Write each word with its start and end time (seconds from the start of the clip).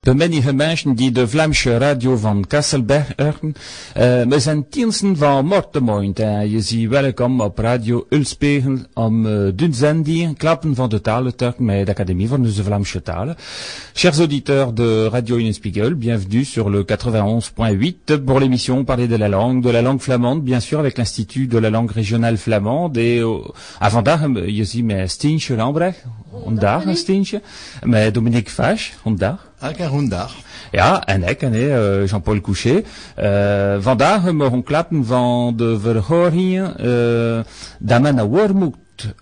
De 0.00 0.14
menige 0.14 0.52
mensen 0.52 0.94
die 0.94 1.10
de 1.12 1.28
Vlaamse 1.28 1.78
radio 1.78 2.16
van 2.16 2.44
Kasselberg 2.46 3.12
horen. 3.16 3.52
Uh, 3.96 4.22
we 4.22 4.40
zijn 4.40 4.68
tiensten 4.68 5.16
van 5.16 5.46
mortemoint. 5.46 6.20
Uh, 6.20 6.52
je 6.52 6.60
ziet 6.60 6.88
welkom 6.88 7.40
op 7.40 7.58
radio 7.58 8.06
Ulspegel 8.08 8.78
om 8.94 9.26
uh, 9.26 10.28
klappen 10.36 10.74
van 10.74 10.88
de 10.88 11.00
talentuigen 11.00 11.64
met 11.64 11.86
l'Académie 11.86 12.28
van 12.28 12.42
de 12.42 12.52
Vlaamse 12.52 13.02
talen. 13.02 13.36
Chers 13.92 14.18
auditeurs 14.18 14.74
de 14.74 15.08
Radio 15.08 15.36
Unspiegel, 15.36 15.96
bienvenue 15.96 16.44
sur 16.44 16.70
le 16.70 16.84
91.8 16.84 18.24
pour 18.24 18.38
l'émission 18.38 18.84
Parler 18.84 19.08
de 19.08 19.18
la 19.18 19.28
langue, 19.28 19.62
de 19.62 19.70
la 19.70 19.82
langue 19.82 20.00
flamande, 20.00 20.42
bien 20.42 20.60
sûr 20.60 20.78
avec 20.78 20.96
l'Institut 20.96 21.46
de 21.46 21.58
la 21.58 21.70
langue 21.70 21.92
régionale 21.92 22.36
flamande. 22.36 22.96
Et 22.96 23.18
uh, 23.18 23.26
avant 23.78 24.02
daar, 24.02 24.28
je 24.30 24.64
ziet 24.64 24.84
met 24.84 25.10
Stientje 25.10 25.56
Lambrecht, 25.56 26.04
vandaag 26.44 26.96
Stientje, 26.96 27.40
met 27.84 28.14
Dominique 28.14 28.50
Fache, 28.50 28.92
vandaag. 29.02 29.49
Alka 29.60 29.90
Ja, 30.70 31.06
en 31.06 31.22
ik, 31.28 31.42
en 31.42 31.54
uh, 31.54 32.06
Jean-Paul 32.06 32.40
Couchet. 32.40 32.86
Uh, 33.18 33.76
vandaag 33.80 34.32
mogen 34.32 34.62
klappen 34.62 35.06
van 35.06 35.56
de 35.56 35.80
verhoringen 35.80 36.86
uh, 36.86 37.40
dat 37.78 38.00
men 38.00 38.14
naar 38.14 38.28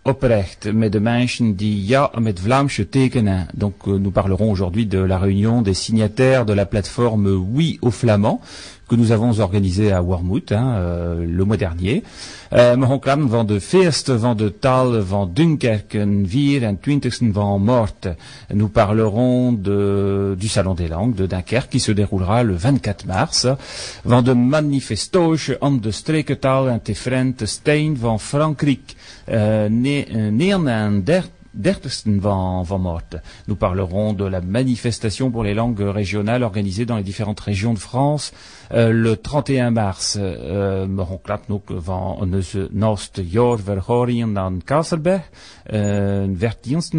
oprecht 0.03 0.73
met 0.73 0.93
de 0.93 1.01
mensen 1.01 1.57
die 1.57 1.87
ja 1.87 2.11
met 2.19 2.41
Vlaamse 2.41 2.89
tekenen. 2.89 3.47
Donc 3.55 3.87
nous 3.87 4.13
parlerons 4.13 4.51
aujourd'hui 4.51 4.87
de 4.87 5.07
la 5.07 5.19
réunion 5.19 5.63
des 5.63 5.85
signataires 5.85 6.45
de 6.45 6.55
la 6.55 6.65
plateforme 6.65 7.29
Oui 7.55 7.79
au 7.81 7.91
Flamand 7.91 8.41
que 8.89 8.97
nous 8.97 9.13
avons 9.13 9.39
organisé 9.41 9.93
à 9.93 10.01
Wormhout 10.01 10.51
hein, 10.51 10.75
euh, 10.77 11.27
le 11.27 11.45
mois 11.45 11.57
dernier. 11.57 12.03
Uh, 12.51 12.75
maar 12.77 12.93
ook 12.93 13.05
lang 13.05 13.31
van 13.31 13.47
de 13.47 13.61
feesten 13.61 14.21
van 14.21 14.37
de 14.37 14.59
taal 14.59 15.05
van 15.05 15.31
Dunkerque, 15.35 16.07
24 16.27 17.33
van 17.33 17.63
Morte. 17.63 18.17
Nous 18.49 18.71
parlerons 18.71 19.53
de, 19.53 20.35
du 20.39 20.49
Salon 20.49 20.75
des 20.75 20.89
langues 20.89 21.15
de 21.15 21.27
Dunkerque 21.27 21.69
qui 21.69 21.81
se 21.81 21.93
déroulera 21.93 22.43
le 22.43 22.59
24 22.59 23.07
mars. 23.07 23.47
Van 24.05 24.25
de 24.25 24.35
manifestoge 24.35 25.57
om 25.61 25.81
de 25.81 25.91
streektaal 25.91 26.69
en 26.69 26.83
te 26.83 26.95
Stein 27.47 27.97
van 27.97 28.21
Frankrijk, 28.21 28.95
uh, 29.29 29.69
39 29.69 31.25
euh, 31.25 31.31
d'Ertesten 31.59 32.21
van, 32.21 32.63
van 32.63 33.01
Nous 33.49 33.57
parlerons 33.57 34.13
de 34.13 34.25
la 34.25 34.41
manifestation 34.41 35.31
pour 35.31 35.43
les 35.43 35.55
langues 35.55 35.81
régionales 35.81 36.43
organisée 36.43 36.87
dans 36.87 36.97
les 36.97 37.03
différentes 37.03 37.41
régions 37.41 37.75
de 37.75 37.79
France 37.79 38.33
euh, 38.73 38.93
le 38.93 39.17
31 39.17 39.71
mars. 39.71 40.17
Euh, 40.19 40.87
We 40.87 41.19
klapt 41.23 41.51
ook 41.51 41.71
van 41.85 42.17
onze 42.21 42.69
jaar 43.29 43.59
Kasselberg, 44.65 45.23
euh, 45.73 46.27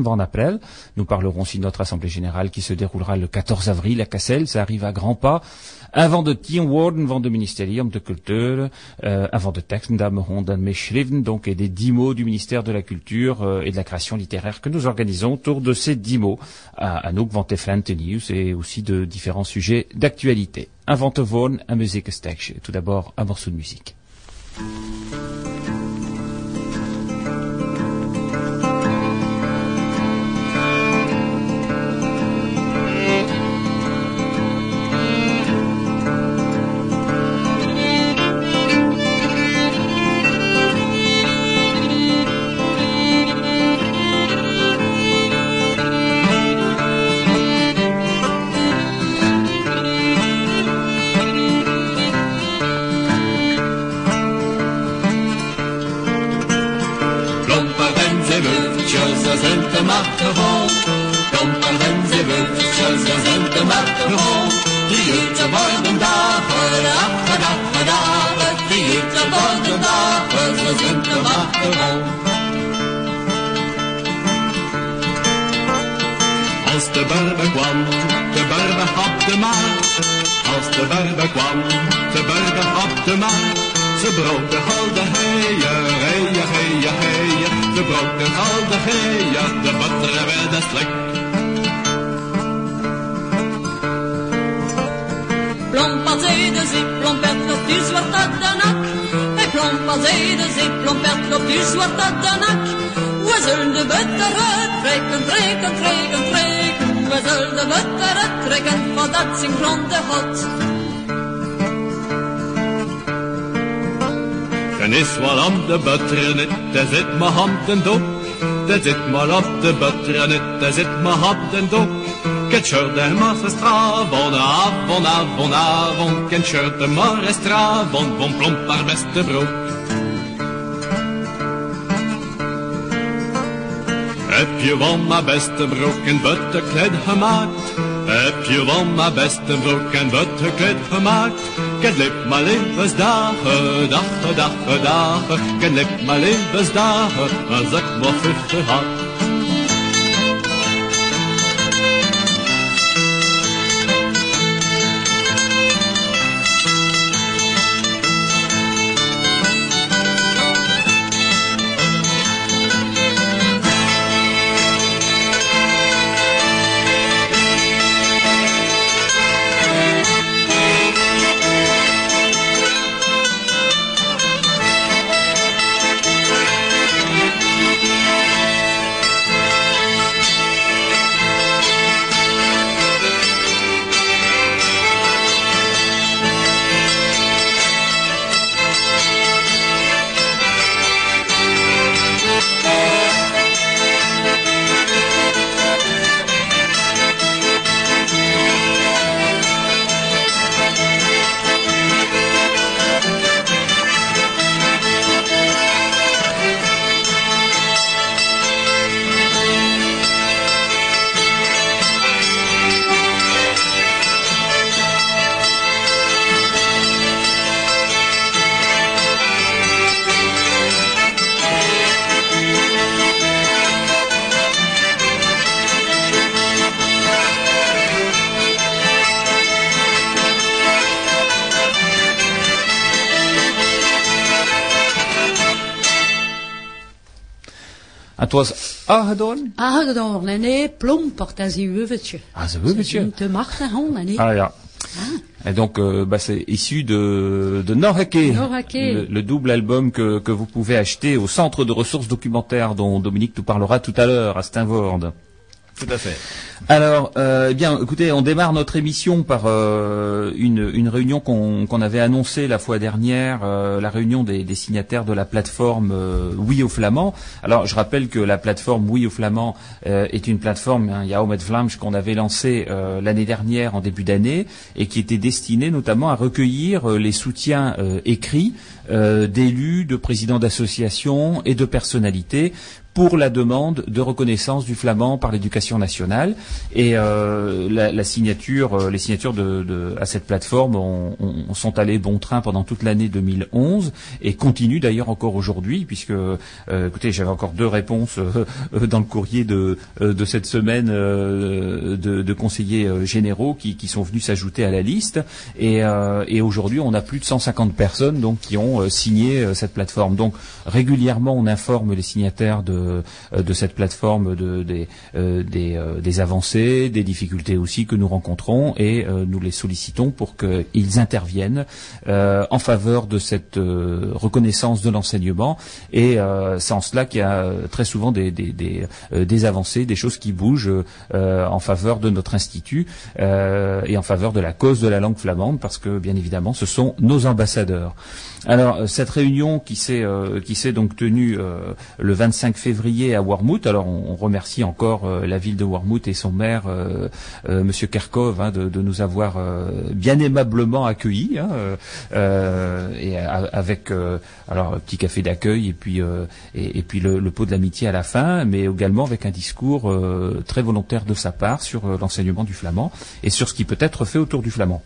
van 0.03 0.19
april. 0.19 0.59
Nous 0.95 1.05
parlerons 1.05 1.41
aussi 1.41 1.57
de 1.57 1.63
notre 1.63 1.81
assemblée 1.81 2.09
générale 2.09 2.49
qui 2.49 2.61
se 2.61 2.73
déroulera 2.73 3.17
le 3.17 3.27
14 3.27 3.69
avril 3.69 4.01
à 4.01 4.05
Cassel. 4.05 4.47
Ça 4.47 4.61
arrive 4.61 4.83
à 4.83 4.91
grands 4.91 5.16
pas. 5.16 5.41
Un 5.91 6.09
van 6.09 6.23
de 6.23 6.33
tien 6.33 6.67
woorden 6.67 7.07
van 7.07 7.21
de 7.21 7.29
ministerium 7.29 7.89
de 7.89 8.01
Culture, 8.01 8.69
euh, 9.03 9.27
van 9.31 9.53
de 9.53 9.65
teksten 9.65 9.95
daar 9.95 10.11
dan 10.43 10.63
meeschreven, 10.63 11.23
donc, 11.23 11.47
et 11.47 11.55
des 11.55 11.73
dix 11.73 11.91
mots 11.91 12.13
du 12.13 12.23
ministère 12.23 12.63
de 12.63 12.71
la 12.71 12.81
Culture 12.81 13.41
euh, 13.41 13.61
et 13.61 13.71
de 13.71 13.75
la 13.75 13.83
création 13.83 14.15
littéraire 14.15 14.61
que 14.61 14.69
nous 14.69 14.85
organisons 14.85 15.33
autour 15.33 15.61
de 15.61 15.73
ces 15.73 15.95
dix 15.95 16.17
mots, 16.17 16.39
à, 16.75 17.11
nous 17.11 17.27
van 17.31 17.45
news 17.89 18.31
et 18.31 18.53
aussi 18.53 18.83
de 18.83 19.05
différents 19.05 19.43
sujets 19.43 19.87
d'actualité. 19.95 20.69
Un 20.87 20.95
van 20.95 21.13
un 21.67 21.75
muziekstechje. 21.75 22.55
Tout 22.61 22.71
d'abord, 22.71 23.13
un 23.17 23.25
morceau 23.25 23.51
de 23.51 23.55
musique. 23.55 23.95
En 117.69 117.81
dop. 117.84 118.02
Daar 118.68 118.80
zit 118.81 119.12
maar 119.12 119.38
op 119.38 119.62
de 119.62 119.74
butternet, 119.74 120.41
daar 120.59 120.72
zit 120.72 121.02
mijn 121.02 121.19
hand 121.19 121.53
en 121.53 121.68
dop. 121.69 121.90
Quel 122.50 122.63
shirt 122.63 122.96
de 122.96 123.02
avond, 123.02 124.35
avond, 124.35 125.06
avond, 125.06 125.53
avond. 125.53 126.28
Quel 126.28 126.44
shirt 126.44 126.79
de 126.79 126.88
avond, 127.53 128.18
bon 128.18 128.38
plomp 128.38 128.68
haar 128.68 128.85
beste 128.85 129.24
broek. 129.24 129.78
Heb 134.39 134.59
je 134.59 134.77
wel 134.77 134.97
mijn 134.97 135.25
beste 135.25 135.67
broek 135.67 136.05
en 136.05 136.22
butterkleed 136.22 136.91
gemaakt? 137.07 137.73
Heb 138.05 138.44
je 138.44 138.66
wel 138.66 138.85
mijn 138.85 139.13
beste 139.13 139.57
broek 139.63 139.91
en 139.91 140.09
butterkleed 140.09 140.77
gemaakt? 140.91 141.41
Ken 141.79 141.97
lip 141.97 142.13
mijn 142.29 142.44
levensdagen, 142.44 143.89
dagen, 143.89 144.35
dagen, 144.35 144.83
dagen. 144.83 145.39
Ken 145.59 145.73
lip 145.73 146.05
mijn 146.05 146.19
levensdagen, 146.19 147.29
als 147.49 147.79
ik 147.79 147.83
nog 148.01 148.13
vijftig 148.22 148.66
had. 148.67 148.98
Het 238.29 238.37
was? 238.37 238.84
Aangedaan, 239.55 240.28
en 240.28 240.40
nee, 240.40 240.70
plomper, 240.70 241.28
als 241.37 241.55
een 241.55 241.73
wubbetje. 241.73 242.20
Ah, 242.31 242.53
een 242.53 242.61
wubbetje? 242.61 243.09
Te 243.09 243.29
machten, 243.29 243.70
nee. 243.93 244.20
Ah 244.20 244.35
ja. 244.35 244.53
Et 245.46 245.55
donc, 245.55 245.78
euh, 245.79 246.05
bah, 246.05 246.20
c'est 246.20 246.43
issu 246.47 246.84
de, 246.84 247.64
de 247.66 247.73
Norake, 247.73 248.16
le, 248.16 249.08
le, 249.09 249.23
double 249.23 249.52
album 249.52 249.91
que, 249.91 250.20
que 250.20 250.31
vous 250.31 250.46
pouvez 250.46 250.78
acheter 250.78 251.17
au 251.17 251.28
Centre 251.28 251.66
de 251.66 251.72
ressources 251.72 252.08
documentaires 252.08 252.76
dont 252.76 252.99
Dominique 252.99 253.35
nous 253.37 253.43
parlera 253.43 253.79
tout 253.79 253.93
à 253.97 254.05
l'heure 254.05 254.37
à 254.37 254.43
Steinvord. 254.43 254.99
Tout 255.79 255.87
à 255.90 255.97
fait. 255.97 256.17
Alors, 256.67 257.12
euh, 257.15 257.48
eh 257.51 257.53
bien, 257.53 257.79
écoutez, 257.81 258.12
on 258.12 258.22
démarre 258.22 258.51
notre 258.51 258.75
émission 258.75 259.24
par 259.24 259.43
euh, 259.46 260.34
une, 260.36 260.89
réunion 260.89 261.22
qu'on 261.22 261.81
avait 261.81 262.01
annoncée 262.01 262.50
la 262.50 262.60
fois 262.60 262.79
dernière, 262.79 263.39
euh, 263.43 263.79
la 263.79 263.89
réunion 263.89 264.24
des, 264.24 264.55
signataires 264.55 265.05
de 265.05 265.13
la 265.13 265.24
plateforme 265.24 265.93
Oui 266.38 266.63
au 266.63 266.67
Flamand. 266.67 267.13
Alors, 267.43 267.65
je 267.65 267.75
rappelle 267.75 268.10
que 268.10 268.20
la 268.20 268.38
plateforme 268.38 268.89
Oui 268.89 269.08
au 269.08 269.10
Flamand 269.10 269.55
euh, 269.88 270.08
est 270.12 270.27
une 270.27 270.38
plateforme, 270.38 270.89
hein, 270.89 271.05
Yaomet 271.05 271.38
Vlamj, 271.38 271.77
qu'on 271.77 271.93
avait 271.93 272.13
lancée 272.13 272.67
l'année 273.01 273.25
dernière 273.25 273.75
en 273.75 273.79
début 273.79 274.03
d'année 274.03 274.46
et 274.75 274.88
qui 274.88 275.00
était 275.00 275.17
destinée 275.17 275.72
notamment 275.72 276.10
à 276.10 276.15
recueillir 276.15 276.89
les 276.89 277.12
soutiens 277.12 277.75
écrits 278.05 278.53
d'élus, 278.89 279.86
de 279.86 279.96
présidents 279.96 280.39
d'associations 280.39 281.41
et 281.46 281.55
de 281.55 281.65
personnalités 281.65 282.53
pour 283.00 283.15
la 283.15 283.29
demande 283.29 283.86
de 283.88 284.01
reconnaissance 284.01 284.65
du 284.65 284.75
flamand 284.75 285.17
par 285.17 285.31
l'éducation 285.31 285.77
nationale. 285.77 286.36
Et 286.75 286.98
euh, 286.98 287.69
la, 287.69 288.03
signature, 288.03 288.74
euh, 288.74 288.89
les 288.89 288.98
signatures 288.98 289.31
de, 289.31 289.96
à 290.01 290.05
cette 290.05 290.27
plateforme 290.27 290.77
sont 291.53 291.79
allées 291.79 291.98
bon 291.98 292.19
train 292.19 292.41
pendant 292.41 292.65
toute 292.65 292.84
l'année 292.84 293.07
2011 293.07 293.93
et 294.22 294.34
continuent 294.34 294.81
d'ailleurs 294.81 295.07
encore 295.07 295.36
aujourd'hui, 295.36 295.86
puisque, 295.86 296.12
euh, 296.12 296.36
écoutez, 296.88 297.13
j'avais 297.13 297.29
encore 297.29 297.53
deux 297.53 297.67
réponses 297.67 298.19
dans 298.74 299.00
le 299.00 299.05
courrier 299.05 299.45
de, 299.45 299.77
de 300.01 300.25
cette 300.25 300.45
semaine 300.45 300.88
de, 300.88 302.34
conseillers 302.34 303.05
généraux 303.05 303.53
qui, 303.53 303.77
sont 303.88 304.01
venus 304.01 304.25
s'ajouter 304.25 304.65
à 304.65 304.72
la 304.72 304.81
liste. 304.81 305.22
Et, 305.57 305.81
aujourd'hui, 306.41 306.81
on 306.81 306.93
a 306.93 307.00
plus 307.00 307.19
de 307.19 307.25
150 307.25 307.74
personnes 307.74 308.19
donc 308.19 308.41
qui 308.41 308.57
ont 308.57 308.89
signé 308.89 309.53
cette 309.53 309.74
plateforme. 309.74 310.17
Donc 310.17 310.34
régulièrement, 310.65 311.34
on 311.34 311.48
informe 311.48 311.93
les 311.93 312.01
signataires 312.01 312.62
de 312.62 312.88
de 313.36 313.53
cette 313.53 313.75
plateforme 313.75 314.36
euh, 314.39 314.86
euh, 315.15 315.44
des, 316.01 316.20
avancées, 316.20 316.89
des 316.89 317.03
difficultés 317.03 317.58
aussi 317.58 317.86
que 317.86 317.96
nous 317.96 318.08
rencontrons 318.08 318.74
et 318.77 319.06
nous 319.27 319.39
les 319.39 319.51
sollicitons 319.51 320.12
pour 320.12 320.36
qu'ils 320.36 321.00
interviennent 321.00 321.65
en 322.08 322.60
faveur 322.60 323.08
de 323.08 323.20
cette 323.20 323.58
reconnaissance 323.58 324.82
de 324.82 324.89
l'enseignement 324.89 325.58
et 325.94 326.18
c'est 326.58 326.74
en 326.74 326.82
cela 326.82 327.06
qu'il 327.06 327.20
y 327.20 327.24
a 327.24 327.51
très 327.72 327.86
souvent 327.86 328.12
des, 328.12 328.32
des, 328.32 329.46
avancées, 329.46 329.86
des 329.86 329.96
choses 329.96 330.18
qui 330.18 330.32
bougent 330.32 330.72
en 331.13 331.60
faveur 331.60 332.00
de 332.00 332.10
notre 332.10 332.36
institut 332.36 332.88
et 333.20 333.98
en 333.98 334.01
faveur 334.01 334.34
de 334.34 334.39
la 334.39 334.53
cause 334.53 334.82
de 334.82 334.88
la 334.88 335.00
langue 335.00 335.18
flamande 335.18 335.60
parce 335.60 335.77
que 335.77 336.00
bien 336.00 336.15
évidemment 336.15 336.53
ce 336.53 336.65
sont 336.65 336.96
nos 337.00 337.25
ambassadeurs. 337.25 337.96
Alors 338.46 338.88
cette 338.89 339.10
réunion 339.10 339.60
qui 339.60 339.75
s'est 339.75 340.74
donc 340.74 340.96
tenue 340.96 341.38
le 342.00 342.13
25 342.13 342.58
février 342.58 342.68
février 342.69 343.15
à 343.15 343.21
Warmouth. 343.24 343.65
Alors 343.65 343.88
on, 343.88 344.15
remercie 344.15 344.63
encore 344.63 345.05
euh, 345.05 345.25
la 345.25 345.39
ville 345.39 345.55
de 345.55 345.63
Warmouth 345.63 346.07
et 346.07 346.13
son 346.13 346.31
maire, 346.31 346.63
euh, 346.67 347.10
euh, 347.48 347.63
Monsieur 347.63 347.88
Kerkov, 347.88 348.39
hein, 348.41 348.51
de, 348.51 348.81
nous 348.81 349.01
avoir 349.01 349.38
bien 349.91 350.19
aimablement 350.19 350.86
accueillis 350.86 351.39
hein, 351.39 351.50
avec 353.51 353.91
un 353.91 354.79
petit 354.86 354.98
café 354.98 355.21
d'accueil 355.21 355.69
et 355.69 355.74
puis 355.74 357.00
le, 357.00 357.31
pot 357.31 357.45
de 357.45 357.51
l'amitié 357.51 357.88
à 357.88 357.91
la 357.91 358.03
fin, 358.03 358.45
mais 358.45 358.62
également 358.65 359.05
avec 359.05 359.25
un 359.25 359.31
discours 359.31 359.91
très 360.45 360.62
volontaire 360.62 361.05
de 361.05 361.13
sa 361.13 361.31
part 361.31 361.62
sur 361.62 361.88
l'enseignement 361.98 362.43
du 362.43 362.53
flamand 362.53 362.91
et 363.24 363.29
sur 363.29 363.50
ce 363.50 363.53
qui 363.53 363.65
peut 363.65 363.77
être 363.79 364.05
fait 364.05 364.19
autour 364.19 364.41
du 364.41 364.51
flamand. 364.51 364.81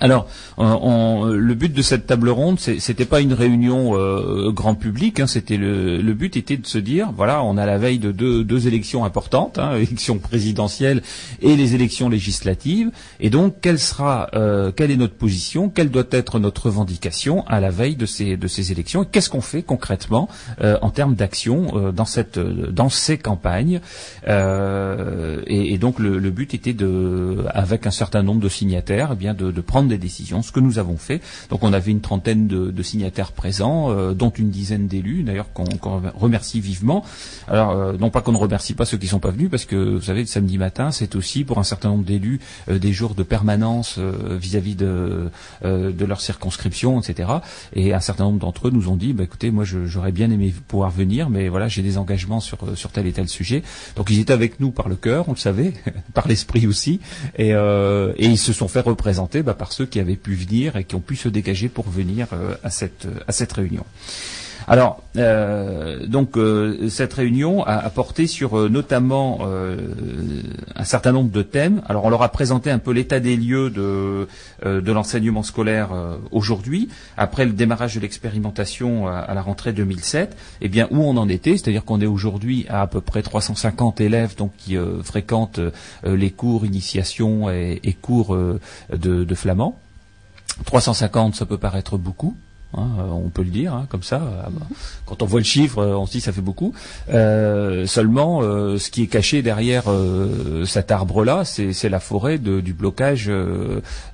Alors, 0.00 0.28
le 0.58 1.54
but 1.54 1.72
de 1.72 1.82
cette 1.82 2.06
table 2.06 2.28
ronde, 2.28 2.58
c'était 2.58 3.04
pas 3.04 3.20
une 3.20 3.32
réunion 3.32 3.96
euh, 3.96 4.50
grand 4.52 4.74
public. 4.74 5.20
Hein, 5.20 5.26
c'était 5.26 5.56
le, 5.56 6.14
but 6.14 6.36
était 6.36 6.56
de 6.56 6.66
se 6.66 6.78
dire, 6.78 7.10
voilà, 7.16 7.42
on 7.42 7.56
a 7.56 7.66
la 7.66 7.78
veille 7.78 7.98
de 7.98 8.12
deux, 8.12 8.66
élections 8.66 9.04
importantes, 9.04 9.58
hein, 9.58 9.74
l'élection 9.78 10.18
présidentielle 10.18 11.02
et 11.40 11.56
les 11.56 11.74
élections 11.74 12.08
législatives, 12.08 12.90
et 13.20 13.30
donc 13.30 13.56
quelle 13.60 13.78
sera, 13.78 14.28
euh, 14.34 14.72
quelle 14.72 14.90
est 14.90 14.96
notre 14.96 15.14
position, 15.14 15.68
quelle 15.68 15.90
doit 15.90 16.04
être 16.10 16.38
notre 16.38 16.66
revendication 16.66 17.46
à 17.46 17.60
la 17.60 17.70
veille 17.70 17.96
de 17.96 18.06
ces 18.06 18.36
de 18.36 18.48
ces 18.48 18.72
élections, 18.72 19.02
et 19.02 19.06
qu'est-ce 19.06 19.30
qu'on 19.30 19.40
fait 19.40 19.62
concrètement 19.62 20.28
euh, 20.62 20.78
en 20.82 20.90
termes 20.90 21.14
d'action 21.14 21.92
dans 21.92 22.04
cette 22.04 22.38
dans 22.38 22.88
ces 22.88 23.18
campagnes. 23.18 23.80
Et, 24.26 25.78
donc 25.78 25.98
le, 25.98 26.30
but 26.30 26.54
était 26.54 26.72
de, 26.72 27.44
avec 27.50 27.86
un 27.86 27.90
certain 27.90 28.22
nombre 28.22 28.40
de 28.40 28.48
signataires, 28.48 29.10
eh 29.12 29.16
bien 29.16 29.34
de 29.34 29.60
prendre 29.60 29.85
des 29.86 29.98
décisions, 29.98 30.42
ce 30.42 30.52
que 30.52 30.60
nous 30.60 30.78
avons 30.78 30.96
fait. 30.96 31.20
Donc 31.50 31.62
on 31.62 31.72
avait 31.72 31.90
une 31.90 32.00
trentaine 32.00 32.46
de, 32.46 32.82
signataires 32.82 33.32
présents, 33.32 33.90
euh, 33.90 34.14
dont 34.14 34.30
une 34.30 34.50
dizaine 34.50 34.86
d'élus, 34.86 35.22
d'ailleurs 35.22 35.52
qu'on 35.52 35.66
remercie 36.14 36.60
vivement. 36.60 37.04
Alors 37.48 37.70
euh, 37.70 37.94
non 37.98 38.10
pas 38.10 38.20
qu'on 38.20 38.32
ne 38.32 38.38
remercie 38.38 38.74
pas 38.74 38.84
ceux 38.84 38.96
qui 38.96 39.06
ne 39.06 39.10
sont 39.10 39.18
pas 39.18 39.30
venus, 39.30 39.50
parce 39.50 39.64
que 39.64 39.96
vous 39.96 40.02
savez, 40.02 40.20
le 40.20 40.26
samedi 40.26 40.58
matin, 40.58 40.90
c'est 40.90 41.16
aussi 41.16 41.44
pour 41.44 41.58
un 41.58 41.64
certain 41.64 41.88
nombre 41.88 42.04
d'élus 42.04 42.40
euh, 42.68 42.78
des 42.78 42.92
jours 42.92 43.14
de 43.14 43.22
permanence 43.22 43.98
vis-à-vis 43.98 44.74
de, 44.74 45.30
leur 45.62 46.20
circonscription, 46.20 47.00
etc. 47.00 47.28
Et 47.74 47.94
un 47.94 48.00
certain 48.00 48.24
nombre 48.24 48.38
d'entre 48.38 48.68
eux 48.68 48.70
nous 48.70 48.88
ont 48.88 48.96
dit, 48.96 49.12
bah, 49.12 49.24
écoutez, 49.24 49.50
moi 49.50 49.64
j'aurais 49.64 50.12
bien 50.12 50.30
aimé 50.30 50.54
pouvoir 50.68 50.90
venir, 50.90 51.30
mais 51.30 51.48
voilà, 51.48 51.68
j'ai 51.68 51.82
des 51.82 51.98
engagements 51.98 52.40
sur, 52.40 52.58
sur 52.76 52.90
tel 52.90 53.06
et 53.06 53.12
tel 53.12 53.28
sujet. 53.28 53.62
Donc 53.96 54.10
ils 54.10 54.20
étaient 54.20 54.32
avec 54.32 54.60
nous 54.60 54.70
par 54.70 54.88
le 54.88 54.96
cœur, 54.96 55.28
on 55.28 55.32
le 55.32 55.38
savait, 55.38 55.72
par 56.14 56.28
l'esprit 56.28 56.66
aussi, 56.66 57.00
et, 57.36 57.50
et, 57.50 58.26
ils 58.26 58.38
se 58.38 58.52
sont 58.52 58.68
fait 58.68 58.80
représenter 58.80 59.42
bah, 59.42 59.54
par 59.54 59.72
ceux 59.76 59.84
qui 59.84 60.00
avaient 60.00 60.16
pu 60.16 60.34
venir 60.34 60.76
et 60.76 60.84
qui 60.84 60.94
ont 60.94 61.00
pu 61.00 61.16
se 61.16 61.28
dégager 61.28 61.68
pour 61.68 61.86
venir 61.90 62.28
euh, 62.32 62.54
à 62.62 62.70
cette, 62.70 63.06
à 63.28 63.32
cette 63.32 63.52
réunion. 63.52 63.84
Alors, 64.68 65.02
euh, 65.16 66.06
donc 66.06 66.36
euh, 66.36 66.88
cette 66.88 67.12
réunion 67.12 67.64
a, 67.64 67.88
porté 67.90 68.26
sur 68.26 68.58
euh, 68.58 68.68
notamment 68.68 69.40
un 70.74 70.84
certain 70.84 71.12
nombre 71.12 71.30
de 71.30 71.42
thèmes. 71.42 71.82
Alors, 71.88 72.04
on 72.04 72.10
leur 72.10 72.22
a 72.22 72.28
présenté 72.30 72.70
un 72.70 72.78
peu 72.78 72.92
l'état 72.92 73.20
des 73.20 73.36
lieux 73.36 73.70
de, 73.70 74.28
de 74.64 74.92
l'enseignement 74.92 75.42
scolaire 75.42 75.90
aujourd'hui, 76.30 76.88
après 77.16 77.44
le 77.44 77.52
démarrage 77.52 77.94
de 77.94 78.00
l'expérimentation 78.00 79.06
à, 79.06 79.32
la 79.34 79.42
rentrée 79.42 79.72
2007. 79.72 80.36
Eh 80.60 80.68
bien, 80.68 80.88
où 80.90 81.02
on 81.02 81.16
en 81.16 81.28
était, 81.28 81.56
c'est-à-dire 81.56 81.84
qu'on 81.84 82.00
est 82.00 82.06
aujourd'hui 82.06 82.66
à 82.68 82.86
à 82.86 82.88
peu 82.88 83.00
près 83.00 83.22
350 83.22 84.00
élèves 84.00 84.36
donc 84.36 84.52
qui 84.56 84.76
fréquentent 85.02 85.60
les 86.04 86.30
cours 86.30 86.64
initiation 86.64 87.50
et, 87.50 87.96
cours 88.00 88.36
de, 88.36 89.24
de 89.24 89.34
flamand. 89.34 89.78
350, 90.64 91.34
ça 91.34 91.46
peut 91.46 91.58
paraître 91.58 91.98
beaucoup. 91.98 92.36
Hein, 92.74 92.88
euh, 92.98 93.02
on 93.10 93.28
peut 93.28 93.42
le 93.42 93.50
dire 93.50 93.72
hein, 93.72 93.86
comme 93.88 94.02
ça. 94.02 94.16
Euh, 94.16 94.50
quand 95.06 95.22
on 95.22 95.26
voit 95.26 95.40
le 95.40 95.44
chiffre, 95.44 95.78
euh, 95.78 95.96
on 95.96 96.04
se 96.06 96.12
dit 96.12 96.20
ça 96.20 96.32
fait 96.32 96.40
beaucoup. 96.40 96.74
seulement, 97.08 98.42
ce 98.42 98.90
qui 98.90 99.04
est 99.04 99.06
caché 99.06 99.42
derrière 99.42 99.84
cet 100.64 100.90
arbre-là, 100.90 101.44
c'est 101.44 101.88
la 101.88 102.00
forêt 102.00 102.38
du 102.38 102.72
blocage 102.72 103.30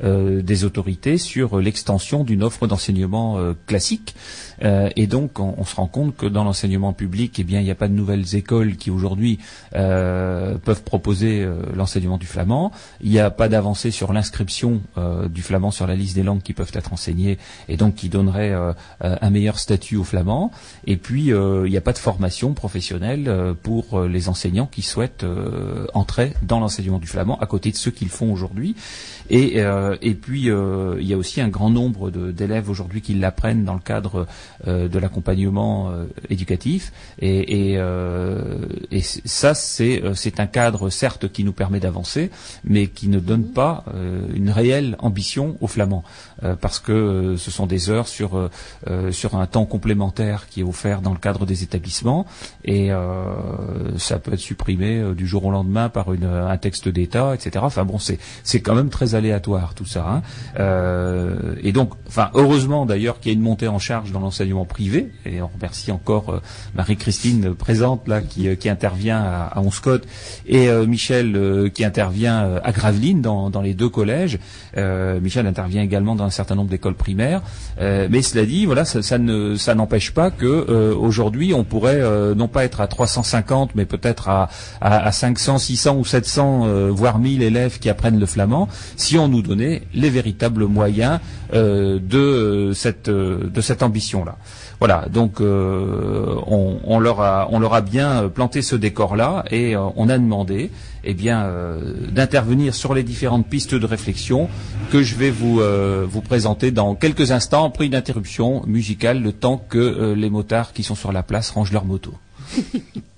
des 0.03 0.65
autorités 0.65 1.19
sur 1.19 1.59
l'extension 1.59 2.25
d'une 2.25 2.43
offre 2.43 2.67
d'enseignement 2.67 3.39
classique. 3.67 4.15
Euh, 4.63 4.91
et 4.97 5.07
donc, 5.07 5.39
on, 5.39 5.65
se 5.65 5.77
rend 5.77 5.87
compte 5.87 6.17
que 6.17 6.27
dans 6.27 6.45
l'enseignement 6.45 6.93
public, 6.93 7.39
eh 7.39 7.45
bien, 7.45 7.61
il 7.61 7.65
n'y 7.65 7.71
a 7.71 7.75
pas 7.75 7.89
de 7.89 7.95
nouvelles 7.95 8.35
écoles 8.35 8.77
qui 8.77 8.91
aujourd'hui 8.91 9.39
euh, 9.75 10.57
peuvent 10.59 10.83
proposer 10.83 11.43
euh, 11.43 11.55
l'enseignement 11.75 12.19
du 12.19 12.27
flamand. 12.27 12.73
Il 13.01 13.11
n'y 13.11 13.19
a 13.19 13.31
pas 13.31 13.49
d'avancée 13.49 13.91
sur 13.91 14.13
l'inscription 14.13 14.81
du 15.31 15.43
flamand 15.43 15.71
sur 15.71 15.87
la 15.87 15.95
liste 15.95 16.15
des 16.15 16.23
langues 16.23 16.43
qui 16.43 16.53
peuvent 16.53 16.71
être 16.75 16.93
enseignées 16.93 17.39
et 17.69 17.77
donc 17.77 17.95
qui 17.95 18.09
donnerait 18.09 18.53
un 19.01 19.31
meilleur 19.31 19.59
statut 19.59 19.97
au 19.97 20.05
flamand. 20.05 20.51
Et 20.87 20.97
puis, 20.97 21.27
il 21.27 21.71
n'y 21.71 21.77
a 21.77 21.81
pas 21.81 21.93
de 21.93 21.99
formation 21.99 22.53
professionnelle 22.55 23.55
pour 23.63 24.01
les 24.03 24.29
enseignants 24.29 24.67
qui 24.67 24.83
souhaitent 24.83 25.25
entrer 25.95 26.35
dans 26.43 26.61
l'enseignement 26.61 26.99
du 26.99 27.07
flamand 27.07 27.39
à 27.39 27.47
côté 27.47 27.71
de 27.71 27.77
ceux 27.77 27.91
qu'ils 27.91 28.09
font 28.09 28.33
aujourd'hui. 28.33 28.77
Et, 29.31 29.59
et 30.03 30.15
puis, 30.15 30.43
il 30.43 31.07
y 31.07 31.15
a 31.15 31.17
aussi 31.17 31.41
un 31.41 31.49
grand 31.49 31.71
nombre 31.71 32.11
d'élèves 32.11 32.69
aujourd'hui 32.71 33.01
qui 33.01 33.15
l'apprennent 33.15 33.65
dans 33.65 33.75
le 33.75 33.81
cadre 33.81 34.27
euh, 34.67 34.89
de 34.89 34.99
l'accompagnement 34.99 35.91
euh, 35.91 36.07
éducatif. 36.31 36.93
Et, 37.21 37.75
euh, 37.77 38.59
ça, 39.25 39.55
c'est 39.55 40.41
un 40.41 40.47
cadre, 40.47 40.91
certes, 40.91 41.31
qui 41.31 41.45
nous 41.45 41.53
permet 41.53 41.81
d'avancer, 41.81 42.31
mais 42.65 42.87
qui 42.87 43.09
ne 43.09 43.21
donne 43.21 43.45
pas 43.45 43.85
une 44.35 44.51
réelle 44.51 44.97
ambition 44.99 45.57
aux 45.61 45.67
flamands. 45.67 46.05
parce 46.61 46.79
que 46.79 47.37
ce 47.37 47.51
sont 47.51 47.67
des 47.67 47.91
heures 47.91 48.09
sur 48.09 48.37
euh, 48.37 48.51
euh, 48.89 49.11
un 49.33 49.47
temps 49.47 49.65
complémentaire 49.65 50.47
qui 50.49 50.61
est 50.61 50.65
offert 50.65 51.01
dans 51.01 51.13
le 51.13 51.19
cadre 51.19 51.47
des 51.47 51.63
établissements 51.63 52.27
et 52.65 52.91
ça 53.97 54.19
peut 54.19 54.35
être 54.35 54.41
supprimé 54.41 55.03
du 55.15 55.27
jour 55.27 55.45
au 55.47 55.51
lendemain 55.51 55.89
par 55.89 56.13
une, 56.13 56.25
un 56.25 56.57
texte 56.59 56.89
d'État, 56.89 57.35
etc. 57.35 57.61
Enfin 57.63 57.85
bon, 57.85 57.99
c'est 57.99 58.61
quand 58.61 58.75
même 58.75 58.91
très 58.91 59.15
aléatoire 59.23 59.75
tout 59.75 59.87
ça. 59.87 60.07
Hein. 60.07 60.23
et 61.63 61.73
donc, 61.73 61.93
enfin 62.07 62.31
heureusement 62.35 62.87
d'ailleurs 62.87 63.21
qu'il 63.21 63.33
y 63.33 63.35
a 63.35 63.37
une 63.37 63.43
montée 63.43 63.69
en 63.69 63.79
charge 63.79 64.13
dans 64.13 64.21
l'enseignement 64.21 64.65
privé 64.65 65.11
et 65.25 65.41
on 65.43 65.49
remercie 65.49 65.93
encore 65.93 66.41
Marie-Christine 66.75 67.55
présente 67.55 68.09
là 68.09 68.21
qui, 68.21 68.57
qui 68.57 68.69
intervient 68.69 69.23
à, 69.23 69.59
à 69.59 69.61
Onscott 69.61 70.07
et 70.47 70.69
Michel 70.87 71.71
qui 71.75 71.85
intervient 71.85 72.59
à 72.63 72.73
Gravelines 72.73 73.23
dans, 73.23 73.51
dans 73.51 73.63
les 73.63 73.75
deux 73.75 73.89
collèges. 73.89 74.39
Michel 74.77 75.47
intervient 75.47 75.83
également 75.83 76.15
dans 76.15 76.25
un 76.25 76.31
certain 76.31 76.55
nombre 76.55 76.71
d'écoles 76.71 76.95
primaires. 76.95 77.43
Euh, 77.81 78.09
mais 78.11 78.23
cela 78.23 78.45
dit, 78.45 78.67
voilà, 78.67 78.85
ça, 78.85 79.19
ne, 79.19 79.57
ça 79.57 79.75
n'empêche 79.75 80.13
pas 80.13 80.31
que 80.31 80.47
euh, 80.47 80.95
aujourd'hui 80.95 81.55
on 81.55 81.65
pourrait 81.65 82.01
euh, 82.01 82.35
non 82.35 82.49
pas 82.49 82.65
être 82.65 82.81
à 82.81 82.87
350, 82.87 83.75
mais 83.75 83.85
peut-être 83.85 84.29
à, 84.29 84.49
à, 84.81 85.07
à, 85.07 85.13
500, 85.13 85.59
600 85.59 85.97
ou 85.97 86.05
700, 86.05 86.91
voire 86.91 87.19
1000 87.19 87.43
élèves 87.43 87.79
qui 87.79 87.89
apprennent 87.89 88.19
le 88.19 88.27
flamand, 88.27 88.69
si 89.03 89.19
on 89.19 89.29
nous 89.29 89.43
donnait 89.43 89.83
les 89.95 90.11
véritables 90.11 90.67
moyens 90.67 91.19
de 91.53 92.73
cette 92.75 93.11
de 93.11 93.61
cette 93.61 93.83
ambition-là. 93.83 94.37
Voilà, 94.79 95.07
donc 95.13 95.41
on, 95.41 96.99
leur 96.99 97.21
a, 97.21 97.81
bien 97.81 98.29
planté 98.29 98.63
ce 98.63 98.75
décor-là 98.77 99.45
et 99.51 99.77
on 99.77 100.09
a 100.09 100.19
demandé 100.19 100.71
eh 101.05 101.15
bien, 101.15 101.45
euh, 101.45 102.09
d'intervenir 102.11 102.75
sur 102.75 102.95
les 102.95 103.03
différentes 103.03 103.47
pistes 103.47 103.75
de 103.75 103.87
réflexion 103.87 104.49
que 104.91 105.03
je 105.03 105.17
vais 105.17 105.31
vous, 105.31 105.61
euh, 105.61 106.07
vous 106.09 106.21
présenter 106.21 106.71
dans 106.71 106.95
quelques 106.95 107.33
instants, 107.33 107.71
pris 107.71 107.89
d'interruption 107.89 108.63
musicale, 108.67 109.23
le 109.23 109.33
temps 109.33 109.63
que 109.69 109.79
euh, 109.79 110.15
les 110.15 110.31
motards 110.31 110.73
qui 110.73 110.83
sont 110.83 110.95
sur 110.95 111.13
la 111.13 111.23
place 111.23 111.51
rangent 111.51 111.73
leur 111.73 111.85
moto. 111.85 112.15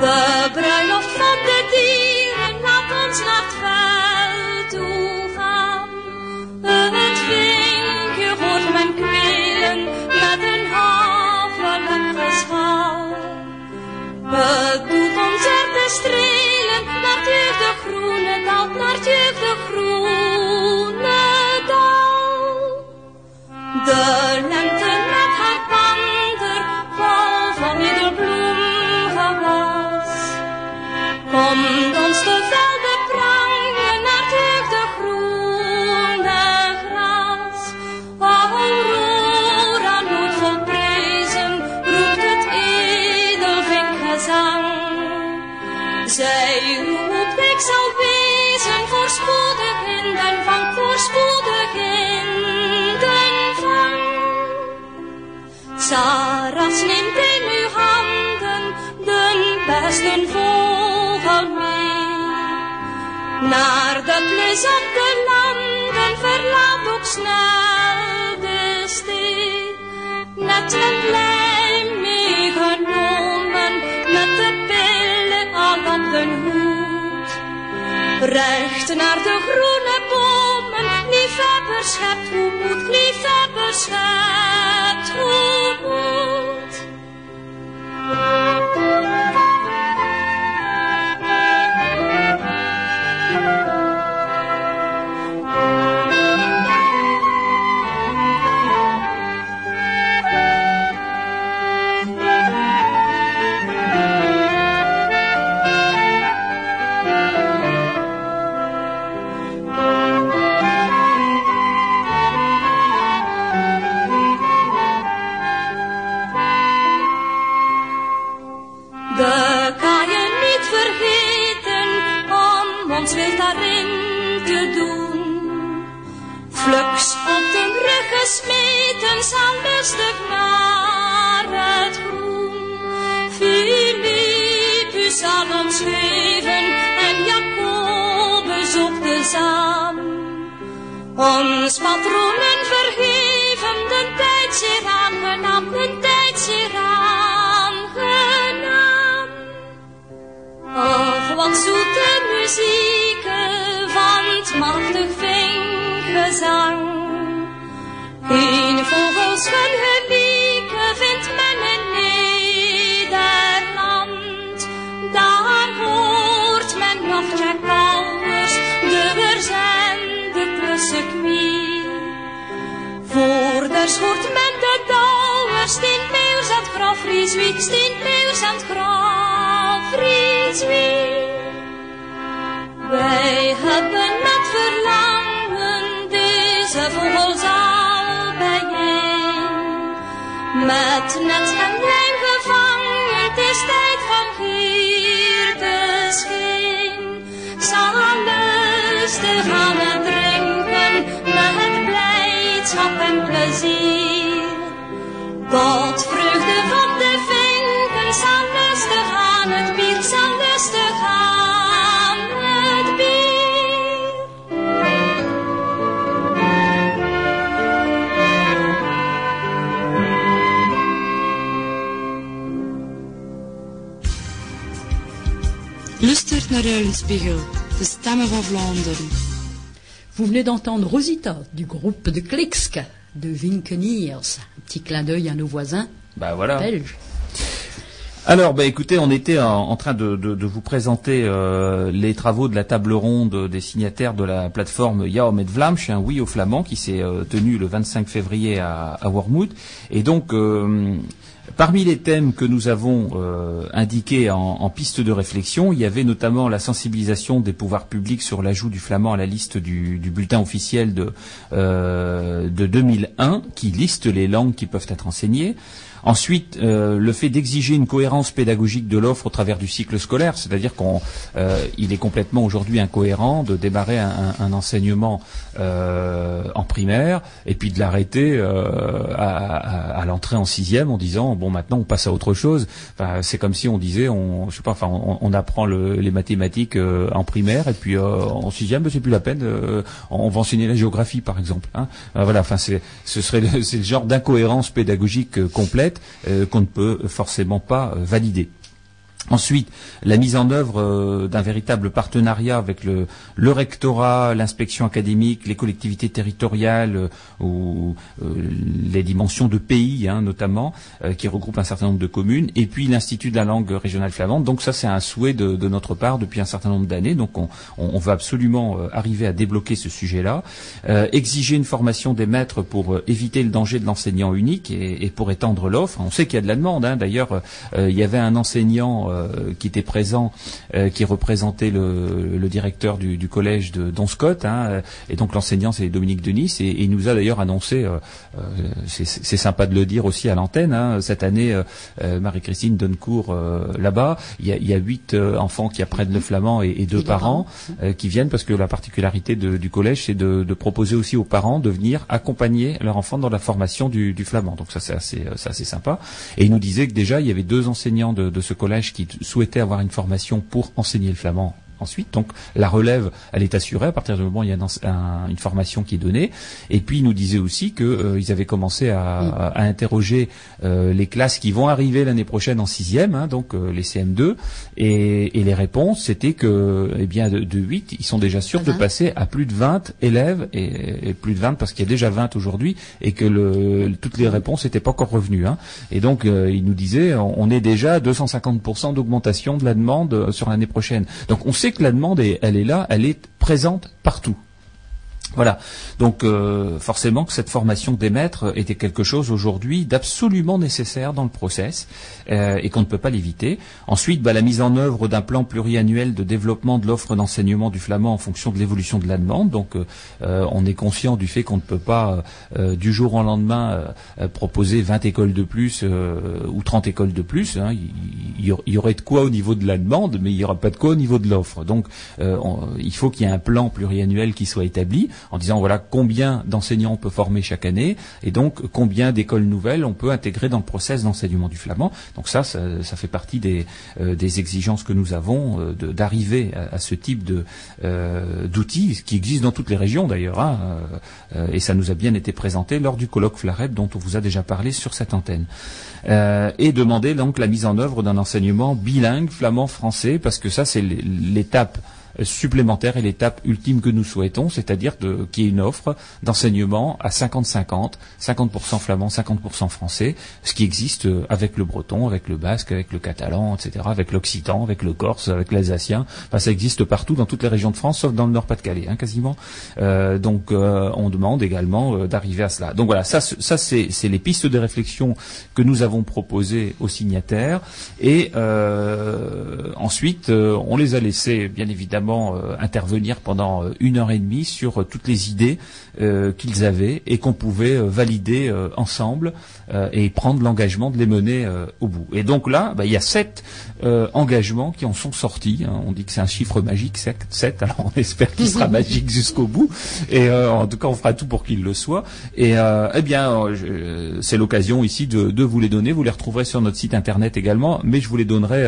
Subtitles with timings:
[0.00, 5.88] De bruiloft van de dieren, laat ons naar het veld toe gaan.
[6.62, 13.16] Het vinkje hoort men kwelen met een havelijk geschaal.
[14.88, 19.75] Doet ons er te strelen, naar de groene dal, naar de groene
[23.86, 24.65] De lente
[55.88, 58.64] Sarahs neemt in uw handen
[59.04, 59.24] de
[59.66, 60.96] besten voor
[63.40, 69.74] naar de plezante landen verlaat ook snel de stad.
[70.36, 73.72] Net een blij meegenomen,
[74.14, 77.30] met de pillen al op de hoed.
[78.30, 80.35] Recht naar de groene bomen,
[81.76, 82.30] bescheppt,
[82.88, 85.08] lieve bescheppt,
[126.76, 127.86] schept hoe moet.
[128.26, 132.78] gesmeten zal lustig naar het groen.
[133.30, 136.64] Philippus zal ons geven
[137.06, 139.98] en Jacobus op de zaan.
[141.16, 147.88] Ons patronen vergeven, de tijd zeer aangenaam, de tijd zeer aangenaam.
[150.76, 153.24] Och, wat zoete muziek
[153.86, 155.10] van het machtig
[156.26, 156.80] vinkgezang.
[158.28, 161.82] In vogels gelieken vindt men in
[163.04, 163.78] Nederland.
[165.12, 170.44] Daar hoort men nog Jack Bowers, de verzende
[171.10, 171.94] kwiel.
[173.06, 178.54] Voor de hoort men de douwers, Stien Meeuws aan het graf Frieswiek, Stien Meeuws aan
[178.54, 181.05] het graf Frieswiek.
[191.06, 197.24] Met net en lijm gevangen, het is tijd van hier te scheen.
[197.58, 197.92] Zal
[198.24, 204.44] lustig aan het drinken, met blijdschap en plezier.
[205.50, 206.15] Tot
[230.16, 232.80] Vous venez d'entendre Rosita du groupe de Klixk
[233.16, 234.12] de Vinkeniers.
[234.12, 236.58] Un petit clin d'œil à nos voisins Bah voilà.
[236.58, 236.96] belges.
[238.28, 242.14] Alors, bah, écoutez, on était en, en train de, de- de vous présenter euh, les
[242.14, 246.20] travaux de la table ronde des signataires de la plateforme Ja met Vlamsch, un oui
[246.20, 249.48] au flamand, qui s'est euh, tenu le 25 février à, à Wormhout.
[249.90, 250.96] Et donc, euh,
[251.56, 255.84] parmi les thèmes que nous avons euh, indiqués en, en piste de réflexion, il y
[255.84, 259.98] avait notamment la sensibilisation des pouvoirs publics sur l'ajout du flamand à la liste du,
[259.98, 261.12] bulletin officiel de,
[261.52, 265.56] euh, de 2001, qui liste les langues qui peuvent être enseignées.
[266.06, 270.38] Ensuite, euh, le fait d'exiger une cohérence pédagogique de l'offre au travers du cycle scolaire,
[270.38, 271.00] c'est-à-dire qu'on,
[271.36, 275.20] euh, il est complètement aujourd'hui incohérent de démarrer un, un- enseignement
[275.58, 280.96] euh, en primaire et puis de l'arrêter euh, à, à- à l'entrée en sixième en
[280.96, 282.68] disant bon maintenant on passe à autre chose.
[282.96, 285.94] Enfin, c'est comme si on disait on, je sais pas, enfin on, on apprend le-
[285.96, 289.42] les mathématiques euh, en primaire et puis euh, en sixième ben, c'est plus la peine,
[290.10, 291.68] on va enseigner la géographie par exemple.
[291.74, 291.88] hein.
[292.14, 295.95] Voilà, enfin c'est ce serait le, c'est le genre d'incohérence pédagogique complète
[296.28, 298.48] euh, qu'on ne peut forcément pas valider.
[299.28, 299.68] Ensuite,
[300.04, 303.06] la mise en œuvre euh, d'un véritable partenariat avec le,
[303.50, 307.08] rectorat, l'inspection académique, les collectivités territoriales euh,
[307.40, 308.26] ou euh,
[308.88, 310.72] les dimensions de pays hein, notamment,
[311.18, 314.44] qui regroupent un certain nombre de communes, et puis l'Institut de la langue régionale flamande.
[314.44, 317.14] Donc ça, c'est un souhait de, notre part depuis un certain nombre d'années.
[317.14, 320.42] Donc on, on, on veut absolument arriver à débloquer ce sujet-là.
[321.12, 325.68] Exiger une formation des maîtres pour éviter le danger de l'enseignant unique et, pour étendre
[325.68, 326.00] l'offre.
[326.00, 326.84] On sait qu'il y a de la demande.
[326.84, 326.96] hein.
[326.96, 327.42] D'ailleurs,
[327.76, 329.08] il y avait un enseignant
[329.58, 330.32] qui était présent,
[330.74, 335.16] euh, qui représentait le, le directeur du, du collège de Don Scott, hein, euh, et
[335.16, 337.98] donc l'enseignant c'est Dominique Denis, et, et il nous a d'ailleurs annoncé, euh,
[338.38, 338.40] euh,
[338.86, 341.62] c'est sympa de le dire aussi à l'antenne, hein, cette année euh,
[342.02, 346.20] euh, Marie-Christine donne cours euh, là-bas, il y a, huit euh, enfants qui apprennent le
[346.20, 347.46] flamand et, et deux parents
[347.82, 351.16] euh, qui viennent parce que la particularité de- du collège c'est de, de proposer aussi
[351.16, 354.54] aux parents de venir accompagner leur enfant dans la formation du, du flamand.
[354.56, 355.98] Donc ça c'est assez, euh, sympa.
[356.36, 358.92] Et il nous disait que déjà il y avait deux enseignants de, de ce collège
[358.92, 362.08] qui t- souhaitaient avoir une formation pour enseigner le flamand ensuite.
[362.12, 364.60] Donc la relève, elle est assurée à partir du moment où il y a un
[364.60, 366.30] ense- un- une formation qui est donnée.
[366.70, 370.28] Et puis il nous disait aussi qu'ils avaient commencé à, à- à interroger
[370.64, 374.36] euh, les classes qui vont arriver l'année prochaine en sixième, hein, donc euh, les CM2,
[374.76, 378.60] et, et les réponses c'était que, eh bien, de, de 8, ils sont déjà sûrs
[378.62, 381.88] de passer à plus de 20 élèves et, et plus de 20 parce qu'il y
[381.88, 385.46] a déjà 20 aujourd'hui et que le, toutes les réponses n'étaient pas encore revenues.
[385.46, 385.58] hein.
[385.90, 389.74] Et donc euh, il nous disait, on, on est déjà à 250% d'augmentation de la
[389.74, 391.06] demande euh, sur l'année prochaine.
[391.28, 394.36] Donc on sait que la demande, elle est là, elle est présente partout.
[395.34, 395.58] Voilà.
[395.98, 401.24] Donc euh, forcément que cette formation des maîtres était quelque chose aujourd'hui d'absolument nécessaire dans
[401.24, 401.88] le process
[402.30, 403.58] euh, et qu'on ne peut pas l'éviter.
[403.86, 407.78] Ensuite, bah, la mise en œuvre d'un plan pluriannuel de développement de l'offre d'enseignement du
[407.80, 409.50] flamand en fonction de l'évolution de la demande.
[409.50, 412.22] Donc euh, on est conscient du fait qu'on ne peut pas
[412.56, 413.84] du jour au lendemain
[414.32, 417.58] proposer 20 écoles de plus ou 30 écoles de plus.
[417.58, 417.74] hein.
[418.38, 420.70] Il, y aurait de quoi au niveau de la demande, mais il n'y aura pas
[420.70, 421.64] de quoi au niveau de l'offre.
[421.64, 421.86] Donc
[422.20, 425.78] on- il faut qu'il y ait un plan pluriannuel qui soit établi en disant voilà
[425.78, 430.48] combien d'enseignants on peut former chaque année et donc combien d'écoles nouvelles on peut intégrer
[430.48, 431.92] dans le process d'enseignement du flamand.
[432.14, 432.60] Donc ça, ça,
[432.96, 433.66] fait partie des,
[434.00, 437.44] euh, des exigences que nous avons euh, d'arriver à, ce type de
[437.84, 440.40] euh, d'outils qui existent dans toutes les régions d'ailleurs.
[440.40, 440.58] hein,
[441.34, 444.16] euh, et ça nous a bien été présenté lors du colloque Flareb dont on vous
[444.16, 445.46] a déjà parlé sur cette antenne.
[446.58, 450.80] Et demander donc la mise en œuvre d'un enseignement bilingue flamand-français parce que ça c'est
[450.80, 451.78] l'é- l'étape
[452.22, 457.08] supplémentaire et l'étape ultime que nous souhaitons, c'est-à-dire qu'il y ait une offre d'enseignement à
[457.08, 462.72] 50-50, 50%, flamand, 50% français, ce qui existe euh, avec le breton, avec le basque,
[462.72, 466.06] avec le catalan, etc., avec l'occitan, avec le corse, avec l'alsacien.
[466.28, 468.96] Enfin, ça existe partout dans toutes les régions de France, sauf dans le Nord-Pas-de-Calais, hein,
[468.96, 469.36] quasiment.
[469.78, 472.74] Euh, donc, euh, on demande également euh, d'arriver à cela.
[472.74, 475.14] Donc voilà, ça, ça c'est les pistes de réflexion
[475.54, 477.60] que nous avons proposées aux signataires.
[478.00, 478.32] Et
[479.76, 484.44] ensuite, on les a laissés, bien évidemment, euh, intervenir pendant euh, une heure et demie
[484.44, 485.58] sur euh, toutes les idées
[486.36, 489.32] qu'ils avaient et qu'on pouvait valider ensemble
[489.92, 491.48] et prendre l'engagement de les mener
[491.80, 492.06] au bout.
[492.12, 493.42] Et donc là, bah, il y a sept
[493.82, 495.64] euh, engagements qui en sont sortis.
[495.66, 495.80] hein.
[495.86, 499.08] On dit que c'est un chiffre magique, sept, sept, alors on espère qu'il sera magique
[499.08, 499.70] jusqu'au bout.
[500.10, 502.04] Et euh, en tout cas, on fera tout pour qu'il le soit.
[502.36, 505.92] Et euh, eh bien, euh, c'est l'occasion ici de, de vous les donner.
[505.92, 508.66] Vous les retrouverez sur notre site internet également, mais je vous les donnerai.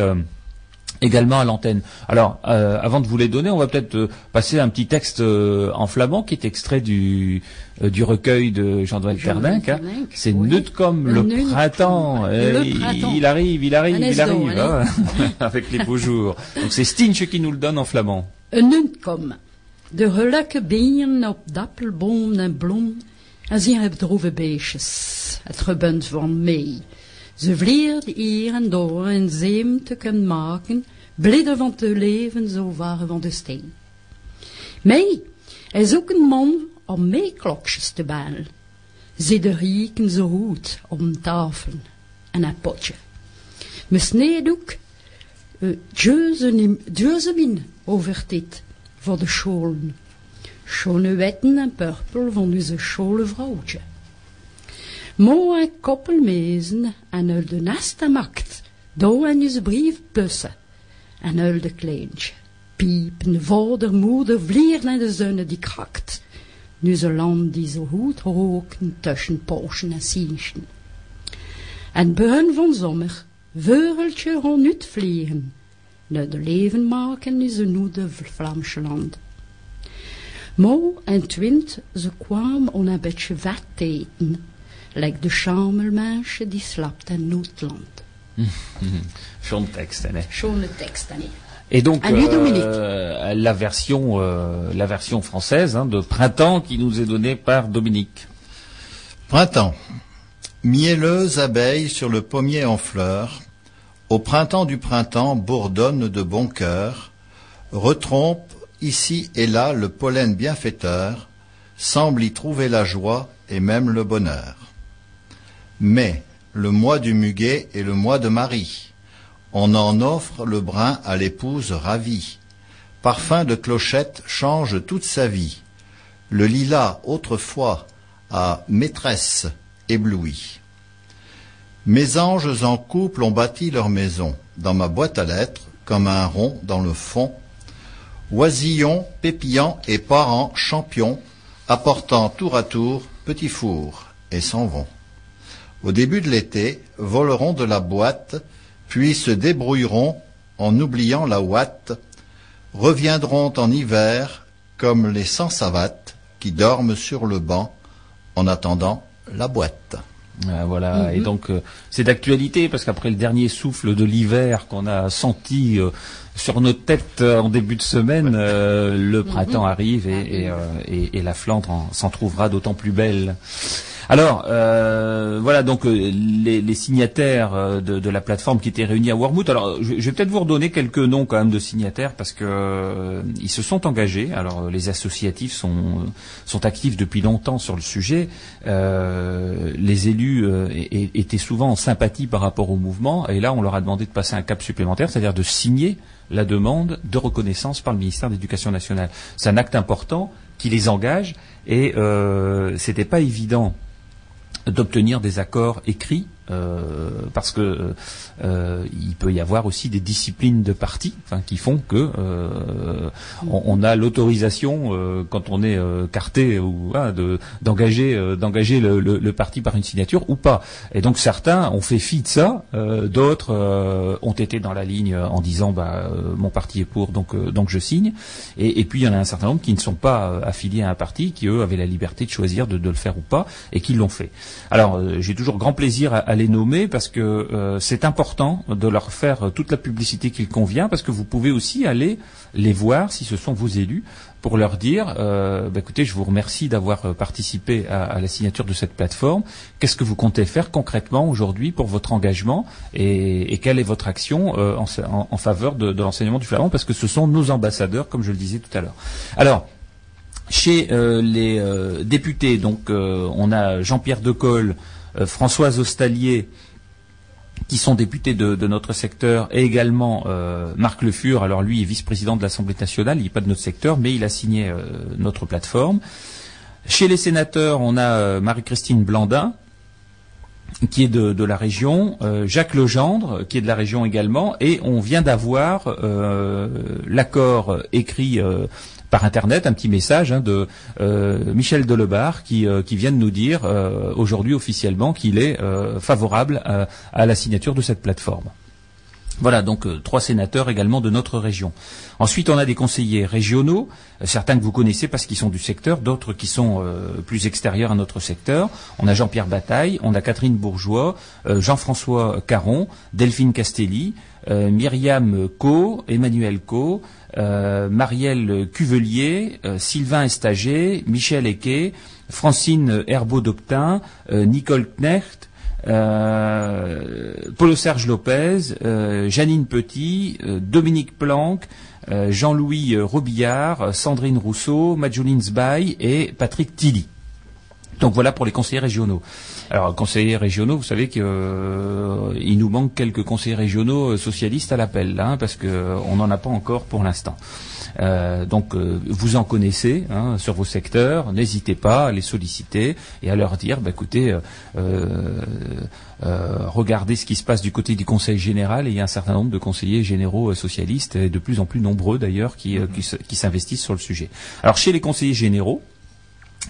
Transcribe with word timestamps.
Également 1.01 1.39
à 1.39 1.45
l'antenne. 1.45 1.81
Alors, 2.07 2.39
euh, 2.47 2.77
avant 2.81 2.99
de 2.99 3.07
vous 3.07 3.17
les 3.17 3.27
donner, 3.27 3.49
on 3.49 3.57
va 3.57 3.67
peut-être 3.67 3.95
euh, 3.95 4.09
passer 4.31 4.59
un 4.59 4.69
petit 4.69 4.87
texte 4.87 5.19
euh, 5.21 5.71
en 5.73 5.87
flamand 5.87 6.23
qui 6.23 6.33
est 6.33 6.45
extrait 6.45 6.81
du, 6.81 7.41
euh, 7.81 7.89
du 7.89 8.03
recueil 8.03 8.51
de 8.51 8.83
Jean-Noël 8.85 9.17
Terdinck. 9.17 9.69
hein. 9.69 9.79
C'est 10.13 10.31
oui. 10.33 10.63
Comme 10.73 11.07
le 11.07 11.21
Neut 11.23 11.35
comme 11.43 11.51
printemps. 11.51 12.25
le 12.27 12.61
Eh, 12.63 12.67
il, 12.67 12.79
printemps. 12.79 13.13
il 13.15 13.25
arrive, 13.25 13.63
il 13.63 13.75
arrive, 13.75 13.99
il 13.99 14.21
arrive. 14.21 14.59
hein, 14.59 14.83
avec 15.39 15.71
les 15.71 15.83
beaux 15.83 15.97
jours. 15.97 16.35
Donc 16.61 16.71
c'est 16.71 16.83
Stinch 16.83 17.25
qui 17.29 17.39
nous 17.39 17.51
le 17.51 17.57
donne 17.57 17.77
en 17.77 17.85
flamand. 17.85 18.27
Nuntkom. 18.51 19.33
De 19.91 20.11
gelukke 20.11 20.61
bieren 20.61 21.23
op 21.27 21.37
dappelboom 21.51 22.33
en 22.39 22.57
bloem. 22.57 22.97
En 23.49 23.59
ze 23.59 23.71
hebben 23.75 23.97
droeve 23.99 24.31
beestjes. 24.31 25.39
Het 25.43 25.61
gebund 25.61 26.05
van 26.05 26.41
mee. 26.43 26.81
Ze 27.39 27.57
vliert 27.57 28.05
hier 28.05 28.53
en 28.53 28.69
door 28.69 29.07
en 29.07 29.29
zeem 29.29 29.83
te 29.83 29.95
kunnen 29.95 30.27
maken. 30.27 30.85
Blidden 31.15 31.57
van 31.57 31.75
te 31.75 31.95
leven, 31.95 32.49
zo 32.49 32.73
waren 32.75 33.07
van 33.07 33.19
de 33.19 33.31
steen. 33.31 33.73
Mij 34.81 35.21
is 35.71 35.95
ook 35.95 36.09
een 36.09 36.21
man 36.21 36.55
om 36.85 37.09
meeklokjes 37.09 37.89
te 37.89 38.03
bellen. 38.03 38.47
Ze 39.17 39.39
de 39.39 39.55
rieken 39.55 40.09
zo 40.09 40.29
goed 40.29 40.79
om 40.87 41.21
tafel 41.21 41.73
en 42.31 42.43
een 42.43 42.59
potje. 42.59 42.93
Me 43.87 43.99
sneedoek 43.99 44.75
uh, 45.59 45.77
Djeuzemin 46.91 47.65
over 47.83 48.23
dit 48.27 48.63
voor 48.97 49.19
de 49.19 49.27
scholen. 49.27 49.95
Schone 50.65 51.15
wetten 51.15 51.57
en 51.57 51.75
purpel 51.75 52.31
van 52.31 52.53
onze 52.53 52.77
schole 52.77 53.25
vrouwtje. 53.25 53.79
Mooi 55.19 55.71
koppelmezen 55.79 56.93
en 57.09 57.31
uit 57.31 57.49
de 57.49 57.61
nesta 57.61 58.07
makt, 58.07 58.61
door 58.93 59.27
en 59.27 59.39
je 59.39 59.61
briefbussen 59.61 60.55
en 61.21 61.39
uit 61.39 61.63
de 61.63 61.73
kleintje. 61.73 62.33
Piepen, 62.75 63.43
vader, 63.43 63.93
moeder, 63.93 64.41
vlier 64.41 64.83
naar 64.83 64.97
de 64.97 65.11
zonne 65.11 65.45
die 65.45 65.59
krakt. 65.59 66.23
Nu 66.79 66.95
ze 66.95 67.13
land 67.13 67.53
die 67.53 67.67
zo 67.67 67.85
goed 67.85 68.19
roken 68.19 68.95
tussen 68.99 69.43
Porschen 69.43 69.91
en 69.91 70.01
Sienchen. 70.01 70.65
En 71.93 72.13
begin 72.13 72.53
van 72.53 72.73
zomer, 72.73 73.25
veureltje 73.55 74.33
rond 74.33 74.85
vliegen. 74.85 75.53
Naar 76.07 76.29
de 76.29 76.39
leven 76.39 76.87
maken 76.87 77.37
nu 77.37 77.47
ze 77.47 77.65
nu 77.65 77.89
de 77.89 78.09
Vlaamse 78.09 78.81
land. 78.81 79.17
Mo 80.55 81.01
en 81.03 81.27
twint, 81.27 81.79
ze 81.95 82.09
kwam 82.17 82.67
om 82.67 82.87
een 82.87 82.99
beetje 82.99 83.37
vet 83.37 83.63
te 83.73 83.85
eten. 83.85 84.43
Lijkt 84.93 85.21
de 85.21 85.29
schamelmeisje 85.29 86.47
die 86.47 86.61
slaapt 86.61 87.09
in 87.09 87.27
Noordland. 87.27 88.03
Hè. 89.49 90.23
Schone 90.29 90.69
tekst, 90.75 91.11
Annie. 91.11 91.29
Et 91.71 91.81
donc 91.81 92.05
euh, 92.05 93.33
la 93.35 93.53
version 93.53 94.19
euh, 94.19 94.73
la 94.73 94.85
version 94.85 95.21
française 95.21 95.75
hein, 95.75 95.85
de 95.85 96.01
printemps 96.01 96.61
qui 96.61 96.77
nous 96.77 96.99
est 96.99 97.05
donnée 97.05 97.35
par 97.35 97.67
Dominique. 97.67 98.27
Printemps. 99.27 99.75
Mielleuse 100.63 101.39
abeille 101.39 101.89
sur 101.89 102.09
le 102.09 102.21
pommier 102.21 102.65
en 102.65 102.77
fleurs, 102.77 103.41
au 104.09 104.19
printemps 104.19 104.65
du 104.65 104.77
printemps 104.77 105.35
bourdonne 105.35 106.09
de 106.09 106.21
bon 106.23 106.47
cœur, 106.47 107.11
retrompe 107.71 108.51
ici 108.81 109.29
et 109.35 109.47
là 109.47 109.71
le 109.71 109.89
pollen 109.89 110.35
bienfaiteur, 110.35 111.29
semble 111.77 112.23
y 112.23 112.33
trouver 112.33 112.67
la 112.67 112.83
joie 112.83 113.29
et 113.47 113.59
même 113.59 113.89
le 113.89 114.03
bonheur. 114.03 114.68
Mais 115.79 116.23
le 116.53 116.71
mois 116.71 116.99
du 116.99 117.13
muguet 117.13 117.69
est 117.73 117.83
le 117.83 117.93
mois 117.93 118.19
de 118.19 118.27
Marie. 118.27 118.91
On 119.53 119.75
en 119.75 120.01
offre 120.01 120.45
le 120.45 120.59
brin 120.59 120.99
à 121.05 121.15
l'épouse 121.15 121.71
ravie. 121.71 122.37
Parfum 123.01 123.45
de 123.45 123.55
clochette 123.55 124.21
change 124.25 124.85
toute 124.85 125.05
sa 125.05 125.27
vie. 125.27 125.61
Le 126.29 126.47
lilas, 126.47 126.99
autrefois, 127.05 127.87
à 128.29 128.65
maîtresse 128.67 129.47
éblouie. 129.87 130.59
Mes 131.85 132.17
anges 132.17 132.63
en 132.63 132.77
couple 132.77 133.23
ont 133.23 133.31
bâti 133.31 133.71
leur 133.71 133.89
maison, 133.89 134.35
dans 134.57 134.73
ma 134.73 134.89
boîte 134.89 135.17
à 135.17 135.23
lettres, 135.23 135.61
comme 135.85 136.07
un 136.07 136.25
rond 136.25 136.59
dans 136.63 136.81
le 136.81 136.93
fond. 136.93 137.33
Oisillons, 138.31 139.07
pépillants 139.21 139.79
et 139.87 139.97
parents 139.97 140.51
champions, 140.55 141.19
apportant 141.67 142.29
tour 142.29 142.55
à 142.57 142.63
tour 142.63 143.03
petits 143.25 143.47
fours, 143.47 144.07
et 144.29 144.41
s'en 144.41 144.65
vont. 144.67 144.85
Au 145.83 145.91
début 145.91 146.21
de 146.21 146.29
l'été, 146.29 146.81
voleront 146.97 147.53
de 147.53 147.63
la 147.63 147.79
boîte, 147.79 148.35
puis 148.87 149.13
se 149.15 149.31
débrouilleront 149.31 150.17
en 150.57 150.77
oubliant 150.79 151.25
la 151.25 151.41
ouate, 151.41 151.93
reviendront 152.73 153.53
en 153.57 153.71
hiver 153.71 154.45
comme 154.77 155.09
les 155.11 155.23
sans-savates 155.23 156.15
qui 156.39 156.51
dorment 156.51 156.95
sur 156.95 157.25
le 157.25 157.39
banc 157.39 157.73
en 158.35 158.47
attendant 158.47 159.03
la 159.35 159.47
boîte. 159.47 159.95
Ah, 160.47 160.63
voilà, 160.65 161.13
et 161.13 161.19
donc 161.19 161.49
euh, 161.49 161.59
c'est 161.89 162.05
d'actualité 162.05 162.69
parce 162.69 162.85
qu'après 162.85 163.09
le 163.09 163.17
dernier 163.17 163.49
souffle 163.49 163.93
de 163.93 164.05
l'hiver 164.05 164.67
qu'on 164.69 164.87
a 164.87 165.09
senti 165.09 165.77
euh, 165.79 165.89
sur 166.33 166.61
nos 166.61 166.71
têtes 166.71 167.19
euh, 167.19 167.39
en 167.41 167.49
début 167.49 167.75
de 167.75 167.81
semaine, 167.81 168.33
euh, 168.35 168.95
le 168.97 169.23
printemps 169.25 169.65
arrive 169.65 170.07
et, 170.07 170.43
et, 170.43 170.49
euh, 170.49 170.55
et- 170.87 171.17
et 171.17 171.21
la 171.21 171.33
Flandre 171.33 171.69
en- 171.71 171.89
s'en 171.91 172.09
trouvera 172.09 172.47
d'autant 172.47 172.73
plus 172.73 172.91
belle. 172.93 173.35
Alors, 174.11 174.45
euh, 174.47 175.39
voilà 175.39 175.61
donc 175.61 175.85
euh, 175.85 175.91
les, 175.93 176.73
signataires 176.73 177.53
euh, 177.53 177.79
de, 177.79 178.09
la 178.09 178.21
plateforme 178.21 178.59
qui 178.59 178.67
étaient 178.67 178.85
réunis 178.85 179.11
à 179.11 179.15
Wormwood. 179.15 179.47
Alors, 179.51 179.77
je, 179.83 179.93
vais 179.93 180.11
peut-être 180.11 180.29
vous 180.29 180.39
redonner 180.39 180.71
quelques 180.71 180.97
noms 180.97 181.27
quand 181.27 181.37
même 181.37 181.51
de 181.51 181.59
signataires 181.59 182.13
parce 182.13 182.31
que 182.31 183.21
ils 183.39 183.49
se 183.49 183.61
sont 183.61 183.85
engagés. 183.85 184.31
Alors, 184.33 184.71
les 184.71 184.89
associatifs 184.89 185.53
sont 185.53 186.05
sont 186.47 186.65
actifs 186.65 186.97
depuis 186.97 187.21
longtemps 187.21 187.59
sur 187.59 187.75
le 187.75 187.83
sujet. 187.83 188.29
Les 188.65 190.09
élus 190.09 190.47
étaient 191.13 191.37
souvent 191.37 191.69
en 191.69 191.75
sympathie 191.75 192.25
par 192.25 192.41
rapport 192.41 192.71
au 192.71 192.77
mouvement 192.77 193.27
et 193.27 193.39
là, 193.39 193.53
on 193.53 193.61
leur 193.61 193.75
a 193.75 193.81
demandé 193.81 194.05
de 194.05 194.11
passer 194.11 194.35
un 194.35 194.41
cap 194.41 194.63
supplémentaire, 194.63 195.11
c'est-à-dire 195.11 195.35
de 195.35 195.43
signer 195.43 195.97
la 196.31 196.45
demande 196.45 196.99
de 197.03 197.17
reconnaissance 197.19 197.81
par 197.81 197.93
le 197.93 197.99
ministère 197.99 198.29
de 198.29 198.33
l'Éducation 198.33 198.71
nationale. 198.71 199.09
C'est 199.37 199.49
un 199.49 199.57
acte 199.57 199.75
important 199.75 200.31
qui 200.57 200.69
les 200.69 200.89
engage 200.89 201.35
et 201.67 201.95
euh, 201.95 202.77
c'était 202.77 203.05
pas 203.05 203.19
évident 203.19 203.73
d'obtenir 204.69 205.21
des 205.21 205.39
accords 205.39 205.81
écrits 205.87 206.27
euh, 206.51 207.09
parce 207.33 207.51
que 207.51 207.93
euh, 208.43 208.85
il 208.93 209.15
peut 209.15 209.31
y 209.31 209.39
avoir 209.39 209.65
aussi 209.65 209.89
des 209.89 209.99
disciplines 209.99 210.63
de 210.63 210.73
parti 210.73 211.13
qui 211.45 211.57
font 211.57 211.77
que 211.87 212.09
euh, 212.17 213.09
on, 213.49 213.83
a 213.83 213.95
l'autorisation 213.95 214.91
quand 215.29 215.49
on 215.49 215.63
est 215.63 215.79
carté 216.11 216.59
ou 216.59 216.91
ah, 216.95 217.11
de 217.11 217.39
d'engager 217.61 218.35
d'engager 218.35 218.79
le, 218.79 219.31
parti 219.33 219.61
par 219.61 219.75
une 219.75 219.83
signature 219.83 220.29
ou 220.29 220.35
pas. 220.35 220.61
Et 220.93 221.01
donc 221.01 221.17
certains 221.17 221.69
ont 221.71 221.81
fait 221.81 221.99
fi 221.99 222.21
de 222.21 222.27
ça 222.27 222.63
d'autres 222.73 224.17
ont 224.21 224.33
été 224.33 224.59
dans 224.59 224.73
la 224.73 224.83
ligne 224.83 225.15
en 225.15 225.41
disant 225.41 225.71
bah 225.71 226.09
mon 226.35 226.49
parti 226.49 226.81
est 226.81 226.85
pour 226.85 227.11
donc 227.11 227.35
donc 227.51 227.69
je 227.69 227.79
signe. 227.79 228.13
Et, 228.57 228.83
puis 228.85 229.01
il 229.01 229.03
y 229.03 229.07
en 229.07 229.13
a 229.13 229.17
un 229.17 229.23
certain 229.23 229.47
nombre 229.47 229.61
qui 229.61 229.73
ne 229.73 229.79
sont 229.79 229.93
pas 229.93 230.39
affiliés 230.43 230.81
à 230.81 230.89
un 230.89 230.95
parti 230.95 231.31
qui 231.31 231.47
eux 231.47 231.61
avaient 231.61 231.77
la 231.77 231.85
liberté 231.85 232.25
de 232.25 232.31
choisir 232.31 232.67
de, 232.67 232.77
de 232.77 232.89
le 232.89 232.95
faire 232.95 233.17
ou 233.17 233.21
pas 233.21 233.45
et 233.71 233.81
qui 233.81 233.93
l'ont 233.93 234.09
fait. 234.09 234.31
Alors 234.71 234.99
j'ai 235.19 235.35
toujours 235.35 235.57
grand 235.57 235.73
plaisir 235.73 236.13
à, 236.13 236.17
à 236.17 236.35
les 236.39 236.47
nommer 236.47 236.87
parce 236.87 237.09
que 237.09 237.19
euh, 237.19 237.79
c'est 237.79 238.03
important 238.05 238.63
de 238.67 238.87
leur 238.87 239.11
faire 239.11 239.51
toute 239.53 239.69
la 239.71 239.77
publicité 239.77 240.31
qu'il 240.31 240.47
convient 240.47 240.89
parce 240.89 241.03
que 241.03 241.11
vous 241.11 241.25
pouvez 241.25 241.51
aussi 241.51 241.85
aller 241.85 242.17
les 242.55 242.73
voir 242.73 243.11
si 243.11 243.25
ce 243.25 243.35
sont 243.35 243.53
vos 243.53 243.67
élus 243.67 244.03
pour 244.41 244.57
leur 244.57 244.77
dire 244.77 245.15
euh, 245.19 245.69
bah, 245.69 245.81
écoutez 245.81 246.05
je 246.05 246.13
vous 246.13 246.23
remercie 246.23 246.69
d'avoir 246.69 247.05
euh, 247.05 247.13
participé 247.13 247.87
à, 247.87 248.19
la 248.19 248.27
signature 248.27 248.65
de 248.65 248.73
cette 248.73 248.93
plateforme. 248.93 249.43
Qu'est-ce 249.79 249.97
que 249.97 250.05
vous 250.05 250.15
comptez 250.15 250.45
faire 250.45 250.71
concrètement 250.71 251.29
aujourd'hui 251.29 251.71
pour 251.71 251.87
votre 251.87 252.13
engagement 252.13 252.65
et, 252.93 253.59
quelle 253.61 253.77
est 253.77 253.83
votre 253.83 254.07
action 254.07 254.53
en, 254.57 255.37
faveur 255.37 255.75
de, 255.75 255.91
de 255.91 256.01
l'enseignement 256.01 256.39
du 256.39 256.47
flamand? 256.47 256.69
Parce 256.69 256.85
que 256.85 256.93
ce 256.93 257.07
sont 257.07 257.27
nos 257.27 257.51
ambassadeurs 257.51 258.07
comme 258.07 258.23
je 258.23 258.31
le 258.31 258.37
disais 258.37 258.59
tout 258.59 258.75
à 258.77 258.79
l'heure. 258.81 258.95
Alors 259.35 259.67
chez 260.49 260.87
les 261.21 261.61
députés, 262.05 262.57
donc 262.57 262.89
on 262.89 263.51
a 263.51 263.81
Jean-Pierre 263.81 264.21
Decolle, 264.21 264.75
Françoise 265.25 265.79
Ostalier, 265.79 266.47
qui 267.67 267.77
sont 267.77 267.95
députés 267.95 268.33
de, 268.33 268.67
notre 268.67 268.93
secteur, 268.93 269.47
et 269.51 269.63
également 269.63 270.23
euh, 270.27 270.73
Marc 270.77 271.01
Le 271.01 271.11
Fur. 271.11 271.43
Alors 271.43 271.61
lui 271.61 271.81
est 271.81 271.85
vice-président 271.85 272.37
de 272.37 272.41
l'Assemblée 272.41 272.75
nationale, 272.79 273.17
il 273.17 273.23
n'est 273.23 273.29
pas 273.29 273.41
de 273.41 273.47
notre 273.47 273.61
secteur, 273.61 273.97
mais 273.97 274.13
il 274.13 274.23
a 274.23 274.29
signé 274.29 274.69
euh, 274.69 274.81
notre 275.17 275.45
plateforme. 275.45 275.99
Chez 276.87 277.07
les 277.07 277.17
sénateurs, 277.17 277.81
on 277.81 277.97
a 277.97 278.01
euh, 278.01 278.41
Marie-Christine 278.41 279.03
Blandin, 279.03 279.53
qui 280.89 281.03
est 281.03 281.07
de, 281.07 281.43
la 281.43 281.57
région, 281.57 282.17
euh, 282.21 282.47
Jacques 282.47 282.73
Legendre, 282.73 283.45
qui 283.47 283.57
est 283.57 283.61
de 283.61 283.67
la 283.67 283.75
région 283.75 284.05
également, 284.05 284.55
et 284.59 284.79
on 284.83 284.99
vient 284.99 285.21
d'avoir 285.21 285.83
euh, 285.87 286.67
l'accord 287.07 287.77
écrit 287.91 288.39
euh, 288.39 288.67
par 289.09 289.25
internet, 289.25 289.65
un 289.65 289.73
petit 289.73 289.89
message 289.89 290.31
hein, 290.31 290.39
de 290.39 290.67
Michel 291.53 291.85
Delebarre 291.85 292.43
qui, 292.43 292.67
vient 292.91 293.11
de 293.11 293.17
nous 293.17 293.31
dire 293.31 293.61
aujourd'hui 294.15 294.53
officiellement 294.53 295.13
qu'il 295.13 295.39
est 295.39 295.57
favorable 295.99 296.61
à 297.11 297.25
la 297.25 297.33
signature 297.33 297.73
de 297.73 297.81
cette 297.81 298.03
plateforme. 298.03 298.51
Voilà, 299.41 299.61
donc 299.61 299.87
euh, 299.87 299.99
trois 300.03 300.19
sénateurs 300.19 300.69
également 300.69 300.99
de 300.99 301.09
notre 301.09 301.39
région. 301.39 301.71
Ensuite, 302.19 302.49
on 302.49 302.57
a 302.57 302.65
des 302.65 302.75
conseillers 302.75 303.25
régionaux, 303.25 303.87
euh, 304.21 304.25
certains 304.25 304.57
que 304.57 304.63
vous 304.63 304.73
connaissez 304.73 305.07
parce 305.07 305.25
qu'ils 305.25 305.37
sont 305.37 305.49
du 305.49 305.59
secteur, 305.59 305.99
d'autres 305.99 306.33
qui 306.33 306.45
sont 306.45 306.83
euh, 306.83 307.21
plus 307.25 307.47
extérieurs 307.47 307.93
à 307.93 307.95
notre 307.95 308.19
secteur. 308.19 308.69
On 308.99 309.07
a 309.07 309.13
Jean-Pierre 309.13 309.47
Bataille, 309.47 309.97
on 310.03 310.13
a 310.13 310.21
Catherine 310.21 310.55
Bourgeois, 310.55 311.15
Jean-François 311.45 312.41
Caron, 312.45 312.87
Delphine 313.13 313.53
Castelli, 313.53 314.13
Myriam 314.49 315.47
Co, 315.57 316.03
Emmanuel 316.07 316.59
Co, 316.59 317.01
Marielle 317.37 318.69
Cuvelier, 318.73 319.59
Sylvain 319.77 320.23
Estager, 320.23 321.03
Michel 321.07 321.47
Eke, 321.47 321.93
Francine 322.29 323.03
Herbeau-Doctin, 323.07 324.01
euh, 324.31 324.45
Nicole 324.45 324.87
Knecht, 324.97 325.48
Paulo 325.83 327.75
Serge 327.75 328.05
Lopez, 328.07 328.75
euh, 328.83 329.29
Janine 329.29 329.65
Petit, 329.65 330.37
euh, 330.43 330.59
Dominique 330.59 331.17
Planck, 331.17 331.67
euh, 332.11 332.31
Jean-Louis 332.31 332.95
euh, 332.95 333.03
Robillard, 333.03 333.81
euh, 333.81 333.91
Sandrine 333.91 334.37
Rousseau, 334.37 334.95
Majoline 334.95 335.41
Zbaï 335.41 335.95
et 335.99 336.33
Patrick 336.37 336.75
Tilly. 336.75 337.07
Donc 337.99 338.13
voilà 338.13 338.31
pour 338.31 338.45
les 338.45 338.51
conseillers 338.51 338.79
régionaux. 338.79 339.21
Alors 339.69 339.93
conseillers 339.93 340.37
régionaux, 340.37 340.77
vous 340.77 340.83
savez 340.83 341.09
qu'il 341.09 341.21
nous 341.23 342.69
manque 342.69 342.95
quelques 342.95 343.23
conseillers 343.23 343.55
régionaux 343.55 344.11
euh, 344.11 344.17
socialistes 344.17 344.71
à 344.71 344.77
l'appel, 344.77 345.19
hein, 345.19 345.37
parce 345.37 345.55
qu'on 345.55 346.15
n'en 346.15 346.31
a 346.31 346.37
pas 346.37 346.49
encore 346.49 346.83
pour 346.83 347.03
l'instant. 347.03 347.35
Euh, 347.99 348.45
donc 348.45 348.75
euh, 348.75 348.99
vous 349.07 349.35
en 349.35 349.43
connaissez 349.43 350.05
hein, 350.11 350.37
sur 350.37 350.53
vos 350.53 350.65
secteurs, 350.65 351.33
n'hésitez 351.33 351.75
pas 351.75 352.07
à 352.07 352.11
les 352.11 352.21
solliciter 352.21 352.95
et 353.23 353.31
à 353.31 353.35
leur 353.35 353.57
dire, 353.57 353.81
bah, 353.81 353.89
écoutez, 353.89 354.31
euh, 354.31 354.39
euh, 354.77 355.41
euh, 356.25 356.57
regardez 356.67 357.15
ce 357.15 357.25
qui 357.25 357.35
se 357.35 357.43
passe 357.43 357.61
du 357.61 357.71
côté 357.71 357.95
du 357.95 358.05
Conseil 358.05 358.37
général 358.37 358.87
et 358.87 358.91
il 358.91 358.95
y 358.95 358.99
a 358.99 359.03
un 359.03 359.07
certain 359.07 359.33
nombre 359.33 359.49
de 359.51 359.57
conseillers 359.57 360.03
généraux 360.03 360.53
socialistes 360.53 361.15
et 361.15 361.29
de 361.29 361.39
plus 361.39 361.59
en 361.59 361.65
plus 361.65 361.79
nombreux 361.79 362.19
d'ailleurs 362.19 362.55
qui, 362.57 362.77
qui 362.93 363.01
se- 363.01 363.15
qui 363.15 363.35
s'investissent 363.35 363.83
sur 363.83 363.93
le 363.93 363.99
sujet. 363.99 364.29
Alors 364.63 364.77
chez 364.77 364.91
les 364.91 364.99
conseillers 365.01 365.33
généraux, 365.33 365.81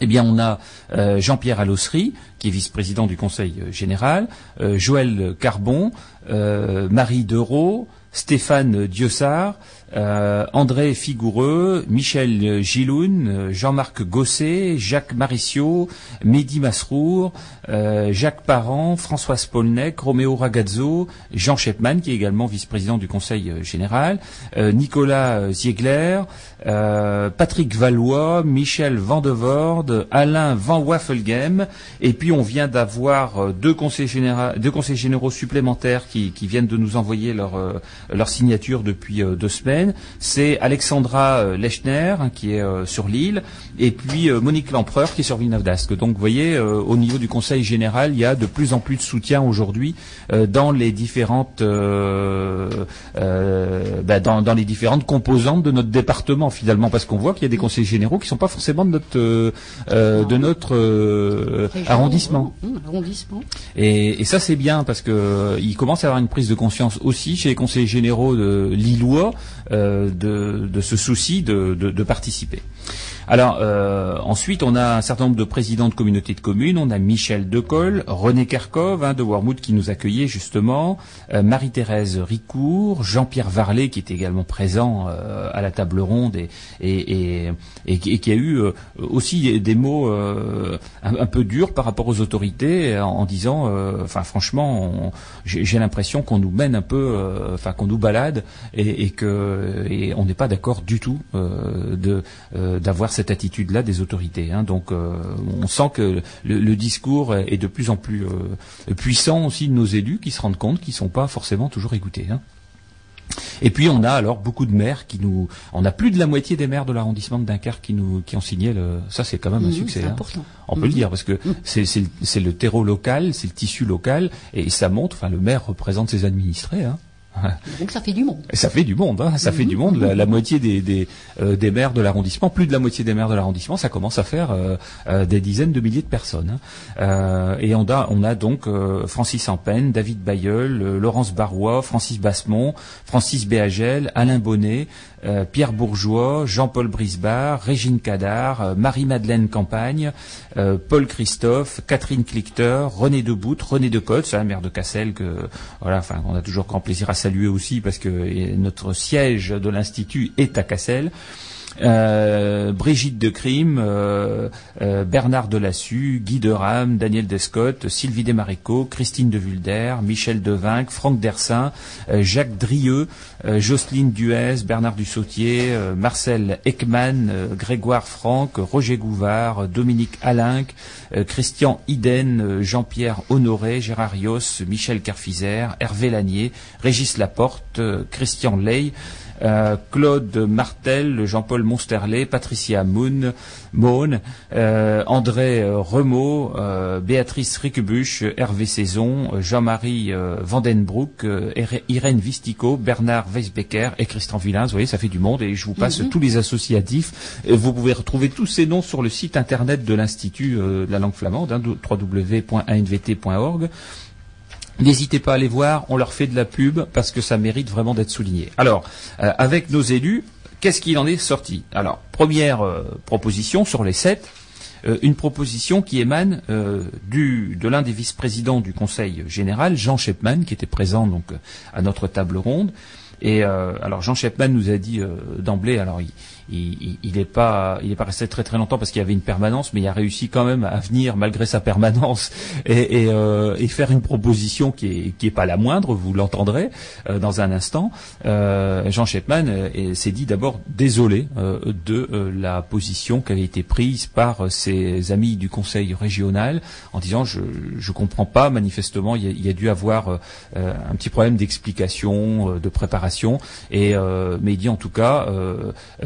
eh 0.02 0.08
bien, 0.08 0.24
on 0.24 0.40
a 0.40 0.60
euh, 0.94 1.20
Jean-Pierre 1.20 1.60
Allossery, 1.60 2.14
qui 2.38 2.48
est 2.48 2.52
vice-président 2.52 3.08
du 3.08 3.18
Conseil 3.18 3.56
général, 3.72 4.28
euh, 4.62 4.78
Joël 4.78 5.36
Carbon, 5.40 5.92
Marie 6.30 7.26
Dereau, 7.26 7.88
Stéphane 8.12 8.86
Diossard, 8.88 9.56
euh, 9.96 10.46
André 10.54 10.94
Figoureux, 10.94 11.86
Michel 11.90 12.62
Giloun, 12.62 13.52
Jean-Marc 13.52 14.04
Gosset, 14.04 14.78
Jacques 14.78 15.14
Maricio, 15.14 15.88
Mehdi 16.24 16.60
Masrour, 16.60 17.34
euh, 17.70 18.12
Jacques 18.12 18.44
Parent, 18.44 18.98
François 18.98 19.38
Spolnek, 19.38 20.00
Roméo 20.00 20.36
Ragazzo, 20.36 21.08
Jean 21.34 21.56
Shepman, 21.56 22.02
qui 22.02 22.12
est 22.12 22.16
également 22.16 22.46
vice-président 22.46 22.98
du 22.98 23.08
Conseil 23.08 23.50
euh, 23.50 23.64
général, 23.64 24.20
Nicolas 24.58 25.52
Ziegler, 25.52 26.22
Patrick 26.64 27.76
Valois, 27.76 28.44
Michel 28.44 28.98
Vandevorde, 28.98 30.08
Alain 30.12 30.56
Van 30.56 30.80
Waffelgem, 30.80 31.68
et 32.02 32.14
puis 32.14 32.32
on 32.32 32.42
vient 32.42 32.68
d'avoir 32.68 33.54
deux 33.54 33.70
deux 33.70 34.72
conseils 34.72 34.98
généraux 34.98 35.32
supplémentaires 35.32 36.08
qui, 36.08 36.34
viennent 36.42 36.68
de 36.68 36.78
nous 36.78 36.98
envoyer 36.98 37.34
leur, 37.34 37.80
signature 38.28 38.82
depuis 38.82 39.24
deux 39.24 39.48
semaines. 39.48 39.79
C'est 40.20 40.60
Alexandra 40.60 41.40
euh, 41.40 41.58
Lechner, 41.58 42.16
hein, 42.20 42.30
qui 42.34 42.54
est 42.54 42.62
euh, 42.62 42.86
sur 42.86 43.08
l'île, 43.08 43.44
et 43.80 43.92
puis 43.92 44.30
euh, 44.30 44.40
Monique 44.42 44.72
Lempereur, 44.72 45.14
qui 45.14 45.22
est 45.22 45.24
sur 45.24 45.38
Villeneuve 45.38 45.64
d'Ascq. 45.64 45.94
Donc 45.96 46.14
vous 46.14 46.20
voyez, 46.20 46.56
euh, 46.56 46.76
au 46.76 46.98
niveau 46.98 47.18
du 47.18 47.28
Conseil 47.28 47.64
général, 47.64 48.12
il 48.14 48.20
y 48.20 48.26
a 48.26 48.36
de 48.36 48.46
plus 48.46 48.74
en 48.74 48.80
plus 48.80 48.98
de 48.98 49.02
soutien 49.02 49.42
aujourd'hui 49.42 49.96
euh, 50.34 50.46
dans 50.46 50.72
les 50.72 50.92
différentes 50.92 51.62
euh, 51.62 52.70
euh, 53.18 54.02
bah, 54.04 54.20
dans, 54.20 54.42
dans 54.42 54.54
les 54.54 54.66
différentes 54.66 55.06
composantes 55.06 55.64
de 55.64 55.72
notre 55.72 55.90
département 55.90 56.50
finalement, 56.50 56.90
parce 56.90 57.06
qu'on 57.06 57.18
voit 57.18 57.34
qu'il 57.34 57.44
y 57.44 57.46
a 57.46 57.50
des 57.50 57.58
conseils 57.58 57.86
généraux 57.86 58.20
qui 58.20 58.28
sont 58.28 58.38
pas 58.38 58.48
forcément 58.48 58.86
de 58.86 58.92
notre 58.92 59.54
de 59.90 60.38
notre 60.38 60.76
euh, 60.76 61.70
Région, 61.74 61.92
arrondissement. 61.92 62.54
Et, 63.76 64.22
et 64.22 64.26
ça 64.26 64.40
c'est 64.40 64.56
bien 64.56 64.84
parce 64.84 65.02
que 65.02 65.12
euh, 65.12 65.60
il 65.60 65.76
commence 65.76 66.04
à 66.04 66.08
y 66.08 66.10
avoir 66.10 66.20
une 66.20 66.28
prise 66.28 66.50
de 66.50 66.56
conscience 66.56 67.00
aussi 67.02 67.36
chez 67.38 67.50
les 67.50 67.56
conseillers 67.56 67.88
généraux 67.88 68.36
de 68.36 68.70
Lillois 68.74 69.32
euh, 69.72 70.10
de, 70.10 70.68
de 70.68 70.82
ce 70.82 70.96
souci 70.98 71.42
de, 71.44 71.76
de, 71.76 71.92
de 71.92 72.04
participer. 72.04 72.62
Alors 73.32 73.60
euh, 73.62 74.18
ensuite 74.24 74.64
on 74.64 74.74
a 74.76 74.98
un 74.98 75.02
certain 75.02 75.26
nombre 75.26 75.36
de 75.36 75.44
présidents 75.44 75.88
de 75.88 75.94
communautés 75.94 76.34
de 76.34 76.42
communes. 76.42 76.80
On 76.80 76.90
a 76.90 76.98
Michel 76.98 77.48
Decolle, 77.48 78.04
René 78.08 78.48
Kerkov 78.48 79.04
hein, 79.04 79.14
de 79.14 79.22
Wormwood 79.22 79.62
qui 79.62 79.74
nous 79.74 79.92
accueillait 79.92 80.26
justement, 80.26 80.98
euh, 81.32 81.44
Marie-Thérèse 81.44 82.18
Ricourt, 82.18 83.04
Jean-Pierre 83.04 83.52
Varlet 83.52 83.90
qui 83.90 84.00
était 84.00 84.16
également 84.16 84.44
présent 84.44 85.06
euh, 85.10 85.48
à 85.54 85.62
la 85.62 85.70
table 85.70 86.00
ronde 86.00 86.38
et, 86.82 87.52
qui 87.86 88.32
a 88.32 88.36
eu 88.36 88.64
aussi 88.98 89.60
des 89.62 89.76
mots 89.76 90.12
un, 91.04 91.26
peu 91.28 91.44
durs 91.44 91.76
par 91.76 91.86
rapport 91.86 92.08
aux 92.08 92.22
autorités 92.22 93.00
en, 93.00 93.26
disant, 93.26 93.72
enfin 94.02 94.24
franchement, 94.24 95.12
j'ai 95.46 95.78
l'impression 95.78 96.24
qu'on 96.24 96.40
nous 96.40 96.52
mène 96.52 96.76
un 96.76 96.82
peu, 96.82 97.16
enfin 97.54 97.74
qu'on 97.74 97.86
nous 97.86 97.98
balade 97.98 98.44
et, 98.74 99.04
et 99.04 99.10
que 99.12 100.14
on 100.16 100.26
n'est 100.26 100.34
pas 100.34 100.48
d'accord 100.48 100.82
du 100.82 101.00
tout 101.00 101.20
de 101.34 102.24
d'avoir 102.54 103.12
cette 103.20 103.32
attitude-là 103.32 103.84
des 103.84 104.00
autorités. 104.00 104.52
hein. 104.54 104.64
Donc 104.64 104.92
euh, 104.94 105.22
on 105.62 105.68
sent 105.68 105.90
que 105.94 106.22
le, 106.46 106.60
le 106.60 106.76
discours 106.78 107.36
est 107.36 107.58
de 107.58 107.68
plus 107.68 107.90
en 107.90 107.98
plus 107.98 108.24
euh, 108.26 108.94
puissant 108.96 109.46
aussi 109.46 109.68
de 109.68 109.74
nos 109.74 109.86
élus 109.86 110.20
qui 110.24 110.32
se 110.32 110.42
rendent 110.42 110.58
compte 110.58 110.80
qu'ils 110.80 110.94
sont 110.94 111.10
pas 111.10 111.28
forcément 111.28 111.68
toujours 111.68 111.94
écoutés. 111.94 112.28
hein. 112.32 112.40
Et 113.62 113.70
puis 113.72 113.90
on 113.90 114.04
a 114.04 114.12
alors 114.12 114.38
beaucoup 114.40 114.66
de 114.66 114.74
maires 114.74 115.06
qui 115.06 115.20
nous, 115.20 115.50
on 115.74 115.84
a 115.86 115.92
plus 115.92 116.12
de 116.12 116.18
la 116.18 116.28
moitié 116.28 116.56
des 116.58 116.66
maires 116.68 116.86
de 116.86 116.94
l'arrondissement 116.94 117.38
de 117.40 117.46
Dunkerque 117.46 117.82
qui 117.84 117.94
nous, 117.94 118.22
qui 118.26 118.36
ont 118.38 118.42
signé 118.42 118.72
le. 118.74 119.00
Ça 119.10 119.24
c'est 119.26 119.38
quand 119.38 119.52
même 119.52 119.66
un 119.66 119.68
Mhm, 119.68 119.74
succès. 119.74 120.00
c'est 120.02 120.08
hein. 120.08 120.12
important. 120.12 120.46
On 120.70 120.76
peut 120.76 120.82
le 120.84 120.88
Mhm. 120.88 120.94
dire 120.94 121.10
parce 121.10 121.24
que 121.24 121.38
c'est 121.64 121.86
c'est 121.86 122.00
le, 122.02 122.08
c'est 122.24 122.40
le 122.40 122.54
terreau 122.54 122.84
local, 122.86 123.34
c'est 123.34 123.48
le 123.48 123.54
tissu 123.54 123.84
local 123.86 124.32
et 124.54 124.70
ça 124.70 124.88
montre. 124.88 125.18
Enfin, 125.18 125.30
le 125.30 125.40
maire 125.40 125.66
représente 125.66 126.10
ses 126.10 126.24
administrés. 126.26 126.86
Hein. 126.86 126.98
Donc 127.80 127.92
ça 127.92 128.02
fait 128.02 128.14
du 128.14 128.24
monde. 128.24 128.40
Ça 128.54 128.70
fait 128.70 128.84
du 128.84 128.96
monde, 128.96 129.22
hein, 129.22 129.38
ça 129.38 129.52
fait 129.52 129.66
du 129.66 129.78
monde. 129.78 129.98
La, 129.98 130.26
moitié 130.26 130.60
des, 130.60 130.82
des, 130.82 131.08
euh, 131.42 131.56
des 131.56 131.72
maires 131.72 131.92
de 131.94 132.02
l'arrondissement, 132.02 132.50
plus 132.50 132.68
de 132.68 132.72
la 132.72 132.80
moitié 132.80 133.04
des 133.04 133.14
maires 133.14 133.30
de 133.30 133.36
l'arrondissement, 133.36 133.78
ça 133.78 133.90
commence 133.90 134.18
à 134.20 134.24
faire 134.24 134.52
euh, 134.52 134.78
euh, 135.08 135.26
des 135.26 135.42
dizaines 135.42 135.72
de 135.72 135.80
milliers 135.80 136.02
de 136.02 136.08
personnes. 136.08 136.52
hein. 136.52 136.60
Euh, 137.00 137.58
et 137.60 137.76
on 137.76 137.86
a, 137.90 138.08
on 138.10 138.24
a 138.24 138.36
donc 138.36 138.68
euh, 138.68 139.08
Francis 139.08 139.48
Ampen, 139.50 139.92
David 139.92 140.20
Bayeul, 140.24 140.98
Laurence 140.98 141.34
Barrois, 141.34 141.82
Francis 141.82 142.20
Bassemont, 142.20 142.74
Francis 143.06 143.48
Béagel, 143.48 144.12
Alain 144.16 144.40
Bonnet, 144.40 144.88
euh, 145.26 145.46
Pierre 145.46 145.74
Bourgeois, 145.74 146.46
Jean-Paul 146.46 146.88
Brisbard, 146.88 147.62
Régine 147.62 148.00
Cadar, 148.00 148.62
euh, 148.62 148.76
Marie-Madeleine 148.76 149.50
Campagne, 149.50 150.12
euh, 150.58 150.78
Paul 150.78 151.08
Christophe, 151.08 151.82
Catherine 151.88 152.24
Clichter, 152.24 152.88
René 152.90 153.22
Debout, 153.22 153.58
René 153.62 153.90
Decotte, 153.90 154.26
c'est 154.26 154.38
un 154.38 154.44
maire 154.44 154.62
de 154.62 154.70
Cassel 154.70 155.14
que 155.14 155.50
voilà, 155.82 155.98
enfin 155.98 156.24
on 156.26 156.36
a 156.36 156.42
toujours 156.42 156.66
grand 156.66 156.80
plaisir 156.80 157.10
à 157.10 157.14
saluer 157.14 157.48
aussi 157.48 157.82
parce 157.82 157.98
que 157.98 158.56
notre 158.56 158.94
siège 158.94 159.50
de 159.50 159.70
l'institut 159.70 160.32
est 160.38 160.58
à 160.58 160.64
Cassel. 160.64 161.12
Euh, 161.82 162.72
Brigitte 162.74 163.18
de 163.18 163.30
Crime, 163.30 163.80
euh, 163.82 164.50
euh, 164.82 165.04
Bernard 165.06 165.48
Delassus, 165.48 166.22
Guy 166.24 166.40
de 166.40 166.52
Ram, 166.52 166.98
Daniel 166.98 167.28
Descotte, 167.28 167.88
Sylvie 167.88 168.24
Desmaréco, 168.24 168.86
Christine 168.86 169.30
de 169.30 169.38
Vulder, 169.38 169.96
Michel 170.04 170.42
Devinck, 170.42 170.90
Franck 170.90 171.20
Dersin, 171.20 171.72
Jacques 172.22 172.58
Drieux, 172.58 173.08
Jocelyne 173.58 174.12
Duez, 174.12 174.64
Bernard 174.66 174.96
Dussautier, 174.96 175.78
Marcel 175.96 176.60
Ekman, 176.66 177.32
Grégoire 177.58 178.08
Franck, 178.08 178.58
Roger 178.58 178.98
Gouvard, 178.98 179.68
Dominique 179.68 180.18
Alinck, 180.22 180.74
Christian 181.28 181.82
Iden, 181.88 182.62
Jean-Pierre 182.62 183.22
Honoré, 183.30 183.82
Gérard 183.82 184.12
Rios, 184.12 184.62
Michel 184.68 185.02
Carfizer, 185.02 185.76
Hervé 185.80 186.10
Lanier, 186.10 186.52
Régis 186.82 187.18
Laporte, 187.18 187.82
Christian 188.12 188.58
Ley, 188.58 188.92
euh, 189.42 189.76
Claude 189.92 190.36
Martel, 190.38 191.26
Jean-Paul 191.26 191.64
Monsterlet, 191.64 192.26
Patricia 192.26 192.84
Moon, 192.84 193.34
Mohn, 193.74 194.20
euh, 194.54 195.04
André 195.08 195.62
euh, 195.62 195.78
Remaud, 195.78 196.54
euh, 196.58 197.00
Béatrice 197.00 197.58
Riquebuche, 197.58 198.24
Hervé 198.38 198.66
Saison, 198.66 199.32
Jean-Marie 199.40 200.12
Vandenbroek, 200.42 201.26
Irène 201.88 202.20
Vistico, 202.20 202.78
Bernard 202.78 203.28
Weisbecker 203.34 203.92
et 203.98 204.06
Christian 204.06 204.38
Villain. 204.38 204.66
Vous 204.66 204.72
voyez, 204.72 204.86
ça 204.86 204.98
fait 204.98 205.08
du 205.08 205.20
monde 205.20 205.42
et 205.42 205.56
je 205.56 205.66
vous 205.66 205.74
passe 205.74 206.02
tous 206.10 206.20
les 206.20 206.38
associatifs. 206.38 207.42
Et 207.46 207.56
vous 207.56 207.74
pouvez 207.74 207.94
retrouver 207.94 208.30
tous 208.30 208.46
ces 208.46 208.66
noms 208.66 208.82
sur 208.82 209.02
le 209.02 209.10
site 209.10 209.38
internet 209.38 209.86
de 209.86 209.94
l'Institut 209.94 210.56
de 210.56 210.88
la 210.90 211.00
langue 211.00 211.14
flamande, 211.14 211.52
hein, 211.52 211.62
www.anvt.org. 211.90 213.70
N'hésitez 214.80 215.20
pas 215.20 215.34
à 215.34 215.38
les 215.38 215.50
voir, 215.50 215.86
on 215.90 215.98
leur 215.98 216.14
fait 216.14 216.28
de 216.28 216.36
la 216.36 216.46
pub 216.46 216.82
parce 216.94 217.12
que 217.12 217.20
ça 217.20 217.38
mérite 217.38 217.70
vraiment 217.70 217.94
d'être 217.94 218.10
souligné. 218.10 218.50
Alors, 218.58 218.84
euh, 219.20 219.32
avec 219.38 219.70
nos 219.70 219.82
élus, 219.82 220.24
qu'est-ce 220.62 220.80
qu'il 220.80 220.98
en 220.98 221.06
est 221.06 221.18
sorti? 221.18 221.64
Alors, 221.74 222.00
première 222.14 222.62
euh, 222.62 222.84
proposition 223.06 223.66
sur 223.66 223.84
les 223.84 223.92
sept, 223.92 224.30
euh, 224.86 224.98
une 225.02 225.16
proposition 225.16 225.82
qui 225.82 226.00
émane 226.00 226.42
de 226.48 227.68
l'un 227.68 227.82
des 227.82 227.92
vice-présidents 227.92 228.62
du 228.62 228.74
Conseil 228.74 229.26
général, 229.28 229.76
Jean 229.76 229.98
Shepman, 229.98 230.46
qui 230.46 230.54
était 230.54 230.66
présent 230.66 231.08
donc 231.08 231.26
à 231.74 231.82
notre 231.82 232.08
table 232.08 232.38
ronde. 232.38 232.72
Et 233.22 233.44
alors 233.44 234.02
Jean 234.02 234.16
Shepman 234.16 234.48
nous 234.48 234.70
a 234.70 234.78
dit 234.78 235.02
d'emblée, 235.38 235.78
alors 235.78 236.00
il 236.52 237.12
n'est 237.16 237.26
pas, 237.26 237.80
il 237.84 237.92
est 237.92 237.96
pas 237.96 238.06
resté 238.06 238.28
très 238.28 238.44
très 238.44 238.58
longtemps 238.58 238.78
parce 238.78 238.92
qu'il 238.92 239.00
y 239.00 239.04
avait 239.04 239.14
une 239.14 239.22
permanence, 239.22 239.74
mais 239.74 239.82
il 239.82 239.88
a 239.88 239.94
réussi 239.94 240.30
quand 240.30 240.46
même 240.46 240.64
à 240.64 240.80
venir 240.80 241.16
malgré 241.16 241.46
sa 241.46 241.60
permanence 241.60 242.32
euh, 242.70 243.56
et 243.58 243.68
faire 243.68 243.92
une 243.92 244.02
proposition 244.02 244.72
qui 244.72 244.88
est 244.88 245.14
qui 245.18 245.28
est 245.28 245.32
pas 245.32 245.46
la 245.46 245.58
moindre. 245.58 245.94
Vous 245.94 246.14
l'entendrez 246.14 246.70
euh, 247.10 247.20
dans 247.20 247.42
un 247.42 247.52
instant. 247.52 247.92
Euh, 248.26 248.90
Jean 248.90 249.06
Shepman 249.06 249.70
s'est 249.94 250.12
dit 250.12 250.26
d'abord 250.26 250.60
désolé 250.68 251.28
de 251.36 252.32
la 252.36 252.62
position 252.62 253.22
qui 253.22 253.32
avait 253.32 253.44
été 253.44 253.64
prise 253.64 254.08
par 254.08 254.52
ses 254.52 255.12
amis 255.12 255.36
du 255.36 255.50
Conseil 255.50 255.94
régional 255.94 256.62
en 256.94 257.00
disant 257.00 257.26
je 257.26 257.42
je 257.78 257.92
comprends 257.92 258.26
pas 258.26 258.50
manifestement 258.50 259.16
il 259.16 259.24
y 259.24 259.28
a, 259.28 259.32
il 259.32 259.46
y 259.46 259.54
dû 259.54 259.70
avoir 259.70 260.20
un 260.56 260.96
petit 260.96 261.10
problème 261.10 261.36
d'explication, 261.36 262.58
de 262.58 262.70
préparation 262.70 263.40
et 263.72 263.96
mais 264.42 264.54
il 264.54 264.58
dit 264.58 264.70
en 264.70 264.76
tout 264.76 264.90
cas 264.90 265.28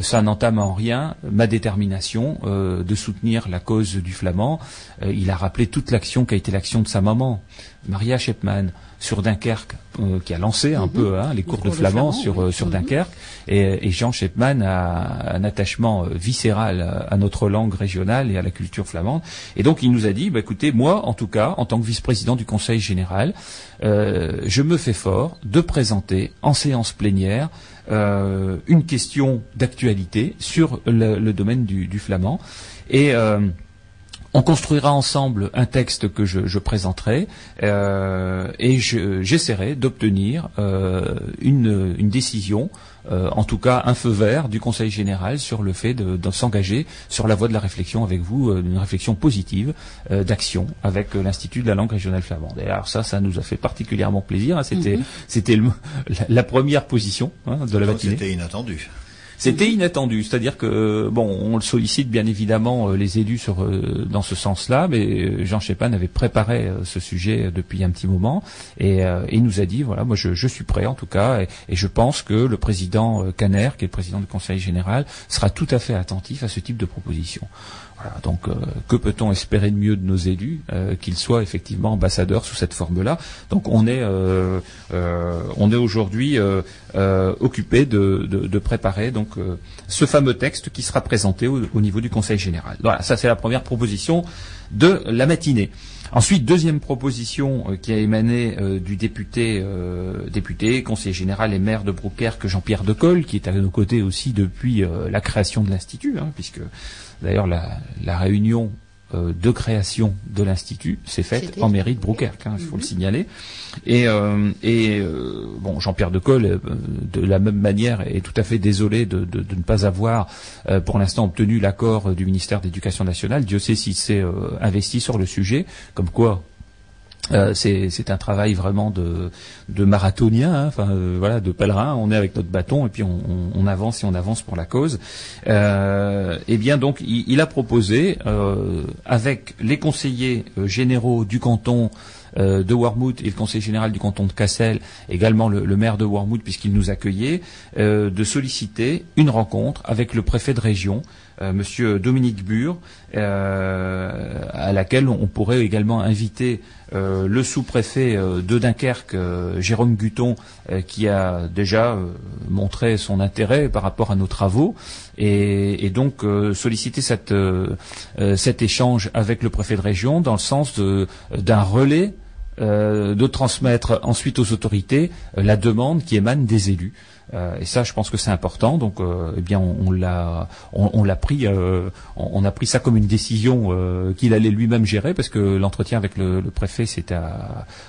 ça 0.02 0.22
n'en 0.22 0.33
n'entame 0.34 0.58
en 0.58 0.74
rien 0.74 1.16
ma 1.30 1.46
détermination 1.46 2.40
euh, 2.44 2.82
de 2.82 2.96
soutenir 2.96 3.48
la 3.50 3.60
cause 3.60 3.98
du 3.98 4.14
flamand. 4.14 4.60
Euh, 5.04 5.14
il 5.14 5.30
a 5.30 5.36
rappelé 5.36 5.68
toute 5.68 5.92
l'action 5.92 6.26
qui 6.26 6.34
a 6.34 6.38
été 6.38 6.52
l'action 6.52 6.82
de 6.82 6.88
sa 6.88 7.02
maman, 7.02 7.40
Maria 7.88 8.18
Shepman, 8.18 8.72
sur 9.00 9.22
Dunkerque, 9.22 9.76
euh, 10.00 10.20
qui 10.26 10.34
a 10.34 10.40
lancé 10.40 10.74
un 10.74 10.88
mhm. 10.88 10.92
peu 10.92 11.20
hein, 11.20 11.36
les 11.36 11.44
cours 11.44 11.62
de 11.62 11.70
flamand, 11.70 12.12
sur, 12.12 12.52
sur 12.52 12.66
mhm. 12.66 12.72
Dunkerque. 12.72 13.12
Et, 13.48 13.92
Jean 13.92 14.12
Shepman 14.12 14.64
a 14.64 15.36
un 15.36 15.44
attachement 15.44 16.04
viscéral 16.10 17.06
à 17.08 17.16
notre 17.18 17.48
langue 17.48 17.76
régionale 17.76 18.32
et 18.32 18.38
à 18.38 18.42
la 18.42 18.50
culture 18.50 18.88
flamande. 18.88 19.22
Et 19.56 19.62
donc 19.62 19.84
il 19.84 19.92
nous 19.92 20.08
a 20.08 20.14
dit, 20.14 20.32
bah, 20.32 20.40
écoutez, 20.40 20.72
moi, 20.72 21.06
en 21.06 21.14
tout 21.14 21.28
cas, 21.28 21.54
en 21.58 21.66
tant 21.66 21.80
que 21.80 21.86
vice-président 21.86 22.36
du 22.36 22.46
Conseil 22.46 22.80
général, 22.80 23.36
je 23.84 24.62
me 24.62 24.78
fais 24.78 24.94
fort 24.94 25.38
de 25.44 25.62
présenter 25.62 26.32
en 26.42 26.54
séance 26.54 26.92
plénière 26.92 27.50
une 27.90 28.86
question 28.88 29.42
d'actualité 29.56 30.36
sur 30.40 30.82
le, 30.86 31.32
domaine 31.32 31.66
du, 31.66 32.00
flamand. 32.00 32.40
Et 32.90 33.14
euh, 33.14 33.40
on 34.34 34.42
construira 34.42 34.92
ensemble 34.92 35.50
un 35.54 35.66
texte 35.66 36.12
que 36.12 36.26
je, 36.26 36.60
présenterai 36.60 37.28
euh, 37.62 38.52
et 38.60 38.80
j'essaierai 38.80 39.76
d'obtenir 39.76 40.50
une, 41.42 42.10
décision 42.10 42.70
euh, 43.12 43.30
en 43.32 43.44
tout 43.44 43.58
cas 43.58 43.84
un 43.86 43.96
feu 43.96 44.10
vert 44.10 44.48
du 44.48 44.60
Conseil 44.62 44.90
général 44.90 45.38
sur 45.38 45.62
le 45.62 45.74
fait 45.74 45.94
de, 45.94 46.32
s'engager 46.32 46.86
sur 47.10 47.28
la 47.28 47.36
voie 47.36 47.48
de 47.48 47.54
la 47.54 47.60
réflexion 47.60 48.04
avec 48.04 48.22
vous, 48.22 48.50
euh, 48.50 48.62
une 48.62 48.78
réflexion 48.78 49.14
positive 49.14 49.74
euh, 50.10 50.24
d'action 50.24 50.68
avec 50.84 51.14
l'Institut 51.14 51.64
de 51.64 51.68
la 51.68 51.76
langue 51.76 51.92
régionale 51.92 52.22
flamande. 52.22 52.58
Et 52.60 52.70
alors 52.70 52.88
ça, 52.88 53.04
ça 53.04 53.20
nous 53.20 53.40
a 53.40 53.42
fait 53.42 53.58
particulièrement 53.58 54.22
plaisir. 54.22 54.58
Hein. 54.58 54.64
C'était, 54.64 54.98
mhm. 54.98 55.04
c'était 55.28 55.60
la, 56.30 56.44
première 56.44 56.86
position 56.86 57.32
hein, 57.46 57.66
de 57.70 57.78
la 57.78 57.88
matinée. 57.88 58.14
C'était 58.14 58.32
inattendu. 58.32 58.90
C'était 59.44 59.70
inattendu, 59.70 60.24
c'est-à-dire 60.24 60.56
que 60.56 61.10
bon, 61.12 61.28
on 61.28 61.58
le 61.58 61.62
sollicite 61.62 62.10
bien 62.10 62.26
évidemment 62.26 62.88
euh, 62.88 62.96
les 62.96 63.20
élus 63.20 63.40
sur 63.40 63.62
euh, 63.62 64.08
dans 64.10 64.22
ce 64.22 64.36
sens-là, 64.36 64.88
mais 64.88 65.06
euh, 65.06 65.44
Jean 65.44 65.60
Chepan 65.60 65.92
avait 65.92 66.08
préparé 66.08 66.72
ce 66.86 67.02
sujet 67.02 67.52
depuis 67.54 67.84
un 67.84 67.90
petit 67.90 68.08
moment. 68.08 68.42
Et, 68.80 69.02
il 69.34 69.44
nous 69.44 69.60
a 69.60 69.66
dit 69.66 69.84
voilà, 69.84 70.06
moi 70.06 70.16
je, 70.16 70.48
suis 70.48 70.64
prêt 70.64 70.86
en 70.86 70.94
tout 70.94 71.08
cas 71.08 71.42
et, 71.42 71.48
et, 71.68 71.76
je 71.76 71.88
pense 71.88 72.22
que 72.22 72.34
le 72.34 72.56
président 72.56 73.30
Caner, 73.34 73.72
qui 73.78 73.84
est 73.84 73.88
le 73.88 73.92
président 73.92 74.22
du 74.22 74.28
Conseil 74.28 74.60
général, 74.60 75.06
sera 75.28 75.50
tout 75.50 75.68
à 75.72 75.80
fait 75.80 75.94
attentif 75.94 76.44
à 76.44 76.48
ce 76.48 76.62
type 76.62 76.78
de 76.78 76.86
proposition. 76.86 77.46
Donc, 78.24 78.48
euh, 78.48 78.54
que 78.88 78.96
peut-on 78.96 79.32
espérer 79.32 79.72
de 79.72 79.78
mieux 79.78 79.96
de 79.96 80.06
nos 80.06 80.16
élus 80.16 80.62
euh, 80.72 80.96
qu'ils 80.96 81.18
soient 81.18 81.42
effectivement 81.42 81.94
ambassadeurs 81.94 82.46
sous 82.46 82.56
cette 82.56 82.74
forme-là? 82.74 83.18
Donc, 83.50 83.68
on 83.68 83.88
est, 83.88 84.02
euh, 84.02 84.60
on 85.58 85.72
est 85.72 85.76
aujourd'hui 85.76 86.38
occupé 87.40 87.86
de, 87.86 88.60
préparer 88.64 89.12
donc 89.12 89.33
ce 89.88 90.06
fameux 90.06 90.36
texte 90.36 90.70
qui 90.70 90.82
sera 90.82 91.02
présenté 91.02 91.48
au, 91.48 91.82
niveau 91.82 92.02
du 92.02 92.10
Conseil 92.10 92.38
général. 92.38 92.78
Voilà, 92.82 93.02
ça 93.02 93.18
c'est 93.18 93.28
la 93.28 93.36
première 93.36 93.64
proposition 93.64 94.24
de 94.72 95.02
la 95.06 95.26
matinée. 95.26 95.70
Ensuite, 96.12 96.46
deuxième 96.46 96.80
proposition 96.80 97.78
qui 97.82 97.92
a 97.92 97.98
émané 97.98 98.56
du 98.80 98.96
député, 98.96 99.66
député, 100.32 100.84
conseiller 100.84 101.14
général 101.14 101.54
et 101.54 101.60
maire 101.60 101.84
de 101.84 101.92
Brouquerque, 101.92 102.46
Jean-Pierre 102.48 102.84
Decolle, 102.84 103.26
qui 103.26 103.36
est 103.36 103.48
à 103.48 103.52
nos 103.52 103.72
côtés 103.72 104.04
aussi 104.04 104.32
depuis 104.32 104.84
la 105.10 105.22
création 105.22 105.64
de 105.64 105.72
l'Institut, 105.72 106.20
hein, 106.20 106.30
puisque 106.36 106.60
D'ailleurs, 107.24 107.48
la, 107.48 108.18
réunion 108.18 108.70
euh, 109.14 109.34
de 109.34 109.52
création 109.52 110.16
de 110.28 110.44
l'institut 110.44 111.00
s'est 111.06 111.24
faite 111.24 111.58
en 111.62 111.70
mairie 111.70 111.96
de 111.96 112.00
Brouquerque, 112.00 112.48
hein, 112.48 112.56
il 112.58 112.66
faut 112.66 112.78
le 112.78 112.82
mhm. 112.82 112.88
signaler. 112.88 113.26
Et, 113.86 114.08
euh, 114.08 114.52
euh, 114.64 115.46
bon, 115.60 115.80
Jean-Pierre 115.80 116.12
Decolle, 116.12 116.60
de 117.12 117.22
la 117.22 117.40
même 117.40 117.60
manière, 117.60 118.02
est 118.02 118.22
tout 118.22 118.34
à 118.38 118.44
fait 118.44 118.58
désolé 118.58 119.06
de, 119.06 119.28
ne 119.34 119.62
pas 119.62 119.86
avoir, 119.86 120.28
pour 120.86 121.00
l'instant, 121.00 121.26
obtenu 121.26 121.60
l'accord 121.60 122.12
du 122.12 122.26
ministère 122.26 122.62
d'éducation 122.62 123.04
nationale. 123.04 123.46
Dieu 123.46 123.60
sait 123.60 123.76
s'il 123.76 123.96
s'est 123.96 124.24
investi 124.62 125.00
sur 125.00 125.18
le 125.18 125.26
sujet, 125.26 125.66
comme 125.94 126.10
quoi 126.10 126.44
euh, 127.32 127.54
c'est 127.54 128.10
un 128.10 128.18
travail 128.18 128.54
vraiment 128.54 128.92
de, 128.92 129.32
marathonien, 129.86 130.54
hein, 130.54 130.68
enfin 130.68 130.90
euh, 130.90 131.16
voilà, 131.20 131.40
de 131.40 131.52
pèlerin. 131.52 131.96
On 131.96 132.12
est 132.12 132.16
avec 132.16 132.36
notre 132.36 132.50
bâton 132.50 132.86
et 132.86 132.90
puis 132.90 133.04
on, 133.04 133.68
avance 133.68 134.04
et 134.04 134.06
on 134.06 134.14
avance 134.14 134.42
pour 134.42 134.58
la 134.58 134.66
cause. 134.66 135.00
Euh, 135.48 136.38
et 136.48 136.58
bien 136.58 136.78
donc, 136.78 137.02
il, 137.02 137.40
a 137.40 137.46
proposé 137.46 138.18
euh, 138.26 138.84
avec 139.06 139.56
les 139.62 139.80
conseillers 139.80 140.44
généraux 140.66 141.24
du 141.24 141.40
canton 141.40 141.90
de 142.36 142.74
Warmouth 142.74 143.22
et 143.22 143.26
le 143.26 143.32
conseiller 143.32 143.62
général 143.62 143.92
du 143.92 144.00
canton 144.00 144.26
de 144.26 144.32
Cassel, 144.32 144.80
également 145.08 145.50
le, 145.50 145.66
le 145.66 145.78
maire 145.78 145.98
de 145.98 146.06
Warmouth 146.06 146.42
puisqu'il 146.44 146.74
nous 146.74 146.90
accueillait, 146.90 147.42
de 147.78 148.24
solliciter 148.24 149.06
une 149.18 149.30
rencontre 149.30 149.82
avec 149.86 150.16
le 150.16 150.24
préfet 150.24 150.56
de 150.56 150.60
région 150.60 151.04
euh, 151.04 151.23
Monsieur 151.42 152.00
Dominique 152.00 152.46
Bure, 152.46 152.78
euh, 153.16 154.42
à 154.52 154.72
laquelle 154.72 155.10
on 155.10 155.28
pourrait 155.28 155.62
également 155.62 156.02
inviter 156.02 156.62
euh, 156.94 157.28
le 157.28 157.44
sous-préfet 157.44 158.16
de 158.16 158.60
Dunkerque, 158.60 159.16
Jérôme 159.60 159.96
Guton, 159.96 160.36
qui 160.88 161.08
a 161.08 161.48
déjà 161.48 161.98
montré 162.50 162.98
son 162.98 163.20
intérêt 163.20 163.68
par 163.70 163.82
rapport 163.82 164.12
à 164.12 164.16
nos 164.16 164.28
travaux, 164.28 164.76
et, 165.18 165.90
donc 165.90 166.24
solliciter 166.54 167.02
cet 167.02 168.62
échange 168.62 169.10
avec 169.14 169.44
le 169.44 169.50
préfet 169.50 169.76
de 169.76 169.82
région 169.82 170.22
dans 170.22 170.34
le 170.34 170.40
sens 170.40 170.80
d'un 171.36 171.62
relais 171.62 172.14
de 172.60 173.28
transmettre 173.28 174.00
ensuite 174.04 174.40
aux 174.40 174.54
autorités 174.54 175.12
la 175.36 175.58
demande 175.58 176.04
qui 176.04 176.16
émane 176.16 176.46
des 176.46 176.70
élus. 176.70 176.94
Euh, 177.34 177.58
et 177.60 177.66
ça, 177.66 177.84
je 177.84 177.94
pense 177.94 178.10
que 178.10 178.18
c'est 178.18 178.32
important. 178.32 178.78
Donc, 178.78 179.00
euh, 179.00 179.32
eh 179.38 179.42
bien, 179.42 179.60
on, 179.60 179.92
l'a, 179.92 180.48
on, 180.74 181.04
l'a 181.04 181.16
pris, 181.16 181.48
euh, 181.48 181.90
on, 182.16 182.44
a 182.44 182.52
pris 182.52 182.66
ça 182.66 182.80
comme 182.80 182.98
une 182.98 183.08
décision 183.08 184.14
qu'il 184.18 184.34
allait 184.34 184.50
lui-même 184.50 184.86
gérer, 184.86 185.14
parce 185.14 185.30
que 185.30 185.40
l'entretien 185.40 185.98
avec 185.98 186.18
le, 186.18 186.42
préfet, 186.54 186.86
c'était 186.86 187.16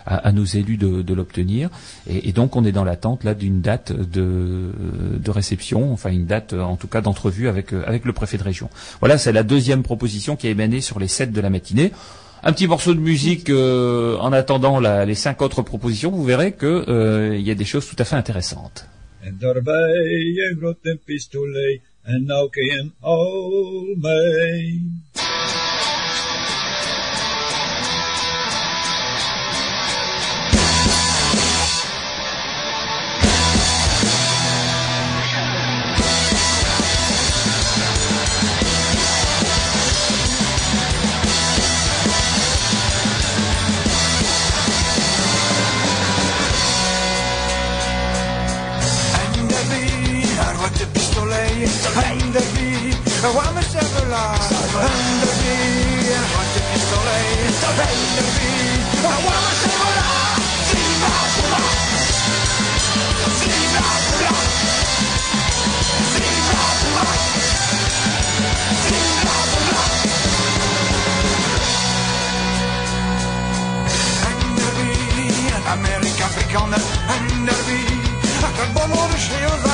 à, 0.07 0.33
nos 0.33 0.45
élus 0.45 0.77
de, 0.77 1.15
l'obtenir. 1.15 1.71
Et, 2.09 2.33
donc, 2.33 2.57
on 2.57 2.65
est 2.65 2.73
dans 2.73 2.85
l'attente 2.85 3.25
là 3.25 3.35
d'une 3.35 3.61
date 3.61 3.93
de, 3.93 4.71
réception, 5.31 5.93
enfin 5.93 6.11
une 6.11 6.27
date, 6.27 6.53
en 6.53 6.77
tout 6.77 6.87
cas, 6.87 7.01
d'entrevue 7.01 7.49
avec 7.49 7.73
avec 7.73 8.05
le 8.05 8.13
préfet 8.13 8.39
de 8.39 8.45
région. 8.45 8.71
Voilà, 9.01 9.19
c'est 9.19 9.33
la 9.33 9.43
deuxième 9.43 9.83
proposition 9.83 10.37
qui 10.37 10.47
a 10.47 10.51
émané 10.51 10.81
sur 10.81 11.01
les 11.01 11.09
sept 11.09 11.33
de 11.33 11.41
la 11.41 11.51
matinée. 11.51 11.93
Un 12.45 12.53
petit 12.53 12.69
morceau 12.69 12.95
de 12.95 13.01
musique 13.01 13.51
en 13.51 14.33
attendant 14.33 14.79
les 14.79 15.15
cinq 15.15 15.43
autres 15.43 15.63
propositions. 15.63 16.11
Vous 16.11 16.25
verrez 16.25 16.53
qu'il 16.53 17.41
y 17.41 17.51
a 17.51 17.55
des 17.55 17.65
choses 17.65 17.89
tout 17.89 17.97
à 17.99 18.05
fait 18.05 18.17
intéressantes. 18.17 18.87
En 19.25 19.37
daarbij 19.39 20.49
een 20.51 20.57
grote 20.57 20.99
pistolet 21.05 21.81
en 22.03 22.25
nou 22.25 22.51
kun 22.51 22.65
je 22.65 22.91
al 23.01 23.97
mee. 24.01 24.83
warme 53.33 53.63
chocolat. 53.63 54.39
Un 54.75 54.97
demi, 55.23 55.55
un 56.13 56.27
moitié 56.33 56.61
pistolet. 56.73 57.29
Un 57.65 57.99
demi, 58.17 58.53
un 59.01 59.19
warme 59.25 59.53
chocolat. 59.63 60.15
Un 77.17 77.47
Un 77.47 79.09
de 79.09 79.17
chez 79.19 79.74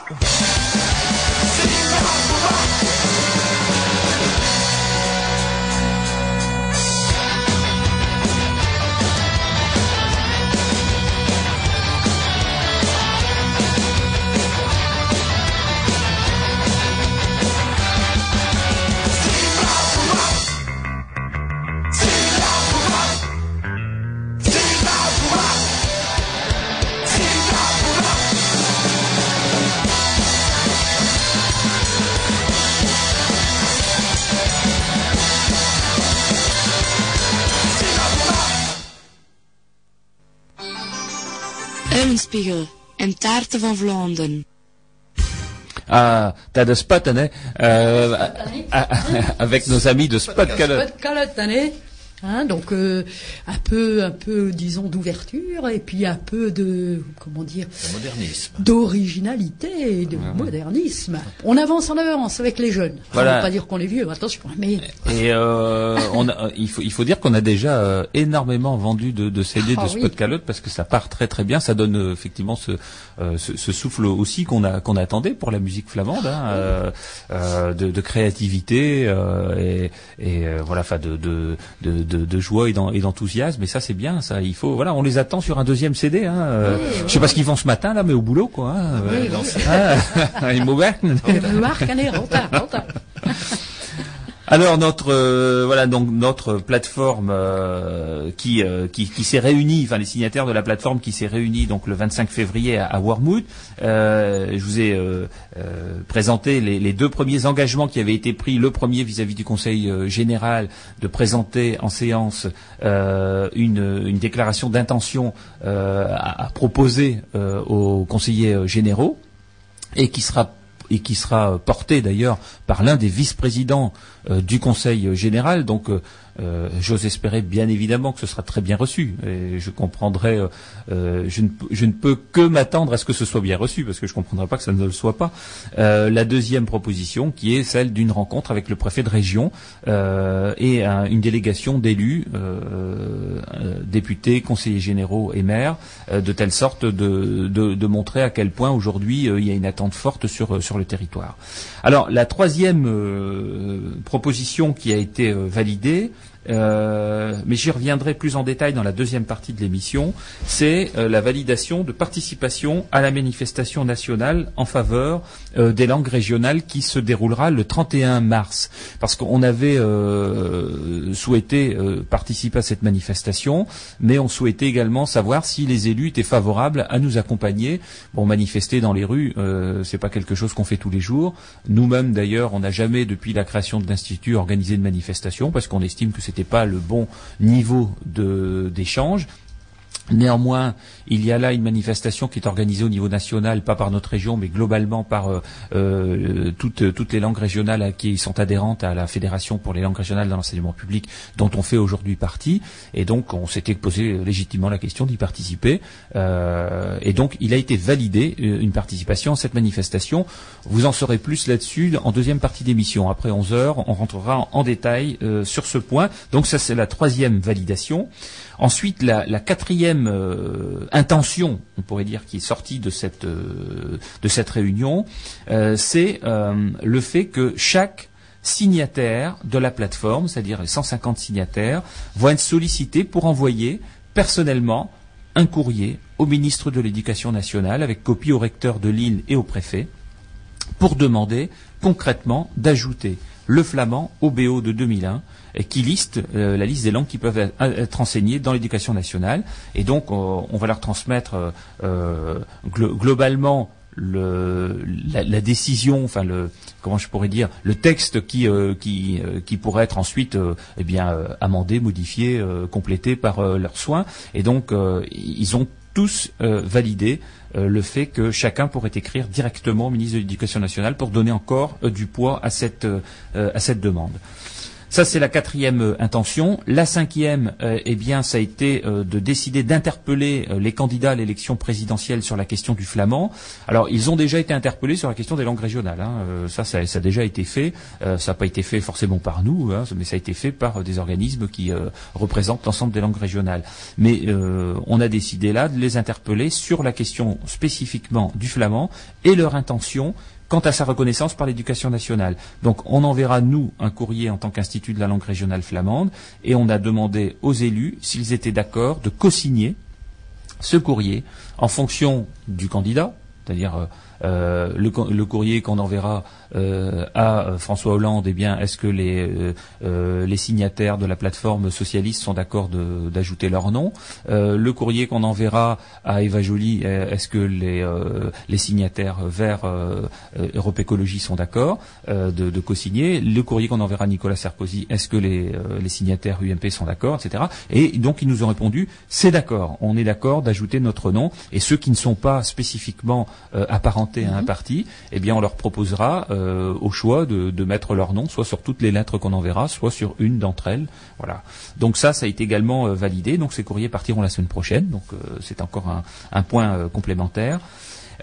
En 42.99 43.13
taarten. 43.13 44.43
Ah, 45.89 46.33
t'as 46.53 46.63
de 46.63 46.73
spot, 46.73 47.07
hein, 47.07 47.27
euh, 47.59 48.15
avec 49.39 49.67
nos 49.67 49.87
amis 49.87 50.07
de 50.07 50.19
Spot 50.19 50.47
Calot. 50.55 50.79
Calotte, 52.21 52.35
hein, 52.41 52.45
donc 52.45 52.71
euh, 52.71 53.03
un 53.47 53.57
peu, 53.63 54.03
un 54.03 54.11
peu, 54.11 54.51
disons, 54.51 54.83
d'ouverture 54.83 55.67
et 55.69 55.79
puis 55.79 56.05
un 56.05 56.15
peu 56.15 56.51
de, 56.51 57.03
comment 57.19 57.43
dire, 57.43 57.67
modernisme. 57.93 58.53
d'originalité 58.59 60.01
et 60.01 60.05
de 60.05 60.17
modernisme. 60.17 61.19
On 61.43 61.57
avance 61.57 61.89
en 61.89 61.97
avance 61.97 62.39
avec 62.39 62.59
les 62.59 62.71
jeunes. 62.71 62.97
Voilà. 63.13 63.31
On 63.31 63.35
va 63.35 63.41
pas 63.41 63.51
dire 63.51 63.67
qu'on 63.67 63.79
est 63.79 63.85
vieux, 63.87 64.09
attention. 64.09 64.41
Mais 64.57 64.73
Et 65.09 65.31
euh, 65.31 65.97
on 66.13 66.27
a, 66.29 66.49
il, 66.57 66.69
faut, 66.69 66.81
il 66.81 66.91
faut 66.91 67.03
dire 67.03 67.19
qu'on 67.19 67.33
a 67.33 67.41
déjà 67.41 67.77
euh, 67.79 68.05
énormément 68.13 68.77
vendu 68.77 69.11
de, 69.13 69.29
de 69.29 69.43
CD 69.43 69.75
Ah 69.77 69.85
de 69.87 69.93
oui. 69.93 69.99
Spot 69.99 70.15
Calot 70.15 70.39
parce 70.45 70.61
que 70.61 70.69
ça 70.69 70.83
part 70.83 71.09
très 71.09 71.27
très 71.27 71.43
bien. 71.43 71.59
Ça 71.59 71.73
donne 71.73 71.95
euh, 71.95 72.13
effectivement 72.13 72.55
ce, 72.55 72.71
euh, 73.19 73.37
ce, 73.37 73.57
ce 73.57 73.71
souffle 73.71 74.05
aussi 74.05 74.43
qu'on 74.43 74.63
a 74.63 74.79
qu'on 74.81 74.95
attendait 74.95 75.31
pour 75.31 75.51
la 75.51 75.59
musique 75.59 75.89
flamande, 75.89 76.25
hein, 76.25 76.49
euh, 76.51 76.91
euh, 77.31 77.73
de, 77.73 77.91
de 77.91 78.01
créativité 78.01 79.05
euh, 79.07 79.57
et, 79.57 79.91
et 80.19 80.47
euh, 80.47 80.61
voilà, 80.65 80.81
enfin 80.81 80.97
de, 80.97 81.17
de, 81.17 81.57
de, 81.81 82.03
de, 82.11 82.25
de 82.25 82.39
joie 82.39 82.69
et 82.69 82.73
d'enthousiasme. 82.73 83.63
Et 83.63 83.67
ça 83.67 83.79
c'est 83.79 83.93
bien. 83.93 84.21
Ça, 84.21 84.41
il 84.41 84.53
faut 84.53 84.75
voilà, 84.75 84.93
on 84.93 85.01
les 85.01 85.17
attend 85.17 85.41
sur 85.41 85.59
un 85.59 85.63
deuxième 85.63 85.95
CD. 85.95 86.25
Hein, 86.25 86.35
euh, 86.37 86.77
je 87.07 87.11
sais 87.11 87.19
pas 87.19 87.27
ce 87.27 87.33
qu'ils 87.33 87.43
font 87.43 87.55
ce 87.55 87.67
matin 87.67 87.93
là, 87.93 88.03
mais 88.03 88.13
au 88.13 88.21
boulot 88.21 88.47
quoi. 88.47 88.75
Hein, 88.77 89.01
oui, 89.09 89.29
euh, 89.31 89.37
oui. 89.41 89.63
ah, 89.69 90.53
Alors 94.53 94.77
notre 94.77 95.13
euh, 95.13 95.63
voilà 95.65 95.87
donc 95.87 96.09
notre 96.11 96.55
plateforme 96.57 97.29
euh, 97.31 98.31
qui, 98.35 98.61
euh, 98.61 98.85
qui 98.89 99.09
qui 99.09 99.23
s'est 99.23 99.39
réunie, 99.39 99.83
enfin 99.85 99.97
les 99.97 100.03
signataires 100.03 100.45
de 100.45 100.51
la 100.51 100.61
plateforme 100.61 100.99
qui 100.99 101.13
s'est 101.13 101.25
réunie 101.27 101.67
donc 101.67 101.87
le 101.87 101.95
25 101.95 102.27
février 102.29 102.77
à, 102.77 102.87
à 102.87 102.99
je 102.99 104.59
vous 104.61 104.79
ai 104.81 104.99
présenté 106.09 106.59
les, 106.59 106.91
deux 106.91 107.07
premiers 107.07 107.45
engagements 107.45 107.87
qui 107.87 108.01
avaient 108.01 108.13
été 108.13 108.33
pris. 108.33 108.57
Le 108.57 108.71
premier 108.71 109.05
vis-à-vis 109.05 109.35
du 109.35 109.45
Conseil 109.45 109.89
général 110.09 110.67
de 110.99 111.07
présenter 111.07 111.77
en 111.79 111.87
séance 111.87 112.45
une, 112.83 114.03
une 114.05 114.19
déclaration 114.19 114.69
d'intention 114.69 115.33
à, 115.63 116.43
à 116.43 116.49
proposer 116.49 117.21
aux 117.33 118.03
conseillers 118.03 118.67
généraux 118.67 119.17
et 119.95 120.09
qui 120.09 120.19
sera 120.19 120.51
et 120.91 120.99
qui 120.99 121.15
sera 121.15 121.57
porté 121.57 122.01
d'ailleurs 122.01 122.37
par 122.67 122.83
l'un 122.83 122.97
des 122.97 123.07
vice-présidents 123.07 123.93
du 124.29 124.59
Conseil 124.59 125.15
général. 125.15 125.65
Donc, 125.65 125.89
euh, 125.89 126.01
euh, 126.39 126.69
j'ose 126.79 127.05
espérer 127.05 127.41
bien 127.41 127.67
évidemment 127.67 128.13
que 128.13 128.19
ce 128.19 128.25
sera 128.27 128.41
très 128.41 128.61
bien 128.61 128.77
reçu. 128.77 129.15
Et 129.27 129.59
je 129.59 129.69
comprendrai, 129.69 130.37
euh, 130.37 130.47
euh, 130.91 131.25
je, 131.27 131.41
ne, 131.85 131.91
peux- 131.91 132.15
que 132.31 132.41
m'attendre 132.41 132.93
à 132.93 132.97
ce 132.97 133.03
que 133.05 133.13
ce 133.13 133.25
soit 133.25 133.41
bien 133.41 133.57
reçu, 133.57 133.83
parce 133.83 133.99
que 133.99 134.07
je 134.07 134.11
ne 134.13 134.15
comprendrai 134.15 134.47
pas 134.47 134.57
que 134.57 134.63
ça 134.63 134.71
ne 134.71 134.85
le 134.85 134.91
soit 134.91 135.17
pas. 135.17 135.31
Euh, 135.77 136.09
la 136.09 136.23
deuxième 136.23 136.65
proposition, 136.65 137.31
qui 137.31 137.55
est 137.57 137.63
celle 137.63 137.91
d'une 137.91 138.11
rencontre 138.11 138.51
avec 138.51 138.69
le 138.69 138.75
préfet 138.75 139.03
de 139.03 139.09
région 139.09 139.51
euh, 139.87 140.53
et 140.57 140.85
un- 140.85 141.05
une 141.05 141.19
délégation 141.21 141.79
d'élus, 141.79 142.25
euh, 142.33 143.39
euh, 143.53 143.75
députés, 143.83 144.41
conseillers 144.41 144.79
généraux 144.79 145.33
et 145.33 145.43
maires, 145.43 145.75
euh, 146.11 146.21
de 146.21 146.31
telle 146.31 146.51
sorte 146.51 146.85
de, 146.85 147.87
montrer 147.87 148.21
à 148.23 148.29
quel 148.29 148.51
point 148.51 148.71
aujourd'hui 148.71 149.27
euh, 149.27 149.39
il 149.39 149.47
y 149.47 149.51
a 149.51 149.53
une 149.53 149.65
attente 149.65 149.93
forte 149.93 150.27
sur, 150.27 150.55
euh, 150.55 150.61
le 150.77 150.85
territoire. 150.85 151.37
Alors 151.83 152.09
la 152.09 152.25
troisième 152.25 152.85
euh, 152.87 153.79
proposition 154.11 154.73
qui 154.73 154.91
a 154.91 154.97
été 154.97 155.29
euh, 155.31 155.47
validée, 155.47 156.11
euh, 156.49 157.35
mais 157.45 157.55
j'y 157.55 157.71
reviendrai 157.71 158.13
plus 158.13 158.35
en 158.35 158.43
détail 158.43 158.73
dans 158.73 158.83
la 158.83 158.91
deuxième 158.91 159.25
partie 159.25 159.53
de 159.53 159.61
l'émission, 159.61 160.13
c'est 160.45 160.91
euh, 160.97 161.07
la 161.07 161.21
validation 161.21 161.83
de 161.83 161.91
participation 161.91 162.85
à 162.91 163.01
la 163.01 163.11
manifestation 163.11 163.85
nationale 163.85 164.51
en 164.55 164.65
faveur 164.65 165.21
euh, 165.57 165.71
des 165.71 165.85
langues 165.85 166.07
régionales 166.07 166.63
qui 166.63 166.81
se 166.81 166.99
déroulera 166.99 167.51
le 167.51 167.63
31 167.63 168.21
mars. 168.21 168.69
Parce 168.99 169.15
qu'on 169.15 169.43
avait 169.43 169.77
souhaité 171.13 171.75
participer 172.09 172.59
à 172.59 172.61
cette 172.61 172.83
manifestation, 172.83 173.67
mais 173.99 174.19
on 174.19 174.27
souhaitait 174.27 174.67
également 174.67 175.05
savoir 175.05 175.45
si 175.45 175.65
les 175.65 175.87
élus 175.87 176.07
étaient 176.07 176.23
favorables 176.23 176.85
à 176.89 176.99
nous 176.99 177.17
accompagner. 177.17 177.81
Bon, 178.13 178.25
manifester 178.25 178.81
dans 178.81 178.93
les 178.93 179.05
rues, 179.05 179.33
c'est 179.83 179.97
pas 179.97 180.09
quelque 180.09 180.35
chose 180.35 180.53
qu'on 180.53 180.63
fait 180.63 180.77
tous 180.77 180.89
les 180.89 180.99
jours. 180.99 181.33
Nous-mêmes, 181.67 182.13
d'ailleurs, 182.13 182.53
on 182.53 182.59
n'a 182.59 182.71
jamais, 182.71 183.05
depuis 183.05 183.33
la 183.33 183.43
création 183.43 183.79
de 183.79 183.87
l'institut, 183.87 184.35
organisé 184.35 184.77
de 184.77 184.83
manifestation 184.83 185.51
parce 185.51 185.67
qu'on 185.67 185.81
estime 185.81 186.11
que 186.11 186.21
c'était 186.31 186.45
pas 186.45 186.65
le 186.65 186.77
bon 186.77 187.07
niveau 187.41 187.91
d'échange. 188.05 189.27
Néanmoins, 190.11 190.75
il 191.07 191.25
y 191.25 191.31
a 191.31 191.37
là 191.37 191.53
une 191.53 191.61
manifestation 191.61 192.27
qui 192.27 192.39
est 192.39 192.47
organisée 192.47 192.83
au 192.83 192.89
niveau 192.89 193.09
national, 193.09 193.61
pas 193.61 193.75
par 193.75 193.91
notre 193.91 194.09
région, 194.09 194.37
mais 194.37 194.47
globalement 194.47 195.03
par 195.03 195.29
euh, 195.29 195.41
euh, 195.75 196.51
toutes, 196.57 197.13
les 197.13 197.19
langues 197.19 197.37
régionales 197.37 197.93
qui 197.97 198.17
sont 198.17 198.39
adhérentes 198.39 198.83
à 198.83 198.93
la 198.93 199.07
Fédération 199.07 199.57
pour 199.57 199.73
les 199.73 199.81
langues 199.81 199.97
régionales 199.97 200.29
dans 200.29 200.35
l'enseignement 200.35 200.73
public, 200.73 201.07
dont 201.37 201.49
on 201.55 201.61
fait 201.61 201.77
aujourd'hui 201.77 202.15
partie. 202.15 202.61
Et 202.93 203.05
donc, 203.05 203.33
on 203.33 203.47
s'était 203.47 203.75
posé 203.75 204.13
légitimement 204.13 204.69
la 204.69 204.77
question 204.77 205.05
d'y 205.05 205.17
participer. 205.17 205.81
Euh, 206.15 206.97
et 207.01 207.13
donc, 207.13 207.37
il 207.39 207.53
a 207.53 207.57
été 207.57 207.77
validé 207.77 208.35
une 208.37 208.71
participation 208.71 209.33
à 209.33 209.35
cette 209.35 209.53
manifestation. 209.53 210.25
Vous 210.65 210.85
en 210.85 210.91
saurez 210.91 211.17
plus 211.17 211.47
là-dessus 211.47 211.95
en 212.03 212.11
deuxième 212.11 212.39
partie 212.39 212.63
d'émission. 212.63 213.09
Après 213.09 213.31
11 213.31 213.53
heures, 213.53 213.89
on 213.89 213.93
rentrera 213.93 214.47
en, 214.51 214.63
détail 214.63 215.17
sur 215.43 215.65
ce 215.65 215.77
point. 215.77 216.09
Donc, 216.31 216.47
ça, 216.47 216.59
c'est 216.59 216.75
la 216.75 216.87
troisième 216.87 217.39
validation. 217.39 218.07
Ensuite, 218.59 219.01
la 219.01 219.39
quatrième 219.39 220.00
euh, 220.07 220.87
intention, 220.91 221.59
on 221.77 221.81
pourrait 221.81 222.03
dire, 222.03 222.25
qui 222.25 222.37
est 222.37 222.41
sortie 222.41 222.79
de 222.79 222.89
cette, 222.89 223.25
euh, 223.25 223.99
de 224.21 224.27
cette 224.27 224.49
réunion, 224.49 225.05
euh, 225.49 225.75
c'est 225.75 226.21
le 226.23 227.01
fait 227.01 227.25
que 227.25 227.53
chaque 227.57 228.09
signataire 228.43 229.37
de 229.43 229.57
la 229.57 229.71
plateforme, 229.71 230.27
c'est-à-dire 230.27 230.61
les 230.61 230.67
150 230.67 231.17
signataires, 231.17 231.83
vont 232.15 232.29
être 232.29 232.39
sollicités 232.39 233.03
pour 233.03 233.25
envoyer 233.25 233.81
personnellement 234.13 234.91
un 235.35 235.45
courrier 235.45 235.99
au 236.17 236.25
ministre 236.25 236.71
de 236.71 236.81
l'Éducation 236.81 237.31
nationale 237.31 237.83
avec 237.83 238.03
copie 238.03 238.31
au 238.31 238.39
recteur 238.39 238.79
de 238.79 238.89
Lille 238.89 239.23
et 239.27 239.35
au 239.35 239.43
préfet 239.43 239.87
pour 240.79 240.95
demander 240.95 241.49
concrètement 241.81 242.49
d'ajouter 242.57 243.17
le 243.47 243.63
flamand 243.63 244.11
au 244.21 244.31
BO 244.31 244.61
de 244.61 244.71
2001 244.71 245.15
et 245.15 245.21
qui 245.69 245.81
liste 245.81 246.21
euh, 246.35 246.57
la 246.57 246.65
liste 246.65 246.83
des 246.83 246.91
langues 246.91 247.07
qui 247.07 247.17
peuvent 247.17 247.37
être, 247.37 247.53
être 247.61 248.01
enseignées 248.01 248.39
dans 248.39 248.53
l'éducation 248.53 248.93
nationale. 248.93 249.43
Et 249.75 249.83
donc, 249.83 250.05
euh, 250.11 250.13
on 250.15 250.57
va 250.57 250.67
leur 250.67 250.79
transmettre 250.79 251.33
euh, 251.35 251.51
euh, 251.83 252.39
glo- 252.69 252.97
globalement 252.97 253.69
le, 253.95 254.79
la, 255.13 255.41
décision, 255.41 256.05
enfin 256.05 256.23
le 256.23 256.49
comment 256.81 256.97
je 256.97 257.09
pourrais 257.09 257.27
dire, 257.27 257.49
le 257.63 257.75
texte 257.75 258.25
qui 258.25 258.47
euh, 258.47 258.73
qui 258.73 259.19
euh, 259.23 259.57
pourrait 259.61 259.83
être 259.83 259.97
ensuite 259.97 260.35
euh, 260.35 260.55
eh 260.77 260.85
bien 260.85 261.09
euh, 261.09 261.27
amendé, 261.41 261.81
modifié, 261.81 262.39
euh, 262.39 262.67
complété 262.67 263.17
par 263.17 263.39
euh, 263.39 263.57
leurs 263.57 263.77
soins. 263.77 264.05
Et 264.33 264.43
donc, 264.43 264.71
euh, 264.71 265.03
ils 265.11 265.57
ont 265.57 265.67
tous 265.93 266.31
euh, 266.39 266.61
validé 266.63 267.19
euh, 267.57 267.67
le 267.67 267.81
fait 267.81 268.05
que 268.05 268.31
chacun 268.31 268.69
pourrait 268.69 268.91
écrire 268.95 269.27
directement 269.27 269.87
au 269.87 269.89
ministre 269.89 270.15
de 270.15 270.19
l'Éducation 270.21 270.61
nationale 270.61 270.95
pour 270.95 271.09
donner 271.09 271.31
encore 271.31 271.77
euh, 271.83 271.89
du 271.89 272.05
poids 272.05 272.39
à 272.43 272.49
cette 272.49 272.85
euh, 272.85 273.01
euh, 273.35 273.51
à 273.53 273.59
cette 273.59 273.81
demande. 273.81 274.13
Ça, 274.91 275.05
c'est 275.05 275.19
la 275.19 275.29
quatrième 275.29 275.81
euh, 275.81 275.95
intention. 275.99 276.59
La 276.67 276.85
cinquième, 276.85 277.53
euh, 277.61 277.79
eh 277.85 277.95
bien, 277.95 278.23
ça 278.23 278.39
a 278.39 278.41
été 278.41 278.81
euh, 278.85 279.05
de 279.05 279.19
décider 279.19 279.63
d'interpeller 279.63 280.49
les 280.59 280.73
candidats 280.73 281.11
à 281.11 281.15
l'élection 281.15 281.55
présidentielle 281.55 282.21
sur 282.21 282.35
la 282.35 282.43
question 282.43 282.73
du 282.73 282.83
flamand. 282.83 283.31
Alors, 283.69 283.87
ils 283.89 284.09
ont 284.09 284.17
déjà 284.17 284.37
été 284.37 284.53
interpellés 284.53 284.97
sur 284.97 285.07
la 285.07 285.15
question 285.15 285.37
des 285.37 285.45
langues 285.45 285.61
régionales. 285.61 286.01
hein. 286.01 286.47
Ça, 286.49 286.65
ça, 286.65 286.79
a 286.79 286.99
déjà 286.99 287.23
été 287.23 287.45
fait. 287.45 287.71
Ça 288.01 288.17
n'a 288.27 288.33
pas 288.33 288.45
été 288.45 288.63
fait 288.63 288.81
forcément 288.81 289.17
par 289.17 289.43
nous, 289.43 289.71
hein, 289.71 289.85
mais 289.95 290.03
ça 290.03 290.15
a 290.15 290.17
été 290.17 290.33
fait 290.33 290.51
par 290.51 290.83
des 290.83 290.99
organismes 290.99 291.47
qui 291.47 291.71
représentent 292.13 292.65
l'ensemble 292.65 292.91
des 292.91 292.99
langues 292.99 293.17
régionales. 293.17 293.63
Mais 293.97 294.23
on 294.87 294.99
a 294.99 295.07
décidé 295.07 295.53
là 295.53 295.69
de 295.69 295.79
les 295.79 295.97
interpeller 295.97 296.49
sur 296.49 296.83
la 296.83 296.91
question 296.91 297.37
spécifiquement 297.45 298.31
du 298.35 298.47
flamand 298.47 298.89
et 299.23 299.35
leur 299.35 299.55
intention 299.55 300.13
quant 300.51 300.59
à 300.59 300.73
sa 300.73 300.83
reconnaissance 300.83 301.33
par 301.33 301.47
l'éducation 301.47 301.89
nationale. 301.89 302.35
Donc 302.61 302.81
on 302.85 303.05
enverra, 303.05 303.39
nous, 303.39 303.71
un 303.79 303.89
courrier 303.89 304.29
en 304.29 304.35
tant 304.37 304.49
qu'Institut 304.49 304.93
de 304.93 304.99
la 304.99 305.07
langue 305.07 305.23
régionale 305.23 305.61
flamande, 305.61 306.09
et 306.43 306.55
on 306.55 306.67
a 306.67 306.77
demandé 306.77 307.37
aux 307.41 307.53
élus 307.53 307.97
s'ils 308.01 308.33
étaient 308.33 308.51
d'accord 308.51 308.99
de 308.99 309.07
co-signer 309.09 309.75
ce 310.59 310.75
courrier 310.75 311.23
en 311.57 311.69
fonction 311.69 312.27
du 312.49 312.67
candidat, 312.67 313.13
c'est-à-dire 313.45 313.75
euh, 313.77 313.85
euh, 314.25 314.73
le, 314.75 314.89
co- 314.91 315.09
le 315.09 315.25
courrier 315.25 315.61
qu'on 315.61 315.79
enverra 315.79 316.25
à 316.55 317.47
euh, 317.47 317.57
François 317.57 317.93
Hollande, 317.93 318.27
eh 318.27 318.33
bien, 318.33 318.57
est-ce 318.59 318.77
que 318.77 318.87
les, 318.87 319.27
euh, 319.27 319.53
euh, 319.83 320.25
les 320.25 320.37
signataires 320.37 320.97
de 320.97 321.05
la 321.05 321.15
plateforme 321.15 321.71
socialiste 321.71 322.21
sont 322.21 322.33
d'accord 322.33 322.69
d'ajouter 322.69 323.49
leur 323.49 323.71
nom? 323.71 323.93
Euh, 324.29 324.57
Le 324.57 324.73
courrier 324.73 325.07
qu'on 325.07 325.23
enverra 325.23 325.77
à 326.03 326.21
Eva 326.23 326.41
Joly, 326.41 326.81
euh, 326.83 327.09
est-ce 327.09 327.27
que 327.27 327.37
les, 327.37 327.81
euh, 327.81 328.31
les 328.49 328.57
signataires 328.57 329.17
vers 329.25 329.65
euh, 329.65 330.03
euh, 330.37 330.47
Europe 330.53 330.79
Écologie 330.79 331.19
sont 331.19 331.35
d'accord 331.35 331.79
euh, 332.09 332.31
de, 332.31 332.49
de 332.49 332.59
co-signer? 332.59 333.21
Le 333.21 333.43
courrier 333.43 333.67
qu'on 333.67 333.79
enverra 333.79 334.05
à 334.05 334.07
Nicolas 334.07 334.35
Sarkozy, 334.35 334.87
est-ce 334.89 335.07
que 335.07 335.17
les, 335.17 335.51
euh, 335.53 335.79
les 335.81 335.89
signataires 335.89 336.39
UMP 336.41 336.69
sont 336.69 336.85
d'accord, 336.85 337.15
etc. 337.23 337.45
Et 337.69 337.97
donc 337.97 338.21
ils 338.21 338.27
nous 338.27 338.43
ont 338.43 338.47
répondu, 338.47 338.89
c'est 339.09 339.31
d'accord, 339.31 339.77
on 339.81 339.95
est 339.97 340.03
d'accord 340.03 340.41
d'ajouter 340.41 340.79
notre 340.79 341.11
nom. 341.11 341.31
Et 341.51 341.59
ceux 341.59 341.77
qui 341.77 341.89
ne 341.91 341.95
sont 341.95 342.15
pas 342.15 342.43
spécifiquement 342.43 343.27
euh, 343.55 343.65
apparentés 343.69 344.25
à 344.25 344.35
un 344.35 344.43
parti, 344.43 344.85
eh 345.11 345.19
bien 345.19 345.35
on 345.35 345.41
leur 345.41 345.55
proposera 345.55 346.27
euh, 346.29 346.40
au 346.79 346.91
choix 346.91 347.25
de, 347.25 347.63
mettre 347.63 347.95
leur 347.95 348.13
nom, 348.13 348.27
soit 348.27 348.45
sur 348.45 348.61
toutes 348.61 348.81
les 348.81 348.91
lettres 348.91 349.17
qu'on 349.17 349.33
enverra, 349.33 349.67
soit 349.67 349.91
sur 349.91 350.15
une 350.19 350.39
d'entre 350.39 350.67
elles. 350.67 350.87
Voilà. 351.17 351.43
Donc 351.77 351.97
ça, 351.97 352.13
ça 352.13 352.25
a 352.25 352.29
été 352.29 352.43
également 352.43 352.87
euh, 352.87 352.93
validé. 352.93 353.37
Donc 353.37 353.53
ces 353.53 353.63
courriers 353.63 353.89
partiront 353.89 354.21
la 354.21 354.29
semaine 354.29 354.47
prochaine. 354.47 354.89
Donc 354.89 355.03
euh, 355.13 355.17
c'est 355.41 355.61
encore 355.61 356.03
un, 356.31 356.43
point 356.43 356.73
euh, 356.73 356.89
complémentaire. 356.89 357.59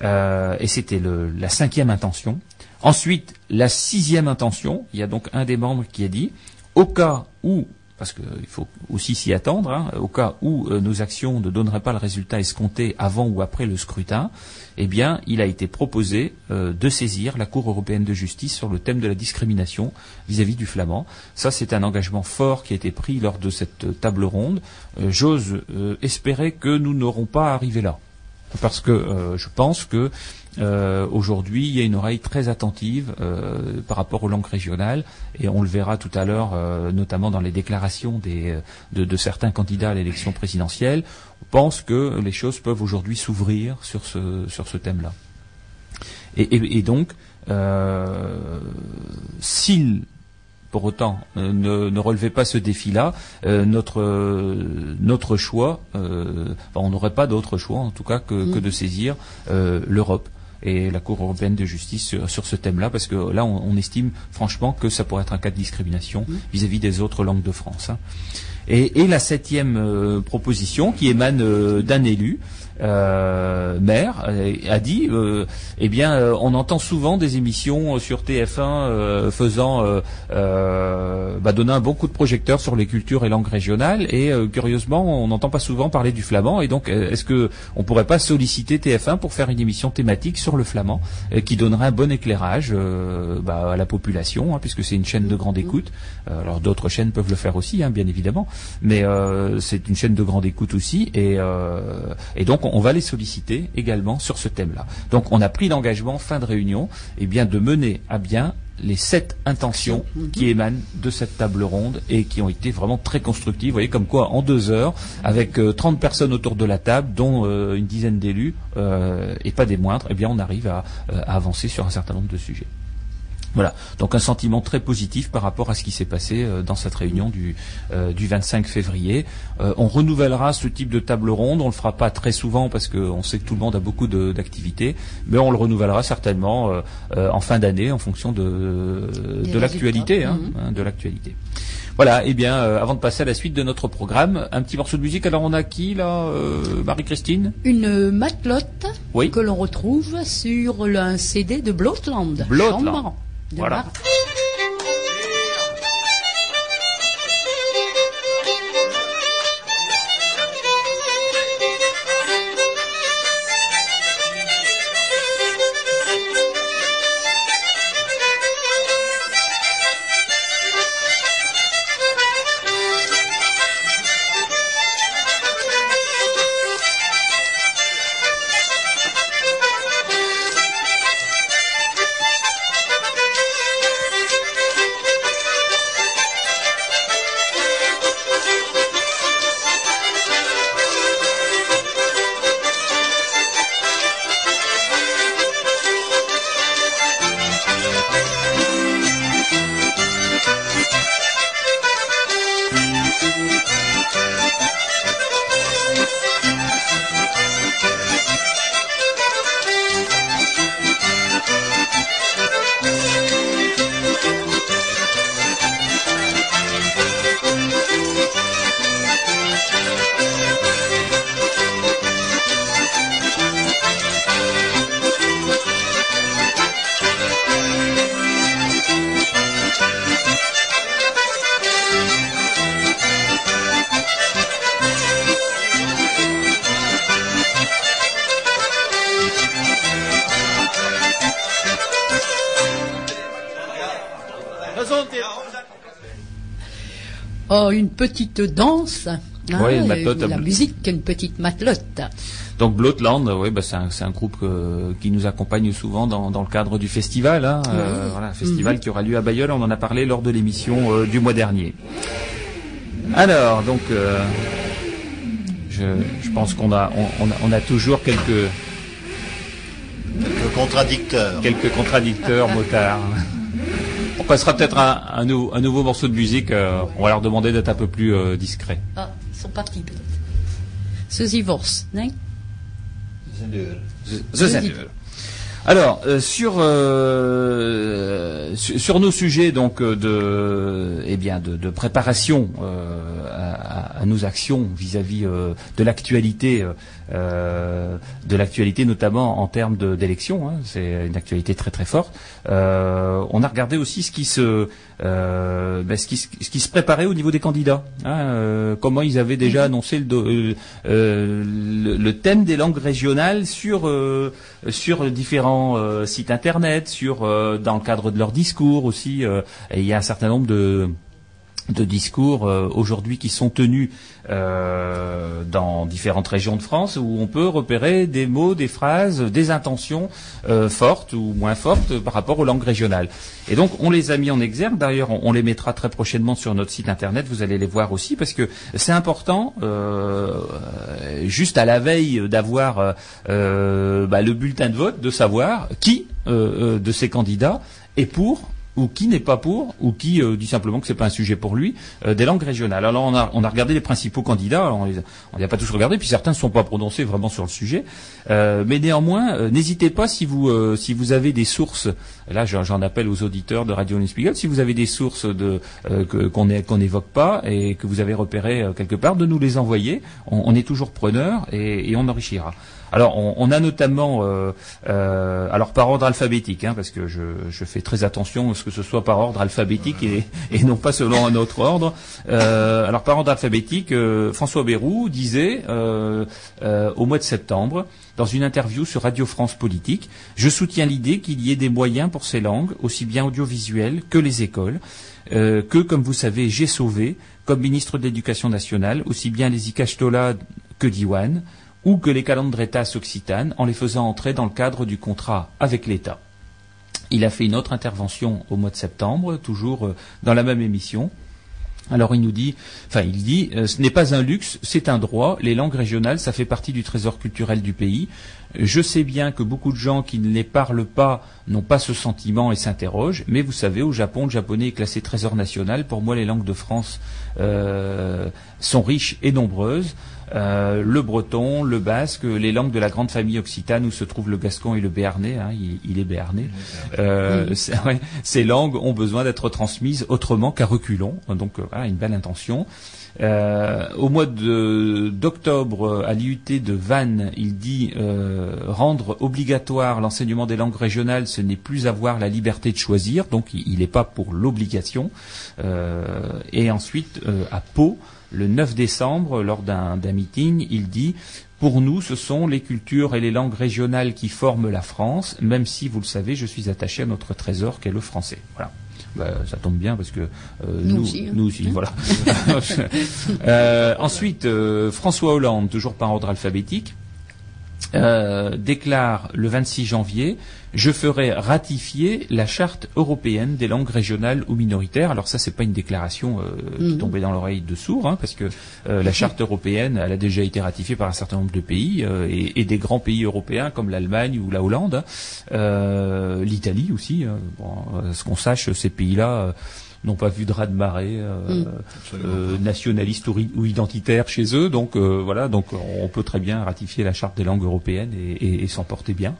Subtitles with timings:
[0.03, 2.39] Euh, et c'était la cinquième intention.
[2.83, 6.33] Ensuite, la sixième intention, il y a donc un des membres qui a dit,
[6.75, 7.67] au cas où,
[7.99, 11.81] parce qu'il faut aussi s'y attendre, hein, au cas où euh, nos actions ne donneraient
[11.81, 14.31] pas le résultat escompté avant ou après le scrutin,
[14.77, 18.69] eh bien, il a été proposé euh, de saisir la Cour européenne de justice sur
[18.69, 19.93] le thème de la discrimination
[20.29, 21.07] vis-à-vis du flamand.
[21.35, 24.61] Ça, c'est un engagement fort qui a été pris lors de cette euh, table ronde.
[25.09, 25.61] J'ose
[26.03, 27.99] espérer que nous n'aurons pas à arriver là
[28.61, 30.11] parce que je pense que
[30.59, 35.05] euh, aujourd'hui il y a une oreille très attentive euh, par rapport aux langues régionales
[35.39, 38.59] et on le verra tout à l'heure euh, notamment dans les déclarations des,
[38.93, 41.05] de, de certains candidats à l'élection présidentielle.
[41.43, 45.13] On pense que les choses peuvent aujourd'hui s'ouvrir sur ce sur ce thème-là.
[46.37, 47.13] Et, et- et donc
[49.41, 50.03] s'il
[50.71, 53.15] pour autant euh, ne, ne relevait pas ce défi-là,
[53.47, 58.53] euh, notre euh, notre choix, enfin, on n'aurait pas d'autre choix en tout cas que,
[58.53, 59.17] que de saisir
[59.51, 60.29] l'Europe
[60.63, 63.77] et la Cour européenne de justice sur, sur ce thème-là, parce que là, on, on
[63.77, 67.53] estime franchement que ça pourrait être un cas de discrimination vis-à-vis des autres langues de
[67.53, 67.91] France.
[67.91, 67.99] hein.
[68.71, 72.39] Et, et la septième euh, proposition, qui émane euh, d'un élu,
[72.81, 75.47] euh, maire, euh, a dit, euh,
[75.79, 79.85] eh bien, on entend souvent des émissions sur TF1 euh, faisant,
[80.31, 85.23] bah, donnant un bon coup de projecteur sur les cultures et langues régionales, et curieusement,
[85.25, 86.61] on n'entend pas souvent parler du flamand.
[86.61, 90.57] Et donc, est-ce que on pourrait pas solliciter TF1 pour faire une émission thématique sur
[90.57, 91.01] le flamand,
[91.45, 92.75] qui donnerait un bon éclairage
[93.43, 95.93] bah, à la population, hein, puisque c'est une chaîne de grande écoute.
[96.27, 98.47] Alors d'autres chaînes peuvent le faire aussi, hein, bien évidemment,
[98.83, 99.05] mais
[99.61, 101.39] c'est une chaîne de grande écoute aussi, et,
[102.37, 104.87] et donc on va les solliciter également sur ce thème-là.
[105.11, 106.89] Donc on a pris l'engagement fin de réunion,
[107.19, 112.01] eh bien de mener à bien les sept intentions qui émanent de cette table ronde
[112.09, 113.71] et qui ont été vraiment très constructives.
[113.71, 114.95] Vous voyez comme quoi en deux heures,
[115.25, 119.51] avec euh, 30 personnes autour de la table, dont euh, une dizaine d'élus euh, et
[119.51, 122.29] pas des moindres, eh bien on arrive à, euh, à avancer sur un certain nombre
[122.29, 122.67] de sujets.
[123.55, 126.75] Voilà, donc un sentiment très positif par rapport à ce qui s'est passé euh, dans
[126.75, 127.57] cette réunion du,
[127.93, 129.25] euh, du 25 février.
[129.61, 132.89] Euh, on renouvellera ce type de table ronde, on le fera pas très souvent parce
[132.89, 134.95] qu'on sait que tout le monde a beaucoup de- d'activités,
[135.27, 136.81] mais on le renouvellera certainement euh,
[137.17, 139.11] euh, en fin d'année en fonction de,
[139.51, 140.25] de l'actualité.
[140.25, 141.35] hein, hein, de l'actualité.
[141.97, 144.77] Voilà, et bien, euh, avant de passer à la suite de notre programme, un petit
[144.77, 145.27] morceau de musique.
[145.27, 147.53] Alors on a qui là, euh, Marie-Christine?
[147.65, 149.31] Une matelote Oui.
[149.31, 152.47] que l'on retrouve sur le- un CD de Blotland.
[152.49, 153.15] Blotland.
[153.53, 153.85] Voilà.
[247.61, 249.07] Oh, une petite danse.
[249.07, 249.19] hein,
[249.61, 252.03] Ouais, une et matelote la musique, une petite matelote.
[252.59, 256.31] Donc Bloodland, oui, bah, c'est un, c'est un groupe euh, qui nous accompagne souvent dans,
[256.31, 257.45] dans le cadre du festival.
[257.47, 259.51] Hein, euh, voilà, un festival qui aura lieu à Bayeul.
[259.51, 261.73] On en a parlé lors de l'émission euh, du mois dernier.
[263.15, 264.19] Alors, donc, euh,
[265.71, 265.85] je,
[266.23, 268.51] je pense qu'on a, on, on a, on a toujours quelques,
[270.19, 271.41] Le contradicteur.
[271.41, 273.01] quelques contradicteurs motards.
[274.29, 276.51] On passera peut-être un, un, nou- un nouveau morceau de musique.
[276.51, 278.79] euh, on va leur demander d'être un peu plus euh, discrets.
[278.95, 280.03] Ah, ils sont partis peut-être.
[281.97, 282.09] Hein
[284.35, 284.75] The Zendur.
[285.67, 292.49] Alors euh, sur euh, sur nos sujets donc euh, de eh bien de, préparation
[293.31, 296.65] à, nos actions vis-à-vis de l'actualité
[297.13, 302.15] de l'actualité notamment en termes d'élections hein, c'est une actualité très très forte.
[302.47, 304.69] On a regardé aussi ce qui se
[305.01, 309.37] ben, ce qui ce qui se préparait au niveau des candidats hein, comment ils avaient
[309.37, 310.55] déjà annoncé le,
[310.85, 313.91] le, le thème des langues régionales sur
[314.69, 319.25] sur différents euh, sites internet, sur euh, dans le cadre de leurs discours aussi.
[319.25, 319.43] euh,
[319.75, 320.91] il y a un certain nombre de
[321.69, 323.91] de discours euh, aujourd'hui qui sont tenus
[324.31, 329.51] euh, dans différentes régions de France où on peut repérer des mots, des phrases, des
[329.51, 330.09] intentions
[330.49, 333.09] euh, fortes ou moins fortes par rapport aux langues régionales.
[333.51, 334.79] Et donc on les a mis en exergue.
[334.79, 337.27] D'ailleurs, on, les mettra très prochainement sur notre site internet.
[337.29, 339.55] Vous allez les voir aussi parce que c'est important.
[341.25, 342.95] juste à la veille d'avoir
[343.27, 347.61] bah, le bulletin de vote, de savoir qui de ces candidats
[347.97, 351.07] est pour ou qui n'est pas pour, ou qui euh, dit simplement que c'est pas
[351.07, 351.75] un sujet pour lui,
[352.07, 352.85] euh, des langues régionales.
[352.85, 353.15] Alors on
[353.45, 355.03] a, regardé les principaux candidats, on les a-
[355.33, 357.51] on les a pas tous regardés, puis certains ne sont pas prononcés vraiment sur le
[357.61, 357.85] sujet,
[358.31, 361.89] Euh, mais néanmoins, n'hésitez pas si vous avez des sources,
[362.31, 365.27] là j'en appelle aux auditeurs de Radio Spiegel, si vous avez des sources
[366.33, 370.03] qu'on n'évoque pas et que vous avez repérées quelque part, de nous les envoyer.
[370.27, 372.53] On, on est toujours preneur et, et on enrichira.
[372.93, 374.53] Alors, on, a notamment, euh,
[374.89, 378.71] euh, alors par ordre alphabétique, hein, parce que je, fais très attention à ce que
[378.71, 381.95] ce soit par ordre alphabétique et, non pas selon un autre ordre.
[382.29, 383.93] Euh, alors par ordre alphabétique,
[384.33, 387.87] François Bayrou disait au mois de septembre,
[388.17, 392.11] dans une interview sur Radio France Politique, je soutiens l'idée qu'il y ait des moyens
[392.11, 394.81] pour ces langues, aussi bien audiovisuelles que les écoles,
[395.31, 400.35] que, comme vous savez, j'ai sauvé, comme ministre de l'Éducation nationale, aussi bien les Ikashtola
[400.79, 401.43] que Diwan,
[401.85, 405.87] ou que les calendretas occitanes en les faisant entrer dans le cadre du contrat avec
[405.87, 406.21] l'État.
[407.11, 410.61] Il a fait une autre intervention au mois de septembre, toujours euh, dans la même
[410.61, 411.11] émission.
[411.91, 412.55] Alors il nous dit,
[412.89, 415.39] enfin il dit, euh, ce n'est pas un luxe, c'est un droit.
[415.41, 418.09] Les langues régionales, ça fait partie du trésor culturel du pays.
[418.59, 421.95] Je sais bien que beaucoup de gens qui ne les parlent pas n'ont pas ce
[421.95, 425.87] sentiment et s'interrogent, mais vous savez, au Japon, le japonais est classé trésor national.
[425.87, 427.01] Pour moi, les langues de France
[427.41, 428.29] euh,
[428.61, 429.95] sont riches et nombreuses.
[430.35, 434.31] Euh, le breton, le basque, les langues de la grande famille occitane où se trouvent
[434.31, 436.49] le gascon et le béarnais, hein, il, il est béarnais.
[436.99, 437.47] Euh,
[437.87, 441.15] ouais, ces langues ont besoin d'être transmises autrement qu'à reculons.
[441.29, 442.67] Donc euh, voilà, une belle intention.
[443.21, 450.47] Euh, au mois de- d'octobre, à l'IUT de Vannes, il dit euh, rendre obligatoire l'enseignement
[450.47, 454.05] des langues régionales, ce n'est plus avoir la liberté de choisir, donc il n'est pas
[454.05, 455.11] pour l'obligation.
[455.65, 456.05] Euh,
[456.53, 457.99] et ensuite, euh, à Pau,
[458.31, 461.15] le 9 décembre, lors d'un meeting, il dit
[461.61, 465.67] pour nous, ce sont les cultures et les langues régionales qui forment la France, même
[465.67, 468.39] si, vous le savez, je suis attaché à notre trésor qu'est le français.
[468.55, 468.71] Voilà.
[469.17, 470.27] Bah, ça tombe bien parce que euh,
[470.85, 471.33] Nous nous, aussi, hein.
[471.35, 471.93] nous aussi, voilà.
[473.47, 476.95] Euh, ensuite, euh, François Hollande, toujours par ordre alphabétique,
[477.95, 480.37] euh, déclare le 26 janvier
[480.75, 485.11] je ferai ratifier la charte européenne des langues régionales ou minoritaires.
[485.11, 486.99] Alors ça, c'est pas une déclaration euh, qui Mhm.
[486.99, 488.49] tombait dans l'oreille de sourd, hein, parce que
[488.89, 492.05] euh, la charte européenne, elle a déjà été ratifiée par un certain nombre de pays
[492.05, 495.05] euh, et, et des grands pays européens comme l'Allemagne ou la Hollande, hein.
[495.53, 497.25] Euh, l'Italie aussi.
[497.25, 497.39] hein.
[497.59, 497.75] Bon,
[498.11, 499.55] à ce qu'on sache, ces pays-là.
[500.05, 501.65] N'ont pas vu de raz de marée euh,
[502.15, 507.03] euh, nationaliste ou, identitaire chez eux, donc euh, voilà, donc on peut très bien ratifier
[507.05, 509.35] la charte des langues européennes et, et- et s'en porter bien.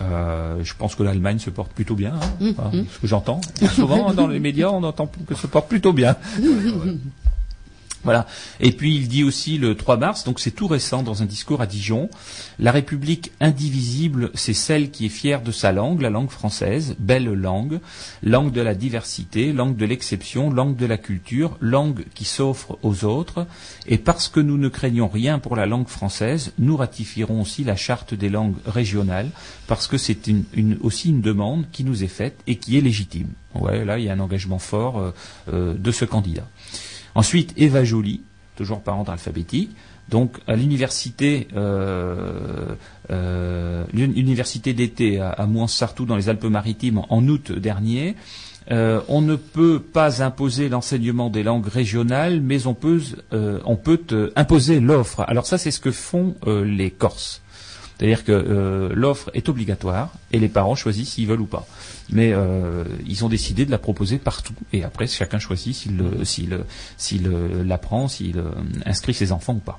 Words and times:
Euh, 0.00 0.56
je 0.62 0.72
pense 0.76 0.94
que 0.94 1.02
l'Allemagne 1.02 1.38
se 1.38 1.50
porte 1.50 1.72
plutôt 1.72 1.94
bien, 1.94 2.14
hein, 2.14 2.26
Mhm. 2.40 2.54
Enfin, 2.58 2.70
ce 2.72 2.98
que 2.98 3.06
j'entends. 3.06 3.40
Souvent 3.74 4.12
dans 4.14 4.26
les 4.26 4.40
médias, 4.40 4.70
on 4.70 4.82
entend 4.84 5.10
que 5.26 5.34
se 5.34 5.46
porte 5.46 5.68
plutôt 5.68 5.92
bien. 5.92 6.16
Voilà. 8.02 8.26
Et 8.60 8.72
puis 8.72 8.96
il 8.96 9.08
dit 9.08 9.24
aussi 9.24 9.58
le 9.58 9.74
3 9.74 9.98
mars, 9.98 10.24
donc 10.24 10.40
c'est 10.40 10.50
tout 10.50 10.66
récent 10.66 11.02
dans 11.02 11.22
un 11.22 11.26
discours 11.26 11.60
à 11.60 11.66
Dijon, 11.66 12.08
la 12.58 12.72
République 12.72 13.32
indivisible, 13.40 14.30
c'est 14.34 14.54
celle 14.54 14.90
qui 14.90 15.06
est 15.06 15.10
fière 15.10 15.42
de 15.42 15.52
sa 15.52 15.72
langue, 15.72 16.00
la 16.00 16.10
langue 16.10 16.30
française, 16.30 16.96
belle 16.98 17.24
langue, 17.24 17.80
langue 18.22 18.52
de 18.52 18.60
la 18.62 18.74
diversité, 18.74 19.52
langue 19.52 19.76
de 19.76 19.84
l'exception, 19.84 20.50
langue 20.50 20.76
de 20.76 20.86
la 20.86 20.96
culture, 20.96 21.58
langue 21.60 22.04
qui 22.14 22.24
s'offre 22.24 22.78
aux 22.82 23.04
autres. 23.04 23.46
Et 23.86 23.98
parce 23.98 24.28
que 24.28 24.40
nous 24.40 24.56
ne 24.56 24.68
craignons 24.68 25.08
rien 25.08 25.38
pour 25.38 25.56
la 25.56 25.66
langue 25.66 25.88
française, 25.88 26.52
nous 26.58 26.76
ratifierons 26.76 27.42
aussi 27.42 27.64
la 27.64 27.76
charte 27.76 28.14
des 28.14 28.30
langues 28.30 28.56
régionales, 28.64 29.30
parce 29.66 29.86
que 29.86 29.98
c'est 29.98 30.18
aussi 30.80 31.10
une 31.10 31.20
demande 31.20 31.66
qui 31.70 31.84
nous 31.84 32.02
est 32.02 32.08
faite 32.08 32.40
et 32.46 32.56
qui 32.56 32.78
est 32.78 32.80
légitime. 32.80 33.28
Ouais, 33.54 33.84
là 33.84 33.98
il 33.98 34.04
y 34.04 34.08
a 34.08 34.12
un 34.12 34.20
engagement 34.20 34.60
fort 34.60 34.98
euh, 34.98 35.10
euh, 35.52 35.74
de 35.74 35.90
ce 35.90 36.04
candidat. 36.04 36.46
Ensuite, 37.14 37.54
Eva 37.56 37.84
Joly, 37.84 38.20
toujours 38.56 38.80
par 38.80 38.98
ordre 38.98 39.12
alphabétique. 39.12 39.70
Donc 40.10 40.38
à 40.46 40.56
l'université, 40.56 41.48
euh, 41.56 42.74
euh, 43.10 43.84
d'été 44.74 45.20
à, 45.20 45.30
à 45.30 45.46
Mouans-Sartoux 45.46 46.04
dans 46.04 46.16
les 46.16 46.28
Alpes-Maritimes 46.28 47.02
en 47.08 47.26
août 47.28 47.52
dernier, 47.52 48.16
euh, 48.72 49.00
on 49.08 49.20
ne 49.20 49.36
peut 49.36 49.80
pas 49.80 50.22
imposer 50.22 50.68
l'enseignement 50.68 51.30
des 51.30 51.42
langues 51.42 51.66
régionales, 51.66 52.40
mais 52.40 52.66
on 52.66 52.74
peut, 52.74 53.00
imposer 54.36 54.80
l'offre. 54.80 55.24
Alors 55.28 55.46
ça, 55.46 55.58
c'est 55.58 55.70
ce 55.70 55.80
que 55.80 55.92
font 55.92 56.34
les 56.46 56.90
Corses. 56.90 57.40
C'est-à-dire 57.96 58.24
que 58.24 58.90
l'offre 58.94 59.30
est 59.34 59.48
obligatoire 59.48 60.12
et 60.32 60.38
les 60.38 60.48
parents 60.48 60.74
choisissent 60.74 61.10
s'ils 61.10 61.26
veulent 61.26 61.42
ou 61.42 61.46
pas. 61.46 61.66
Mais 62.12 62.32
euh, 62.32 62.84
ils 63.06 63.24
ont 63.24 63.28
décidé 63.28 63.64
de 63.66 63.70
la 63.70 63.78
proposer 63.78 64.18
partout 64.18 64.54
et 64.72 64.82
après 64.84 65.06
chacun 65.06 65.38
choisit 65.38 65.74
s'il 65.74 65.96
le- 65.96 66.24
s'il 66.24 66.58
s'il 66.96 67.26
euh, 67.28 67.62
l'apprend, 67.64 68.08
s'il 68.08 68.38
euh, 68.38 68.50
inscrit 68.84 69.14
ses 69.14 69.32
enfants 69.32 69.54
ou 69.54 69.60
pas. 69.60 69.78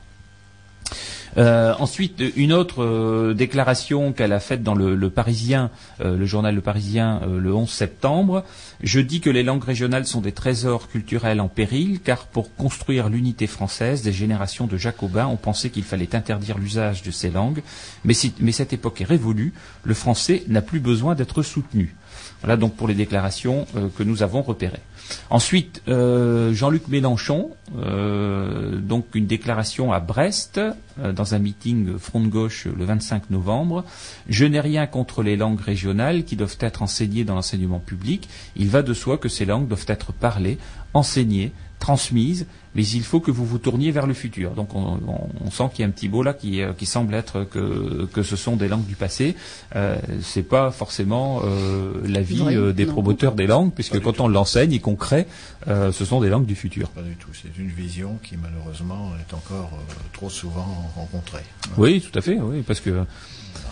Euh, 1.38 1.74
ensuite, 1.80 2.22
une 2.36 2.52
autre 2.52 2.84
euh, 2.84 3.34
déclaration 3.34 4.12
qu'elle 4.12 4.34
a 4.34 4.42
faite 4.42 4.64
dans 4.64 4.76
le, 4.76 4.96
le 4.96 5.10
Parisien, 5.10 5.70
euh, 6.02 6.18
le 6.18 6.26
journal 6.26 6.54
Le 6.54 6.60
Parisien, 6.62 7.22
euh, 7.24 7.40
le 7.40 7.54
11 7.56 7.70
septembre. 7.70 8.44
Je 8.84 9.00
dis 9.00 9.22
que 9.22 9.30
les 9.30 9.42
langues 9.42 9.64
régionales 9.64 10.06
sont 10.06 10.20
des 10.20 10.34
trésors 10.34 10.90
culturels 10.90 11.40
en 11.40 11.48
péril, 11.48 12.02
car 12.02 12.26
pour 12.28 12.54
construire 12.56 13.08
l'unité 13.08 13.48
française, 13.48 14.02
des 14.02 14.12
générations 14.12 14.68
de 14.68 14.76
Jacobins 14.76 15.28
ont 15.28 15.38
pensé 15.38 15.70
qu'il 15.70 15.84
fallait 15.84 16.14
interdire 16.16 16.58
l'usage 16.58 17.02
de 17.02 17.12
ces 17.12 17.30
langues. 17.30 17.62
Mais, 18.04 18.14
si- 18.14 18.34
mais 18.42 18.52
cette 18.52 18.74
époque 18.74 19.00
est 19.00 19.06
révolue. 19.06 19.54
Le 19.86 19.94
français 19.94 20.44
n'a 20.50 20.62
plus 20.62 20.82
besoin 20.82 21.16
d'être 21.16 21.44
soutenu. 21.44 21.96
Voilà 22.42 22.58
donc 22.58 22.76
pour 22.76 22.88
les 22.88 22.96
déclarations 22.96 23.68
euh, 23.76 23.88
que 23.96 24.04
nous 24.04 24.24
avons 24.24 24.42
repérées. 24.42 24.82
Ensuite, 25.30 25.82
euh, 25.88 26.54
Jean-Luc 26.54 26.88
Mélenchon, 26.88 27.52
euh, 27.78 28.78
donc 28.78 29.06
une 29.14 29.28
déclaration 29.28 29.92
à 29.92 30.00
Brest, 30.00 30.60
euh, 31.00 31.12
dans 31.12 31.36
un 31.36 31.39
meeting 31.39 31.98
front 31.98 32.20
de 32.20 32.28
gauche 32.28 32.68
le 32.68 32.86
25 32.86 33.30
novembre. 33.30 33.86
Je 34.28 34.46
n'ai 34.46 34.60
rien 34.60 34.88
contre 34.88 35.24
les 35.24 35.36
langues 35.38 35.62
régionales 35.62 36.24
qui 36.24 36.36
doivent 36.36 36.58
être 36.60 36.82
enseignées 36.82 37.24
dans 37.24 37.36
l'enseignement 37.36 37.80
public. 37.80 38.30
Il 38.56 38.70
va 38.70 38.82
de 38.82 38.94
soi 38.94 39.18
que 39.18 39.30
ces 39.30 39.46
langues 39.46 39.68
doivent 39.68 39.86
être 39.88 40.12
parlées, 40.12 40.58
enseignées, 40.94 41.52
transmises, 41.82 42.46
mais 42.76 42.86
il 42.88 43.04
faut 43.04 43.20
que 43.20 43.32
vous 43.32 43.46
vous 43.46 43.58
tourniez 43.58 43.92
vers 43.92 44.08
le 44.08 44.14
futur. 44.14 44.52
Donc 44.52 44.74
on, 44.76 45.00
on- 45.08 45.30
on 45.46 45.52
sent 45.52 45.66
qu'il 45.74 45.82
y 45.82 45.86
a 45.86 45.88
un 45.88 45.92
petit 45.92 46.08
mot 46.08 46.24
là 46.24 46.34
qui, 46.34 46.62
euh, 46.62 46.72
qui 46.72 46.86
semble 46.86 47.14
être 47.16 47.44
que, 47.44 48.06
que 48.14 48.24
ce 48.24 48.38
sont 48.38 48.56
des 48.56 48.70
langues 48.70 48.86
du 48.86 48.96
passé. 48.96 49.36
Euh, 49.76 49.98
c'est 50.22 50.44
pas 50.44 50.72
forcément 50.72 51.42
euh, 51.44 51.92
l'avis 52.06 52.42
euh, 52.56 52.72
des 52.72 52.86
non. 52.86 52.94
promoteurs 52.94 53.34
des 53.36 53.48
langues, 53.48 53.72
puisque 53.74 54.00
quand 54.00 54.14
tout. 54.14 54.22
on 54.22 54.28
l'enseigne 54.30 54.72
et 54.72 54.80
qu'on 54.80 54.96
crée, 54.96 55.26
euh, 55.68 55.92
ce 55.92 56.06
sont 56.06 56.22
des 56.22 56.30
langues 56.30 56.46
du 56.46 56.56
futur. 56.56 56.90
Pas 56.92 57.02
du 57.02 57.16
tout. 57.18 57.32
C'est 57.34 57.58
une 57.60 57.70
vision 57.70 58.18
qui 58.24 58.38
malheureusement 58.38 59.12
est 59.20 59.34
encore 59.34 59.72
euh, 59.74 59.94
trop 60.14 60.30
souvent 60.30 60.68
rencontrée. 60.96 61.44
Oui, 61.78 62.00
tout 62.00 62.18
à 62.18 62.22
fait, 62.22 62.40
oui, 62.40 62.62
parce 62.66 62.80
que 62.80 63.04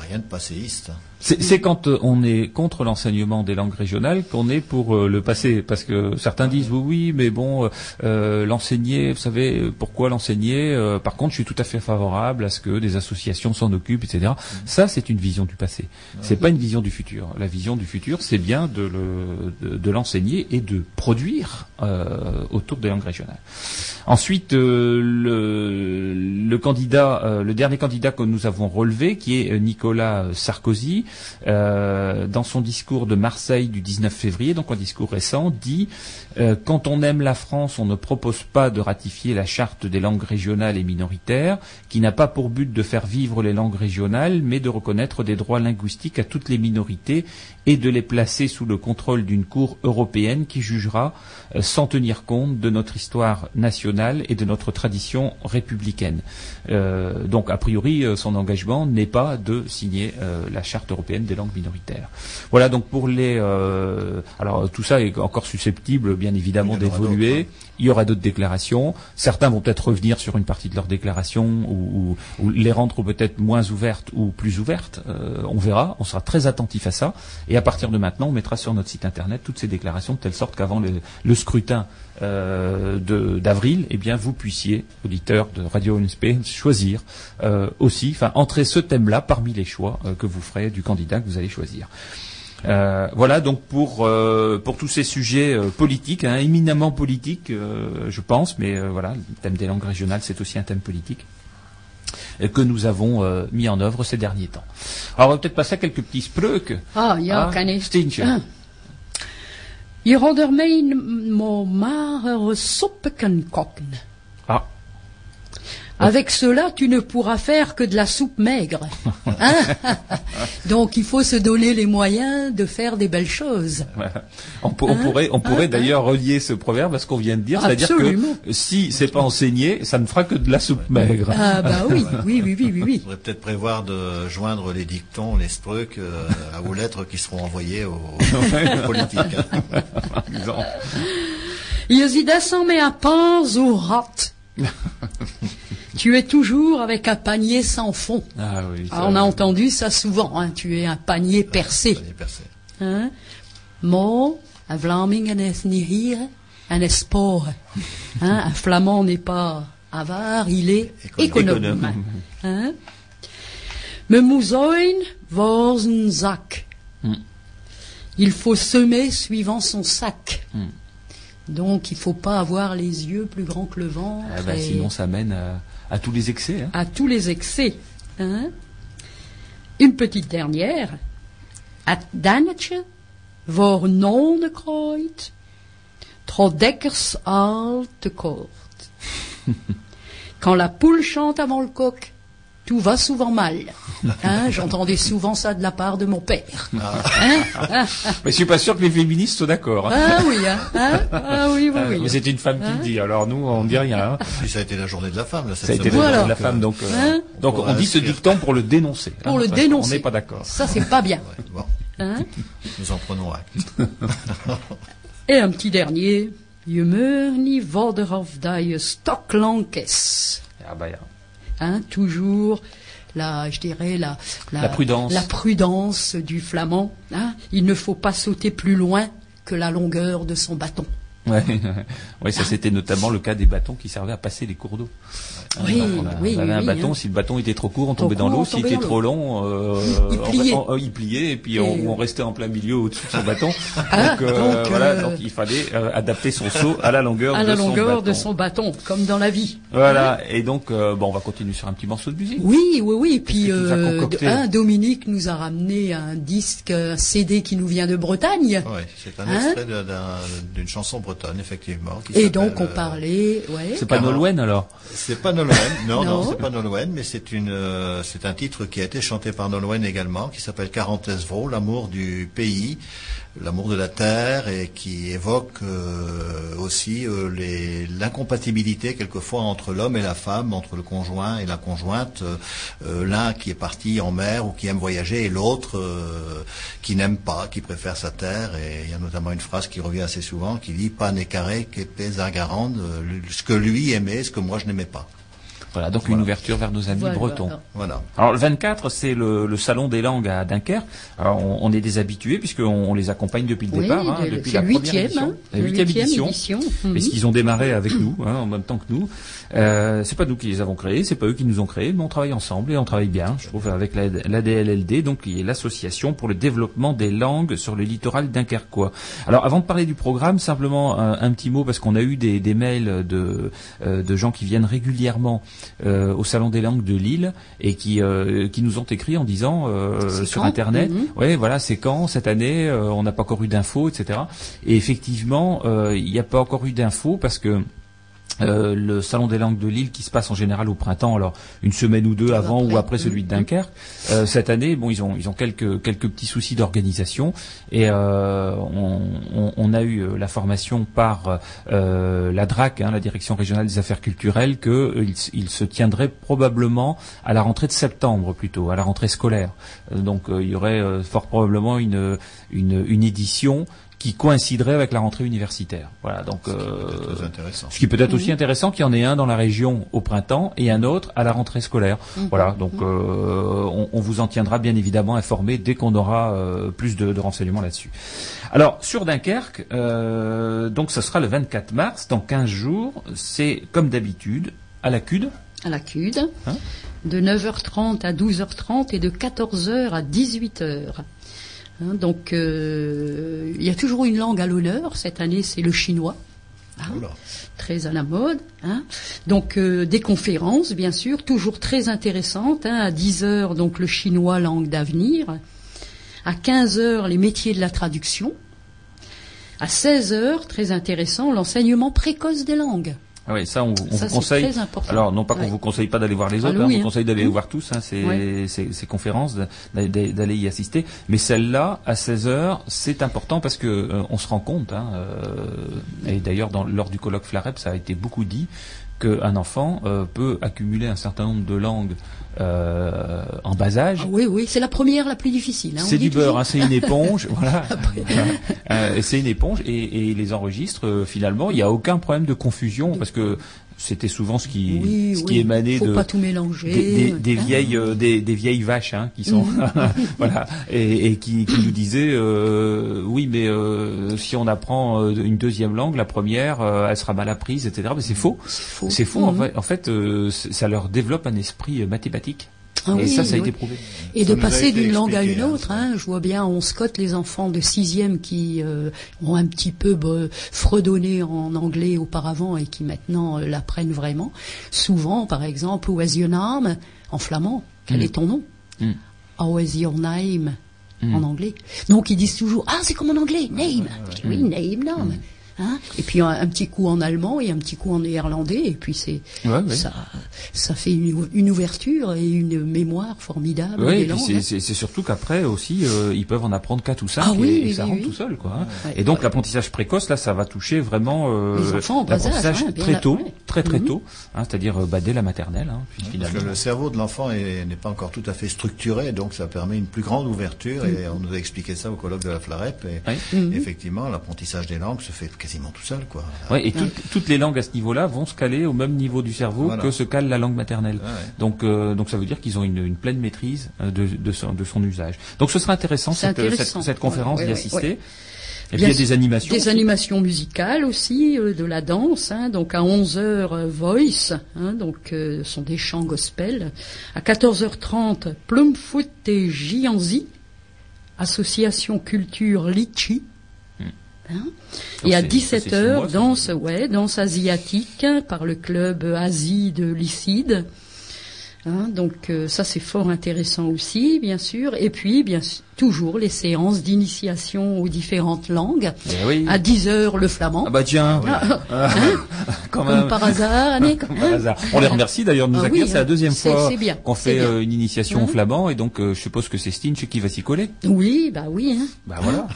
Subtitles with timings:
[0.10, 0.91] Rien de passéiste.
[1.20, 5.07] C'est c'est quand euh, on est contre l'enseignement des langues régionales qu'on est pour euh,
[5.07, 7.70] le passé, parce que certains disent oui, oui, mais bon,
[8.03, 12.49] euh, l'enseigner, vous savez, pourquoi l'enseigner Par contre, je suis tout à fait favorable à
[12.49, 14.34] ce que des associations s'en occupent, etc.
[14.65, 15.86] Ça, c'est une vision du passé.
[16.22, 17.28] C'est pas une vision du futur.
[17.38, 22.43] La vision du futur, c'est bien de le- de- de l'enseigner et de produire euh,
[22.51, 23.39] autour des langues régionales.
[24.05, 26.13] Ensuite, euh, le,
[26.49, 31.05] le candidat, euh, le dernier candidat que nous avons relevé, qui est Nicolas Sarkozy,
[31.45, 35.88] dans son discours de Marseille du 19 février, donc un discours récent, dit
[36.39, 39.99] euh, quand on aime la France, on ne propose pas de ratifier la charte des
[39.99, 41.57] langues régionales et minoritaires,
[41.89, 45.35] qui n'a pas pour but de faire vivre les langues régionales, mais de reconnaître des
[45.35, 47.25] droits linguistiques à toutes les minorités
[47.65, 51.13] et de les placer sous le contrôle d'une cour européenne qui jugera
[51.55, 56.21] euh, sans tenir compte de notre histoire nationale et de notre tradition républicaine.
[56.69, 60.13] Euh, donc, a priori, son engagement n'est pas de signer
[60.51, 62.09] la charte européenne des langues minoritaires.
[62.51, 63.37] Voilà donc pour les.
[64.39, 67.38] alors tout ça est encore susceptible, bien évidemment, Il y en aura d'évoluer.
[67.43, 67.49] d'autres,
[67.80, 68.93] Il y aura d'autres déclarations.
[69.15, 73.01] Certains vont peut-être revenir sur une partie de leurs déclarations ou, ou- ou les rendre
[73.03, 75.01] peut-être moins ouvertes ou plus ouvertes.
[75.07, 75.95] Euh, on verra.
[75.99, 77.13] On sera très attentif à ça.
[77.47, 80.19] Et à partir de maintenant, on mettra sur notre site internet toutes ces déclarations de
[80.19, 80.89] telle sorte qu'avant le,
[81.23, 81.86] le scrutin
[82.21, 87.01] euh, de- d'avril, eh bien, vous puissiez, auditeurs de Radio UNSP, choisir
[87.43, 91.21] euh, aussi, enfin, entrer ce thème-là parmi les choix euh, que vous ferez du candidat
[91.21, 91.88] que vous allez choisir.
[92.66, 98.22] Euh, voilà donc pour euh, pour tous ces sujets euh, politiques, hein, éminemment politiques, je
[98.22, 101.26] pense, mais voilà, le thème des langues régionales, c'est aussi un thème politique
[102.53, 104.64] que nous avons mis en œuvre ces derniers temps.
[105.18, 106.78] Alors on va peut-être passer à quelques petits spreuks.
[106.95, 107.84] Ah, ja, Ah, kan ik.
[107.84, 108.24] Stientje.
[108.26, 108.39] Ah.
[110.03, 111.03] Je mijn
[111.78, 113.91] magere koken.
[114.47, 114.64] Ah,
[116.01, 118.79] Avec cela, tu ne pourras faire que de la soupe maigre.
[119.41, 119.53] Hein
[120.65, 123.85] Donc, il faut se donner les moyens de faire des belles choses.
[124.63, 127.41] on, pour- on pourrait on pourrait d'ailleurs relier ce proverbe à ce qu'on vient de
[127.43, 128.17] dire, c'est-à-dire que
[128.51, 131.31] si c'est pas enseigné, ça ne fera que de la soupe maigre.
[131.37, 132.99] Ah bah oui, oui, oui, oui, oui, Il oui.
[133.03, 136.27] faudrait peut-être prévoir de joindre les dictons, les sprucs, euh,
[136.67, 139.19] aux lettres qui seront envoyées aux, aux politiques.
[139.53, 139.61] hein.
[142.07, 144.11] Zie descend mais un pain au rat.
[145.99, 148.23] Tu es toujours avec un panier sans fond.
[148.39, 148.87] Ah oui.
[148.87, 151.93] ça- Ah, on a entendu ça souvent, hein, tu es un panier percé.
[151.95, 152.43] Ça y est percé.
[152.79, 153.11] Hein?
[156.87, 157.53] Sporen.
[158.21, 158.43] Hein?
[158.45, 161.91] Un Flamand n'est pas avare, il est Économe.
[162.43, 162.71] Hein?
[164.07, 164.21] Me.
[167.03, 167.15] Hmm.
[168.17, 170.47] Il faut semer suivant son sac.
[170.53, 170.67] Hmm.
[171.49, 174.61] Donc il faut pas avoir les yeux plus grands que le ventre Ah bah, et
[174.61, 175.59] sinon ça mène à,
[175.89, 176.61] à tous les excès.
[176.61, 176.69] Hein.
[176.73, 177.75] à tous les excès.
[178.19, 178.51] Hein?
[179.79, 180.97] Une petite dernière.
[181.83, 182.83] Het dannetje
[183.47, 185.31] voor non kruid,
[186.23, 188.89] trop dekkers al te kort.
[190.39, 192.13] Quand la poule chante avant le coq,
[192.70, 193.57] tout va souvent mal.
[194.24, 196.70] Hein, J'entendais souvent ça de la part de mon père.
[196.80, 197.86] Hein ah,
[198.24, 199.88] Mais je suis pas sûr que les féministes soient d'accord.
[199.88, 199.97] hein.
[199.97, 201.99] ah oui, hein, hein ah oui, oui, Euh, oui.
[202.03, 202.99] Mais c'est une femme qui le dit.
[202.99, 204.11] Alors nous, on dit rien.
[204.11, 204.17] hein.
[204.39, 206.03] Puis ça a été la journée de la femme, là, cette Ça a été semaine.
[206.03, 208.61] la journée de la femme, donc euh, Hein donc on dit ce dicton pour le
[208.61, 209.13] dénoncer.
[209.17, 209.95] hein, Pour le dénoncer.
[209.95, 210.45] n'est pas d'accord.
[210.45, 211.17] Ça, c'est pas bien.
[211.17, 211.65] Ouais, bon,
[211.97, 212.24] Hein
[212.78, 213.57] nous en prenons acte.
[215.28, 216.30] Et un petit dernier.
[216.67, 218.78] Je meur niet verder of dat je.
[220.70, 220.99] Ah bah, ja.
[221.60, 222.62] Hein, toujours
[223.16, 224.18] la, je dirais la,
[224.51, 225.12] La prudence.
[225.14, 226.93] la prudence du flamand.
[227.14, 227.36] Hein.
[227.51, 229.10] Il ne faut pas sauter plus loin
[229.45, 230.86] que la longueur de son bâton.
[231.28, 231.43] Ouais,
[232.22, 234.89] ouais, ça c'était notamment le cas des bâtons qui servaient à passer les cours d'eau.
[235.57, 236.93] Hein, Oui, on, a- oui, on avait un oui, bâton, hein.
[236.93, 239.43] si le bâton était trop court, on Trop tombait dans l'eau, s'il était trop long,
[239.45, 239.81] euh,
[240.11, 240.53] Il pliait.
[240.53, 243.11] en- il pliait et puis Et, on, euh, on restait en plein milieu au-dessus de
[243.11, 243.49] son bâton.
[243.91, 247.01] Ah, donc, euh, donc, voilà, euh, donc il fallait euh, adapter son seau à la
[247.01, 248.01] longueur à de la son longueur bâton.
[248.09, 249.57] de son bâton, comme dans la vie.
[249.71, 252.39] Voilà, et donc euh, bon, on va continuer sur un petit morceau de musique.
[252.43, 253.13] Oui, oui, oui.
[253.15, 257.87] Et puis, euh, un, Dominique nous a ramené un disque, un CD qui nous vient
[257.87, 258.61] de Bretagne.
[258.67, 260.17] Ouais, c'est un Hein extrait de- d'un-
[260.53, 262.01] d'une chanson bretonne, effectivement.
[262.05, 263.73] qui Et donc, on euh, parlait, ouais.
[263.77, 263.99] C'est pas.
[263.99, 264.67] Nolwenn alors?
[264.93, 265.48] C'est pas Nolwenn,
[265.87, 266.29] non, non, Non.
[266.29, 269.49] c'est pas Nolwenn, mais c'est une, euh, c'est un titre qui a été chanté par
[269.49, 272.77] Nolwenn également, qui s'appelle Quarantesvro, l'amour du pays,
[273.41, 279.95] l'amour de la terre, et qui évoque euh, aussi euh, les- l'incompatibilité quelquefois entre l'homme
[279.97, 282.23] et la femme, entre le conjoint et la conjointe,
[282.85, 286.43] l'un qui est parti en mer ou qui aime voyager, et l'autre euh,
[286.81, 288.55] qui n'aime pas, qui préfère sa terre.
[288.57, 291.25] Et il y a notamment une phrase qui revient assez souvent, qui dit "Pas né
[291.25, 295.07] carré, que pes agarande", euh, ce que lui aimait, ce que moi je n'aimais pas.
[295.74, 296.15] Voilà, donc Voilà.
[296.15, 297.15] une ouverture vers nos amis Voilà.
[297.15, 297.49] bretons.
[297.76, 298.01] Voilà.
[298.17, 300.86] Alors le 24, c'est le, le salon des langues à Dunkerque.
[301.17, 304.26] Alors, on, on est des habitués puisqu'on on les accompagne depuis le Oui, départ, hein,
[304.26, 306.26] de- depuis la le première huitième, édition, hein, la huitième huitième édition.
[306.28, 306.59] édition.
[306.84, 306.91] Mhm.
[306.93, 309.07] Puisqu'ils ont démarré avec nous, hein, en même temps que nous.
[309.55, 311.91] Euh, c'est pas nous qui les avons créés, c'est pas eux qui nous ont créés,
[311.91, 315.39] mais on travaille ensemble et on travaille bien, je trouve, avec la- l'ADLLD, donc qui
[315.39, 318.91] est l'association pour le développement des langues sur le littoral dunkerquois.
[319.27, 322.15] Alors, avant de parler du programme, simplement un, un petit mot parce qu'on a eu
[322.15, 323.51] des, des mails de,
[323.85, 325.41] euh, de gens qui viennent régulièrement
[325.85, 329.23] euh, au salon des langues de Lille et qui euh, qui nous ont écrit en
[329.23, 331.07] disant euh, sur internet, Mhm.
[331.15, 334.19] ouais, voilà, c'est quand cette année, euh, on n'a pas encore eu d'infos, etc.
[334.65, 337.61] Et effectivement, euh, il n'y a pas encore eu d'infos parce que
[338.41, 341.33] euh, le salon des langues de Lille qui se passe en général au printemps, alors
[341.63, 342.73] une semaine ou deux avant après.
[342.73, 343.69] ou après celui de Dunkerque.
[344.11, 347.33] Euh, cette année, bon, ils ont ils ont quelques quelques petits soucis d'organisation
[347.71, 349.01] et euh, on,
[349.35, 351.39] on- on a eu euh, la formation par
[351.71, 356.07] euh, la DRAC, hein, la Direction régionale des affaires culturelles, que il, il se tiendrait
[356.09, 359.51] probablement à la rentrée de septembre plutôt, à la rentrée scolaire.
[359.95, 362.17] Donc il y aurait euh, fort probablement une
[362.51, 363.65] une, une édition
[363.99, 365.89] qui coïnciderait avec la rentrée universitaire.
[366.03, 367.67] Voilà, donc C'est euh, très intéressant.
[367.69, 369.99] ce qui peut être aussi intéressant qu'il y en ait un dans la région au
[369.99, 371.97] printemps et un autre à la rentrée scolaire.
[372.29, 372.85] Voilà, donc euh,
[373.65, 377.19] on, on vous en tiendra bien évidemment informé dès qu'on aura euh, plus de, de
[377.19, 377.91] renseignements là-dessus.
[378.53, 383.03] Alors sur Dunkerque, euh, donc ce sera le 24 mars, dans 15 jours.
[383.15, 385.29] C'est comme d'habitude à la CUD.
[385.65, 386.55] à la CUD, Hein
[387.05, 390.87] de 9h30 à 12h30 et de 14h à 18h.
[391.82, 394.97] Hein, donc, euh, il y a toujours une langue à l'honneur.
[394.97, 396.15] Cette année, c'est le chinois.
[396.80, 397.09] Hein, Oula.
[397.57, 398.39] très à la mode.
[398.63, 398.84] Hein.
[399.27, 402.65] Donc euh, des conférences, bien sûr, toujours très intéressantes.
[402.65, 405.39] À 10 heures, donc le chinois langue d'avenir.
[406.25, 408.34] À 15 heures, les métiers de la traduction.
[409.59, 412.95] À 16 heures, très intéressant, l'enseignement précoce des langues.
[413.30, 414.51] Ah oui, ça on, on Ça, vous conseille.
[414.51, 414.89] très.
[414.89, 415.47] Alors non pas qu'on Ouais.
[415.49, 416.82] vous conseille pas d'aller voir les Ah, autres, hein, on vous hein.
[416.82, 417.30] conseille d'aller Mmh.
[417.30, 418.45] voir tous, hein, ces, Ouais.
[418.47, 419.38] ces, ces conférences,
[419.75, 420.84] d'aller y assister.
[421.09, 424.88] Mais celle-là, à 16 heures, c'est important parce que euh, on se rend compte, hein,
[424.95, 425.45] euh,
[426.07, 428.47] et d'ailleurs lors du colloque Flarep, ça a été beaucoup dit,
[428.99, 431.93] qu'un enfant euh, peut accumuler un certain nombre de langues
[432.39, 433.99] euh, en bas âge.
[434.03, 435.75] Ah oui, oui, c'est la première la plus difficile.
[435.77, 437.63] hein, C'est du beurre, hein, c'est une éponge, voilà.
[438.71, 441.51] Euh, c'est une éponge et, et les enregistre euh, finalement.
[441.51, 443.37] Il n'y a aucun problème de confusion parce que
[443.82, 446.69] c'était souvent ce qui, Oui, ce oui, qui émanait faut de pas tout mélanger.
[446.73, 447.43] des, des- des hein.
[447.45, 449.45] vieilles euh, des, des vieilles vaches hein, qui sont
[450.17, 455.38] voilà et, et qui, qui nous disaient euh, oui mais euh, si on apprend une
[455.38, 458.89] deuxième langue la première euh, elle sera mal apprise etc mais c'est faux faux.
[458.89, 459.39] c'est faux en Mhm.
[459.45, 459.89] fait, en fait
[460.30, 462.49] ça leur développe un esprit mathématique
[462.88, 463.41] Ah et oui, ça ça a oui.
[463.41, 463.77] été prouvé
[464.15, 466.61] Et Ça de passer d'une langue à une hein, autre, hein, je vois bien, on
[466.61, 468.89] scotte les enfants de sixième qui euh,
[469.23, 474.32] ont un petit peu bah, fredonné en anglais auparavant et qui maintenant euh, l'apprennent vraiment.
[474.71, 476.77] Souvent, par exemple, is your name?
[477.11, 478.03] En flamand, quel Mm.
[478.03, 478.41] est ton nom?
[478.80, 478.91] Mm.
[479.39, 480.55] How is your name?
[481.01, 481.15] Mm.
[481.15, 481.55] en anglais.
[481.88, 483.88] Donc ils disent toujours, ah c'est comme en anglais, name.
[484.09, 485.13] Je dis, oui, name, name.
[485.60, 485.80] Hein?
[485.97, 488.62] Et puis un, un petit coup en allemand et un petit coup en néerlandais.
[488.66, 489.76] Et puis c'est Ouais, ouais.
[489.76, 489.91] ça,
[490.53, 494.41] ça fait une, une ouverture et une mémoire formidable Oui, des et puis langues.
[494.41, 494.60] c'est- hein.
[494.60, 497.47] c'est surtout qu'après aussi, euh, ils peuvent en apprendre quatre ou cinq Ah et, oui,
[497.49, 498.07] et oui, ça oui, rentre oui.
[498.07, 498.51] tout seul, quoi.
[498.62, 498.68] hein.
[498.86, 498.93] Ouais.
[498.97, 499.24] Et donc Ouais.
[499.24, 502.72] l'apprentissage précoce, là, ça va toucher vraiment euh, Les enfants en bas âge, l'apprentissage hein,
[502.72, 503.34] très tôt, ouais.
[503.45, 503.86] très très Mhm.
[503.86, 504.03] tôt,
[504.36, 506.39] hein, c'est-à-dire euh, bah, dès la maternelle, hein, puis Parce finalement.
[506.39, 509.47] que le cerveau de l'enfant est- n'est pas encore tout à fait structuré, donc ça
[509.47, 510.86] permet une plus grande ouverture.
[510.86, 512.86] Et on nous a expliqué ça au colloque de la Flarep.
[512.86, 513.18] Et Ouais.
[513.34, 513.53] Mhm.
[513.53, 516.23] effectivement, l'apprentissage des langues se fait quasiment tout seul, quoi.
[516.51, 519.23] Ouais, et toutes- toutes les langues à ce niveau-là vont se caler au même niveau
[519.23, 519.81] du cerveau Voilà.
[519.81, 520.97] que se cale la langue maternelle.
[520.97, 521.09] Ouais.
[521.39, 524.31] Donc, euh, donc ça veut dire qu'ils ont une, une pleine maîtrise euh, de, de,
[524.31, 525.15] son, de son usage.
[525.39, 526.81] Donc ce sera intéressant, cette, intéressant.
[526.81, 527.75] cette, cette conférence Ouais, d'y assister.
[527.77, 527.97] ouais.
[528.71, 529.51] Et puis il y a Bien des animations.
[529.55, 529.69] Des aussi.
[529.69, 535.11] animations musicales aussi, euh, de la danse, hein, donc à 11h euh, Voice, hein, donc
[535.13, 536.71] euh, ce sont des chants gospel.
[537.15, 540.27] À 14h30 Plumfoot et Gianzi,
[541.17, 543.23] association culture Litchi.
[544.32, 544.43] Hein.
[545.03, 546.13] Donc Et à c'est- ça, c'est six mois, 17h ça.
[546.13, 550.65] danse, ouais, danse asiatique par le club Asie de Lycide.
[551.66, 554.76] Hein, donc euh, ça c'est fort intéressant aussi, bien sûr.
[554.80, 558.93] Et puis bien sûr, toujours les séances d'initiation aux différentes langues.
[559.10, 559.45] Eh oui.
[559.47, 560.64] À 10 heures le flamand.
[560.68, 561.89] Ah bah tiens, Ah, Ah,
[562.72, 563.07] quand Comme même.
[563.10, 564.55] par hasard, Comme par hasard.
[564.72, 565.84] On les remercie d'ailleurs de nous Ah accueillir.
[565.86, 566.70] oui, c'est la deuxième fois
[567.03, 569.72] qu'on fait euh, une initiation au Hein flamand et donc euh, je suppose que c'est
[569.72, 570.70] Stinch qui va s'y coller?
[570.86, 571.78] Oui, bah oui.
[571.82, 571.88] Hein.
[572.07, 572.47] Bah voilà.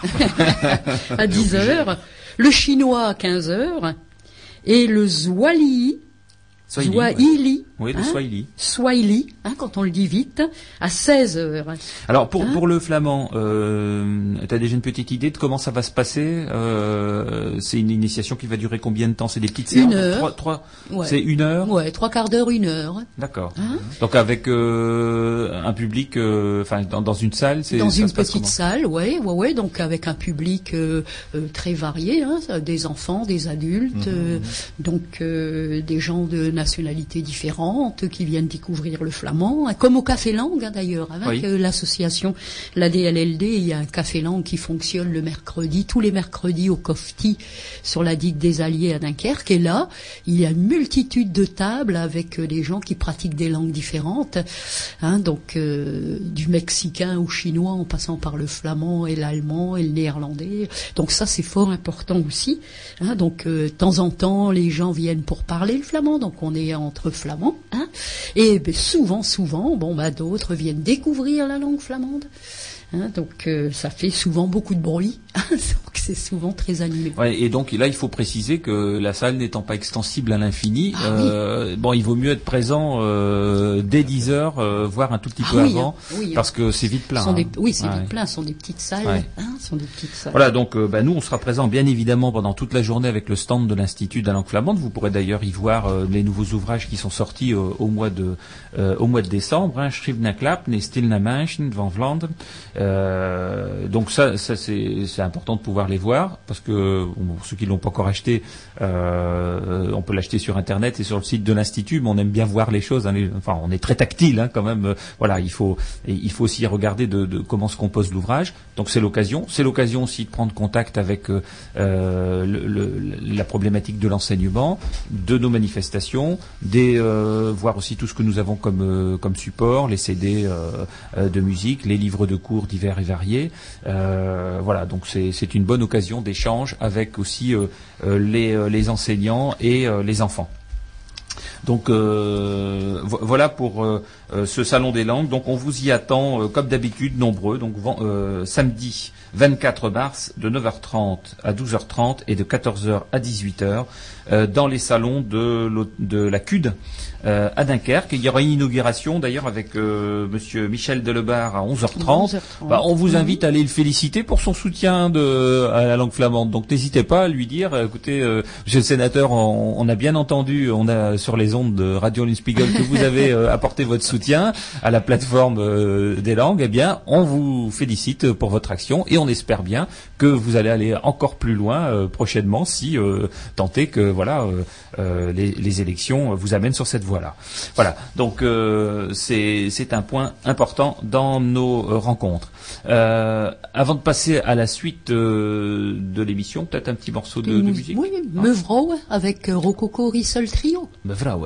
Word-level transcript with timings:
À 1.17 1.27
10 1.27 1.55
heures, 1.55 1.97
le 2.37 2.51
chinois 2.51 3.07
à 3.07 3.13
15 3.13 3.49
heures 3.49 3.93
et 4.65 4.87
le 4.87 5.05
Zwali, 5.05 5.97
Swahili. 6.73 6.93
Swahili, 6.95 7.65
Oui, 7.79 7.93
le 7.93 7.99
hein, 7.99 8.03
Swahili. 8.03 8.45
Swahili, 8.57 9.27
hein, 9.45 9.53
quand 9.57 9.77
on 9.77 9.83
le 9.83 9.91
dit 9.91 10.07
vite, 10.07 10.41
à 10.81 10.89
16 10.89 11.37
heures. 11.37 11.67
Alors 12.07 12.29
pour 12.29 12.41
Hein 12.43 12.49
pour 12.51 12.65
le 12.67 12.79
flamand, 12.79 13.29
euh, 13.35 14.33
t'as 14.47 14.57
déjà 14.57 14.73
une 14.75 14.81
petite 14.81 15.11
idée 15.11 15.29
de 15.31 15.37
comment 15.37 15.57
ça 15.59 15.69
va 15.71 15.81
se 15.83 15.91
passer 15.91 16.45
euh, 16.51 17.59
C'est 17.59 17.79
une 17.79 17.89
initiation 17.91 18.35
qui 18.35 18.47
va 18.47 18.57
durer 18.57 18.79
combien 18.79 19.07
de 19.07 19.13
temps? 19.13 19.27
C'est 19.27 19.39
des 19.39 19.47
petites 19.47 19.71
Une 19.73 19.91
séances? 19.91 19.93
heure. 19.95 20.17
Trois, 20.17 20.31
trois- 20.31 20.63
Ouais. 20.91 21.05
C'est 21.07 21.19
une 21.21 21.41
heure? 21.41 21.69
Ouais, 21.69 21.91
trois 21.91 22.09
quarts 22.09 22.29
d'heure, 22.29 22.49
une 22.49 22.65
heure. 22.65 23.01
D'accord. 23.17 23.53
Hein 23.57 23.77
Donc 24.01 24.15
avec 24.15 24.47
euh, 24.47 25.61
un 25.63 25.73
public, 25.73 26.17
enfin 26.61 26.81
dans, 26.89 27.01
dans 27.01 27.13
une 27.13 27.33
salle, 27.33 27.63
c'est 27.63 27.77
Dans 27.77 27.89
ça 27.91 28.01
une 28.01 28.07
se 28.07 28.13
passe 28.13 28.31
petite 28.31 28.45
salle, 28.47 28.85
ouais, 28.85 29.19
ouais, 29.19 29.33
ouais, 29.33 29.53
donc 29.53 29.79
avec 29.79 30.07
un 30.07 30.13
public 30.15 30.75
très 31.53 31.73
varié, 31.73 32.23
des 32.61 32.85
enfants, 32.87 33.25
des 33.25 33.47
adultes, 33.47 34.07
euh, 34.07 34.39
donc 34.79 35.19
des 35.21 35.99
gens 35.99 36.23
de 36.25 36.51
nationalités 36.63 37.21
différentes 37.21 38.07
qui 38.07 38.23
viennent 38.23 38.47
découvrir 38.47 39.03
le 39.03 39.11
flamand, 39.11 39.67
hein, 39.67 39.73
comme 39.73 39.97
au 39.97 40.01
Café 40.01 40.31
Langue 40.31 40.63
hein, 40.63 40.71
d'ailleurs, 40.71 41.11
avec 41.11 41.41
Oui. 41.43 41.45
euh, 41.45 41.57
l'association, 41.57 42.33
la 42.75 42.89
DLLD, 42.89 43.43
il 43.43 43.65
y 43.67 43.73
a 43.73 43.79
un 43.79 43.85
Café 43.85 44.21
Langue 44.21 44.43
qui 44.43 44.55
fonctionne 44.57 45.11
le 45.11 45.21
mercredi, 45.21 45.83
tous 45.85 45.99
les 45.99 46.11
mercredis 46.13 46.69
au 46.69 46.77
Cofti 46.77 47.37
sur 47.83 48.01
la 48.01 48.15
digue 48.15 48.37
des 48.37 48.61
Alliés 48.61 48.93
à 48.93 48.99
Dunkerque, 48.99 49.51
et 49.51 49.59
là, 49.59 49.89
il 50.25 50.39
y 50.39 50.45
a 50.45 50.51
une 50.51 50.63
multitude 50.67 51.31
de 51.33 51.45
tables 51.45 51.97
avec 51.97 52.39
euh, 52.39 52.47
des 52.47 52.63
gens 52.63 52.79
qui 52.79 52.95
pratiquent 52.95 53.35
des 53.35 53.49
langues 53.49 53.71
différentes, 53.71 54.37
hein, 55.01 55.19
donc 55.19 55.57
euh, 55.57 56.17
du 56.21 56.47
mexicain 56.47 57.17
au 57.19 57.27
chinois 57.27 57.71
en 57.73 57.83
passant 57.83 58.15
par 58.15 58.37
le 58.37 58.47
flamand 58.47 59.05
et 59.05 59.15
l'allemand 59.17 59.75
et 59.75 59.83
le 59.83 59.89
néerlandais. 59.89 60.69
Donc 60.95 61.11
ça 61.11 61.25
c'est 61.25 61.43
fort 61.43 61.71
important 61.71 62.21
aussi. 62.25 62.59
hein. 63.01 63.15
donc 63.15 63.45
euh, 63.45 63.65
de 63.65 63.69
temps 63.69 63.99
en 63.99 64.09
temps 64.09 64.49
les 64.51 64.69
gens 64.69 64.91
viennent 64.91 65.23
pour 65.23 65.43
parler 65.43 65.75
le 65.77 65.83
flamand, 65.83 66.19
donc 66.19 66.41
on 66.41 66.52
entre 66.75 67.09
flamands. 67.11 67.55
hein. 67.71 67.87
et 68.35 68.59
ben, 68.59 68.73
souvent, 68.73 69.23
souvent, 69.23 69.75
bon 69.75 69.95
bah 69.95 70.11
d'autres 70.11 70.55
viennent 70.55 70.81
découvrir 70.83 71.47
la 71.47 71.57
langue 71.57 71.79
flamande. 71.79 72.25
hein. 72.93 73.09
donc 73.13 73.47
euh, 73.47 73.71
ça 73.71 73.89
fait 73.89 74.09
souvent 74.09 74.47
beaucoup 74.47 74.75
de 74.75 74.79
bruit. 74.81 75.19
donc 75.51 75.59
c'est 75.95 76.15
souvent 76.15 76.51
très 76.51 76.81
animé. 76.81 77.13
Ouais, 77.17 77.39
et 77.39 77.49
donc 77.49 77.71
là, 77.71 77.87
il 77.87 77.93
faut 77.93 78.07
préciser 78.07 78.59
que 78.59 78.97
la 78.99 79.13
salle 79.13 79.37
n'étant 79.37 79.61
pas 79.61 79.73
extensible 79.75 80.31
à 80.33 80.37
l'infini, 80.37 80.93
Ah 80.97 81.07
euh, 81.07 81.75
bon, 81.77 81.93
il 81.93 82.03
vaut 82.03 82.15
mieux 82.15 82.31
être 82.31 82.43
présent 82.43 82.99
euh, 83.01 83.81
dès 83.81 84.03
10 84.03 84.29
heures, 84.29 84.59
euh, 84.59 84.85
voire 84.85 85.13
un 85.13 85.17
tout 85.17 85.29
petit 85.29 85.43
Ah 85.47 85.51
peu 85.51 85.63
oui, 85.63 85.71
avant, 85.71 85.95
hein, 85.97 86.15
oui, 86.19 86.25
hein. 86.27 86.31
parce 86.35 86.51
que 86.51 86.71
c'est 86.71 86.87
vite 86.87 87.07
plein. 87.07 87.21
Sont 87.21 87.33
des- 87.33 87.43
hein. 87.43 87.49
oui, 87.57 87.73
c'est 87.73 87.87
Ouais. 87.87 87.99
vite 87.99 88.09
plein, 88.09 88.25
ce 88.25 88.35
sont 88.35 88.43
des 88.43 88.53
petites 88.53 88.79
salles. 88.81 89.05
Ouais. 89.05 89.23
hein, 89.37 89.55
sont 89.59 89.75
des 89.75 89.85
petites 89.85 90.13
salles. 90.13 90.33
Voilà, 90.33 90.51
donc 90.51 90.75
euh, 90.75 90.87
bah, 90.87 91.01
nous, 91.03 91.13
on 91.13 91.21
sera 91.21 91.37
présents 91.39 91.67
bien 91.67 91.85
évidemment 91.85 92.31
pendant 92.31 92.53
toute 92.53 92.73
la 92.73 92.81
journée 92.83 93.07
avec 93.07 93.29
le 93.29 93.35
stand 93.35 93.67
de 93.67 93.73
l'Institut 93.75 94.21
de 94.21 94.27
la 94.27 94.33
langue 94.33 94.47
flamande. 94.47 94.77
Vous 94.77 94.89
pourrez 94.89 95.09
d'ailleurs 95.09 95.43
y 95.43 95.51
voir 95.51 95.87
euh, 95.87 96.05
les 96.09 96.21
nouveaux 96.23 96.53
ouvrages 96.55 96.89
qui 96.89 96.97
sont 96.97 97.09
sortis 97.09 97.53
euh, 97.53 97.59
au 97.79 97.87
mois 97.87 98.09
de 98.09 98.35
euh, 98.77 98.95
au 98.97 99.07
mois 99.07 99.21
de 99.21 99.29
décembre. 99.29 99.79
Hein, 99.79 99.89
van 101.71 101.87
Vlaanderen. 101.87 102.29
Donc 103.89 104.11
ça, 104.11 104.37
c'est 104.37 105.05
important 105.23 105.55
de 105.55 105.61
pouvoir 105.61 105.87
les 105.87 105.97
voir 105.97 106.37
parce 106.47 106.59
que 106.59 107.05
pour 107.05 107.45
ceux 107.45 107.55
qui 107.55 107.65
l'ont 107.65 107.77
pas 107.77 107.89
encore 107.89 108.07
acheté, 108.07 108.43
euh, 108.81 109.91
on 109.93 110.01
peut 110.01 110.13
l'acheter 110.13 110.39
sur 110.39 110.57
internet 110.57 110.99
et 110.99 111.03
sur 111.03 111.17
le 111.17 111.23
site 111.23 111.43
de 111.43 111.53
l'Institut, 111.53 112.01
mais 112.01 112.09
on 112.09 112.17
aime 112.17 112.29
bien 112.29 112.45
voir 112.45 112.71
les 112.71 112.81
choses. 112.81 113.07
hein, 113.07 113.13
enfin, 113.37 113.59
on 113.63 113.71
est 113.71 113.81
très 113.81 113.95
tactile 113.95 114.39
hein, 114.39 114.49
quand 114.53 114.63
même. 114.63 114.95
Voilà, 115.19 115.39
il 115.39 115.51
faut 115.51 115.77
il 116.07 116.31
faut 116.31 116.43
aussi 116.43 116.65
regarder 116.65 117.07
de, 117.07 117.39
comment 117.39 117.67
se 117.67 117.77
compose 117.77 118.11
l'ouvrage. 118.11 118.53
Donc 118.77 118.89
c'est 118.89 118.99
l'occasion. 118.99 119.45
C'est 119.49 119.63
l'occasion 119.63 120.03
aussi 120.03 120.25
de 120.25 120.29
prendre 120.29 120.53
contact 120.53 120.97
avec 120.97 121.29
euh, 121.29 121.41
euh, 121.77 122.45
la 123.21 123.43
problématique 123.43 123.99
de 123.99 124.07
l'enseignement, 124.07 124.79
de 125.11 125.37
nos 125.37 125.49
manifestations, 125.49 126.39
des 126.61 126.97
euh, 126.97 127.53
voir 127.55 127.77
aussi 127.77 127.95
tout 127.95 128.07
ce 128.07 128.13
que 128.13 128.23
nous 128.23 128.39
avons 128.39 128.55
comme 128.55 129.17
comme 129.21 129.35
support, 129.35 129.87
les 129.87 129.97
CD 129.97 130.47
de 131.17 131.41
musique, 131.41 131.85
les 131.85 131.97
livres 131.97 132.25
de 132.27 132.35
cours 132.35 132.65
divers 132.67 132.99
et 132.99 133.03
variés. 133.03 133.51
Voilà, 133.85 134.85
donc 134.85 135.05
c'est 135.31 135.55
une 135.55 135.63
bonne 135.63 135.83
occasion 135.83 136.21
d'échange 136.21 136.75
avec 136.79 137.19
aussi 137.19 137.53
euh, 137.55 137.67
euh, 138.05 138.17
les 138.19 138.53
euh, 138.53 138.67
les 138.69 138.89
enseignants 138.89 139.55
et 139.59 139.87
les 140.03 140.21
enfants. 140.21 140.49
Donc 141.65 141.89
vo- 141.89 143.19
voilà 143.21 143.47
pour 143.49 143.85
ce 144.45 144.63
salon 144.63 144.91
des 144.91 145.03
langues. 145.05 145.29
Donc 145.29 145.47
on 145.47 145.55
vous 145.55 145.85
y 145.85 145.91
attend 145.91 146.47
comme 146.49 146.67
d'habitude 146.67 147.17
nombreux. 147.17 147.57
Donc 147.57 147.75
samedi 148.45 149.13
24 149.33 149.89
mars 149.89 150.33
de 150.37 150.49
9h30 150.49 151.17
à 151.43 151.53
12h30 151.53 152.19
et 152.27 152.35
de 152.35 152.43
14h 152.43 153.03
à 153.11 153.19
18h 153.19 153.85
euh, 154.31 154.45
dans 154.45 154.67
les 154.67 154.77
salons 154.77 155.21
de 155.21 156.17
la 156.27 156.39
CUD 156.39 156.73
euh, 157.25 157.49
à 157.55 157.63
Dunkerque. 157.63 158.09
Il 158.13 158.21
y 158.21 158.29
aura 158.29 158.41
une 158.41 158.51
inauguration 158.51 159.19
d'ailleurs 159.19 159.47
avec 159.47 159.75
euh, 159.75 160.27
Monsieur 160.27 160.67
Michel 160.67 161.03
Delebar 161.03 161.55
à 161.55 161.61
11h30. 161.65 162.03
11h30. 162.05 162.39
Bah, 162.67 162.81
on 162.83 162.95
vous 162.95 163.09
Mhm. 163.09 163.15
invite 163.15 163.43
à 163.43 163.47
aller 163.47 163.61
le 163.61 163.67
féliciter 163.67 164.23
pour 164.23 164.41
son 164.41 164.53
soutien 164.53 165.09
de, 165.09 165.67
à 165.73 165.85
la 165.85 165.97
langue 165.97 166.11
flamande. 166.11 166.51
Donc 166.51 166.69
n'hésitez 166.69 167.03
pas 167.03 167.23
à 167.23 167.27
lui 167.27 167.47
dire, 167.47 167.73
euh, 167.73 167.85
écoutez, 167.85 168.21
euh, 168.21 168.41
Monsieur 168.65 168.79
le 168.79 168.83
sénateur, 168.85 169.31
on, 169.31 169.75
on 169.77 169.87
a 169.89 169.95
bien 169.95 170.15
entendu, 170.15 170.71
on 170.71 170.87
a 170.87 171.17
sur 171.17 171.37
les 171.37 171.55
ondes 171.55 171.75
de 171.75 171.95
Radio 171.95 172.25
Linspiegel 172.25 172.71
que 172.73 172.81
vous 172.83 173.01
avez 173.03 173.31
euh, 173.31 173.51
apporté 173.53 173.83
votre 173.83 174.03
soutien 174.03 174.51
à 174.81 174.91
la 174.91 175.01
plateforme 175.01 175.57
euh, 175.59 176.15
des 176.21 176.35
langues. 176.35 176.61
Eh 176.63 176.67
bien, 176.67 176.99
on 177.07 177.23
vous 177.23 177.71
félicite 177.71 178.31
pour 178.33 178.49
votre 178.49 178.71
action 178.71 179.05
et 179.07 179.17
on 179.17 179.27
espère 179.27 179.63
bien 179.63 179.87
que 180.17 180.25
vous 180.25 180.55
allez 180.55 180.69
aller 180.69 180.95
encore 181.03 181.35
plus 181.35 181.53
loin 181.53 181.81
euh, 181.85 182.07
prochainement 182.07 182.65
si 182.65 182.97
euh, 182.97 183.27
est 183.75 183.87
que 183.87 184.01
voilà 184.01 184.45
les, 184.97 185.51
les 185.51 185.81
élections 185.81 186.35
vous 186.35 186.53
amènent 186.53 186.73
sur 186.73 186.85
cette 186.85 187.03
voie-là. 187.03 187.12
Voilà. 187.75 187.95
Donc 188.15 188.41
euh, 188.41 189.13
c'est 189.13 189.93
un 189.93 190.01
point 190.01 190.33
important 190.45 190.97
dans 191.03 191.39
nos 191.39 191.89
euh, 191.89 191.97
rencontres. 191.97 192.51
Euh, 192.87 193.51
avant 193.73 193.95
de 193.95 193.99
passer 193.99 194.39
à 194.39 194.55
la 194.55 194.67
suite 194.67 195.09
euh, 195.09 195.95
de 195.97 196.21
l'émission, 196.21 196.65
peut-être 196.65 196.89
un 196.89 196.95
petit 196.95 197.11
morceau 197.11 197.41
de, 197.41 197.61
musique. 197.61 197.97
Oui, 197.97 198.11
Mevrou 198.33 198.93
avec 199.09 199.49
euh, 199.49 199.57
Rococo 199.57 200.09
Rissol 200.09 200.47
Trio. 200.49 200.89
Ben 201.05 201.13
voilà, 201.13 201.37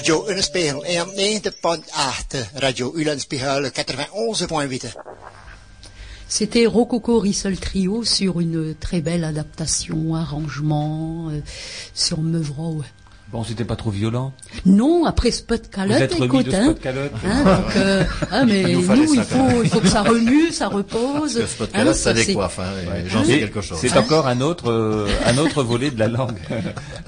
Radio 0.00 0.26
Ulenspiegel 0.30 0.76
AM 0.96 1.10
90.8, 1.10 2.58
Radio 2.58 2.94
Ulenspiegel 2.96 3.66
91.8. 3.66 4.94
C'était 6.26 6.64
Rococo 6.64 7.18
Rissol 7.18 7.58
Trio 7.58 8.02
sur 8.02 8.40
une 8.40 8.74
très 8.74 9.02
belle 9.02 9.24
adaptation, 9.24 10.14
arrangement, 10.14 11.28
euh, 11.28 11.42
sur 11.92 12.22
Mevrou. 12.22 12.82
Bon, 13.30 13.44
c'était 13.44 13.66
pas 13.66 13.76
trop 13.76 13.90
violent. 13.90 14.32
Non, 14.66 15.04
après 15.06 15.30
Spot 15.30 15.60
Calotte, 15.70 16.12
écoute, 16.20 16.46
de 16.46 16.54
hein. 16.54 16.62
spot 16.64 16.80
calotte. 16.80 17.12
Hein, 17.24 17.44
donc, 17.44 17.76
euh, 17.76 18.04
ah, 18.30 18.44
mais 18.44 18.62
Il 18.62 18.78
nous 18.78 19.14
il 19.14 19.22
faut, 19.22 19.62
il 19.62 19.68
faut 19.70 19.80
que 19.80 19.88
ça 19.88 20.02
remue, 20.02 20.50
ça 20.50 20.68
repose. 20.68 21.34
Parce 21.34 21.34
que 21.34 21.46
ce 21.46 21.62
Hein, 21.62 21.66
podcast, 21.72 22.00
ça 22.00 22.14
c'est- 22.14 22.26
décoiffe, 22.26 22.58
hein, 22.58 22.64
et 22.84 22.88
Ouais. 22.88 23.04
j'en 23.08 23.24
sais 23.24 23.38
quelque 23.38 23.60
chose. 23.60 23.78
C'est 23.80 23.96
encore 23.96 24.26
un 24.26 24.40
autre, 24.40 24.70
euh, 24.70 25.06
un 25.26 25.38
autre 25.38 25.62
volet 25.62 25.90
de 25.90 25.98
la 25.98 26.08
langue, 26.08 26.36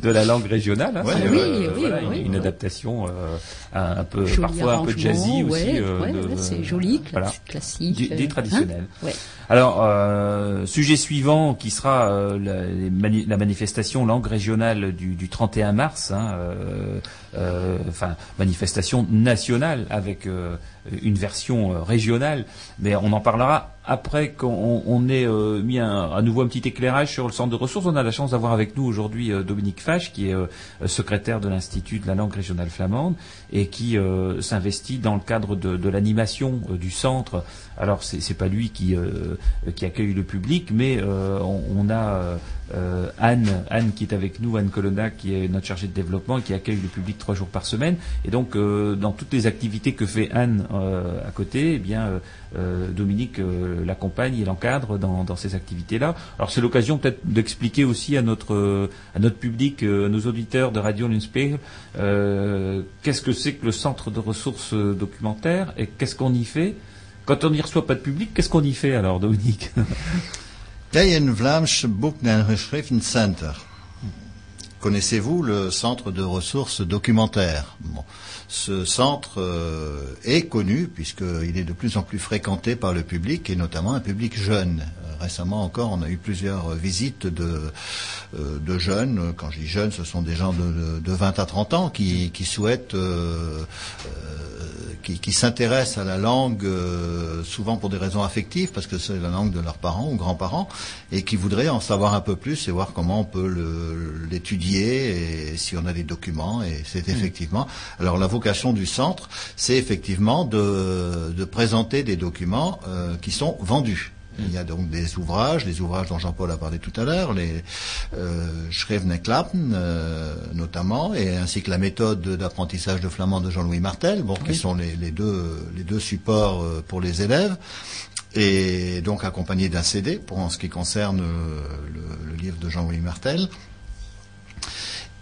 de 0.02 0.10
la 0.10 0.24
langue 0.24 0.46
régionale. 0.46 0.96
hein. 0.96 1.02
Oui, 1.04 1.12
euh, 1.26 1.70
oui, 1.74 1.80
voilà, 1.80 1.96
oui, 1.96 2.02
une, 2.04 2.10
oui. 2.10 2.22
une 2.26 2.36
adaptation 2.36 3.06
euh, 3.06 3.36
un, 3.74 4.04
peu, 4.04 4.24
Joli 4.24 4.40
parfois 4.40 4.74
un 4.74 4.84
peu 4.84 4.96
jazzy 4.96 5.42
aussi. 5.42 5.44
ouais, 5.44 5.80
euh, 5.80 6.00
ouais, 6.00 6.10
ouais, 6.12 6.20
c'est 6.36 6.62
joli, 6.62 6.98
cla- 7.04 7.10
voilà. 7.12 7.32
classique. 7.48 7.96
Du- 7.96 8.08
des 8.08 8.24
euh, 8.24 8.28
traditionnels. 8.28 8.84
hein, 9.02 9.06
ouais. 9.06 9.14
Alors, 9.48 9.80
euh, 9.82 10.64
sujet 10.64 10.96
suivant 10.96 11.54
qui 11.54 11.70
sera 11.70 12.08
euh, 12.08 12.38
la, 12.38 13.08
la 13.26 13.36
manifestation 13.36 14.06
langue 14.06 14.26
régionale 14.26 14.92
du, 14.92 15.14
du 15.14 15.28
31 15.28 15.72
mars, 15.72 16.10
hein, 16.12 16.30
euh, 16.34 16.54
euh, 17.31 17.31
manifestation 18.38 19.06
nationale 19.10 19.86
avec 19.90 20.26
euh, 20.26 20.56
une 21.02 21.14
version 21.14 21.72
euh, 21.72 21.82
régionale, 21.82 22.44
mais 22.78 22.96
on 22.96 23.12
en 23.12 23.20
parlera 23.20 23.72
après 23.84 24.30
qu'on 24.30 24.82
on 24.86 25.08
ait 25.08 25.26
euh, 25.26 25.60
mis 25.60 25.80
à 25.80 26.20
nouveau 26.22 26.42
un 26.42 26.46
petit 26.46 26.66
éclairage 26.68 27.10
sur 27.10 27.26
le 27.26 27.32
centre 27.32 27.50
de 27.50 27.56
ressources. 27.56 27.86
On 27.86 27.96
a 27.96 28.02
la 28.02 28.10
chance 28.10 28.30
d'avoir 28.30 28.52
avec 28.52 28.76
nous 28.76 28.84
aujourd'hui 28.84 29.32
euh, 29.32 29.42
Dominique 29.42 29.80
Fache, 29.80 30.12
qui 30.12 30.28
est 30.28 30.34
euh, 30.34 30.46
secrétaire 30.86 31.40
de 31.40 31.48
l'Institut 31.48 31.98
de 31.98 32.06
la 32.06 32.14
langue 32.14 32.32
régionale 32.32 32.70
flamande 32.70 33.14
et 33.52 33.66
qui 33.66 33.98
euh, 33.98 34.40
s'investit 34.40 34.98
dans 34.98 35.14
le 35.14 35.20
cadre 35.20 35.56
de, 35.56 35.88
l'animation 35.88 36.60
euh, 36.70 36.76
du 36.76 36.90
centre. 36.90 37.44
Alors 37.76 38.02
c'est 38.04 38.20
c'est 38.20 38.34
pas 38.34 38.48
lui 38.48 38.70
qui 38.70 38.94
euh, 38.94 39.36
accueille 39.66 40.12
le 40.12 40.22
public, 40.22 40.70
mais 40.72 40.98
euh, 41.00 41.40
on, 41.40 41.62
on 41.76 41.90
a 41.90 42.14
euh, 42.14 42.36
euh, 42.74 43.08
Anne 43.18 43.64
Anne 43.70 43.92
qui 43.92 44.04
est 44.04 44.14
avec 44.14 44.40
nous, 44.40 44.56
Anne 44.56 44.70
Colonna 44.70 45.10
qui 45.10 45.34
est 45.34 45.48
notre 45.48 45.66
chargée 45.66 45.88
de 45.88 45.92
développement 45.92 46.38
et 46.38 46.42
qui 46.42 46.54
accueille 46.54 46.78
le 46.80 46.88
public 46.88 47.18
trois 47.18 47.34
jours 47.34 47.48
par 47.48 47.66
semaine. 47.66 47.96
Et 48.24 48.30
donc 48.30 48.54
euh, 48.56 48.94
dans 48.94 49.12
toutes 49.12 49.32
les 49.32 49.46
activités 49.46 49.94
que 49.94 50.06
fait 50.06 50.30
Anne 50.30 50.66
euh, 50.71 50.71
à 50.74 51.30
côté, 51.30 51.74
eh 51.74 51.94
euh, 51.94 52.18
euh, 52.56 52.88
Dominique 52.88 53.38
euh, 53.38 53.84
l'accompagne 53.84 54.38
et 54.38 54.44
l'encadre 54.44 54.98
dans, 54.98 55.36
ces 55.36 55.54
activités-là. 55.54 56.14
Alors 56.38 56.50
c'est 56.50 56.60
l'occasion 56.60 56.98
peut-être 56.98 57.20
d'expliquer 57.24 57.84
aussi 57.84 58.16
à 58.16 58.22
notre 58.22 58.54
euh, 58.54 59.30
public, 59.30 59.82
euh, 59.82 60.06
à 60.06 60.08
nos 60.08 60.20
auditeurs 60.20 60.72
de 60.72 60.78
Radio 60.78 61.08
euh, 61.98 62.82
qu'est-ce 63.02 63.22
que 63.22 63.32
c'est 63.32 63.54
que 63.54 63.66
le 63.66 63.72
centre 63.72 64.10
de 64.10 64.18
ressources 64.18 64.74
euh, 64.74 64.94
documentaires 64.94 65.72
et 65.76 65.86
qu'est-ce 65.86 66.14
qu'on 66.14 66.32
y 66.32 66.44
fait? 66.44 66.74
Quand 67.24 67.44
on 67.44 67.50
n'y 67.50 67.60
reçoit 67.60 67.86
pas 67.86 67.94
de 67.94 68.00
public, 68.00 68.30
qu'est-ce 68.34 68.48
qu'on 68.48 68.62
y 68.62 68.72
fait 68.72 68.94
alors, 68.94 69.20
Dominique? 69.20 69.70
Connaissez-vous 74.82 75.42
le 75.44 75.70
centre 75.70 76.10
de 76.10 76.22
ressources 76.24 76.80
documentaires 76.80 77.76
Ce 78.48 78.84
centre 78.84 79.40
euh, 79.40 80.02
est 80.24 80.42
connu 80.48 80.88
puisqu'il 80.88 81.56
est 81.56 81.62
de 81.62 81.72
plus 81.72 81.96
en 81.96 82.02
plus 82.02 82.18
fréquenté 82.18 82.74
par 82.74 82.92
le 82.92 83.04
public 83.04 83.48
et 83.48 83.54
notamment 83.54 83.94
un 83.94 84.00
public 84.00 84.36
jeune. 84.36 84.80
Euh, 84.80 85.08
Récemment 85.20 85.62
encore, 85.62 85.92
on 85.92 86.02
a 86.02 86.08
eu 86.08 86.16
plusieurs 86.16 86.70
visites 86.70 87.28
de, 87.28 87.60
euh, 88.36 88.58
de 88.58 88.76
jeunes. 88.76 89.32
Quand 89.36 89.52
je 89.52 89.60
dis 89.60 89.68
jeunes, 89.68 89.92
ce 89.92 90.02
sont 90.02 90.20
des 90.20 90.34
gens 90.34 90.52
de, 90.52 90.58
de- 90.64 90.98
de 90.98 91.12
20 91.12 91.38
à 91.38 91.46
30 91.46 91.74
ans 91.74 91.88
qui, 91.88 92.32
souhaitent 92.44 92.96
qui, 95.02 95.18
qui 95.18 95.32
s'intéressent 95.32 95.98
à 95.98 96.04
la 96.04 96.16
langue 96.16 96.64
euh, 96.64 97.42
souvent 97.44 97.76
pour 97.76 97.90
des 97.90 97.96
raisons 97.96 98.22
affectives, 98.22 98.70
parce 98.72 98.86
que 98.86 98.98
c'est 98.98 99.18
la 99.18 99.28
langue 99.28 99.52
de 99.52 99.60
leurs 99.60 99.78
parents 99.78 100.10
ou 100.10 100.16
grands-parents, 100.16 100.68
et 101.10 101.22
qui 101.22 101.36
voudraient 101.36 101.68
en 101.68 101.80
savoir 101.80 102.14
un 102.14 102.20
peu 102.20 102.36
plus 102.36 102.68
et 102.68 102.70
voir 102.70 102.92
comment 102.92 103.20
on 103.20 103.24
peut 103.24 104.26
l'étudier 104.30 105.52
et 105.52 105.56
si 105.56 105.76
on 105.76 105.86
a 105.86 105.92
des 105.92 106.04
documents. 106.04 106.62
Et 106.62 106.82
c'est 106.86 107.08
effectivement. 107.08 107.66
Alors 107.98 108.18
la 108.18 108.26
vocation 108.26 108.72
du 108.72 108.86
centre, 108.86 109.28
c'est 109.56 109.76
effectivement 109.76 110.44
de, 110.44 111.32
de 111.36 111.44
présenter 111.44 112.02
des 112.02 112.16
documents 112.16 112.80
euh, 112.88 113.16
qui 113.20 113.30
sont 113.30 113.56
vendus. 113.60 114.12
Il 114.38 114.52
y 114.52 114.58
a 114.58 114.64
donc 114.64 114.88
des 114.88 115.18
ouvrages, 115.18 115.64
les 115.66 115.80
ouvrages 115.80 116.08
dont 116.08 116.18
Jean-Paul 116.18 116.50
a 116.50 116.56
parlé 116.56 116.78
tout 116.78 116.92
à 117.00 117.04
l'heure, 117.04 117.32
les 117.32 117.62
euh, 118.16 118.70
Schreven 118.70 119.12
en 119.12 119.18
Klappen 119.18 119.72
euh, 119.74 120.34
notamment, 120.54 121.14
et 121.14 121.36
ainsi 121.36 121.62
que 121.62 121.70
la 121.70 121.78
méthode 121.78 122.22
d'apprentissage 122.36 123.00
de 123.00 123.08
flamand 123.08 123.40
de 123.40 123.50
Jean-Louis 123.50 123.80
Martel, 123.80 124.22
bon, 124.22 124.34
qui 124.34 124.54
sont 124.54 124.74
les, 124.74 124.96
les 124.96 125.10
deux 125.10 125.58
les 125.76 125.84
deux 125.84 126.00
supports 126.00 126.62
euh, 126.62 126.82
pour 126.86 127.00
les 127.00 127.22
élèves, 127.22 127.56
et 128.34 129.02
donc 129.02 129.24
accompagné 129.24 129.68
d'un 129.68 129.82
CD 129.82 130.16
pour 130.16 130.38
en 130.38 130.48
ce 130.48 130.58
qui 130.58 130.68
concerne 130.68 131.20
euh, 131.20 131.60
le, 131.92 132.30
le 132.30 132.36
livre 132.36 132.56
de 132.58 132.68
Jean-Louis 132.68 133.00
Martel. 133.00 133.48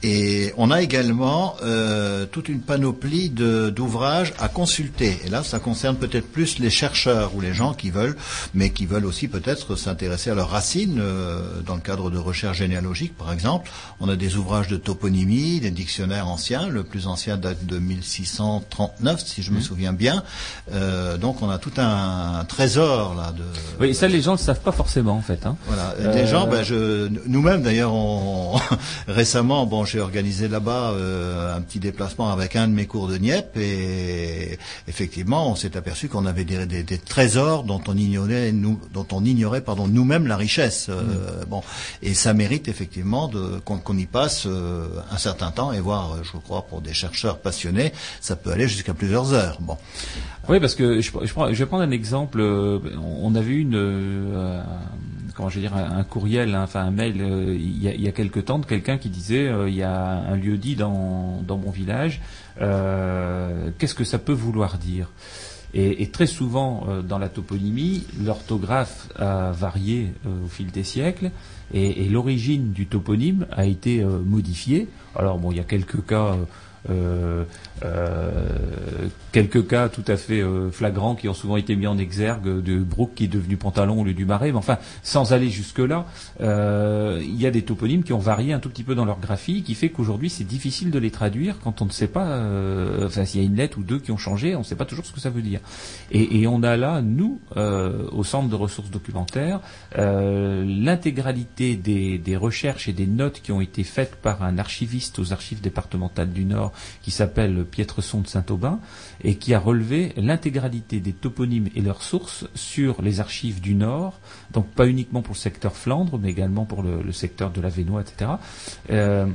Et 0.02 0.52
on 0.56 0.70
a 0.70 0.80
également 0.80 1.56
euh, 1.62 2.24
toute 2.24 2.48
une 2.48 2.60
panoplie 2.60 3.28
de- 3.28 3.68
d'ouvrages 3.70 4.32
à 4.38 4.48
consulter. 4.48 5.18
Et 5.26 5.28
là, 5.28 5.42
ça 5.42 5.58
concerne 5.58 5.96
peut-être 5.96 6.26
plus 6.30 6.58
les 6.58 6.70
chercheurs 6.70 7.34
ou 7.34 7.40
les 7.40 7.52
gens 7.52 7.74
qui 7.74 7.90
veulent, 7.90 8.16
mais 8.54 8.70
qui 8.70 8.86
veulent 8.86 9.04
aussi 9.04 9.28
peut-être 9.28 9.76
s'intéresser 9.76 10.30
à 10.30 10.34
leurs 10.34 10.48
racines 10.50 10.98
euh, 11.00 11.42
dans 11.66 11.74
le 11.74 11.80
cadre 11.82 12.10
de 12.10 12.16
recherche 12.18 12.58
généalogique, 12.58 13.16
par 13.16 13.30
exemple. 13.32 13.70
On 14.00 14.08
a 14.08 14.16
des 14.16 14.36
ouvrages 14.36 14.68
de 14.68 14.76
toponymie, 14.78 15.60
des 15.60 15.70
dictionnaires 15.70 16.28
anciens. 16.28 16.68
Le 16.68 16.82
plus 16.82 17.06
ancien 17.06 17.36
date 17.36 17.66
de 17.66 17.78
1639, 17.78 19.22
si 19.24 19.42
je 19.42 19.50
me 19.50 19.60
souviens 19.60 19.92
bien. 19.92 20.22
Euh, 20.72 21.18
donc, 21.18 21.42
on 21.42 21.50
a 21.50 21.58
tout 21.58 21.72
un, 21.76 22.38
un 22.40 22.44
trésor 22.44 23.14
là 23.14 23.32
de. 23.36 23.42
Oui, 23.80 23.94
ça 23.94 24.08
les 24.08 24.22
gens 24.22 24.32
ne 24.32 24.36
le 24.38 24.42
savent 24.42 24.60
pas 24.60 24.72
forcément 24.72 25.12
en 25.16 25.22
fait. 25.22 25.44
Hein. 25.46 25.56
Voilà, 25.66 25.94
Euh, 26.00 26.12
des 26.14 26.26
gens, 26.26 26.46
ben, 26.46 26.62
je, 26.62 27.08
nous-mêmes 27.26 27.62
d'ailleurs, 27.62 27.92
on, 27.92 28.58
récemment, 29.08 29.66
bon, 29.66 29.84
j'ai 29.90 30.00
organisé 30.00 30.48
là-bas 30.48 30.92
euh, 30.92 31.56
un 31.56 31.60
petit 31.62 31.78
déplacement 31.80 32.30
avec 32.32 32.54
un 32.56 32.68
de 32.68 32.72
mes 32.72 32.86
cours 32.86 33.08
de 33.08 33.16
Niep 33.16 33.56
et 33.56 34.58
effectivement, 34.88 35.50
on 35.50 35.56
s'est 35.56 35.76
aperçu 35.76 36.08
qu'on 36.08 36.26
avait 36.26 36.44
des, 36.44 36.66
des- 36.66 36.82
des 36.82 36.98
trésors 36.98 37.64
dont 37.64 37.80
on 37.88 37.96
ignorait, 37.96 38.52
nous, 38.52 38.78
dont 38.92 39.06
on 39.12 39.24
ignorait, 39.24 39.60
pardon, 39.60 39.88
nous-mêmes 39.88 40.26
la 40.26 40.36
richesse. 40.36 40.86
euh, 40.88 41.44
Bon, 41.48 41.62
et 42.02 42.14
ça 42.14 42.32
mérite 42.34 42.68
effectivement 42.68 43.28
de 43.28 43.58
qu'on 43.64 43.78
qu'on 43.78 43.96
y 43.98 44.06
passe 44.06 44.44
euh, 44.46 44.86
un 45.10 45.18
certain 45.18 45.50
temps 45.50 45.72
et 45.72 45.80
voir, 45.80 46.16
je 46.22 46.36
crois, 46.38 46.62
pour 46.62 46.80
des 46.80 46.92
chercheurs 46.94 47.38
passionnés, 47.38 47.92
ça 48.20 48.36
peut 48.36 48.50
aller 48.52 48.68
jusqu'à 48.68 48.94
plusieurs 48.94 49.32
heures. 49.32 49.58
Bon, 49.60 49.76
Oui, 50.48 50.60
parce 50.60 50.74
que 50.74 51.00
je, 51.00 51.10
je, 51.10 51.34
vais 51.58 51.66
prendre 51.66 51.82
un 51.82 51.90
exemple. 51.90 52.40
On 52.40 53.34
avait 53.34 53.54
une, 53.54 53.74
comment 55.34 55.48
je 55.48 55.56
vais 55.56 55.60
dire, 55.62 55.76
un, 55.76 56.04
courriel, 56.04 56.54
hein, 56.54 56.62
enfin 56.64 56.80
un 56.80 56.90
mail, 56.90 57.20
euh, 57.20 57.54
il 57.54 57.82
y 57.82 57.88
a, 57.88 57.94
il 57.94 58.00
y 58.00 58.08
a 58.08 58.12
quelque 58.12 58.40
temps 58.40 58.58
de 58.58 58.66
quelqu'un 58.66 58.98
qui 58.98 59.08
disait, 59.08 59.48
euh, 59.48 59.68
il 59.68 59.74
y 59.74 59.82
a 59.82 59.96
un 59.96 60.36
lieu 60.36 60.56
dit 60.56 60.76
dans, 60.76 61.42
dans 61.46 61.56
mon 61.56 61.70
village. 61.70 62.20
euh, 62.60 63.70
Qu'est-ce 63.78 63.94
que 63.94 64.04
ça 64.04 64.18
peut 64.18 64.32
vouloir 64.32 64.78
dire? 64.78 65.08
Et, 65.72 66.08
très 66.10 66.26
souvent, 66.26 66.84
dans 67.08 67.18
la 67.18 67.28
toponymie, 67.28 68.04
l'orthographe 68.20 69.08
a 69.16 69.52
varié 69.52 70.12
au 70.26 70.48
fil 70.48 70.72
des 70.72 70.82
siècles 70.82 71.30
et, 71.72 72.08
l'origine 72.08 72.72
du 72.72 72.86
toponyme 72.86 73.46
a 73.52 73.66
été 73.66 74.02
modifiée. 74.04 74.88
Alors 75.14 75.38
bon, 75.38 75.52
il 75.52 75.58
y 75.58 75.60
a 75.60 75.64
quelques 75.64 76.04
cas. 76.04 76.34
Euh, 76.88 77.44
euh, 77.84 79.08
quelques 79.32 79.66
cas 79.66 79.88
tout 79.88 80.04
à 80.06 80.16
fait 80.16 80.40
euh, 80.40 80.70
flagrants 80.70 81.14
qui 81.14 81.28
ont 81.28 81.34
souvent 81.34 81.56
été 81.56 81.76
mis 81.76 81.86
en 81.86 81.98
exergue 81.98 82.62
de 82.62 82.78
Brooke 82.78 83.12
qui 83.14 83.24
est 83.24 83.28
devenu 83.28 83.56
pantalon 83.56 84.00
au 84.00 84.04
lieu 84.04 84.14
du 84.14 84.24
marais, 84.24 84.50
mais 84.52 84.58
enfin 84.58 84.78
sans 85.02 85.32
aller 85.32 85.50
jusque 85.50 85.78
là, 85.78 86.06
euh, 86.40 87.20
il 87.22 87.40
y 87.40 87.46
a 87.46 87.50
des 87.50 87.62
toponymes 87.62 88.02
qui 88.02 88.12
ont 88.12 88.18
varié 88.18 88.52
un 88.52 88.60
tout 88.60 88.68
petit 88.68 88.82
peu 88.82 88.94
dans 88.94 89.04
leur 89.04 89.20
graphie, 89.20 89.62
qui 89.62 89.74
fait 89.74 89.90
qu'aujourd'hui 89.90 90.30
c'est 90.30 90.44
difficile 90.44 90.90
de 90.90 90.98
les 90.98 91.10
traduire 91.10 91.56
quand 91.62 91.82
on 91.82 91.86
ne 91.86 91.90
sait 91.90 92.08
pas, 92.08 92.40
enfin 93.04 93.24
s'il 93.24 93.40
y 93.40 93.44
a 93.44 93.46
une 93.46 93.56
lettre 93.56 93.78
ou 93.78 93.82
deux 93.82 93.98
qui 93.98 94.10
ont 94.10 94.16
changé, 94.16 94.56
on 94.56 94.60
ne 94.60 94.64
sait 94.64 94.76
pas 94.76 94.84
toujours 94.84 95.06
ce 95.06 95.12
que 95.12 95.20
ça 95.20 95.30
veut 95.30 95.42
dire. 95.42 95.60
Et, 96.10 96.46
on 96.46 96.62
a 96.62 96.76
là 96.76 97.02
nous 97.02 97.38
au 97.56 98.24
centre 98.24 98.48
de 98.48 98.54
ressources 98.54 98.90
documentaires 98.90 99.60
l'intégralité 99.96 101.76
des 101.76 102.36
recherches 102.36 102.88
et 102.88 102.92
des 102.92 103.06
notes 103.06 103.40
qui 103.42 103.52
ont 103.52 103.60
été 103.60 103.84
faites 103.84 104.16
par 104.16 104.42
un 104.42 104.58
archiviste 104.58 105.18
aux 105.18 105.32
archives 105.32 105.60
départementales 105.60 106.30
du 106.30 106.44
Nord 106.44 106.69
qui 107.02 107.10
s'appelle 107.10 107.64
Pietreson 107.64 108.20
de 108.20 108.26
Saint-Aubin 108.26 108.80
et 109.22 109.36
qui 109.36 109.54
a 109.54 109.58
relevé 109.58 110.12
l'intégralité 110.16 111.00
des 111.00 111.12
toponymes 111.12 111.68
et 111.74 111.80
leurs 111.80 112.02
sources 112.02 112.46
sur 112.54 113.02
les 113.02 113.20
archives 113.20 113.60
du 113.60 113.74
Nord, 113.74 114.18
donc 114.52 114.66
pas 114.68 114.86
uniquement 114.86 115.22
pour 115.22 115.34
le 115.34 115.38
secteur 115.38 115.76
Flandre, 115.76 116.18
mais 116.18 116.30
également 116.30 116.64
pour 116.64 116.82
le, 116.82 117.12
secteur 117.12 117.50
de 117.50 117.60
la 117.60 117.68
Vénois, 117.68 118.02
etc. 118.02 118.32
Euh, 118.90 119.26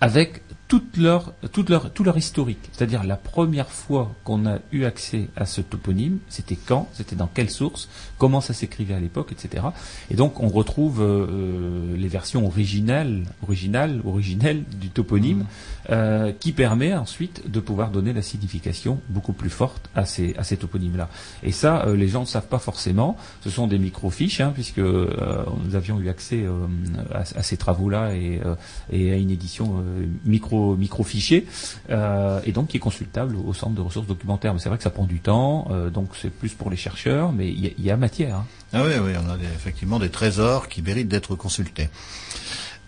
avec 0.00 0.42
toute 0.68 0.98
leur, 0.98 1.32
toute 1.52 1.70
leur, 1.70 1.90
tout 1.92 2.04
leur 2.04 2.16
historique. 2.16 2.68
C'est-à-dire 2.72 3.02
la 3.04 3.16
première 3.16 3.70
fois 3.70 4.14
qu'on 4.24 4.46
a 4.46 4.58
eu 4.70 4.84
accès 4.84 5.28
à 5.34 5.46
ce 5.46 5.62
toponyme, 5.62 6.18
c'était 6.28 6.56
quand, 6.56 6.88
c'était 6.92 7.16
dans 7.16 7.26
quelle 7.26 7.50
source, 7.50 7.88
comment 8.18 8.40
ça 8.42 8.52
s'écrivait 8.52 8.94
à 8.94 9.00
l'époque, 9.00 9.32
etc. 9.32 9.64
Et 10.10 10.14
donc 10.14 10.40
on 10.40 10.48
retrouve 10.48 11.00
euh, 11.00 11.96
les 11.96 12.08
versions 12.08 12.46
originales, 12.46 13.24
originales, 13.42 14.02
originelles 14.04 14.64
du 14.78 14.90
toponyme, 14.90 15.46
euh, 15.90 16.32
qui 16.38 16.52
permet 16.52 16.94
ensuite 16.94 17.50
de 17.50 17.60
pouvoir 17.60 17.90
donner 17.90 18.12
la 18.12 18.22
signification 18.22 19.00
beaucoup 19.08 19.32
plus 19.32 19.50
forte 19.50 19.88
à 19.94 20.04
ces, 20.04 20.34
à 20.36 20.44
ces 20.44 20.58
toponymes-là. 20.58 21.08
Et 21.42 21.52
ça, 21.52 21.86
euh, 21.86 21.96
les 21.96 22.08
gens 22.08 22.20
ne 22.20 22.26
savent 22.26 22.48
pas 22.48 22.58
forcément. 22.58 23.16
Ce 23.42 23.48
sont 23.48 23.66
des 23.66 23.78
microfiches, 23.78 24.42
hein, 24.42 24.52
puisque 24.52 24.78
euh, 24.80 25.44
nous 25.64 25.74
avions 25.76 25.98
eu 25.98 26.10
accès 26.10 26.42
euh, 26.42 26.66
à, 27.12 27.20
à 27.20 27.42
ces 27.42 27.56
travaux-là 27.56 28.14
et, 28.14 28.40
euh, 28.44 28.54
et 28.92 29.12
à 29.12 29.16
une 29.16 29.30
édition 29.30 29.78
euh, 29.78 30.06
micro 30.58 30.76
microfichier, 30.76 31.46
euh, 31.90 32.40
et 32.44 32.52
donc 32.52 32.68
qui 32.68 32.76
est 32.76 32.80
consultable 32.80 33.36
au 33.36 33.54
centre 33.54 33.74
de 33.74 33.80
ressources 33.80 34.06
documentaires. 34.06 34.52
Mais 34.54 34.60
c'est 34.60 34.68
vrai 34.68 34.78
que 34.78 34.84
ça 34.84 34.90
prend 34.90 35.04
du 35.04 35.20
temps, 35.20 35.68
euh, 35.70 35.90
donc 35.90 36.08
c'est 36.20 36.30
plus 36.30 36.52
pour 36.54 36.70
les 36.70 36.76
chercheurs, 36.76 37.32
mais 37.32 37.48
il 37.48 37.72
y, 37.84 37.90
a- 37.90 37.96
matière. 37.96 38.36
hein. 38.36 38.46
Ah 38.72 38.82
oui, 38.84 38.92
oui, 39.02 39.12
on 39.16 39.30
a 39.30 39.36
effectivement 39.54 39.98
des 39.98 40.10
trésors 40.10 40.68
qui 40.68 40.82
méritent 40.82 41.08
d'être 41.08 41.34
consultés. 41.36 41.88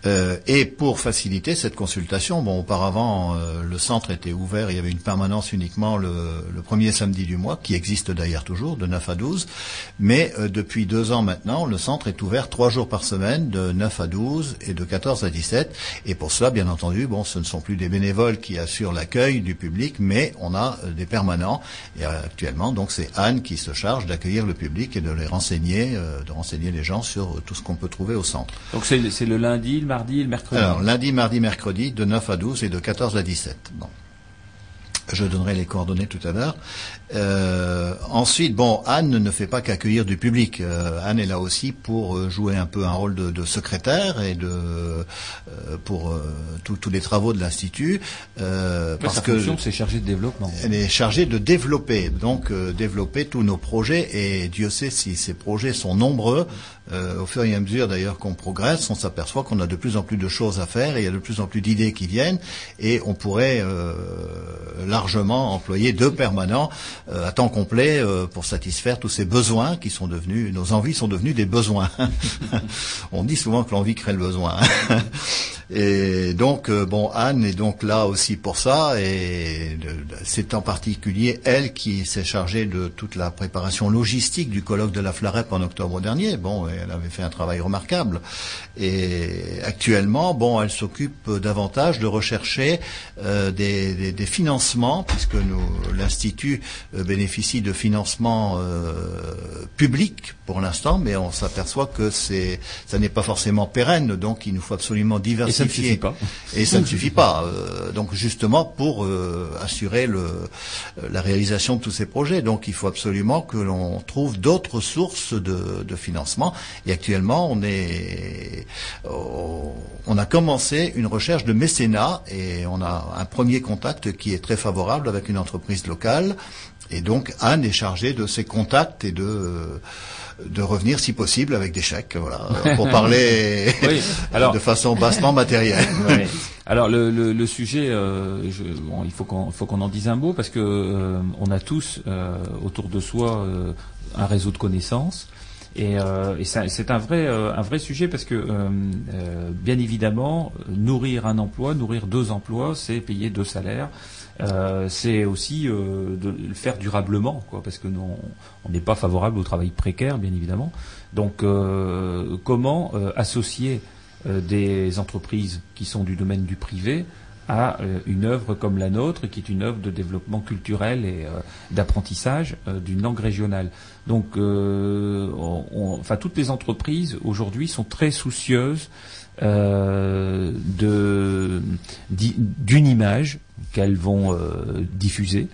Euh, 0.05 0.37
et 0.47 0.65
pour 0.65 0.99
faciliter 0.99 1.55
cette 1.55 1.75
consultation, 1.75 2.41
bon, 2.41 2.59
auparavant, 2.59 3.35
euh, 3.35 3.63
le 3.63 3.77
centre 3.77 4.11
était 4.11 4.33
ouvert, 4.33 4.71
il 4.71 4.75
y 4.75 4.79
avait 4.79 4.89
une 4.89 4.99
permanence 4.99 5.53
uniquement 5.53 5.97
le, 5.97 6.11
premier 6.63 6.91
samedi 6.91 7.25
du 7.25 7.37
mois, 7.37 7.59
qui 7.61 7.75
existe 7.75 8.11
d'ailleurs 8.11 8.43
toujours, 8.43 8.77
de 8.77 8.85
9 8.85 9.09
à 9.09 9.15
12. 9.15 9.47
Mais 9.99 10.31
euh, 10.39 10.47
depuis 10.47 10.85
deux 10.85 11.11
ans 11.11 11.21
maintenant, 11.21 11.65
le 11.65 11.77
centre 11.77 12.07
est 12.07 12.21
ouvert 12.21 12.49
trois 12.49 12.69
jours 12.69 12.87
par 12.87 13.03
semaine, 13.03 13.49
de 13.49 13.71
9 13.71 13.99
à 13.99 14.07
12 14.07 14.57
et 14.61 14.73
de 14.73 14.83
14 14.83 15.23
à 15.23 15.29
17. 15.29 15.75
Et 16.05 16.15
pour 16.15 16.31
cela, 16.31 16.49
bien 16.49 16.67
entendu, 16.67 17.07
bon, 17.07 17.23
ce 17.23 17.39
ne 17.39 17.43
sont 17.43 17.61
plus 17.61 17.75
des 17.75 17.89
bénévoles 17.89 18.39
qui 18.39 18.57
assurent 18.57 18.93
l'accueil 18.93 19.41
du 19.41 19.55
public, 19.55 19.95
mais 19.99 20.33
on 20.39 20.55
a 20.55 20.77
des 20.95 21.05
permanents. 21.05 21.61
Et 21.99 22.05
actuellement, 22.05 22.71
donc, 22.71 22.91
c'est 22.91 23.09
Anne 23.15 23.41
qui 23.41 23.57
se 23.57 23.73
charge 23.73 24.05
d'accueillir 24.05 24.45
le 24.45 24.53
public 24.53 24.95
et 24.95 25.01
de 25.01 25.11
les 25.11 25.25
renseigner, 25.25 25.91
de 26.25 26.31
renseigner 26.31 26.71
les 26.71 26.83
gens 26.83 27.01
sur 27.01 27.41
tout 27.45 27.55
ce 27.55 27.61
qu'on 27.61 27.75
peut 27.75 27.89
trouver 27.89 28.15
au 28.15 28.23
centre. 28.23 28.53
Donc 28.73 28.85
c'est 28.85 29.25
le 29.25 29.37
lundi, 29.37 29.81
mardi 29.91 30.21
et 30.21 30.23
le 30.23 30.29
mercredi. 30.29 30.61
Alors, 30.61 30.81
lundi, 30.81 31.11
mardi, 31.11 31.39
mercredi, 31.41 31.91
de 31.91 32.05
9 32.05 32.29
à 32.29 32.37
12 32.37 32.63
et 32.63 32.69
de 32.69 32.79
14 32.79 33.17
à 33.17 33.23
17. 33.23 33.71
Bon. 33.73 33.89
Je 35.11 35.25
donnerai 35.25 35.53
les 35.53 35.65
coordonnées 35.65 36.07
tout 36.07 36.25
à 36.25 36.31
l'heure. 36.31 36.55
Euh, 37.13 37.93
ensuite, 38.09 38.55
bon, 38.55 38.81
Anne 38.85 39.09
ne 39.09 39.31
fait 39.31 39.47
pas 39.47 39.61
qu'accueillir 39.61 40.05
du 40.05 40.17
public. 40.17 40.61
Euh, 40.61 40.99
Anne 41.03 41.19
est 41.19 41.25
là 41.25 41.39
aussi 41.39 41.71
pour 41.71 42.15
euh, 42.17 42.29
jouer 42.29 42.55
un 42.55 42.65
peu 42.65 42.85
un 42.85 42.91
rôle 42.91 43.15
de, 43.15 43.31
de 43.31 43.45
secrétaire 43.45 44.21
et 44.21 44.35
de 44.35 44.47
euh, 44.47 45.03
pour 45.83 46.11
euh, 46.11 46.21
tous 46.63 46.89
les 46.89 47.01
travaux 47.01 47.33
de 47.33 47.39
l'institut. 47.39 47.99
Euh, 48.39 48.97
Parce 48.97 49.15
sa 49.15 49.21
que 49.21 49.33
fonction, 49.33 49.57
c'est 49.59 49.71
chargé 49.71 49.99
de 49.99 50.05
développement. 50.05 50.51
elle 50.63 50.73
est 50.73 50.87
chargée 50.87 51.25
de 51.25 51.37
développer, 51.37 52.09
donc 52.09 52.51
euh, 52.51 52.71
développer 52.71 53.25
tous 53.25 53.43
nos 53.43 53.57
projets. 53.57 54.09
Et 54.13 54.47
Dieu 54.47 54.69
sait 54.69 54.89
si 54.89 55.15
ces 55.15 55.33
projets 55.33 55.73
sont 55.73 55.95
nombreux. 55.95 56.47
Euh, 56.91 57.21
au 57.21 57.25
fur 57.25 57.43
et 57.43 57.55
à 57.55 57.59
mesure, 57.59 57.87
d'ailleurs, 57.87 58.17
qu'on 58.17 58.33
progresse, 58.33 58.89
on 58.89 58.95
s'aperçoit 58.95 59.43
qu'on 59.43 59.59
a 59.61 59.67
de 59.67 59.75
plus 59.77 59.95
en 59.95 60.01
plus 60.01 60.17
de 60.17 60.27
choses 60.27 60.59
à 60.59 60.65
faire 60.65 60.97
et 60.97 61.01
il 61.01 61.05
y 61.05 61.07
a 61.07 61.11
de 61.11 61.19
plus 61.19 61.39
en 61.39 61.45
plus 61.47 61.61
d'idées 61.61 61.93
qui 61.93 62.05
viennent. 62.07 62.39
Et 62.79 62.99
on 63.05 63.13
pourrait 63.13 63.61
euh, 63.61 63.93
largement 64.87 65.53
employer 65.53 65.93
deux 65.93 66.11
permanents 66.11 66.69
à 67.09 67.31
temps 67.31 67.49
complet 67.49 67.99
euh, 67.99 68.27
pour 68.27 68.45
satisfaire 68.45 68.99
tous 68.99 69.09
ces 69.09 69.25
besoins 69.25 69.77
qui 69.77 69.89
sont 69.89 70.07
devenus, 70.07 70.53
nos 70.53 70.73
envies 70.73 70.93
sont 70.93 71.07
devenues 71.07 71.33
des 71.33 71.45
besoins. 71.45 71.89
on 73.11 73.23
dit 73.23 73.35
souvent 73.35 73.63
que 73.63 73.71
l'envie 73.71 73.95
crée 73.95 74.13
le 74.13 74.19
besoin. 74.19 74.57
Et 75.73 76.33
donc, 76.33 76.69
euh, 76.69 76.85
bon, 76.85 77.09
Anne 77.13 77.45
est 77.45 77.53
donc 77.53 77.81
là 77.81 78.05
aussi 78.05 78.35
pour 78.35 78.57
ça, 78.57 78.99
et 78.99 79.77
c'est 80.25 80.53
en 80.53 80.61
particulier 80.61 81.39
elle 81.45 81.71
qui 81.71 82.05
s'est 82.05 82.25
chargée 82.25 82.65
de 82.65 82.89
toute 82.89 83.15
la 83.15 83.31
préparation 83.31 83.89
logistique 83.89 84.49
du 84.49 84.63
colloque 84.63 84.91
de 84.91 84.99
la 84.99 85.13
Flarep 85.13 85.53
en 85.53 85.61
octobre 85.61 86.01
dernier. 86.01 86.35
Bon, 86.35 86.67
elle 86.67 86.91
avait 86.91 87.07
fait 87.07 87.23
un 87.23 87.29
travail 87.29 87.61
remarquable. 87.61 88.19
Et 88.77 89.61
actuellement, 89.63 90.33
bon, 90.33 90.61
elle 90.61 90.71
s'occupe 90.71 91.29
davantage 91.39 91.99
de 91.99 92.05
rechercher 92.07 92.81
euh, 93.23 93.51
des, 93.51 94.11
des- 94.11 94.25
financements, 94.25 95.03
puisque 95.03 95.35
l'institut 95.95 96.61
euh, 96.95 97.03
bénéficie 97.03 97.61
de 97.61 97.73
financements 97.73 98.57
euh, 98.59 98.93
publics 99.77 100.33
pour 100.45 100.59
l'instant, 100.59 100.97
mais 100.97 101.15
on 101.15 101.31
s'aperçoit 101.31 101.85
que 101.87 102.09
c'est, 102.09 102.59
ça 102.85 102.99
n'est 102.99 103.09
pas 103.09 103.21
forcément 103.23 103.65
pérenne, 103.65 104.15
donc 104.15 104.45
il 104.45 104.53
nous 104.53 104.61
faut 104.61 104.73
absolument 104.73 105.17
Et 105.17 105.21
diversifier. 105.21 105.65
ça 105.65 105.65
ne 105.65 105.69
suffit 105.69 105.97
pas. 105.97 106.15
Et 106.55 106.65
ça 106.65 106.79
ne 106.81 106.85
suffit 106.85 107.09
pas. 107.09 107.43
Euh, 107.45 107.91
donc 107.91 108.13
justement 108.13 108.65
pour 108.65 109.07
assurer 109.61 110.07
le, 110.07 110.27
la 111.11 111.21
réalisation 111.21 111.75
de 111.77 111.81
tous 111.81 111.91
ces 111.91 112.05
projets. 112.05 112.41
Donc 112.41 112.67
il 112.67 112.73
faut 112.73 112.87
absolument 112.87 113.41
que 113.41 113.57
l'on 113.57 113.99
trouve 114.01 114.39
d'autres 114.39 114.81
sources 114.81 115.33
de, 115.33 115.83
de 115.83 115.95
financement. 115.95 116.53
Et 116.85 116.91
actuellement, 116.91 117.49
on 117.51 117.61
est, 117.63 118.65
on 119.05 120.17
a 120.17 120.25
commencé 120.25 120.91
une 120.95 121.07
recherche 121.07 121.45
de 121.45 121.53
mécénat 121.53 122.23
et 122.29 122.65
on 122.65 122.81
a 122.81 123.15
un 123.17 123.25
premier 123.25 123.61
contact 123.61 124.11
qui 124.17 124.33
est 124.33 124.43
très 124.43 124.57
favorable 124.57 125.07
avec 125.09 125.29
une 125.29 125.37
entreprise 125.37 125.87
locale. 125.87 126.35
Et 126.91 127.01
donc 127.01 127.33
Anne 127.39 127.63
est 127.63 127.71
chargée 127.71 128.13
de 128.13 128.27
ces 128.27 128.43
contacts 128.43 129.03
et 129.03 129.11
de 129.11 129.79
de 130.45 130.61
revenir 130.63 130.99
si 130.99 131.13
possible 131.13 131.53
avec 131.53 131.71
des 131.71 131.83
chèques, 131.83 132.17
voilà, 132.19 132.39
pour 132.75 132.89
parler 132.89 133.67
Oui, 133.87 134.01
alors- 134.33 134.51
de 134.53 134.59
façon 134.59 134.95
bassement 134.95 135.33
matérielle. 135.33 135.87
Alors 136.65 136.89
le, 136.89 137.11
le, 137.11 137.33
le 137.33 137.45
sujet, 137.45 137.89
euh, 137.89 138.49
je, 138.49 138.63
bon, 138.63 139.03
il 139.03 139.11
faut 139.11 139.23
qu'on 139.23 139.51
faut 139.51 139.65
qu'on 139.65 139.81
en 139.81 139.87
dise 139.89 140.07
un 140.07 140.15
mot 140.15 140.31
parce 140.33 140.49
que 140.49 140.59
euh, 140.59 141.19
on 141.39 141.51
a 141.51 141.59
tous 141.59 141.99
euh, 142.07 142.37
autour 142.65 142.87
de 142.87 142.99
soi 142.99 143.39
euh, 143.43 143.73
un 144.15 144.25
réseau 144.25 144.51
de 144.51 144.57
connaissances. 144.57 145.27
Et, 145.75 145.99
euh, 145.99 146.37
et 146.37 146.43
c'est 146.45 146.91
un 146.91 146.97
vrai, 146.97 147.27
euh, 147.27 147.53
un 147.55 147.61
vrai 147.61 147.79
sujet 147.79 148.07
parce 148.07 148.25
que, 148.25 148.35
euh, 148.35 148.69
euh, 149.13 149.49
bien 149.53 149.79
évidemment, 149.79 150.51
nourrir 150.69 151.25
un 151.25 151.37
emploi, 151.37 151.73
nourrir 151.73 152.07
deux 152.07 152.31
emplois, 152.31 152.73
c'est 152.75 152.99
payer 152.99 153.29
deux 153.29 153.45
salaires. 153.45 153.89
Euh, 154.41 154.89
c'est 154.89 155.25
aussi 155.25 155.67
euh, 155.67 156.15
de 156.15 156.29
le 156.29 156.53
faire 156.53 156.77
durablement, 156.77 157.43
parce 157.63 157.77
que 157.77 157.87
nous, 157.87 158.17
on 158.65 158.69
n'est 158.69 158.79
pas 158.79 158.95
favorable 158.95 159.37
au 159.37 159.43
travail 159.43 159.69
précaire, 159.69 160.17
bien 160.17 160.31
évidemment. 160.31 160.71
Donc, 161.13 161.43
euh, 161.43 162.37
comment 162.43 162.93
associer 163.15 163.81
des 164.25 164.99
entreprises 164.99 165.61
qui 165.73 165.83
sont 165.83 166.03
du 166.03 166.15
domaine 166.15 166.45
du 166.45 166.55
privé 166.55 167.05
à 167.49 167.77
une 168.05 168.25
œuvre 168.25 168.53
comme 168.53 168.77
la 168.77 168.91
nôtre, 168.91 169.25
qui 169.25 169.39
est 169.39 169.49
une 169.49 169.63
œuvre 169.63 169.79
de 169.79 169.89
développement 169.89 170.41
culturel 170.41 171.05
et 171.05 171.25
d'apprentissage 171.71 172.55
d'une 172.85 173.01
langue 173.01 173.19
régionale. 173.19 173.71
Donc, 174.05 174.33
toutes 176.19 176.37
les 176.37 176.51
entreprises 176.51 177.17
aujourd'hui 177.25 177.67
sont 177.67 177.83
très 177.83 178.11
soucieuses 178.11 178.89
d'une 179.41 179.57
image 182.69 183.39
qu'elles 183.71 183.95
vont 183.95 184.33
euh, 184.33 184.85
diffuser, 184.93 185.47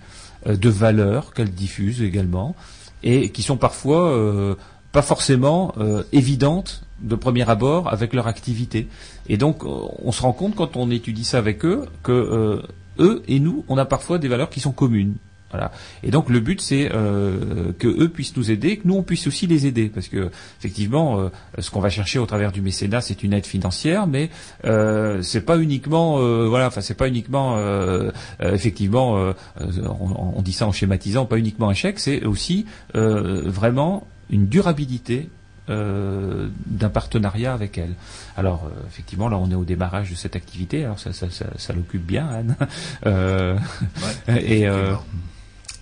euh, 0.46 0.56
de 0.56 0.68
valeurs 0.68 1.34
qu'elles 1.34 1.52
diffusent 1.52 2.02
également, 2.02 2.54
et 3.02 3.30
qui 3.30 3.42
sont 3.42 3.56
parfois 3.56 4.10
euh, 4.10 4.54
pas 4.92 5.02
forcément 5.02 5.74
évidentes 6.12 6.82
de 7.00 7.14
premier 7.14 7.48
abord 7.48 7.92
avec 7.92 8.14
leur 8.14 8.26
activité. 8.26 8.88
Et 9.28 9.36
donc, 9.36 9.62
on 9.64 10.10
se 10.12 10.22
rend 10.22 10.32
compte 10.32 10.54
quand 10.54 10.76
on 10.76 10.90
étudie 10.90 11.24
ça 11.24 11.36
avec 11.36 11.64
eux 11.66 11.84
que 12.02 12.62
eux 12.98 13.22
et 13.28 13.38
nous, 13.38 13.64
on 13.68 13.76
a 13.76 13.84
parfois 13.84 14.18
des 14.18 14.28
valeurs 14.28 14.48
qui 14.48 14.60
sont 14.60 14.72
communes. 14.72 15.14
Voilà. 15.50 15.72
Et 16.02 16.10
donc 16.10 16.28
le 16.28 16.40
but 16.40 16.60
c'est 16.60 16.90
euh, 16.92 17.72
que 17.78 17.88
eux 17.88 18.08
puissent 18.08 18.36
nous 18.36 18.50
aider, 18.50 18.76
que 18.76 18.86
nous 18.86 18.96
on 18.96 19.02
puisse 19.02 19.26
aussi 19.26 19.46
les 19.46 19.66
aider, 19.66 19.88
parce 19.88 20.08
que 20.08 20.30
effectivement, 20.58 21.20
euh, 21.20 21.28
ce 21.58 21.70
qu'on 21.70 21.80
va 21.80 21.88
chercher 21.88 22.18
au 22.18 22.26
travers 22.26 22.52
du 22.52 22.60
mécénat, 22.60 23.00
c'est 23.00 23.22
une 23.22 23.32
aide 23.32 23.46
financière, 23.46 24.06
mais 24.06 24.28
euh, 24.64 25.22
c'est 25.22 25.40
pas 25.40 25.58
uniquement, 25.58 26.18
euh, 26.18 26.46
voilà, 26.48 26.66
enfin 26.66 26.82
c'est 26.82 26.94
pas 26.94 27.08
uniquement, 27.08 27.56
euh, 27.56 28.10
effectivement, 28.40 29.32
on, 29.58 30.34
on 30.36 30.42
dit 30.42 30.52
ça 30.52 30.66
en 30.66 30.72
schématisant, 30.72 31.24
pas 31.24 31.38
uniquement 31.38 31.70
un 31.70 31.74
chèque, 31.74 31.98
c'est 31.98 32.24
aussi 32.24 32.66
vraiment 32.94 34.06
une 34.30 34.46
durabilité 34.46 35.30
euh, 35.70 36.48
d'un 36.64 36.88
partenariat 36.88 37.52
avec 37.52 37.76
elle. 37.76 37.92
Alors 38.38 38.64
euh, 38.64 38.86
effectivement 38.86 39.28
là 39.28 39.36
on 39.36 39.50
est 39.50 39.54
au 39.54 39.66
démarrage 39.66 40.08
de 40.08 40.14
cette 40.14 40.34
activité, 40.34 40.84
alors 40.84 40.98
ça, 40.98 41.12
ça, 41.12 41.28
ça, 41.28 41.44
ça 41.58 41.74
l'occupe 41.74 42.06
bien 42.06 42.26
Anne. 42.26 42.56
Euh, 43.04 43.58
et 44.28 44.66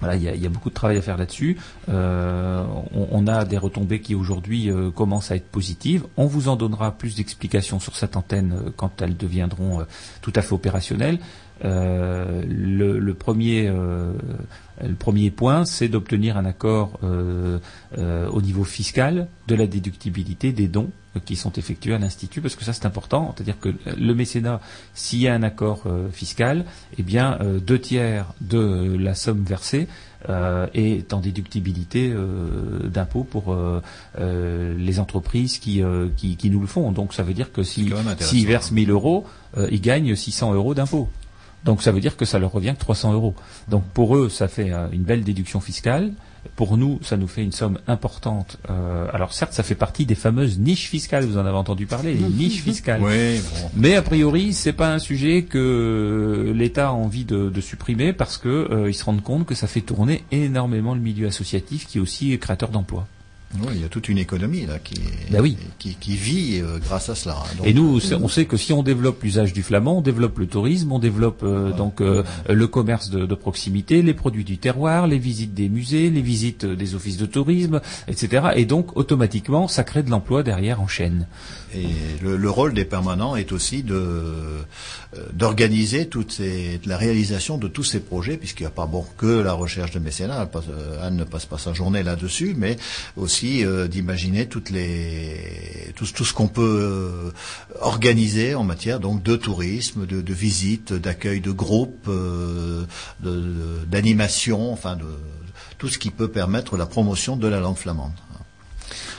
voilà, 0.00 0.16
il 0.16 0.22
y 0.22 0.46
a, 0.46 0.48
beaucoup 0.50 0.68
de 0.68 0.74
travail 0.74 0.98
à 0.98 1.02
faire 1.02 1.16
là-dessus. 1.16 1.56
Euh, 1.88 2.62
on, 2.92 3.26
a 3.26 3.44
des 3.44 3.56
retombées 3.56 4.00
qui 4.00 4.14
aujourd'hui 4.14 4.70
euh, 4.70 4.90
commencent 4.90 5.30
à 5.30 5.36
être 5.36 5.48
positives. 5.48 6.04
On 6.16 6.26
vous 6.26 6.48
en 6.48 6.56
donnera 6.56 6.92
plus 6.92 7.16
d'explications 7.16 7.80
sur 7.80 7.96
cette 7.96 8.16
antenne 8.16 8.52
euh, 8.52 8.70
quand 8.76 9.00
elles 9.00 9.16
deviendront 9.16 9.86
tout 10.20 10.32
à 10.36 10.42
fait 10.42 10.52
opérationnelles. 10.52 11.18
Euh, 11.64 12.42
le, 12.48 12.98
le 12.98 13.14
premier, 13.14 13.66
euh, 13.68 14.12
le 14.82 14.94
premier 14.94 15.30
point, 15.30 15.64
c'est 15.64 15.88
d'obtenir 15.88 16.36
un 16.36 16.44
accord 16.44 16.98
euh, 17.02 17.58
euh, 17.98 18.28
au 18.28 18.42
niveau 18.42 18.64
fiscal 18.64 19.28
de 19.48 19.54
la 19.54 19.66
déductibilité 19.66 20.52
des 20.52 20.68
dons 20.68 20.90
qui 21.24 21.34
sont 21.34 21.52
effectués 21.52 21.94
à 21.94 21.98
l'institut, 21.98 22.42
parce 22.42 22.56
que 22.56 22.64
ça 22.64 22.74
c'est 22.74 22.84
important. 22.84 23.32
C'est-à-dire 23.34 23.58
que 23.58 23.70
le 23.96 24.14
mécénat, 24.14 24.60
s'il 24.92 25.20
y 25.20 25.28
a 25.28 25.34
un 25.34 25.42
accord 25.42 25.84
euh, 25.86 26.10
fiscal, 26.10 26.66
eh 26.98 27.02
bien 27.02 27.38
euh, 27.40 27.58
deux 27.58 27.78
tiers 27.78 28.34
de 28.42 28.94
la 29.00 29.14
somme 29.14 29.42
versée 29.42 29.88
euh, 30.28 30.66
est 30.74 31.14
en 31.14 31.20
déductibilité 31.20 32.10
euh, 32.12 32.86
d'impôts 32.92 33.24
pour 33.24 33.56
les 34.18 34.98
entreprises 35.00 35.58
qui, 35.58 35.82
euh, 35.82 36.08
qui, 36.16 36.36
qui 36.36 36.50
nous 36.50 36.60
le 36.60 36.66
font. 36.66 36.92
Donc 36.92 37.14
ça 37.14 37.22
veut 37.22 37.32
dire 37.34 37.50
que 37.50 37.62
si- 37.62 37.86
quand 37.86 37.96
même 37.96 38.08
intéressant. 38.08 38.36
s'ils 38.36 38.46
versent 38.46 38.72
1000 38.72 38.90
euros, 38.90 39.24
euh, 39.56 39.68
ils 39.70 39.80
gagnent 39.80 40.14
600 40.14 40.52
euros 40.52 40.74
d'impôts. 40.74 41.08
Donc 41.64 41.82
ça 41.82 41.90
veut 41.90 42.00
dire 42.00 42.16
que 42.16 42.24
ça 42.24 42.38
leur 42.38 42.52
revient 42.52 42.74
que 42.74 42.80
300 42.80 43.12
euros. 43.12 43.34
Donc 43.68 43.84
pour 43.84 44.16
eux, 44.16 44.28
ça 44.28 44.48
fait 44.48 44.72
euh, 44.72 44.86
une 44.92 45.02
belle 45.02 45.24
déduction 45.24 45.60
fiscale. 45.60 46.12
Pour 46.54 46.76
nous, 46.76 47.00
ça 47.02 47.16
nous 47.16 47.26
fait 47.26 47.42
une 47.42 47.50
somme 47.50 47.78
importante. 47.88 48.58
Euh, 48.70 49.08
alors 49.12 49.32
certes, 49.32 49.52
ça 49.52 49.64
fait 49.64 49.74
partie 49.74 50.06
des 50.06 50.14
fameuses 50.14 50.60
niches 50.60 50.88
fiscales. 50.88 51.24
Vous 51.24 51.38
en 51.38 51.44
avez 51.44 51.56
entendu 51.56 51.86
parler, 51.86 52.14
les 52.14 52.28
niches 52.28 52.62
fiscales. 52.62 53.00
Oui, 53.02 53.40
bon. 53.40 53.70
Mais 53.74 53.96
a 53.96 54.02
priori, 54.02 54.52
c'est 54.52 54.72
pas 54.72 54.92
un 54.92 55.00
sujet 55.00 55.42
que 55.42 56.52
l'État 56.54 56.88
a 56.88 56.92
envie 56.92 57.24
de, 57.24 57.50
de 57.50 57.60
supprimer 57.60 58.12
parce 58.12 58.38
que 58.38 58.48
euh, 58.48 58.88
ils 58.88 58.94
se 58.94 59.04
rendent 59.04 59.24
compte 59.24 59.44
que 59.44 59.56
ça 59.56 59.66
fait 59.66 59.80
tourner 59.80 60.24
énormément 60.30 60.94
le 60.94 61.00
milieu 61.00 61.26
associatif, 61.26 61.88
qui 61.88 61.98
est 61.98 62.00
aussi 62.00 62.38
créateur 62.38 62.68
d'emplois. 62.68 63.08
Oui, 63.60 63.68
il 63.76 63.80
y 63.80 63.84
a 63.84 63.88
toute 63.88 64.08
une 64.08 64.18
économie 64.18 64.66
là 64.66 64.78
qui, 64.80 64.96
oui. 65.38 65.56
qui, 65.78 65.94
qui 65.94 66.16
vit 66.16 66.60
euh, 66.60 66.78
grâce 66.78 67.08
à 67.08 67.14
cela. 67.14 67.36
Donc, 67.56 67.66
Et 67.66 67.72
nous, 67.72 68.00
c'est- 68.00 68.14
on 68.14 68.28
sait 68.28 68.44
que 68.44 68.56
si 68.56 68.72
on 68.72 68.82
développe 68.82 69.22
l'usage 69.22 69.52
du 69.52 69.62
flamand, 69.62 69.98
on 69.98 70.02
développe 70.02 70.38
le 70.38 70.46
tourisme, 70.46 70.90
on 70.92 70.98
développe 70.98 71.42
euh, 71.44 71.72
donc 71.72 72.00
euh, 72.00 72.24
le 72.50 72.66
commerce 72.66 73.08
de, 73.08 73.24
de 73.24 73.34
proximité, 73.36 74.02
les 74.02 74.14
produits 74.14 74.44
du 74.44 74.58
terroir, 74.58 75.06
les 75.06 75.18
visites 75.18 75.54
des 75.54 75.68
musées, 75.68 76.10
les 76.10 76.20
visites 76.22 76.64
euh, 76.64 76.74
des 76.76 76.94
offices 76.96 77.16
de 77.18 77.24
tourisme, 77.26 77.80
etc. 78.08 78.48
Et 78.56 78.64
donc 78.66 78.96
automatiquement, 78.96 79.68
ça 79.68 79.84
crée 79.84 80.02
de 80.02 80.10
l'emploi 80.10 80.42
derrière 80.42 80.80
en 80.80 80.88
chaîne. 80.88 81.26
Et 81.74 81.86
le, 82.22 82.36
le 82.36 82.50
rôle 82.50 82.72
des 82.74 82.84
permanents 82.84 83.36
est 83.36 83.52
aussi 83.52 83.82
de 83.82 83.94
euh, 83.94 84.62
d'organiser 85.32 86.08
la 86.86 86.96
réalisation 86.96 87.58
de 87.58 87.68
tous 87.68 87.84
ces 87.84 88.00
projets, 88.00 88.36
puisqu'il 88.36 88.62
n'y 88.62 88.68
a 88.68 88.70
pas 88.70 88.86
bon 88.86 89.04
que 89.18 89.26
la 89.40 89.52
recherche 89.52 89.90
de 89.90 89.98
mécénat. 89.98 90.46
Passe- 90.46 90.64
euh, 90.70 91.06
Anne 91.06 91.16
ne 91.16 91.24
passe 91.24 91.44
pas 91.46 91.58
sa 91.58 91.72
journée 91.72 92.02
là-dessus, 92.02 92.54
mais 92.56 92.76
aussi 93.16 93.64
euh, 93.64 93.88
d'imaginer 93.88 94.46
toutes 94.46 94.70
les 94.70 95.92
tout, 95.96 96.06
ce- 96.06 96.32
qu'on 96.32 96.48
peut 96.48 97.32
organiser 97.80 98.54
en 98.54 98.64
matière 98.64 99.00
donc 99.00 99.22
de 99.22 99.36
tourisme, 99.36 100.06
de, 100.06 100.20
de 100.20 100.34
visite, 100.34 100.92
d'accueil 100.92 101.40
de 101.40 101.50
groupes, 101.50 102.08
euh, 102.08 102.84
d'animation, 103.86 104.72
enfin 104.72 104.96
de 104.96 105.04
tout 105.78 105.88
ce 105.88 105.98
qui 105.98 106.10
peut 106.10 106.28
permettre 106.28 106.76
la 106.76 106.86
promotion 106.86 107.36
de 107.36 107.48
la 107.48 107.60
langue 107.60 107.76
flamande. 107.76 108.12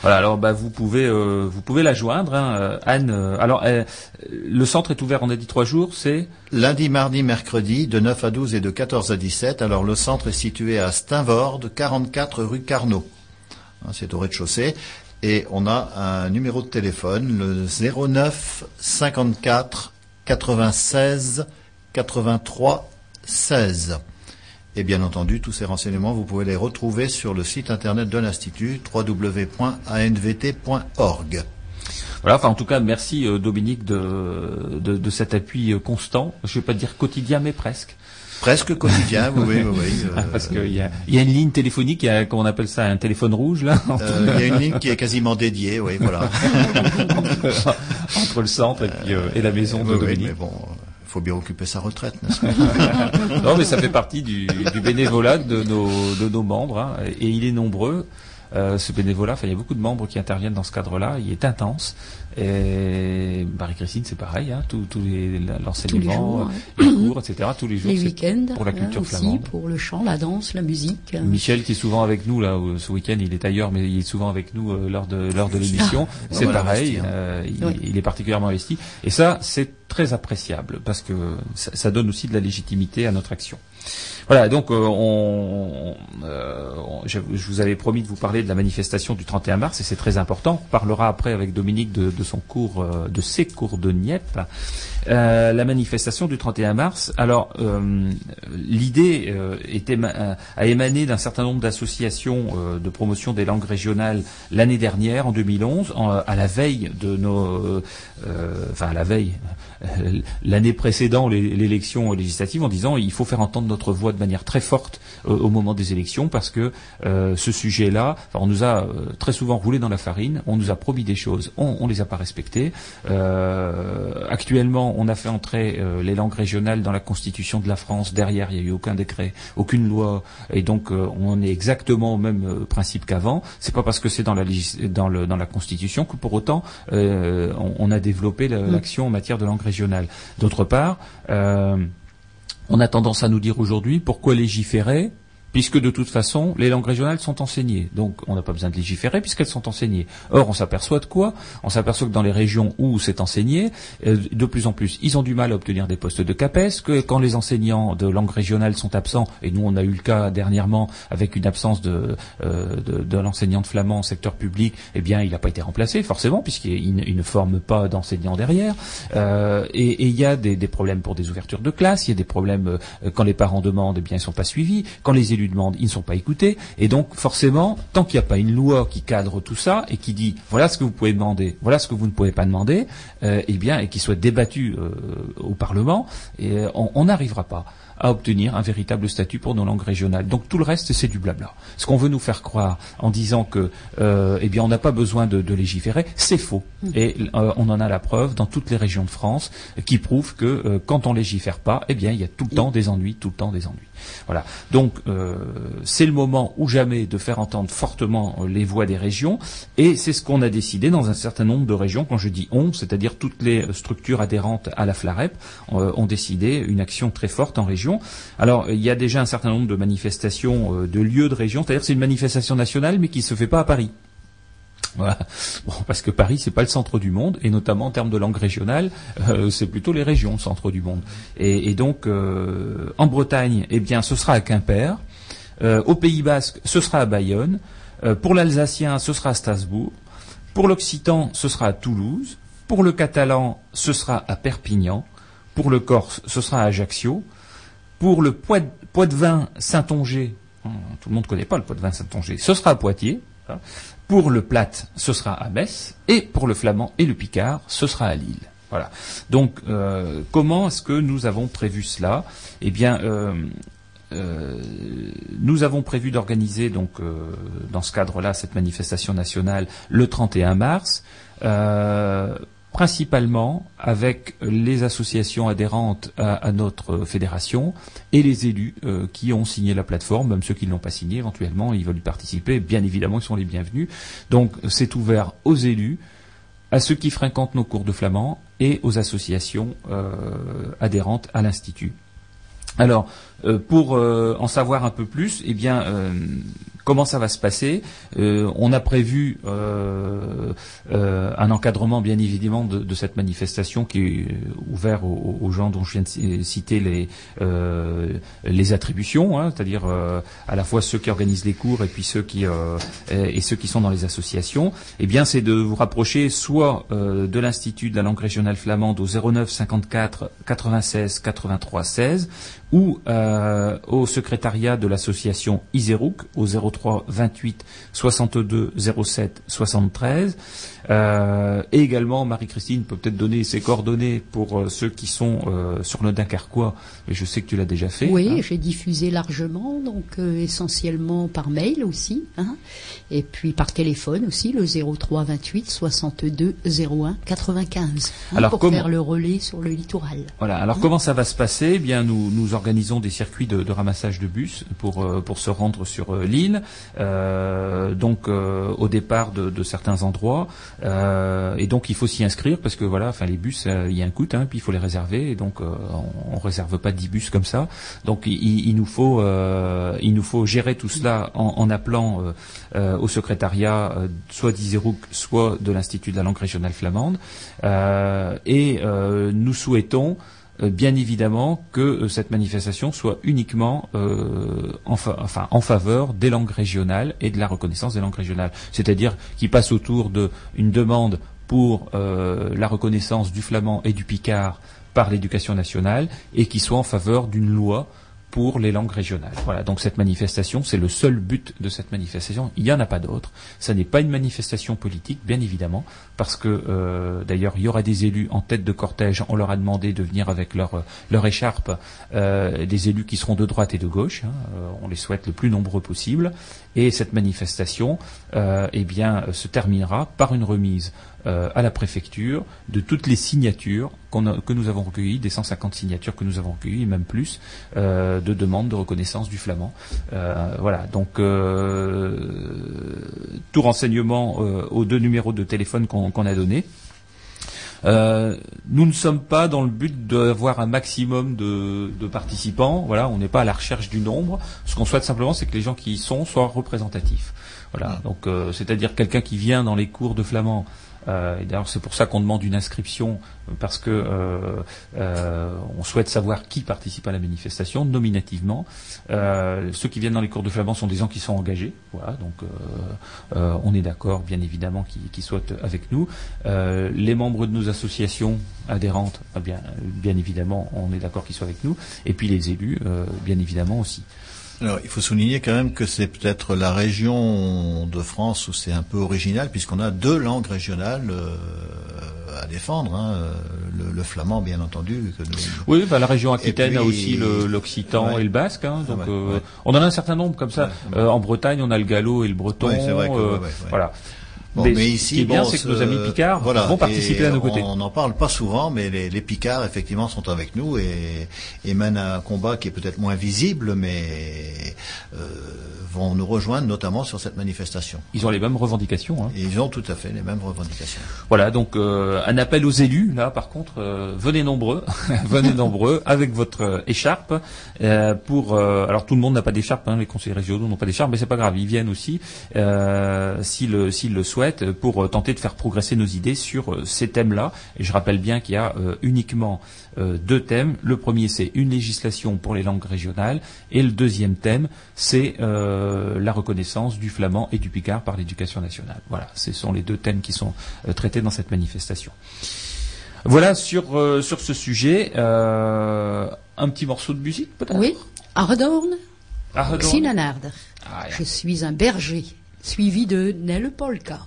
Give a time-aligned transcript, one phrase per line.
[0.01, 3.09] Voilà, alors bah, vous pouvez euh, vous pouvez la joindre, hein, euh, Anne.
[3.09, 3.83] euh, alors euh,
[4.29, 8.23] le centre est ouvert, on a dit trois jours, c'est Lundi, mardi, mercredi, de 9
[8.23, 9.61] à 12 et de 14 à 17.
[9.61, 13.05] Alors, le centre est situé à Steinvorde, 44 rue Carnot.
[13.85, 14.75] Hein, C'est au rez-de-chaussée.
[15.23, 19.93] Et on a un numéro de téléphone, le 09 54
[20.25, 21.47] 96
[21.93, 22.89] 83
[23.25, 23.99] 16.
[24.79, 28.17] Et bien entendu, tous ces renseignements, vous pouvez les retrouver sur le site internet de
[28.19, 29.73] l'Institut, www.anvt.org.
[32.21, 36.33] Voilà, enfin en tout cas, merci euh, Dominique de, de, de cet appui euh, constant.
[36.43, 37.95] Je ne vais pas dire quotidien, mais presque.
[38.41, 40.05] Presque quotidien, oui, oui, oui.
[40.15, 42.43] euh, Parce qu'il y a, il y a une ligne téléphonique, il y a, comment
[42.43, 44.95] on appelle ça, un téléphone rouge là, euh, il y a une ligne qui est
[44.95, 46.21] quasiment dédiée, oui, voilà.
[48.15, 50.27] entre le centre et, puis, euh, et la maison de Oui, oui, Dominique.
[50.27, 54.21] mais bon, il faut bien occuper sa retraite, n'est-ce pas non, mais ça fait partie
[54.21, 54.47] du,
[54.83, 58.07] bénévolat de nos, membres, hein, et il est nombreux.
[58.55, 61.17] Euh, ce bénévolat, il y a beaucoup de membres qui interviennent dans ce cadre-là.
[61.19, 61.95] Il est intense.
[62.37, 67.49] Et Marie-Christine, c'est pareil, hein, tous les l'enseignement, jours, les cours, etc.
[67.57, 67.91] Tous les jours.
[67.91, 69.41] Les c'est week-ends, pour la culture aussi, flamande.
[69.41, 71.15] pour le chant, la danse, la musique.
[71.15, 73.89] euh, Michel qui est souvent avec nous là euh, ce week-end, il est ailleurs, mais
[73.89, 76.07] il est souvent avec nous euh, lors de lors de l'émission.
[76.29, 77.03] c'est Voilà, pareil, investi, hein.
[77.11, 77.73] euh, il, Oui.
[77.83, 78.77] il est particulièrement investi.
[79.03, 81.13] Et ça, c'est très appréciable parce que
[81.55, 83.57] ça, ça donne aussi de la légitimité à notre action.
[84.27, 85.95] Voilà, donc euh, on,
[86.25, 89.55] euh, on- je, je vous avais promis de vous parler de la manifestation du 31
[89.55, 90.61] mars et c'est très important.
[90.65, 94.21] On parlera après avec Dominique de, son cours, euh, de ses cours de Niep.
[95.07, 97.13] Euh, la manifestation du 31 mars.
[97.15, 98.11] Alors, euh,
[98.53, 99.55] l'idée euh,
[100.57, 102.47] a émané d'un certain nombre d'associations
[102.83, 107.81] de promotion des langues régionales l'année dernière, en 2011, en- à la veille de nos,
[108.73, 109.31] enfin à la veille,
[110.43, 114.43] l'année précédant l'é- l'élection législative, en disant il faut faire entendre notre voix de manière
[114.43, 116.71] très forte euh, au moment des élections parce que
[117.05, 120.57] euh, ce sujet-là, enfin, on nous a euh, très souvent roulé dans la farine, on
[120.57, 122.71] nous a promis des choses, on, on les a pas respectées.
[123.09, 127.75] Euh, actuellement, on a fait entrer euh, les langues régionales dans la Constitution de la
[127.75, 128.13] France.
[128.13, 132.13] Derrière, il n'y a eu aucun décret, aucune loi, et donc euh, on est exactement
[132.13, 133.41] au même euh, principe qu'avant.
[133.59, 134.43] C'est pas parce que c'est dans la
[134.83, 136.63] dans, le, dans la Constitution que pour autant
[136.93, 139.66] euh, on, on a développé la- l'action en matière de langue régionale.
[140.39, 140.97] D'autre part,
[141.29, 141.77] euh,
[142.69, 145.11] on a tendance à nous dire aujourd'hui pourquoi légiférer
[145.51, 147.89] puisque de toute façon, les langues régionales sont enseignées.
[147.95, 150.07] Donc, on n'a pas besoin de légiférer puisqu'elles sont enseignées.
[150.31, 151.33] Or, on s'aperçoit de quoi?
[151.63, 153.71] On s'aperçoit que dans les régions où c'est enseigné,
[154.05, 156.81] euh, de plus en plus, ils ont du mal à obtenir des postes de CAPES,
[156.83, 160.01] que quand les enseignants de langue régionale sont absents, et nous, on a eu le
[160.01, 165.21] cas dernièrement avec une absence de, euh, de, de flamand au secteur public, eh bien,
[165.21, 168.75] il n'a pas été remplacé, forcément, puisqu'il ne- ne forme pas d'enseignants derrière.
[169.15, 172.15] Euh, et il y a des, problèmes pour des ouvertures de classe, il y a
[172.15, 172.67] des problèmes
[173.03, 174.83] euh, quand les parents demandent, eh bien, ils sont pas suivis.
[175.03, 176.57] Quand les ils ne sont pas écoutés.
[176.77, 179.97] Et donc, forcément, tant qu'il n'y a pas une loi qui cadre tout ça et
[179.97, 182.45] qui dit voilà ce que vous pouvez demander, voilà ce que vous ne pouvez pas
[182.45, 182.87] demander,
[183.23, 184.89] euh, eh bien, et qui soit débattu euh,
[185.37, 186.07] au Parlement,
[186.39, 187.65] et, euh, on n'arrivera pas.
[187.99, 190.27] À obtenir un véritable statut pour nos langues régionales.
[190.27, 191.53] Donc tout le reste, c'est du blabla.
[191.77, 194.91] Ce qu'on veut nous faire croire en disant que, euh, eh bien, on n'a pas
[194.91, 196.63] besoin de, de légiférer, c'est faux.
[196.93, 199.51] Et euh, on en a la preuve dans toutes les régions de France
[199.85, 202.55] qui prouvent que euh, quand on légifère pas, eh bien, il y a tout le
[202.55, 203.79] temps des ennuis, tout le temps des ennuis.
[204.27, 204.45] Voilà.
[204.71, 204.93] Donc
[205.83, 209.39] c'est le moment ou jamais de faire entendre fortement les voix des régions,
[209.77, 212.05] et c'est ce qu'on a décidé dans un certain nombre de régions.
[212.05, 215.35] Quand je dis on, c'est-à-dire toutes les structures adhérentes à la FLAREP
[215.71, 217.86] ont décidé une action très forte en région.
[218.39, 221.63] Alors il y a déjà un certain nombre de manifestations euh, de lieux de région,
[221.63, 223.91] c'est-à-dire c'est une manifestation nationale mais qui se fait pas à Paris.
[225.87, 228.37] Parce que Paris, c'est pas le centre du monde, et notamment en termes de langue
[228.37, 228.89] régionale,
[229.29, 231.01] euh, c'est plutôt les régions le centre du monde.
[231.37, 234.97] Et, donc, euh, en Bretagne, eh bien, ce sera à Quimper.
[235.61, 237.59] Au Pays Basque, ce sera à Bayonne.
[238.21, 239.91] Pour l'Alsacien, ce sera à Strasbourg.
[240.57, 242.39] Pour l'Occitan, ce sera à Toulouse.
[242.67, 245.05] Pour le Catalan, ce sera à Perpignan.
[245.53, 247.23] Pour le Corse, ce sera à Ajaccio.
[247.99, 248.59] Pour le Poit-
[248.93, 250.71] Poitevin Saint-Onger, hum,
[251.01, 253.21] tout le monde ne connaît pas le Poitevin Saint-Onger, ce sera à Poitiers.
[253.49, 253.59] hein.
[254.07, 255.95] Pour le Plate, ce sera à Metz.
[256.07, 258.39] Et pour le Flamand et le Picard, ce sera à Lille.
[258.69, 258.89] Voilà.
[259.29, 262.23] Donc, euh, comment est-ce que nous avons prévu cela?
[262.61, 263.33] Eh bien, euh,
[264.13, 264.61] euh,
[265.39, 267.01] nous avons prévu d'organiser donc
[267.71, 271.03] dans ce cadre-là cette manifestation nationale le 31 mars,
[272.77, 277.73] principalement avec les associations adhérentes à, notre fédération
[278.11, 280.91] et les élus euh, qui ont signé la plateforme, même ceux qui ne l'ont pas
[280.91, 283.87] signé éventuellement, ils veulent y participer, bien évidemment ils sont les bienvenus.
[284.29, 285.97] Donc c'est ouvert aux élus,
[286.71, 290.35] à ceux qui fréquentent nos cours de flamand et aux associations euh,
[290.79, 291.93] adhérentes à l'Institut.
[292.77, 293.09] Alors,
[293.67, 296.11] pour euh, en savoir un peu plus, eh bien, euh,
[296.83, 297.81] comment ça va se passer
[298.17, 300.53] Euh, On a prévu euh,
[300.91, 304.35] euh, un encadrement, bien évidemment, de, cette manifestation qui est euh,
[304.71, 307.09] ouvert aux, gens dont je viens de ci- citer les,
[307.41, 308.13] euh,
[308.71, 312.21] attributions, hein, c'est-à-dire euh, à la fois ceux qui organisent les cours et puis ceux
[312.23, 312.77] qui euh,
[313.11, 314.71] et, ceux qui sont dans les associations.
[314.99, 318.99] Eh bien, c'est de vous rapprocher soit euh, de l'Institut de la langue régionale flamande
[319.01, 322.29] au 09 54 96 83 16
[322.71, 328.73] ou euh, au secrétariat de l'association Iserouk au 03 28 62
[329.03, 330.37] 07 73.
[330.89, 335.83] Euh, et également, Marie-Christine peut peut-être donner ses coordonnées pour euh, ceux qui sont euh,
[335.83, 336.75] sur le Dunkerquois,
[337.07, 338.07] mais je sais que tu l'as déjà fait.
[338.09, 338.41] Oui, hein.
[338.41, 342.55] j'ai diffusé largement, donc essentiellement par mail aussi, hein,
[343.11, 348.77] et puis par téléphone aussi, le 03 28 62 01 95, hein, Alors, pour comment-
[348.77, 350.19] faire le relais sur le littoral.
[350.39, 350.55] Voilà.
[350.57, 351.73] Alors comment ça va se passer?
[351.75, 355.49] Eh bien, nous nous organisons des circuits de, ramassage de bus pour euh, pour se
[355.49, 356.61] rendre sur euh, l'île.
[356.99, 360.47] Euh, donc au départ de, certains endroits.
[360.83, 364.05] Et donc il faut s'y inscrire parce que voilà, enfin les bus, il y a
[364.05, 365.31] un coût, hein, puis il faut les réserver.
[365.31, 367.67] Et donc on, on réserve pas 10 bus comme ça.
[368.05, 369.21] Donc il, nous faut
[370.01, 372.23] il nous faut gérer tout cela en, en appelant
[372.75, 373.95] au secrétariat
[374.29, 377.17] soit d'Iserouk, soit de l'Institut de la langue régionale flamande.
[378.45, 378.81] Et
[379.33, 380.17] nous souhaitons
[380.59, 386.51] bien évidemment que euh, cette manifestation soit uniquement euh, en, enfin, en faveur des langues
[386.51, 388.51] régionales et de la reconnaissance des langues régionales.
[388.71, 394.59] C'est-à-dire qu'il passe autour d'une demande pour euh, la reconnaissance du flamand et du picard
[394.93, 397.87] par l'éducation nationale et qui soit en faveur d'une loi
[398.31, 399.33] pour les langues régionales.
[399.45, 402.51] Voilà, donc cette manifestation, c'est le seul but de cette manifestation.
[402.57, 403.31] Il n'y en a pas d'autre.
[403.59, 405.85] Ça n'est pas une manifestation politique, bien évidemment,
[406.17, 409.23] parce que euh, d'ailleurs il y aura des élus en tête de cortège.
[409.29, 411.71] On leur a demandé de venir avec leur leur écharpe,
[412.13, 414.23] euh, des élus qui seront de droite et de gauche.
[414.25, 414.31] hein.
[414.55, 416.31] Euh, on les souhaite le plus nombreux possible.
[416.75, 417.97] Et cette manifestation,
[418.35, 420.93] euh, eh bien, euh, se terminera par une remise
[421.25, 426.15] euh, à la préfecture de toutes les signatures que nous avons recueillies, des 150 signatures
[426.15, 427.39] que nous avons recueillies, et même plus,
[427.75, 429.73] euh, de demandes de reconnaissance du flamand.
[430.13, 432.17] Euh, voilà, donc euh,
[433.51, 436.65] tout renseignement euh, aux deux numéros de téléphone qu'on qu'on a donnés.
[437.85, 438.35] Euh,
[438.67, 442.83] nous ne sommes pas dans le but d'avoir un maximum de, de participants.
[442.87, 444.39] Voilà, on n'est pas à la recherche du nombre.
[444.65, 447.33] Ce qu'on souhaite simplement, c'est que les gens qui y sont soient représentatifs.
[447.73, 450.65] Voilà, donc euh, c'est-à-dire quelqu'un qui vient dans les cours de flamand.
[451.07, 453.19] Euh, d'ailleurs, c'est pour ça qu'on demande une inscription
[453.59, 454.61] parce que euh,
[454.97, 458.65] euh, on souhaite savoir qui participe à la manifestation nominativement.
[459.09, 461.73] Ceux qui viennent dans les cours de flamand sont des gens qui sont engagés.
[461.93, 462.33] Voilà, donc
[463.35, 466.07] on est d'accord, bien évidemment, qu'ils soient avec nous.
[466.45, 469.59] Les membres de nos associations adhérentes, ah bien,
[470.05, 471.77] évidemment, on est d'accord qu'ils soient avec nous.
[472.05, 472.79] Et puis les élus,
[473.23, 474.03] bien évidemment aussi.
[474.61, 478.71] Alors, il faut souligner quand même que c'est peut-être la région de France où c'est
[478.71, 481.35] un peu original, puisqu'on a deux langues régionales euh,
[482.41, 482.95] à défendre.
[482.95, 483.17] hein,
[483.77, 485.13] le, le flamand, bien entendu.
[485.15, 487.17] Que nous- Oui, bah, la région Aquitaine a aussi
[487.47, 488.21] l'occitan Ouais.
[488.21, 488.65] et le basque.
[488.65, 489.41] hein, donc, Ouais, euh, ouais.
[489.65, 490.71] on en a un certain nombre comme ça.
[490.95, 492.67] Euh, en Bretagne, on a le gallo et le breton.
[492.69, 493.37] Ouais, c'est vrai que- euh.
[493.69, 493.91] Voilà.
[494.57, 496.77] Bon, mais, mais ce ici, qui est bien, c'est que nos amis Picards voilà, vont
[496.77, 497.61] participer à nos côtés.
[497.63, 501.27] On n'en parle pas souvent, mais les, les Picards, effectivement, sont avec nous et,
[501.63, 504.75] et mènent un combat qui est peut-être moins visible, mais
[505.13, 505.17] euh,
[505.93, 507.99] vont nous rejoindre notamment sur cette manifestation.
[508.15, 509.23] Ils ont les mêmes revendications.
[509.25, 509.31] hein.
[509.35, 511.01] Ils ont tout à fait les mêmes revendications.
[511.29, 514.83] Voilà, donc euh, un appel aux élus, là par contre, euh, venez nombreux,
[515.25, 517.33] venez nombreux avec votre écharpe
[518.25, 518.57] pour.
[518.57, 521.17] alors tout le monde n'a pas d'écharpe, hein, les conseillers régionaux n'ont pas d'écharpe, mais
[521.17, 522.19] c'est pas grave, ils viennent aussi
[523.41, 527.51] s'ils le souhaitent pour euh, tenter de faire progresser nos idées sur euh, ces thèmes-là.
[527.77, 529.61] Et je rappelle bien qu'il y a euh, uniquement
[529.97, 530.75] euh, deux thèmes.
[530.83, 533.41] Le premier, c'est une législation pour les langues régionales,
[533.71, 538.61] et le deuxième thème, c'est euh, la reconnaissance du flamand et du picard par l'éducation
[538.61, 539.01] nationale.
[539.09, 540.53] Voilà, ce sont les deux thèmes qui sont
[540.87, 542.11] euh, traités dans cette manifestation.
[543.25, 547.77] Voilà sur euh, sur ce sujet euh, un petit morceau de musique peut-être?
[547.77, 547.95] Oui,
[548.35, 548.95] Ardorn.
[549.79, 550.49] Xinanarder.
[550.85, 551.15] Ah, ja.
[551.17, 552.25] Je suis un berger,
[552.61, 554.19] suivi de Nelle Polka.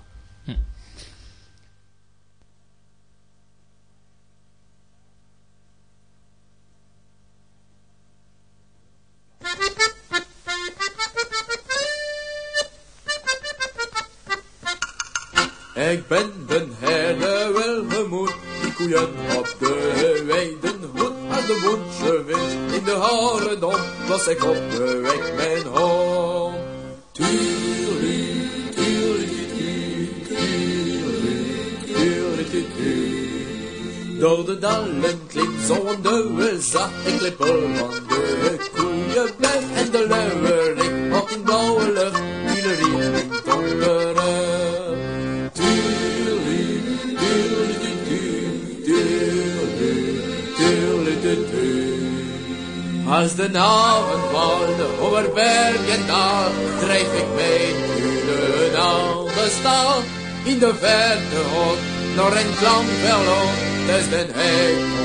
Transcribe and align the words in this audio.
Ik 15.90 16.06
ben 16.06 16.32
den 16.46 16.68
hele 16.78 17.52
welgemoed, 17.52 18.34
die 18.62 18.72
koeien 18.72 19.08
op 19.38 19.54
de 19.58 20.24
weiden 20.26 20.90
hoed. 20.94 21.12
Als 21.30 21.46
de 21.46 21.60
woensche 21.64 22.24
wind 22.24 22.72
in 22.72 22.84
de 22.84 22.90
haren 22.90 23.64
om, 23.64 23.80
was 24.08 24.26
ik 24.26 24.44
op 24.44 24.56
de 24.70 25.00
weg 25.02 25.34
mijn 25.36 25.62
tuurlie, 27.12 28.48
tuurlie. 28.74 29.40
Door 34.18 34.44
de 34.44 34.58
dallen 34.58 35.26
klimt 35.26 35.60
zo'n 35.66 36.02
deuwe 36.02 36.60
zag 36.60 36.90
ik 37.04 37.20
lippel 37.20 37.60
van 37.74 37.90
de 38.08 38.56
koeien 38.72 38.89
Als 53.30 53.38
de 53.38 53.58
avond 53.58 54.30
walde 54.32 54.86
over 55.00 55.32
berg 55.34 55.88
en 55.88 56.06
dal, 56.06 56.50
drijf 56.80 57.12
ik 57.12 57.28
aan 58.76 59.24
de 59.24 59.48
stal. 59.58 60.02
In 60.44 60.58
de 60.58 60.74
verte 60.74 61.36
hoort 61.52 61.78
nog 62.16 62.30
een 62.30 62.54
klampvelo, 62.58 63.40
des 63.86 64.08
den 64.08 64.30
hek 64.32 64.99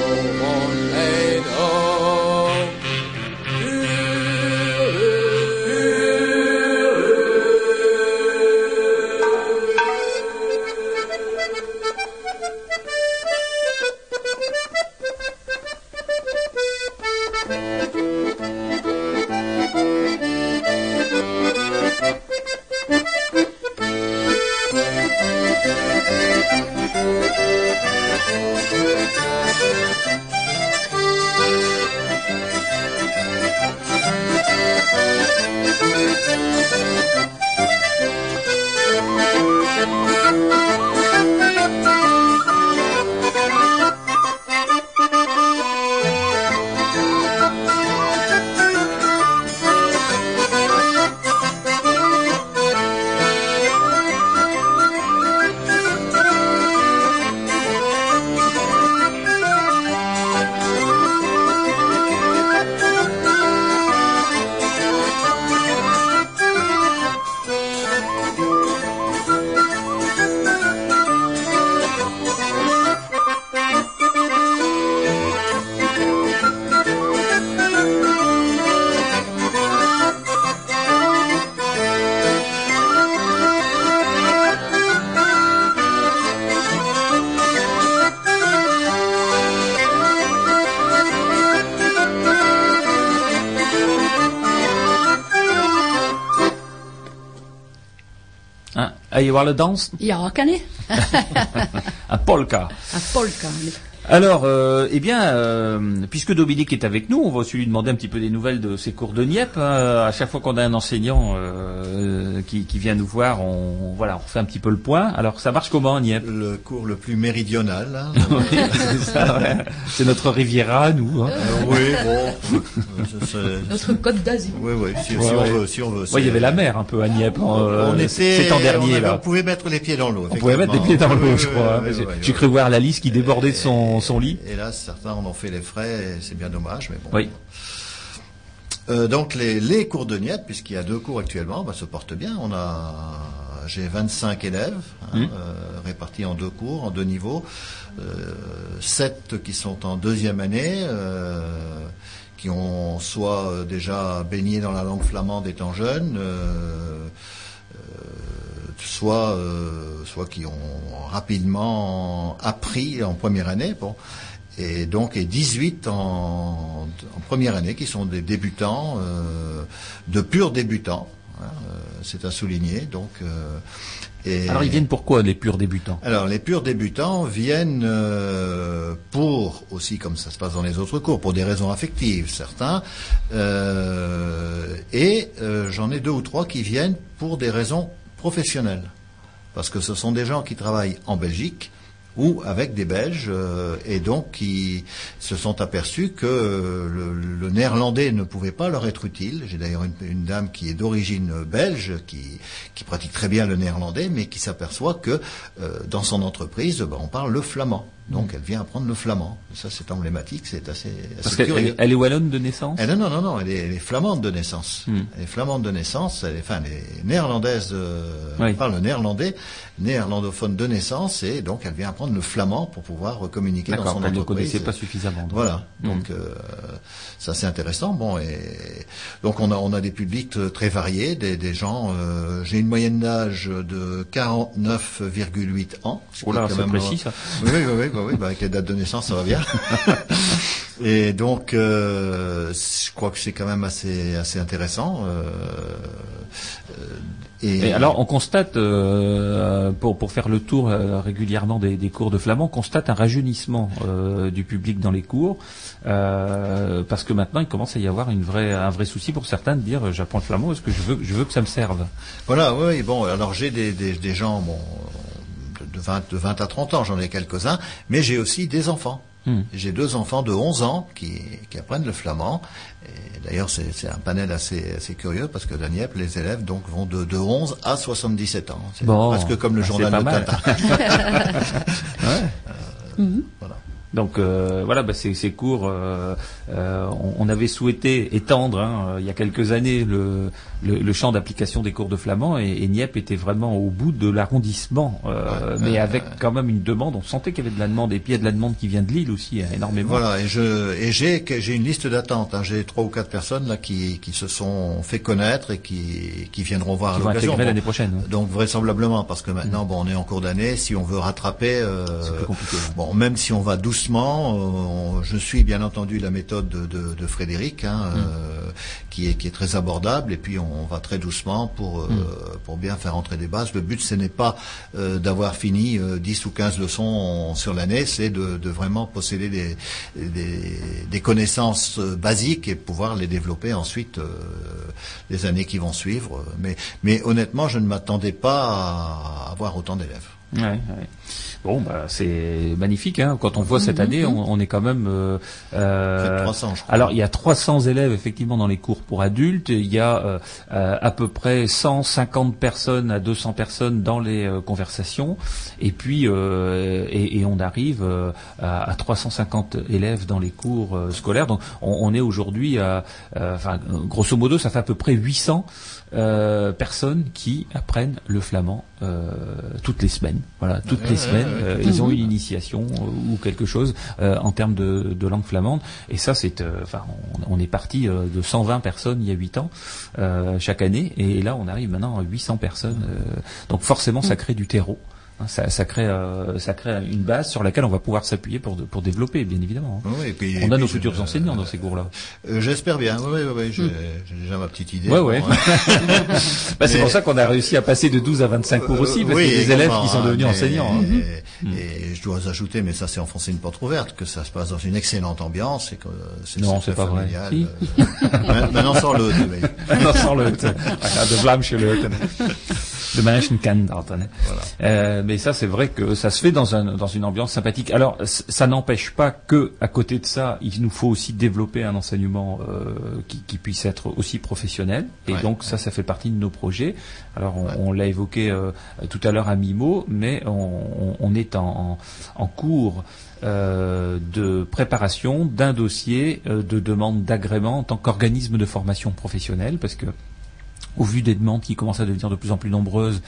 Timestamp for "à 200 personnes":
352.90-353.84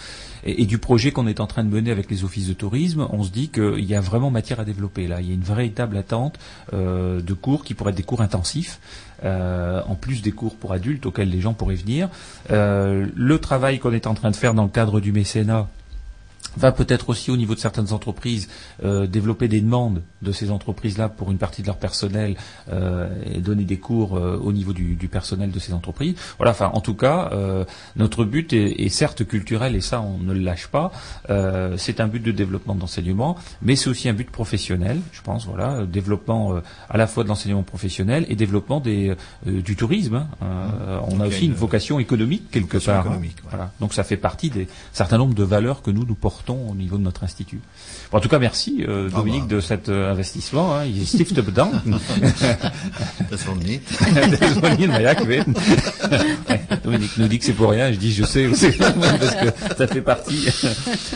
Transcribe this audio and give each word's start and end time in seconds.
et, 0.43 0.65
du 0.65 0.77
projet 0.77 1.11
qu'on 1.11 1.27
est 1.27 1.39
en 1.39 1.47
train 1.47 1.63
de 1.63 1.69
mener 1.69 1.91
avec 1.91 2.09
les 2.09 2.23
offices 2.23 2.47
de 2.47 2.53
tourisme, 2.53 3.07
on 3.11 3.23
se 3.23 3.29
dit 3.29 3.49
qu'il 3.49 3.83
y 3.83 3.95
a 3.95 4.01
vraiment 4.01 4.29
matière 4.29 4.59
à 4.59 4.65
développer 4.65 5.07
là. 5.07 5.21
Il 5.21 5.27
y 5.27 5.31
a 5.31 5.33
une 5.33 5.41
véritable 5.41 5.97
attente 5.97 6.37
euh, 6.73 7.21
de 7.21 7.33
cours 7.33 7.63
qui 7.63 7.73
pourraient 7.73 7.91
être 7.91 7.97
des 7.97 8.03
cours 8.03 8.21
intensifs, 8.21 8.79
euh, 9.23 9.81
en 9.87 9.95
plus 9.95 10.21
des 10.21 10.31
cours 10.31 10.55
pour 10.55 10.73
adultes 10.73 11.05
auxquels 11.05 11.29
les 11.29 11.41
gens 11.41 11.53
pourraient 11.53 11.75
venir. 11.75 12.09
Euh, 12.51 13.07
le 13.15 13.39
travail 13.39 13.79
qu'on 13.79 13.93
est 13.93 14.07
en 14.07 14.13
train 14.13 14.31
de 14.31 14.35
faire 14.35 14.53
dans 14.53 14.63
le 14.63 14.69
cadre 14.69 14.99
du 14.99 15.11
mécénat 15.11 15.67
va 16.55 16.71
peut-être 16.71 17.09
aussi 17.09 17.31
au 17.31 17.37
niveau 17.37 17.55
de 17.55 17.59
certaines 17.59 17.91
entreprises 17.93 18.47
euh, 18.83 19.07
développer 19.07 19.47
des 19.47 19.61
demandes 19.61 20.01
de 20.21 20.31
ces 20.31 20.49
entreprises-là 20.51 21.09
pour 21.09 21.31
une 21.31 21.37
partie 21.37 21.61
de 21.61 21.67
leur 21.67 21.77
personnel 21.77 22.35
euh, 22.71 23.09
et 23.25 23.39
donner 23.39 23.63
des 23.63 23.77
cours 23.77 24.17
euh, 24.17 24.39
au 24.41 24.51
niveau 24.51 24.73
du, 24.73 24.95
du 24.95 25.07
personnel 25.07 25.51
de 25.51 25.59
ces 25.59 25.73
entreprises. 25.73 26.15
Voilà, 26.37 26.51
enfin 26.51 26.71
en 26.73 26.81
tout 26.81 26.95
cas, 26.95 27.31
notre 27.95 28.23
but 28.23 28.53
est, 28.53 28.81
est 28.85 28.89
certes 28.89 29.25
culturel 29.25 29.75
et 29.75 29.81
ça 29.81 30.01
on 30.01 30.17
ne 30.19 30.33
le 30.33 30.39
lâche 30.39 30.67
pas. 30.67 30.91
C'est 31.77 31.99
un 31.99 32.07
but 32.07 32.21
de 32.23 32.31
développement 32.31 32.75
d'enseignement, 32.75 33.37
mais 33.61 33.75
c'est 33.75 33.89
aussi 33.89 34.07
un 34.09 34.13
but 34.13 34.29
professionnel, 34.29 34.99
je 35.11 35.21
pense. 35.21 35.45
Voilà, 35.45 35.85
développement 35.85 36.55
à 36.89 36.97
la 36.97 37.07
fois 37.07 37.23
de 37.23 37.29
l'enseignement 37.29 37.63
professionnel 37.63 38.25
et 38.29 38.35
développement 38.35 38.79
des, 38.79 39.15
du 39.45 39.75
tourisme. 39.75 40.15
hein. 40.15 40.27
Euh, 40.41 40.99
on 41.07 41.19
a 41.19 41.27
aussi 41.27 41.45
une 41.45 41.53
vocation 41.53 41.99
économique 41.99 42.49
quelque 42.51 42.77
vocation 42.77 42.91
part. 42.93 43.05
hein. 43.07 43.09
économique, 43.11 43.37
ouais. 43.43 43.49
Voilà. 43.51 43.71
Donc 43.79 43.93
ça 43.93 44.03
fait 44.03 44.17
partie 44.17 44.49
des 44.49 44.67
certain 44.93 45.17
nombre 45.17 45.33
de 45.33 45.43
valeurs 45.43 45.81
que 45.81 45.91
nous 45.91 46.05
nous 46.05 46.15
portons 46.15 46.36
au 46.69 46.75
niveau 46.75 46.97
de 46.97 47.03
notre 47.03 47.23
institut. 47.23 47.61
Bon, 48.11 48.17
en 48.17 48.21
tout 48.21 48.29
cas, 48.29 48.39
merci 48.39 48.85
euh, 48.87 49.09
Ah 49.11 49.17
Dominique 49.17 49.47
bah. 49.47 49.55
de 49.55 49.61
cet 49.61 49.89
euh, 49.89 50.11
investissement. 50.11 50.75
Hein. 50.75 50.85
Il 50.85 51.05
stift 51.07 51.35
bedankt. 51.41 51.75
Das 53.29 53.45
war 53.47 53.55
nicht. 53.55 53.81
Ja, 54.99 55.13
Dominique 56.83 57.17
nous 57.17 57.27
dit 57.27 57.39
que 57.39 57.45
c'est 57.45 57.53
pour 57.53 57.71
rien. 57.71 57.91
Je 57.91 57.97
dis, 57.97 58.13
je 58.13 58.23
sais, 58.23 58.47
parce 58.49 59.35
que 59.35 59.75
ça 59.77 59.87
fait 59.87 60.01
partie. 60.01 60.47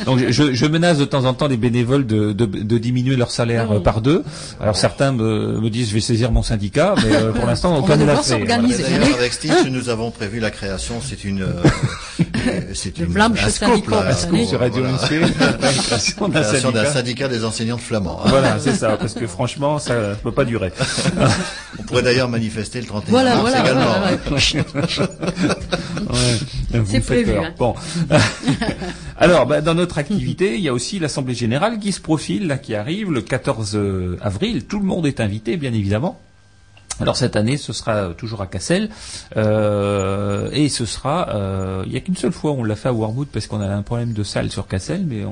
Donc, 0.05 0.19
je, 0.29 0.53
je 0.53 0.65
menace 0.65 0.97
de 0.97 1.05
temps 1.05 1.25
en 1.25 1.33
temps 1.33 1.47
les 1.47 1.57
bénévoles 1.57 2.05
de, 2.05 2.33
de, 2.33 2.45
de 2.45 2.77
diminuer 2.77 3.15
leur 3.15 3.31
salaire 3.31 3.69
Oui. 3.69 3.77
euh, 3.77 3.79
par 3.79 4.01
deux. 4.01 4.23
Alors 4.59 4.75
certains 4.75 5.11
me, 5.11 5.59
me 5.59 5.69
disent, 5.69 5.89
je 5.89 5.93
vais 5.93 6.01
saisir 6.01 6.31
mon 6.31 6.43
syndicat, 6.43 6.95
mais 7.03 7.15
euh, 7.15 7.31
pour 7.31 7.45
l'instant, 7.45 7.75
On 7.83 7.87
ne 7.97 8.05
l'a 8.05 8.15
D'ailleurs, 8.21 9.17
avec 9.17 9.33
Stitch, 9.33 9.65
nous 9.69 9.89
avons 9.89 10.11
prévu 10.11 10.39
la 10.39 10.51
création. 10.51 10.95
C'est 11.03 11.23
une, 11.23 11.43
euh, 11.43 11.63
c'est 12.73 12.97
une, 12.99 13.17
un 13.19 13.49
scoop, 13.49 13.89
là, 13.89 14.05
un 14.09 14.13
scoop. 14.13 14.45
Sur 14.45 14.59
Radio 14.59 14.83
voilà. 14.83 15.57
La 16.33 16.41
création 16.41 16.71
d'un 16.71 16.80
D'un 16.83 16.91
syndicat. 16.91 17.25
syndicat 17.25 17.27
des 17.29 17.45
enseignants 17.45 17.75
de 17.77 17.81
flamand. 17.81 18.19
hein. 18.23 18.29
Voilà, 18.29 18.59
c'est 18.59 18.73
ça, 18.73 18.97
parce 18.97 19.13
que 19.13 19.27
franchement, 19.27 19.79
ça 19.79 19.95
ne 19.95 20.15
peut 20.15 20.31
pas 20.31 20.45
durer. 20.45 20.71
On 21.79 21.83
pourrait 21.83 22.03
d'ailleurs 22.03 22.29
manifester 22.29 22.79
le 22.81 22.87
31 22.87 23.11
Voilà, 23.11 23.29
mars 23.35 23.41
voilà, 23.41 23.59
également. 23.61 23.81
voilà, 23.85 24.07
hein. 24.07 24.17
Ouais, 26.11 26.79
vous 26.79 26.85
C'est 26.91 26.97
me 26.97 27.01
faites 27.03 27.05
prévu, 27.05 27.33
hein. 27.37 27.53
Bon. 27.57 27.75
Alors, 29.17 29.45
bah, 29.45 29.61
dans 29.61 29.75
notre 29.75 29.97
activité, 29.97 30.55
il 30.55 30.61
y 30.61 30.69
a 30.69 30.73
aussi 30.73 30.99
l'Assemblée 30.99 31.33
Générale 31.35 31.79
qui 31.79 31.91
se 31.91 32.01
profile, 32.01 32.47
là, 32.47 32.57
qui 32.57 32.75
arrive 32.75 33.11
le 33.11 33.21
14 33.21 33.79
avril. 34.21 34.65
Tout 34.65 34.79
le 34.79 34.85
monde 34.85 35.05
est 35.05 35.19
invité, 35.19 35.57
bien 35.57 35.73
évidemment. 35.73 36.19
Alors 36.99 37.15
cette 37.17 37.35
année, 37.35 37.57
ce 37.57 37.73
sera 37.73 38.09
toujours 38.13 38.41
à 38.41 38.47
Cassel, 38.47 38.89
euh, 39.35 40.49
et 40.51 40.69
ce 40.69 40.85
sera, 40.85 41.29
euh, 41.29 41.83
il 41.85 41.91
n'y 41.91 41.97
a 41.97 42.01
qu'une 42.01 42.15
seule 42.15 42.31
fois, 42.31 42.51
on 42.51 42.63
l'a 42.63 42.75
fait 42.75 42.89
à 42.89 42.93
Warmouth 42.93 43.29
parce 43.31 43.47
qu'on 43.47 43.61
a 43.61 43.67
un 43.67 43.81
problème 43.81 44.13
de 44.13 44.23
salle 44.23 44.51
sur 44.51 44.67
Cassel, 44.67 45.05
mais 45.07 45.23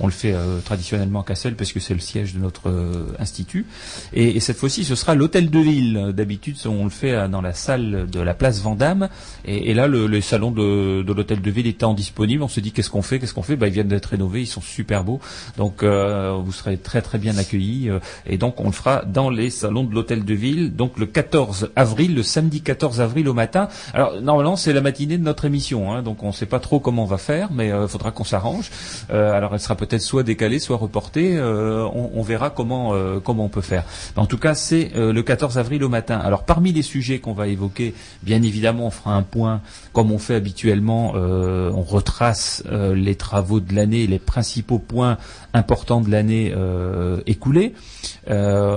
on, 0.00 0.06
le 0.06 0.12
fait 0.12 0.34
euh, 0.34 0.58
traditionnellement 0.60 1.22
à 1.22 1.24
Cassel 1.24 1.54
parce 1.54 1.72
que 1.72 1.80
c'est 1.80 1.94
le 1.94 2.00
siège 2.00 2.34
de 2.34 2.40
notre 2.40 2.68
euh, 2.68 3.06
institut. 3.18 3.64
Et, 4.12 4.36
et 4.36 4.40
cette 4.40 4.58
fois-ci, 4.58 4.84
ce 4.84 4.94
sera 4.94 5.14
l'hôtel 5.14 5.50
de 5.50 5.58
ville. 5.58 6.12
D'habitude, 6.14 6.56
on 6.66 6.84
le 6.84 6.90
fait 6.90 7.28
dans 7.28 7.40
la 7.40 7.54
salle 7.54 8.06
de 8.10 8.20
la 8.20 8.34
place 8.34 8.60
Vendôme, 8.60 9.08
et, 9.44 9.72
là, 9.72 9.86
le, 9.86 10.20
salon 10.20 10.50
de, 10.50 11.04
l'hôtel 11.06 11.40
de 11.40 11.50
ville 11.50 11.66
étant 11.66 11.94
disponible, 11.94 12.42
on 12.42 12.48
se 12.48 12.60
dit 12.60 12.72
qu'est-ce 12.72 12.90
qu'on 12.90 13.02
fait, 13.02 13.18
qu'est-ce 13.18 13.34
qu'on 13.34 13.42
fait? 13.42 13.56
Bah, 13.56 13.68
ils 13.68 13.72
viennent 13.72 13.88
d'être 13.88 14.06
rénovés, 14.06 14.42
ils 14.42 14.46
sont 14.46 14.60
super 14.60 15.04
beaux, 15.04 15.20
donc 15.56 15.84
vous 15.84 16.52
serez 16.52 16.76
très 16.76 17.02
très 17.02 17.18
bien 17.18 17.36
accueillis, 17.36 17.90
et 18.26 18.36
donc 18.36 18.60
on 18.60 18.66
le 18.66 18.72
fera 18.72 19.04
dans 19.04 19.30
les 19.30 19.50
salons 19.50 19.84
de 19.84 19.94
l'hôtel 19.94 20.24
de 20.24 20.34
ville, 20.34 20.74
donc 20.74 20.98
14 21.04 21.70
avril, 21.76 22.14
le 22.14 22.22
samedi 22.22 22.60
14 22.62 23.00
avril 23.00 23.28
au 23.28 23.34
matin. 23.34 23.68
Alors 23.92 24.20
normalement 24.20 24.56
c'est 24.56 24.72
la 24.72 24.80
matinée 24.80 25.18
de 25.18 25.22
notre 25.24 25.44
émission, 25.44 25.92
hein, 25.92 26.02
donc 26.02 26.22
on 26.22 26.28
ne 26.28 26.32
sait 26.32 26.46
pas 26.46 26.60
trop 26.60 26.80
comment 26.80 27.02
on 27.02 27.06
va 27.06 27.18
faire, 27.18 27.50
mais 27.52 27.68
il 27.68 27.88
faudra 27.88 28.10
qu'on 28.10 28.24
s'arrange. 28.24 28.70
Euh, 29.10 29.32
alors 29.32 29.54
elle 29.54 29.60
sera 29.60 29.74
peut-être 29.76 30.02
soit 30.02 30.22
décalée, 30.22 30.58
soit 30.58 30.76
reportée. 30.76 31.36
euh, 31.36 31.84
on, 31.94 32.22
verra 32.22 32.50
comment 32.50 32.94
euh, 32.94 33.20
comment 33.20 33.44
on 33.44 33.48
peut 33.48 33.60
faire. 33.60 33.84
En 34.16 34.26
tout 34.26 34.38
cas 34.38 34.54
c'est 34.54 34.92
euh, 34.96 35.12
le 35.12 35.22
14 35.22 35.58
avril 35.58 35.84
au 35.84 35.88
matin. 35.88 36.18
Alors 36.18 36.44
parmi 36.44 36.72
les 36.72 36.82
sujets 36.82 37.18
qu'on 37.18 37.32
va 37.34 37.46
évoquer, 37.48 37.94
bien 38.22 38.42
évidemment 38.42 38.86
on 38.86 38.90
fera 38.90 39.14
un 39.14 39.22
point 39.22 39.60
comme 39.92 40.10
on 40.12 40.18
fait 40.18 40.34
habituellement. 40.34 41.12
euh, 41.16 41.70
on 41.74 41.82
retrace 41.82 42.62
euh, 42.70 42.94
les 42.94 43.14
travaux 43.16 43.60
de 43.60 43.74
l'année, 43.74 44.06
les 44.06 44.18
principaux 44.18 44.78
points 44.78 45.18
importants 45.54 46.00
de 46.00 46.10
l'année 46.10 46.52
euh, 46.54 47.20
écoulée. 47.26 47.74
Euh, 48.28 48.76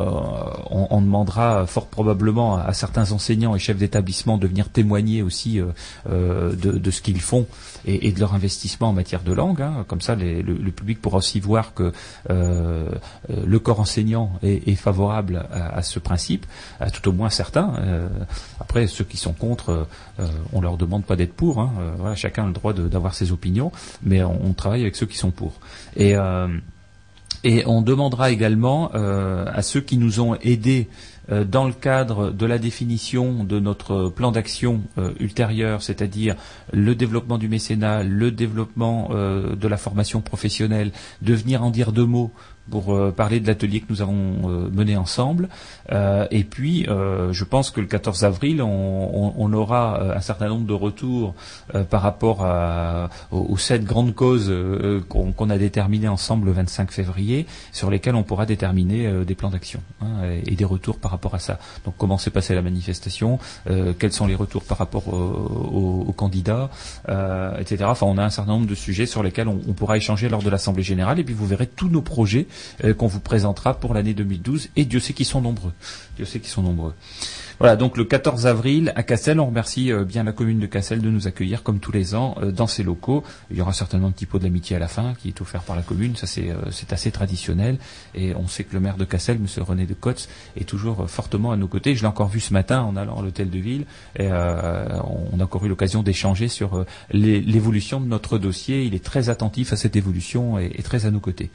on, 0.69 1.01
demandera 1.01 1.65
fort 1.65 1.87
probablement 1.87 2.57
à, 2.57 2.73
certains 2.73 3.11
enseignants 3.11 3.55
et 3.55 3.59
chefs 3.59 3.77
d'établissement 3.77 4.37
de 4.37 4.47
venir 4.47 4.69
témoigner 4.69 5.21
aussi 5.21 5.59
euh, 5.59 5.65
euh, 6.09 6.53
de 6.55 6.91
ce 6.91 7.01
qu'ils 7.01 7.21
font 7.21 7.47
et, 7.87 8.11
de 8.11 8.19
leur 8.19 8.33
investissement 8.33 8.89
en 8.89 8.93
matière 8.93 9.23
de 9.23 9.33
langue. 9.33 9.61
hein. 9.61 9.85
Comme 9.87 10.01
ça, 10.01 10.15
le, 10.15 10.71
public 10.71 11.01
pourra 11.01 11.17
aussi 11.17 11.39
voir 11.39 11.73
que 11.73 11.91
euh, 12.29 12.89
euh, 13.29 13.45
le 13.45 13.59
corps 13.59 13.79
enseignant 13.79 14.33
est, 14.43 14.75
favorable 14.75 15.47
à, 15.51 15.81
ce 15.81 15.99
principe, 15.99 16.45
à 16.79 16.91
tout 16.91 17.07
au 17.07 17.13
moins 17.13 17.29
certains. 17.29 17.73
Euh, 17.79 18.07
après, 18.59 18.87
ceux 18.87 19.03
qui 19.05 19.17
sont 19.17 19.33
contre, 19.33 19.87
euh, 20.19 20.25
on 20.53 20.61
leur 20.61 20.77
demande 20.77 21.03
pas 21.03 21.15
d'être 21.15 21.33
pour. 21.33 21.59
hein. 21.59 21.71
Euh, 21.79 21.91
voilà, 21.97 22.15
chacun 22.15 22.43
a 22.43 22.47
le 22.47 22.53
droit 22.53 22.73
d'avoir 22.73 23.13
ses 23.13 23.31
opinions, 23.31 23.71
mais 24.03 24.23
on, 24.23 24.39
on 24.45 24.53
travaille 24.53 24.81
avec 24.81 24.95
ceux 24.95 25.05
qui 25.05 25.17
sont 25.17 25.31
pour. 25.31 25.53
Et 25.95 26.15
euh, 26.15 26.47
et 27.43 27.63
on 27.65 27.81
demandera 27.81 28.31
également 28.31 28.91
euh, 28.95 29.45
à 29.47 29.61
ceux 29.61 29.81
qui 29.81 29.97
nous 29.97 30.19
ont 30.19 30.35
aidés 30.41 30.87
euh, 31.29 31.43
dans 31.43 31.65
le 31.65 31.73
cadre 31.73 32.31
de 32.31 32.45
la 32.45 32.57
définition 32.57 33.43
de 33.43 33.59
notre 33.59 34.09
plan 34.09 34.31
d'action 34.31 34.81
euh, 34.97 35.11
ultérieur, 35.19 35.83
c'est-à-dire 35.83 36.35
le 36.71 36.95
développement 36.95 37.37
du 37.37 37.47
mécénat, 37.47 38.03
le 38.03 38.31
développement 38.31 39.09
de 39.09 39.67
la 39.67 39.77
formation 39.77 40.21
professionnelle, 40.21 40.91
de 41.21 41.33
venir 41.33 41.63
en 41.63 41.71
dire 41.71 41.91
deux 41.91 42.05
mots 42.05 42.31
pour 42.69 42.93
euh, 42.93 43.11
parler 43.11 43.39
de 43.39 43.47
l'atelier 43.47 43.79
que 43.79 43.85
nous 43.89 44.01
avons 44.01 44.49
euh, 44.49 44.69
mené 44.71 44.97
ensemble. 44.97 45.49
Euh, 45.91 46.27
et 46.31 46.43
puis, 46.43 46.85
euh, 46.89 47.31
je 47.33 47.43
pense 47.43 47.71
que 47.71 47.79
le 47.81 47.87
14 47.87 48.23
avril, 48.25 48.61
on, 48.61 48.67
on- 48.67 49.33
on 49.37 49.53
aura 49.53 50.01
euh, 50.01 50.15
un 50.15 50.21
certain 50.21 50.49
nombre 50.49 50.65
de 50.65 50.73
retours 50.73 51.33
par 51.89 52.01
rapport 52.01 52.43
à- 52.43 53.09
aux, 53.31 53.57
sept 53.57 53.83
grandes 53.83 54.13
causes 54.15 54.53
qu'on 55.09 55.49
a 55.49 55.57
déterminées 55.57 56.07
ensemble 56.07 56.47
le 56.47 56.51
25 56.53 56.91
février, 56.91 57.45
sur 57.71 57.89
lesquelles 57.89 58.15
on 58.15 58.23
pourra 58.23 58.45
déterminer 58.45 59.11
des 59.25 59.35
plans 59.35 59.49
d'action 59.49 59.79
hein, 60.01 60.07
et, 60.45 60.55
des 60.55 60.65
retours 60.65 60.97
par 60.99 61.11
rapport 61.11 61.35
à 61.35 61.39
ça. 61.39 61.59
Donc, 61.85 61.95
comment 61.97 62.17
s'est 62.17 62.29
passée 62.31 62.55
la 62.55 62.61
manifestation, 62.61 63.39
quels 63.99 64.11
sont 64.13 64.27
les 64.27 64.35
retours 64.35 64.63
par 64.63 64.77
rapport 64.77 65.07
aux, 65.07 66.05
aux- 66.07 66.13
candidats, 66.13 66.69
etc. 67.59 67.83
Enfin, 67.87 68.05
on 68.07 68.17
a 68.17 68.23
un 68.23 68.29
certain 68.29 68.53
nombre 68.53 68.67
de 68.67 68.75
sujets 68.75 69.05
sur 69.05 69.23
lesquels 69.23 69.47
on, 69.47 69.59
on 69.67 69.73
pourra 69.73 69.97
échanger 69.97 70.29
lors 70.29 70.41
de 70.41 70.49
l'Assemblée 70.49 70.83
générale, 70.83 71.19
et 71.19 71.23
puis 71.23 71.33
vous 71.35 71.45
verrez 71.45 71.67
tous 71.67 71.89
nos 71.89 72.01
projets 72.01 72.47
euh, 72.83 72.93
qu'on 72.93 73.07
vous 73.07 73.19
présentera 73.19 73.79
pour 73.79 73.93
l'année 73.93 74.13
2012, 74.13 74.69
et 74.75 74.85
Dieu 74.85 74.99
sait 74.99 75.13
qu'ils 75.13 75.25
sont 75.25 75.41
nombreux. 75.41 75.73
Dieu 76.15 76.25
sait 76.25 76.39
qu'ils 76.39 76.49
sont 76.49 76.63
nombreux. 76.63 76.93
Voilà, 77.59 77.75
donc 77.75 77.97
le 77.97 78.05
14 78.05 78.45
avril 78.45 78.93
à 78.95 79.01
Cassel, 79.01 79.39
on 79.39 79.47
remercie 79.47 79.91
euh, 79.91 80.03
bien 80.03 80.23
la 80.23 80.31
commune 80.31 80.59
de 80.59 80.67
Cassel 80.67 81.01
de 81.01 81.09
nous 81.09 81.27
accueillir 81.27 81.63
comme 81.63 81.79
tous 81.79 81.91
les 81.91 82.13
ans 82.13 82.35
euh, 82.41 82.51
dans 82.51 82.67
ses 82.67 82.83
locaux. 82.83 83.23
Il 83.49 83.57
y 83.57 83.61
aura 83.61 83.73
certainement 83.73 84.07
un 84.09 84.11
petit 84.11 84.27
pot 84.27 84.37
de 84.37 84.43
l'amitié 84.43 84.75
à 84.75 84.79
la 84.79 84.87
fin 84.87 85.15
qui 85.15 85.29
est 85.29 85.41
offert 85.41 85.63
par 85.63 85.75
la 85.75 85.81
commune, 85.81 86.15
ça 86.15 86.27
c'est 86.27 86.51
euh, 86.51 86.69
assez 86.91 87.11
traditionnel 87.11 87.77
et 88.15 88.35
on 88.35 88.47
sait 88.47 88.63
que 88.63 88.73
le 88.73 88.79
maire 88.79 88.97
de 88.97 89.05
Cassel, 89.05 89.39
monsieur 89.39 89.63
René 89.63 89.85
de 89.85 89.93
Cotz, 89.93 90.29
est 90.55 90.65
toujours 90.65 91.01
euh, 91.01 91.07
fortement 91.07 91.51
à 91.51 91.57
nos 91.57 91.67
côtés. 91.67 91.95
Je 91.95 92.01
l'ai 92.01 92.07
encore 92.07 92.27
vu 92.27 92.39
ce 92.39 92.53
matin 92.53 92.81
en 92.81 92.95
allant 92.95 93.19
à 93.19 93.21
l'hôtel 93.21 93.49
de 93.49 93.59
ville 93.59 93.85
et 94.17 94.27
euh, 94.29 94.85
on 95.31 95.39
a 95.39 95.43
encore 95.43 95.65
eu 95.65 95.69
l'occasion 95.69 96.03
d'échanger 96.03 96.47
sur 96.47 96.77
euh, 96.77 96.85
l'évolution 97.11 97.99
de 97.99 98.05
notre 98.05 98.37
dossier. 98.37 98.83
Il 98.83 98.93
est 98.93 99.03
très 99.03 99.29
attentif 99.29 99.73
à 99.73 99.75
cette 99.75 99.95
évolution 99.95 100.59
et, 100.59 100.71
et 100.75 100.83
très 100.83 101.05
à 101.05 101.11
nos 101.11 101.19
côtés. 101.19 101.49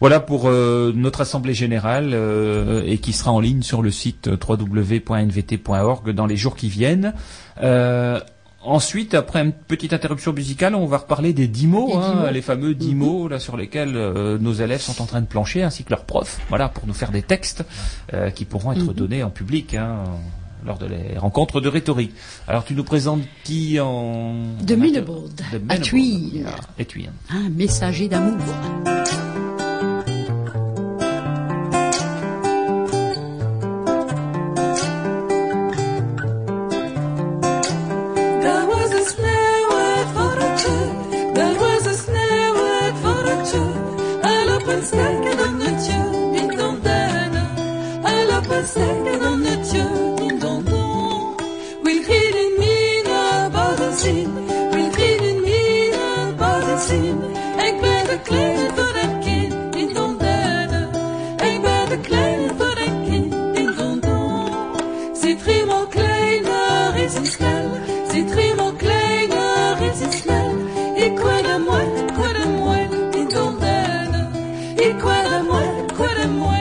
Voilà 0.00 0.20
pour 0.20 0.48
euh, 0.48 0.92
notre 0.94 1.22
assemblée 1.22 1.54
générale 1.54 2.10
euh, 2.12 2.82
et 2.84 2.98
qui 2.98 3.12
sera 3.12 3.32
en 3.32 3.40
ligne 3.40 3.62
sur 3.62 3.82
le 3.82 3.90
site 3.90 4.28
euh, 4.28 4.36
www.nvt.org 4.48 6.10
dans 6.10 6.26
les 6.26 6.36
jours 6.36 6.56
qui 6.56 6.68
viennent. 6.68 7.14
Euh, 7.62 8.20
Ensuite, 8.68 9.14
après 9.14 9.42
une 9.42 9.52
petite 9.52 9.92
interruption 9.92 10.32
musicale, 10.32 10.74
on 10.74 10.86
va 10.86 10.98
reparler 10.98 11.32
des 11.32 11.46
dix 11.46 11.68
mots, 11.68 11.96
hein, 11.98 12.14
mots. 12.24 12.30
les 12.32 12.42
fameux 12.42 12.74
dix 12.74 12.96
mots 12.96 13.28
là 13.28 13.38
sur 13.38 13.56
lesquels 13.56 13.92
nos 13.92 14.52
élèves 14.54 14.80
sont 14.80 15.00
en 15.00 15.06
train 15.06 15.20
de 15.20 15.26
plancher, 15.26 15.62
ainsi 15.62 15.84
que 15.84 15.90
leurs 15.90 16.02
profs, 16.04 16.40
voilà, 16.48 16.68
pour 16.68 16.84
nous 16.88 16.92
faire 16.92 17.12
des 17.12 17.22
textes 17.22 17.62
qui 18.34 18.44
pourront 18.44 18.72
être 18.72 18.86
Mhm. 18.86 18.92
donnés 18.92 19.22
en 19.22 19.30
public 19.30 19.74
hein, 19.76 20.02
lors 20.66 20.78
de 20.78 20.86
les 20.86 21.16
rencontres 21.16 21.60
de 21.60 21.68
rhétorique. 21.68 22.10
Alors, 22.48 22.64
tu 22.64 22.74
nous 22.74 22.82
présentes 22.82 23.22
qui 23.44 23.78
en 23.78 24.34
De 24.66 24.74
à 25.68 25.78
Thuil. 25.78 27.08
Un 27.30 27.48
messager 27.50 28.08
d'amour. 28.08 28.34
Ik 74.88 74.98
crois 74.98 75.22
de 75.30 75.42
moi, 75.48 75.62
crois 75.94 76.14
de 76.14 76.28
moi, 76.28 76.55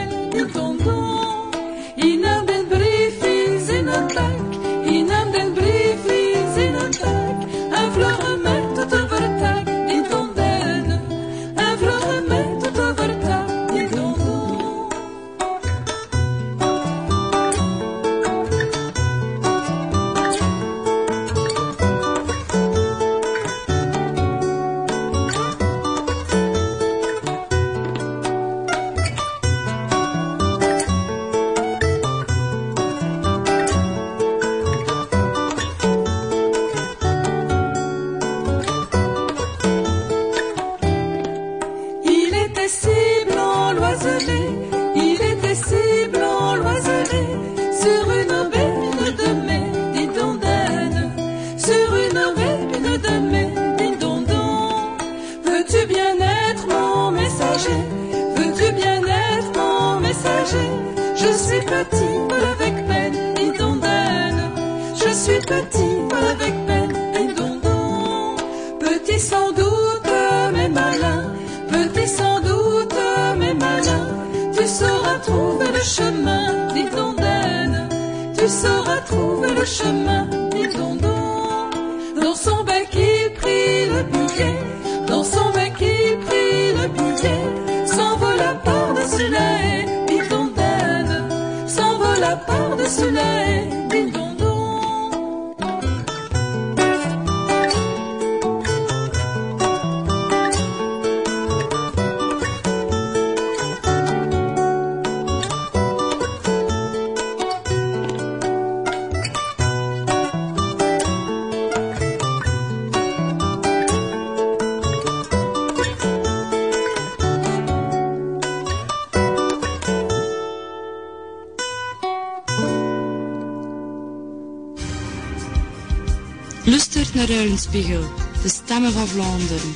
Eulenspiegel, 127.76 128.03
de 128.43 128.47
stemmen 128.49 128.91
van 128.91 129.07
Vlaanderen. 129.07 129.72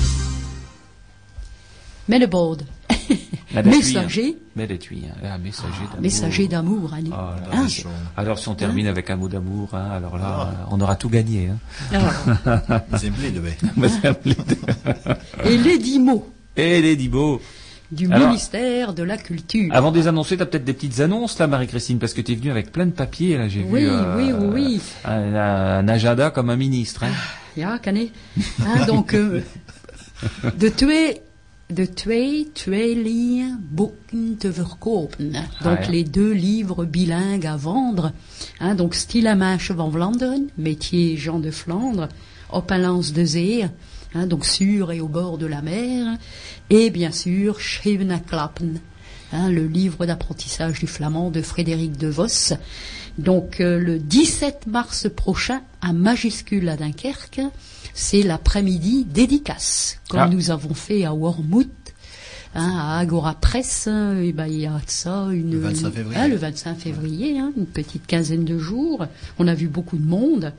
Met 2.06 2.20
de 2.20 2.28
bode. 2.28 2.64
Datui, 3.54 3.70
Messager. 3.70 4.26
hein. 4.26 4.34
Mais 4.56 4.68
hein. 4.72 4.78
Ah, 5.24 5.38
messager 5.38 5.84
d'amour. 5.84 6.02
Messager 6.02 6.48
d'amour, 6.48 6.94
allez. 6.94 7.10
Oh 7.12 7.16
là 7.16 7.36
Hein 7.52 7.68
c'est- 7.68 7.86
alors 8.16 8.40
si 8.40 8.48
on 8.48 8.56
termine 8.56 8.88
avec 8.88 9.10
un 9.10 9.16
mot 9.18 9.28
d'amour, 9.28 9.70
hein, 9.74 9.90
alors 9.92 10.18
là, 10.18 10.42
euh, 10.42 10.46
on 10.72 10.80
aura 10.80 10.96
tout 10.96 11.10
gagné. 11.10 11.50
Hein. 11.50 11.58
Et 15.46 15.58
les 15.58 15.78
dix 15.78 16.00
mots 16.00 16.26
Et 16.56 16.82
les 16.82 16.96
dix 16.96 17.10
mots. 17.10 17.42
du 17.92 18.10
Alors- 18.12 18.28
ministère 18.30 18.94
de 18.94 19.04
la 19.04 19.18
Culture. 19.18 19.74
Avant 19.76 19.92
de 19.92 19.98
les 19.98 20.08
annoncer, 20.08 20.38
t'as 20.38 20.46
peut-être 20.46 20.64
des 20.66 20.74
petites 20.74 21.00
annonces 21.02 21.38
là, 21.40 21.48
Marie-Christine, 21.48 22.00
parce 22.00 22.14
que 22.14 22.22
t'es 22.22 22.36
venue 22.36 22.52
avec 22.52 22.72
plein 22.72 22.86
de 22.86 22.92
papiers. 22.92 23.38
Là, 23.38 23.48
j'ai 23.50 23.64
Oui, 23.64 23.82
vu 23.82 23.90
euh, 23.90 24.16
oui, 24.16 24.32
oui, 24.32 24.48
oui. 24.54 24.82
Un, 25.06 25.36
un 25.36 25.88
agenda 25.90 26.30
comme 26.30 26.50
un 26.50 26.56
ministre. 26.56 27.04
Hein. 27.04 27.12
Ja, 27.60 27.78
kan 27.78 27.96
ik. 27.96 28.12
Hein, 28.64 28.86
donc, 28.86 29.12
euh, 29.14 29.42
de 30.58 30.74
twee, 30.74 31.22
de 31.68 31.94
twee 31.94 32.50
tweelingboeken 32.54 34.36
te 34.38 34.54
verkopen. 34.54 35.32
Donc, 35.64 35.78
Ah, 35.78 35.84
ja. 35.84 35.90
les 35.92 36.04
deux 36.10 36.34
livres 36.34 36.86
bilingues 36.86 37.46
à 37.48 37.58
vendre. 37.58 38.12
Hein, 38.60 38.76
donc, 38.76 38.94
Stille 38.94 39.36
Meisje 39.36 39.74
van 39.76 39.92
Vlaanderen, 39.92 40.50
métier 40.56 41.18
Jean 41.18 41.42
de 41.42 41.52
Flandre, 41.52 42.10
op 42.50 42.70
een 42.70 42.82
lans 42.82 43.12
de 43.14 43.26
zee. 43.26 43.68
Hein, 44.14 44.28
donc, 44.28 44.46
sur 44.46 44.92
et 44.92 45.00
au 45.02 45.08
bord 45.08 45.38
de 45.38 45.48
la 45.48 45.62
mer. 45.62 46.18
Et 46.70 46.92
bien 46.92 47.12
sûr, 47.12 47.60
Schreven 47.60 48.22
Klappen. 48.26 48.80
Hein, 49.32 49.50
le 49.52 49.68
livre 49.68 50.06
d'apprentissage 50.08 50.80
du 50.80 50.88
flamand 50.88 51.30
de 51.32 51.42
Frédéric 51.44 51.98
de 51.98 52.08
Vos. 52.08 52.54
Donc 53.20 53.60
euh, 53.60 53.80
le 53.80 54.00
17 54.00 54.68
mars 54.68 55.08
prochain, 55.14 55.62
à 55.82 55.94
Majuscule 55.94 56.68
à 56.70 56.78
Dunkerque, 56.78 57.42
c'est 57.94 58.24
l'après-midi 58.24 59.06
dédicace, 59.06 60.00
comme 60.10 60.20
Ah. 60.22 60.30
nous 60.30 60.52
avons 60.52 60.74
fait 60.74 61.04
à 61.04 61.14
Wormhout, 61.14 61.66
hein, 62.56 62.78
à 62.80 62.98
Agora 63.00 63.36
Press. 63.36 63.88
hein, 63.88 64.18
et 64.22 64.32
ben, 64.32 64.48
il 64.48 64.62
y 64.62 64.66
a 64.66 64.80
ça 64.88 65.28
une, 65.32 65.52
Le 65.52 65.60
25 65.60 65.92
février. 65.92 66.18
hein, 66.22 66.28
le 66.30 66.36
25 66.38 66.78
février, 66.78 67.40
hein, 67.40 67.52
une 67.58 67.66
petite 67.66 68.08
quinzaine 68.08 68.46
de 68.46 68.58
jours. 68.58 69.06
On 69.38 69.48
a 69.48 69.54
vu 69.54 69.68
beaucoup 69.68 69.98
de 69.98 70.06
monde. 70.08 70.54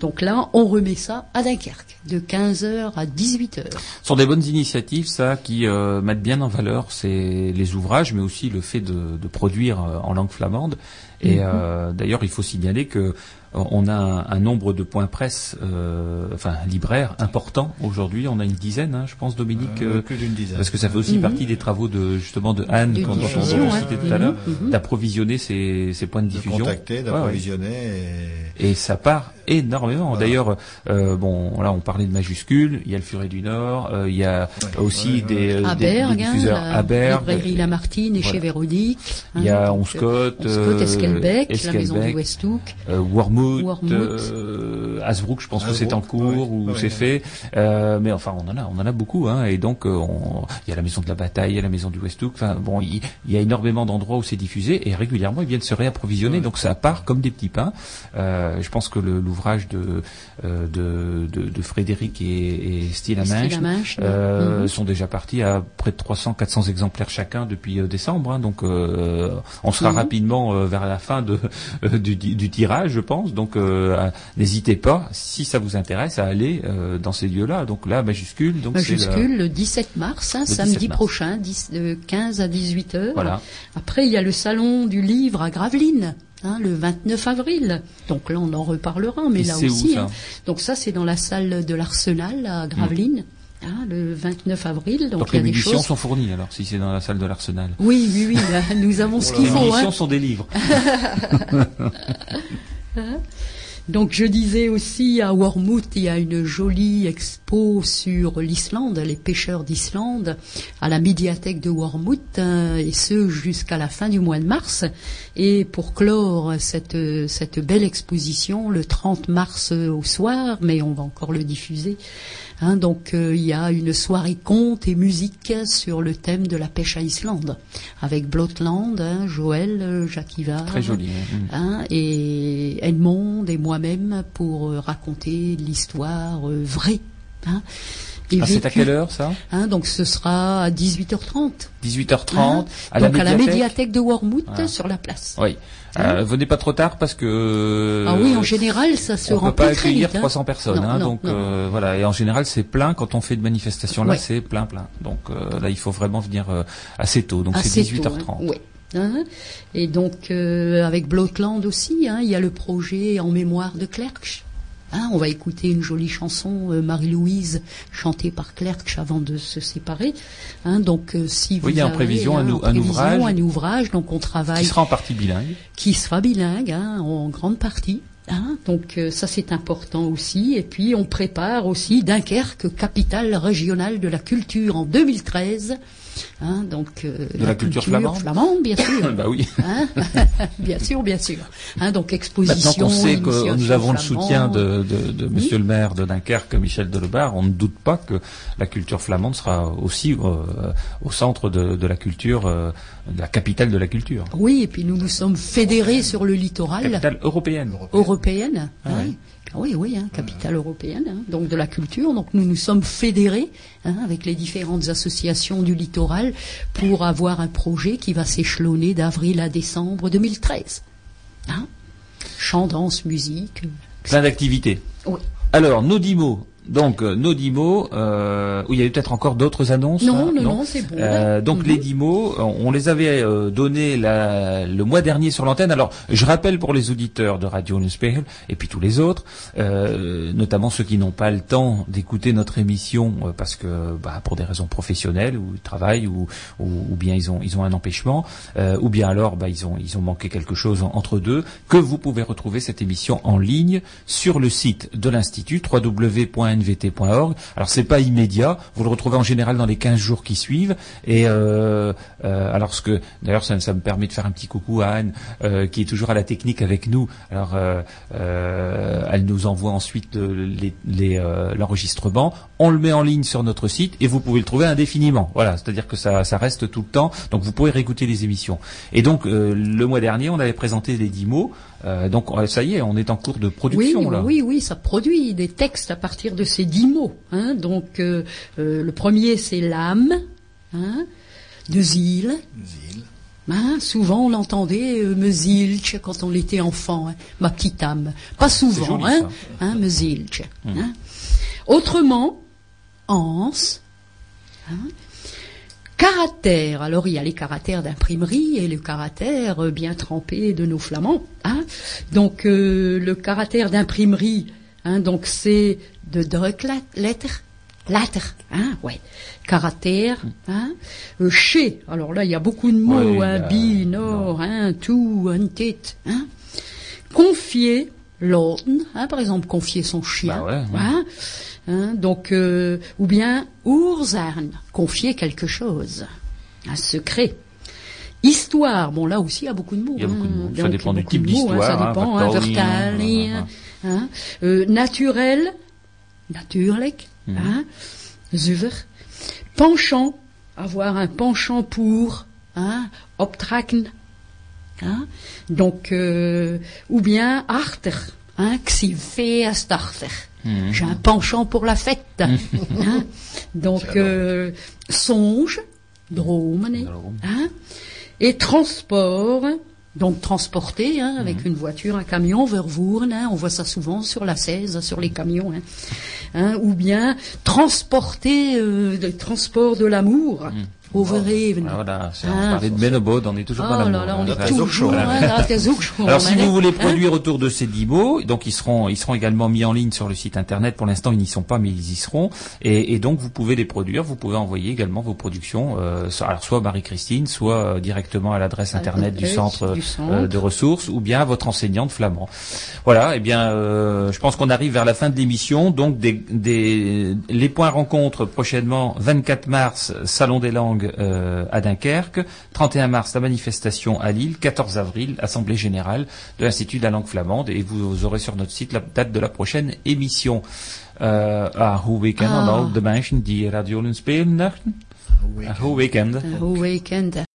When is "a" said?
13.88-13.92, 18.38-18.44, 32.94-32.98, 34.24-34.48, 39.66-39.72, 48.56-48.68, 48.86-48.92, 50.72-50.76, 51.58-51.62, 53.36-53.40, 84.16-84.22, 106.10-106.18, 123.52-123.70, 162.34-162.40, 171.80-171.84, 228.82-228.84, 307.18-307.22, 322.34-322.38, 339.48-339.52, 340.04-340.08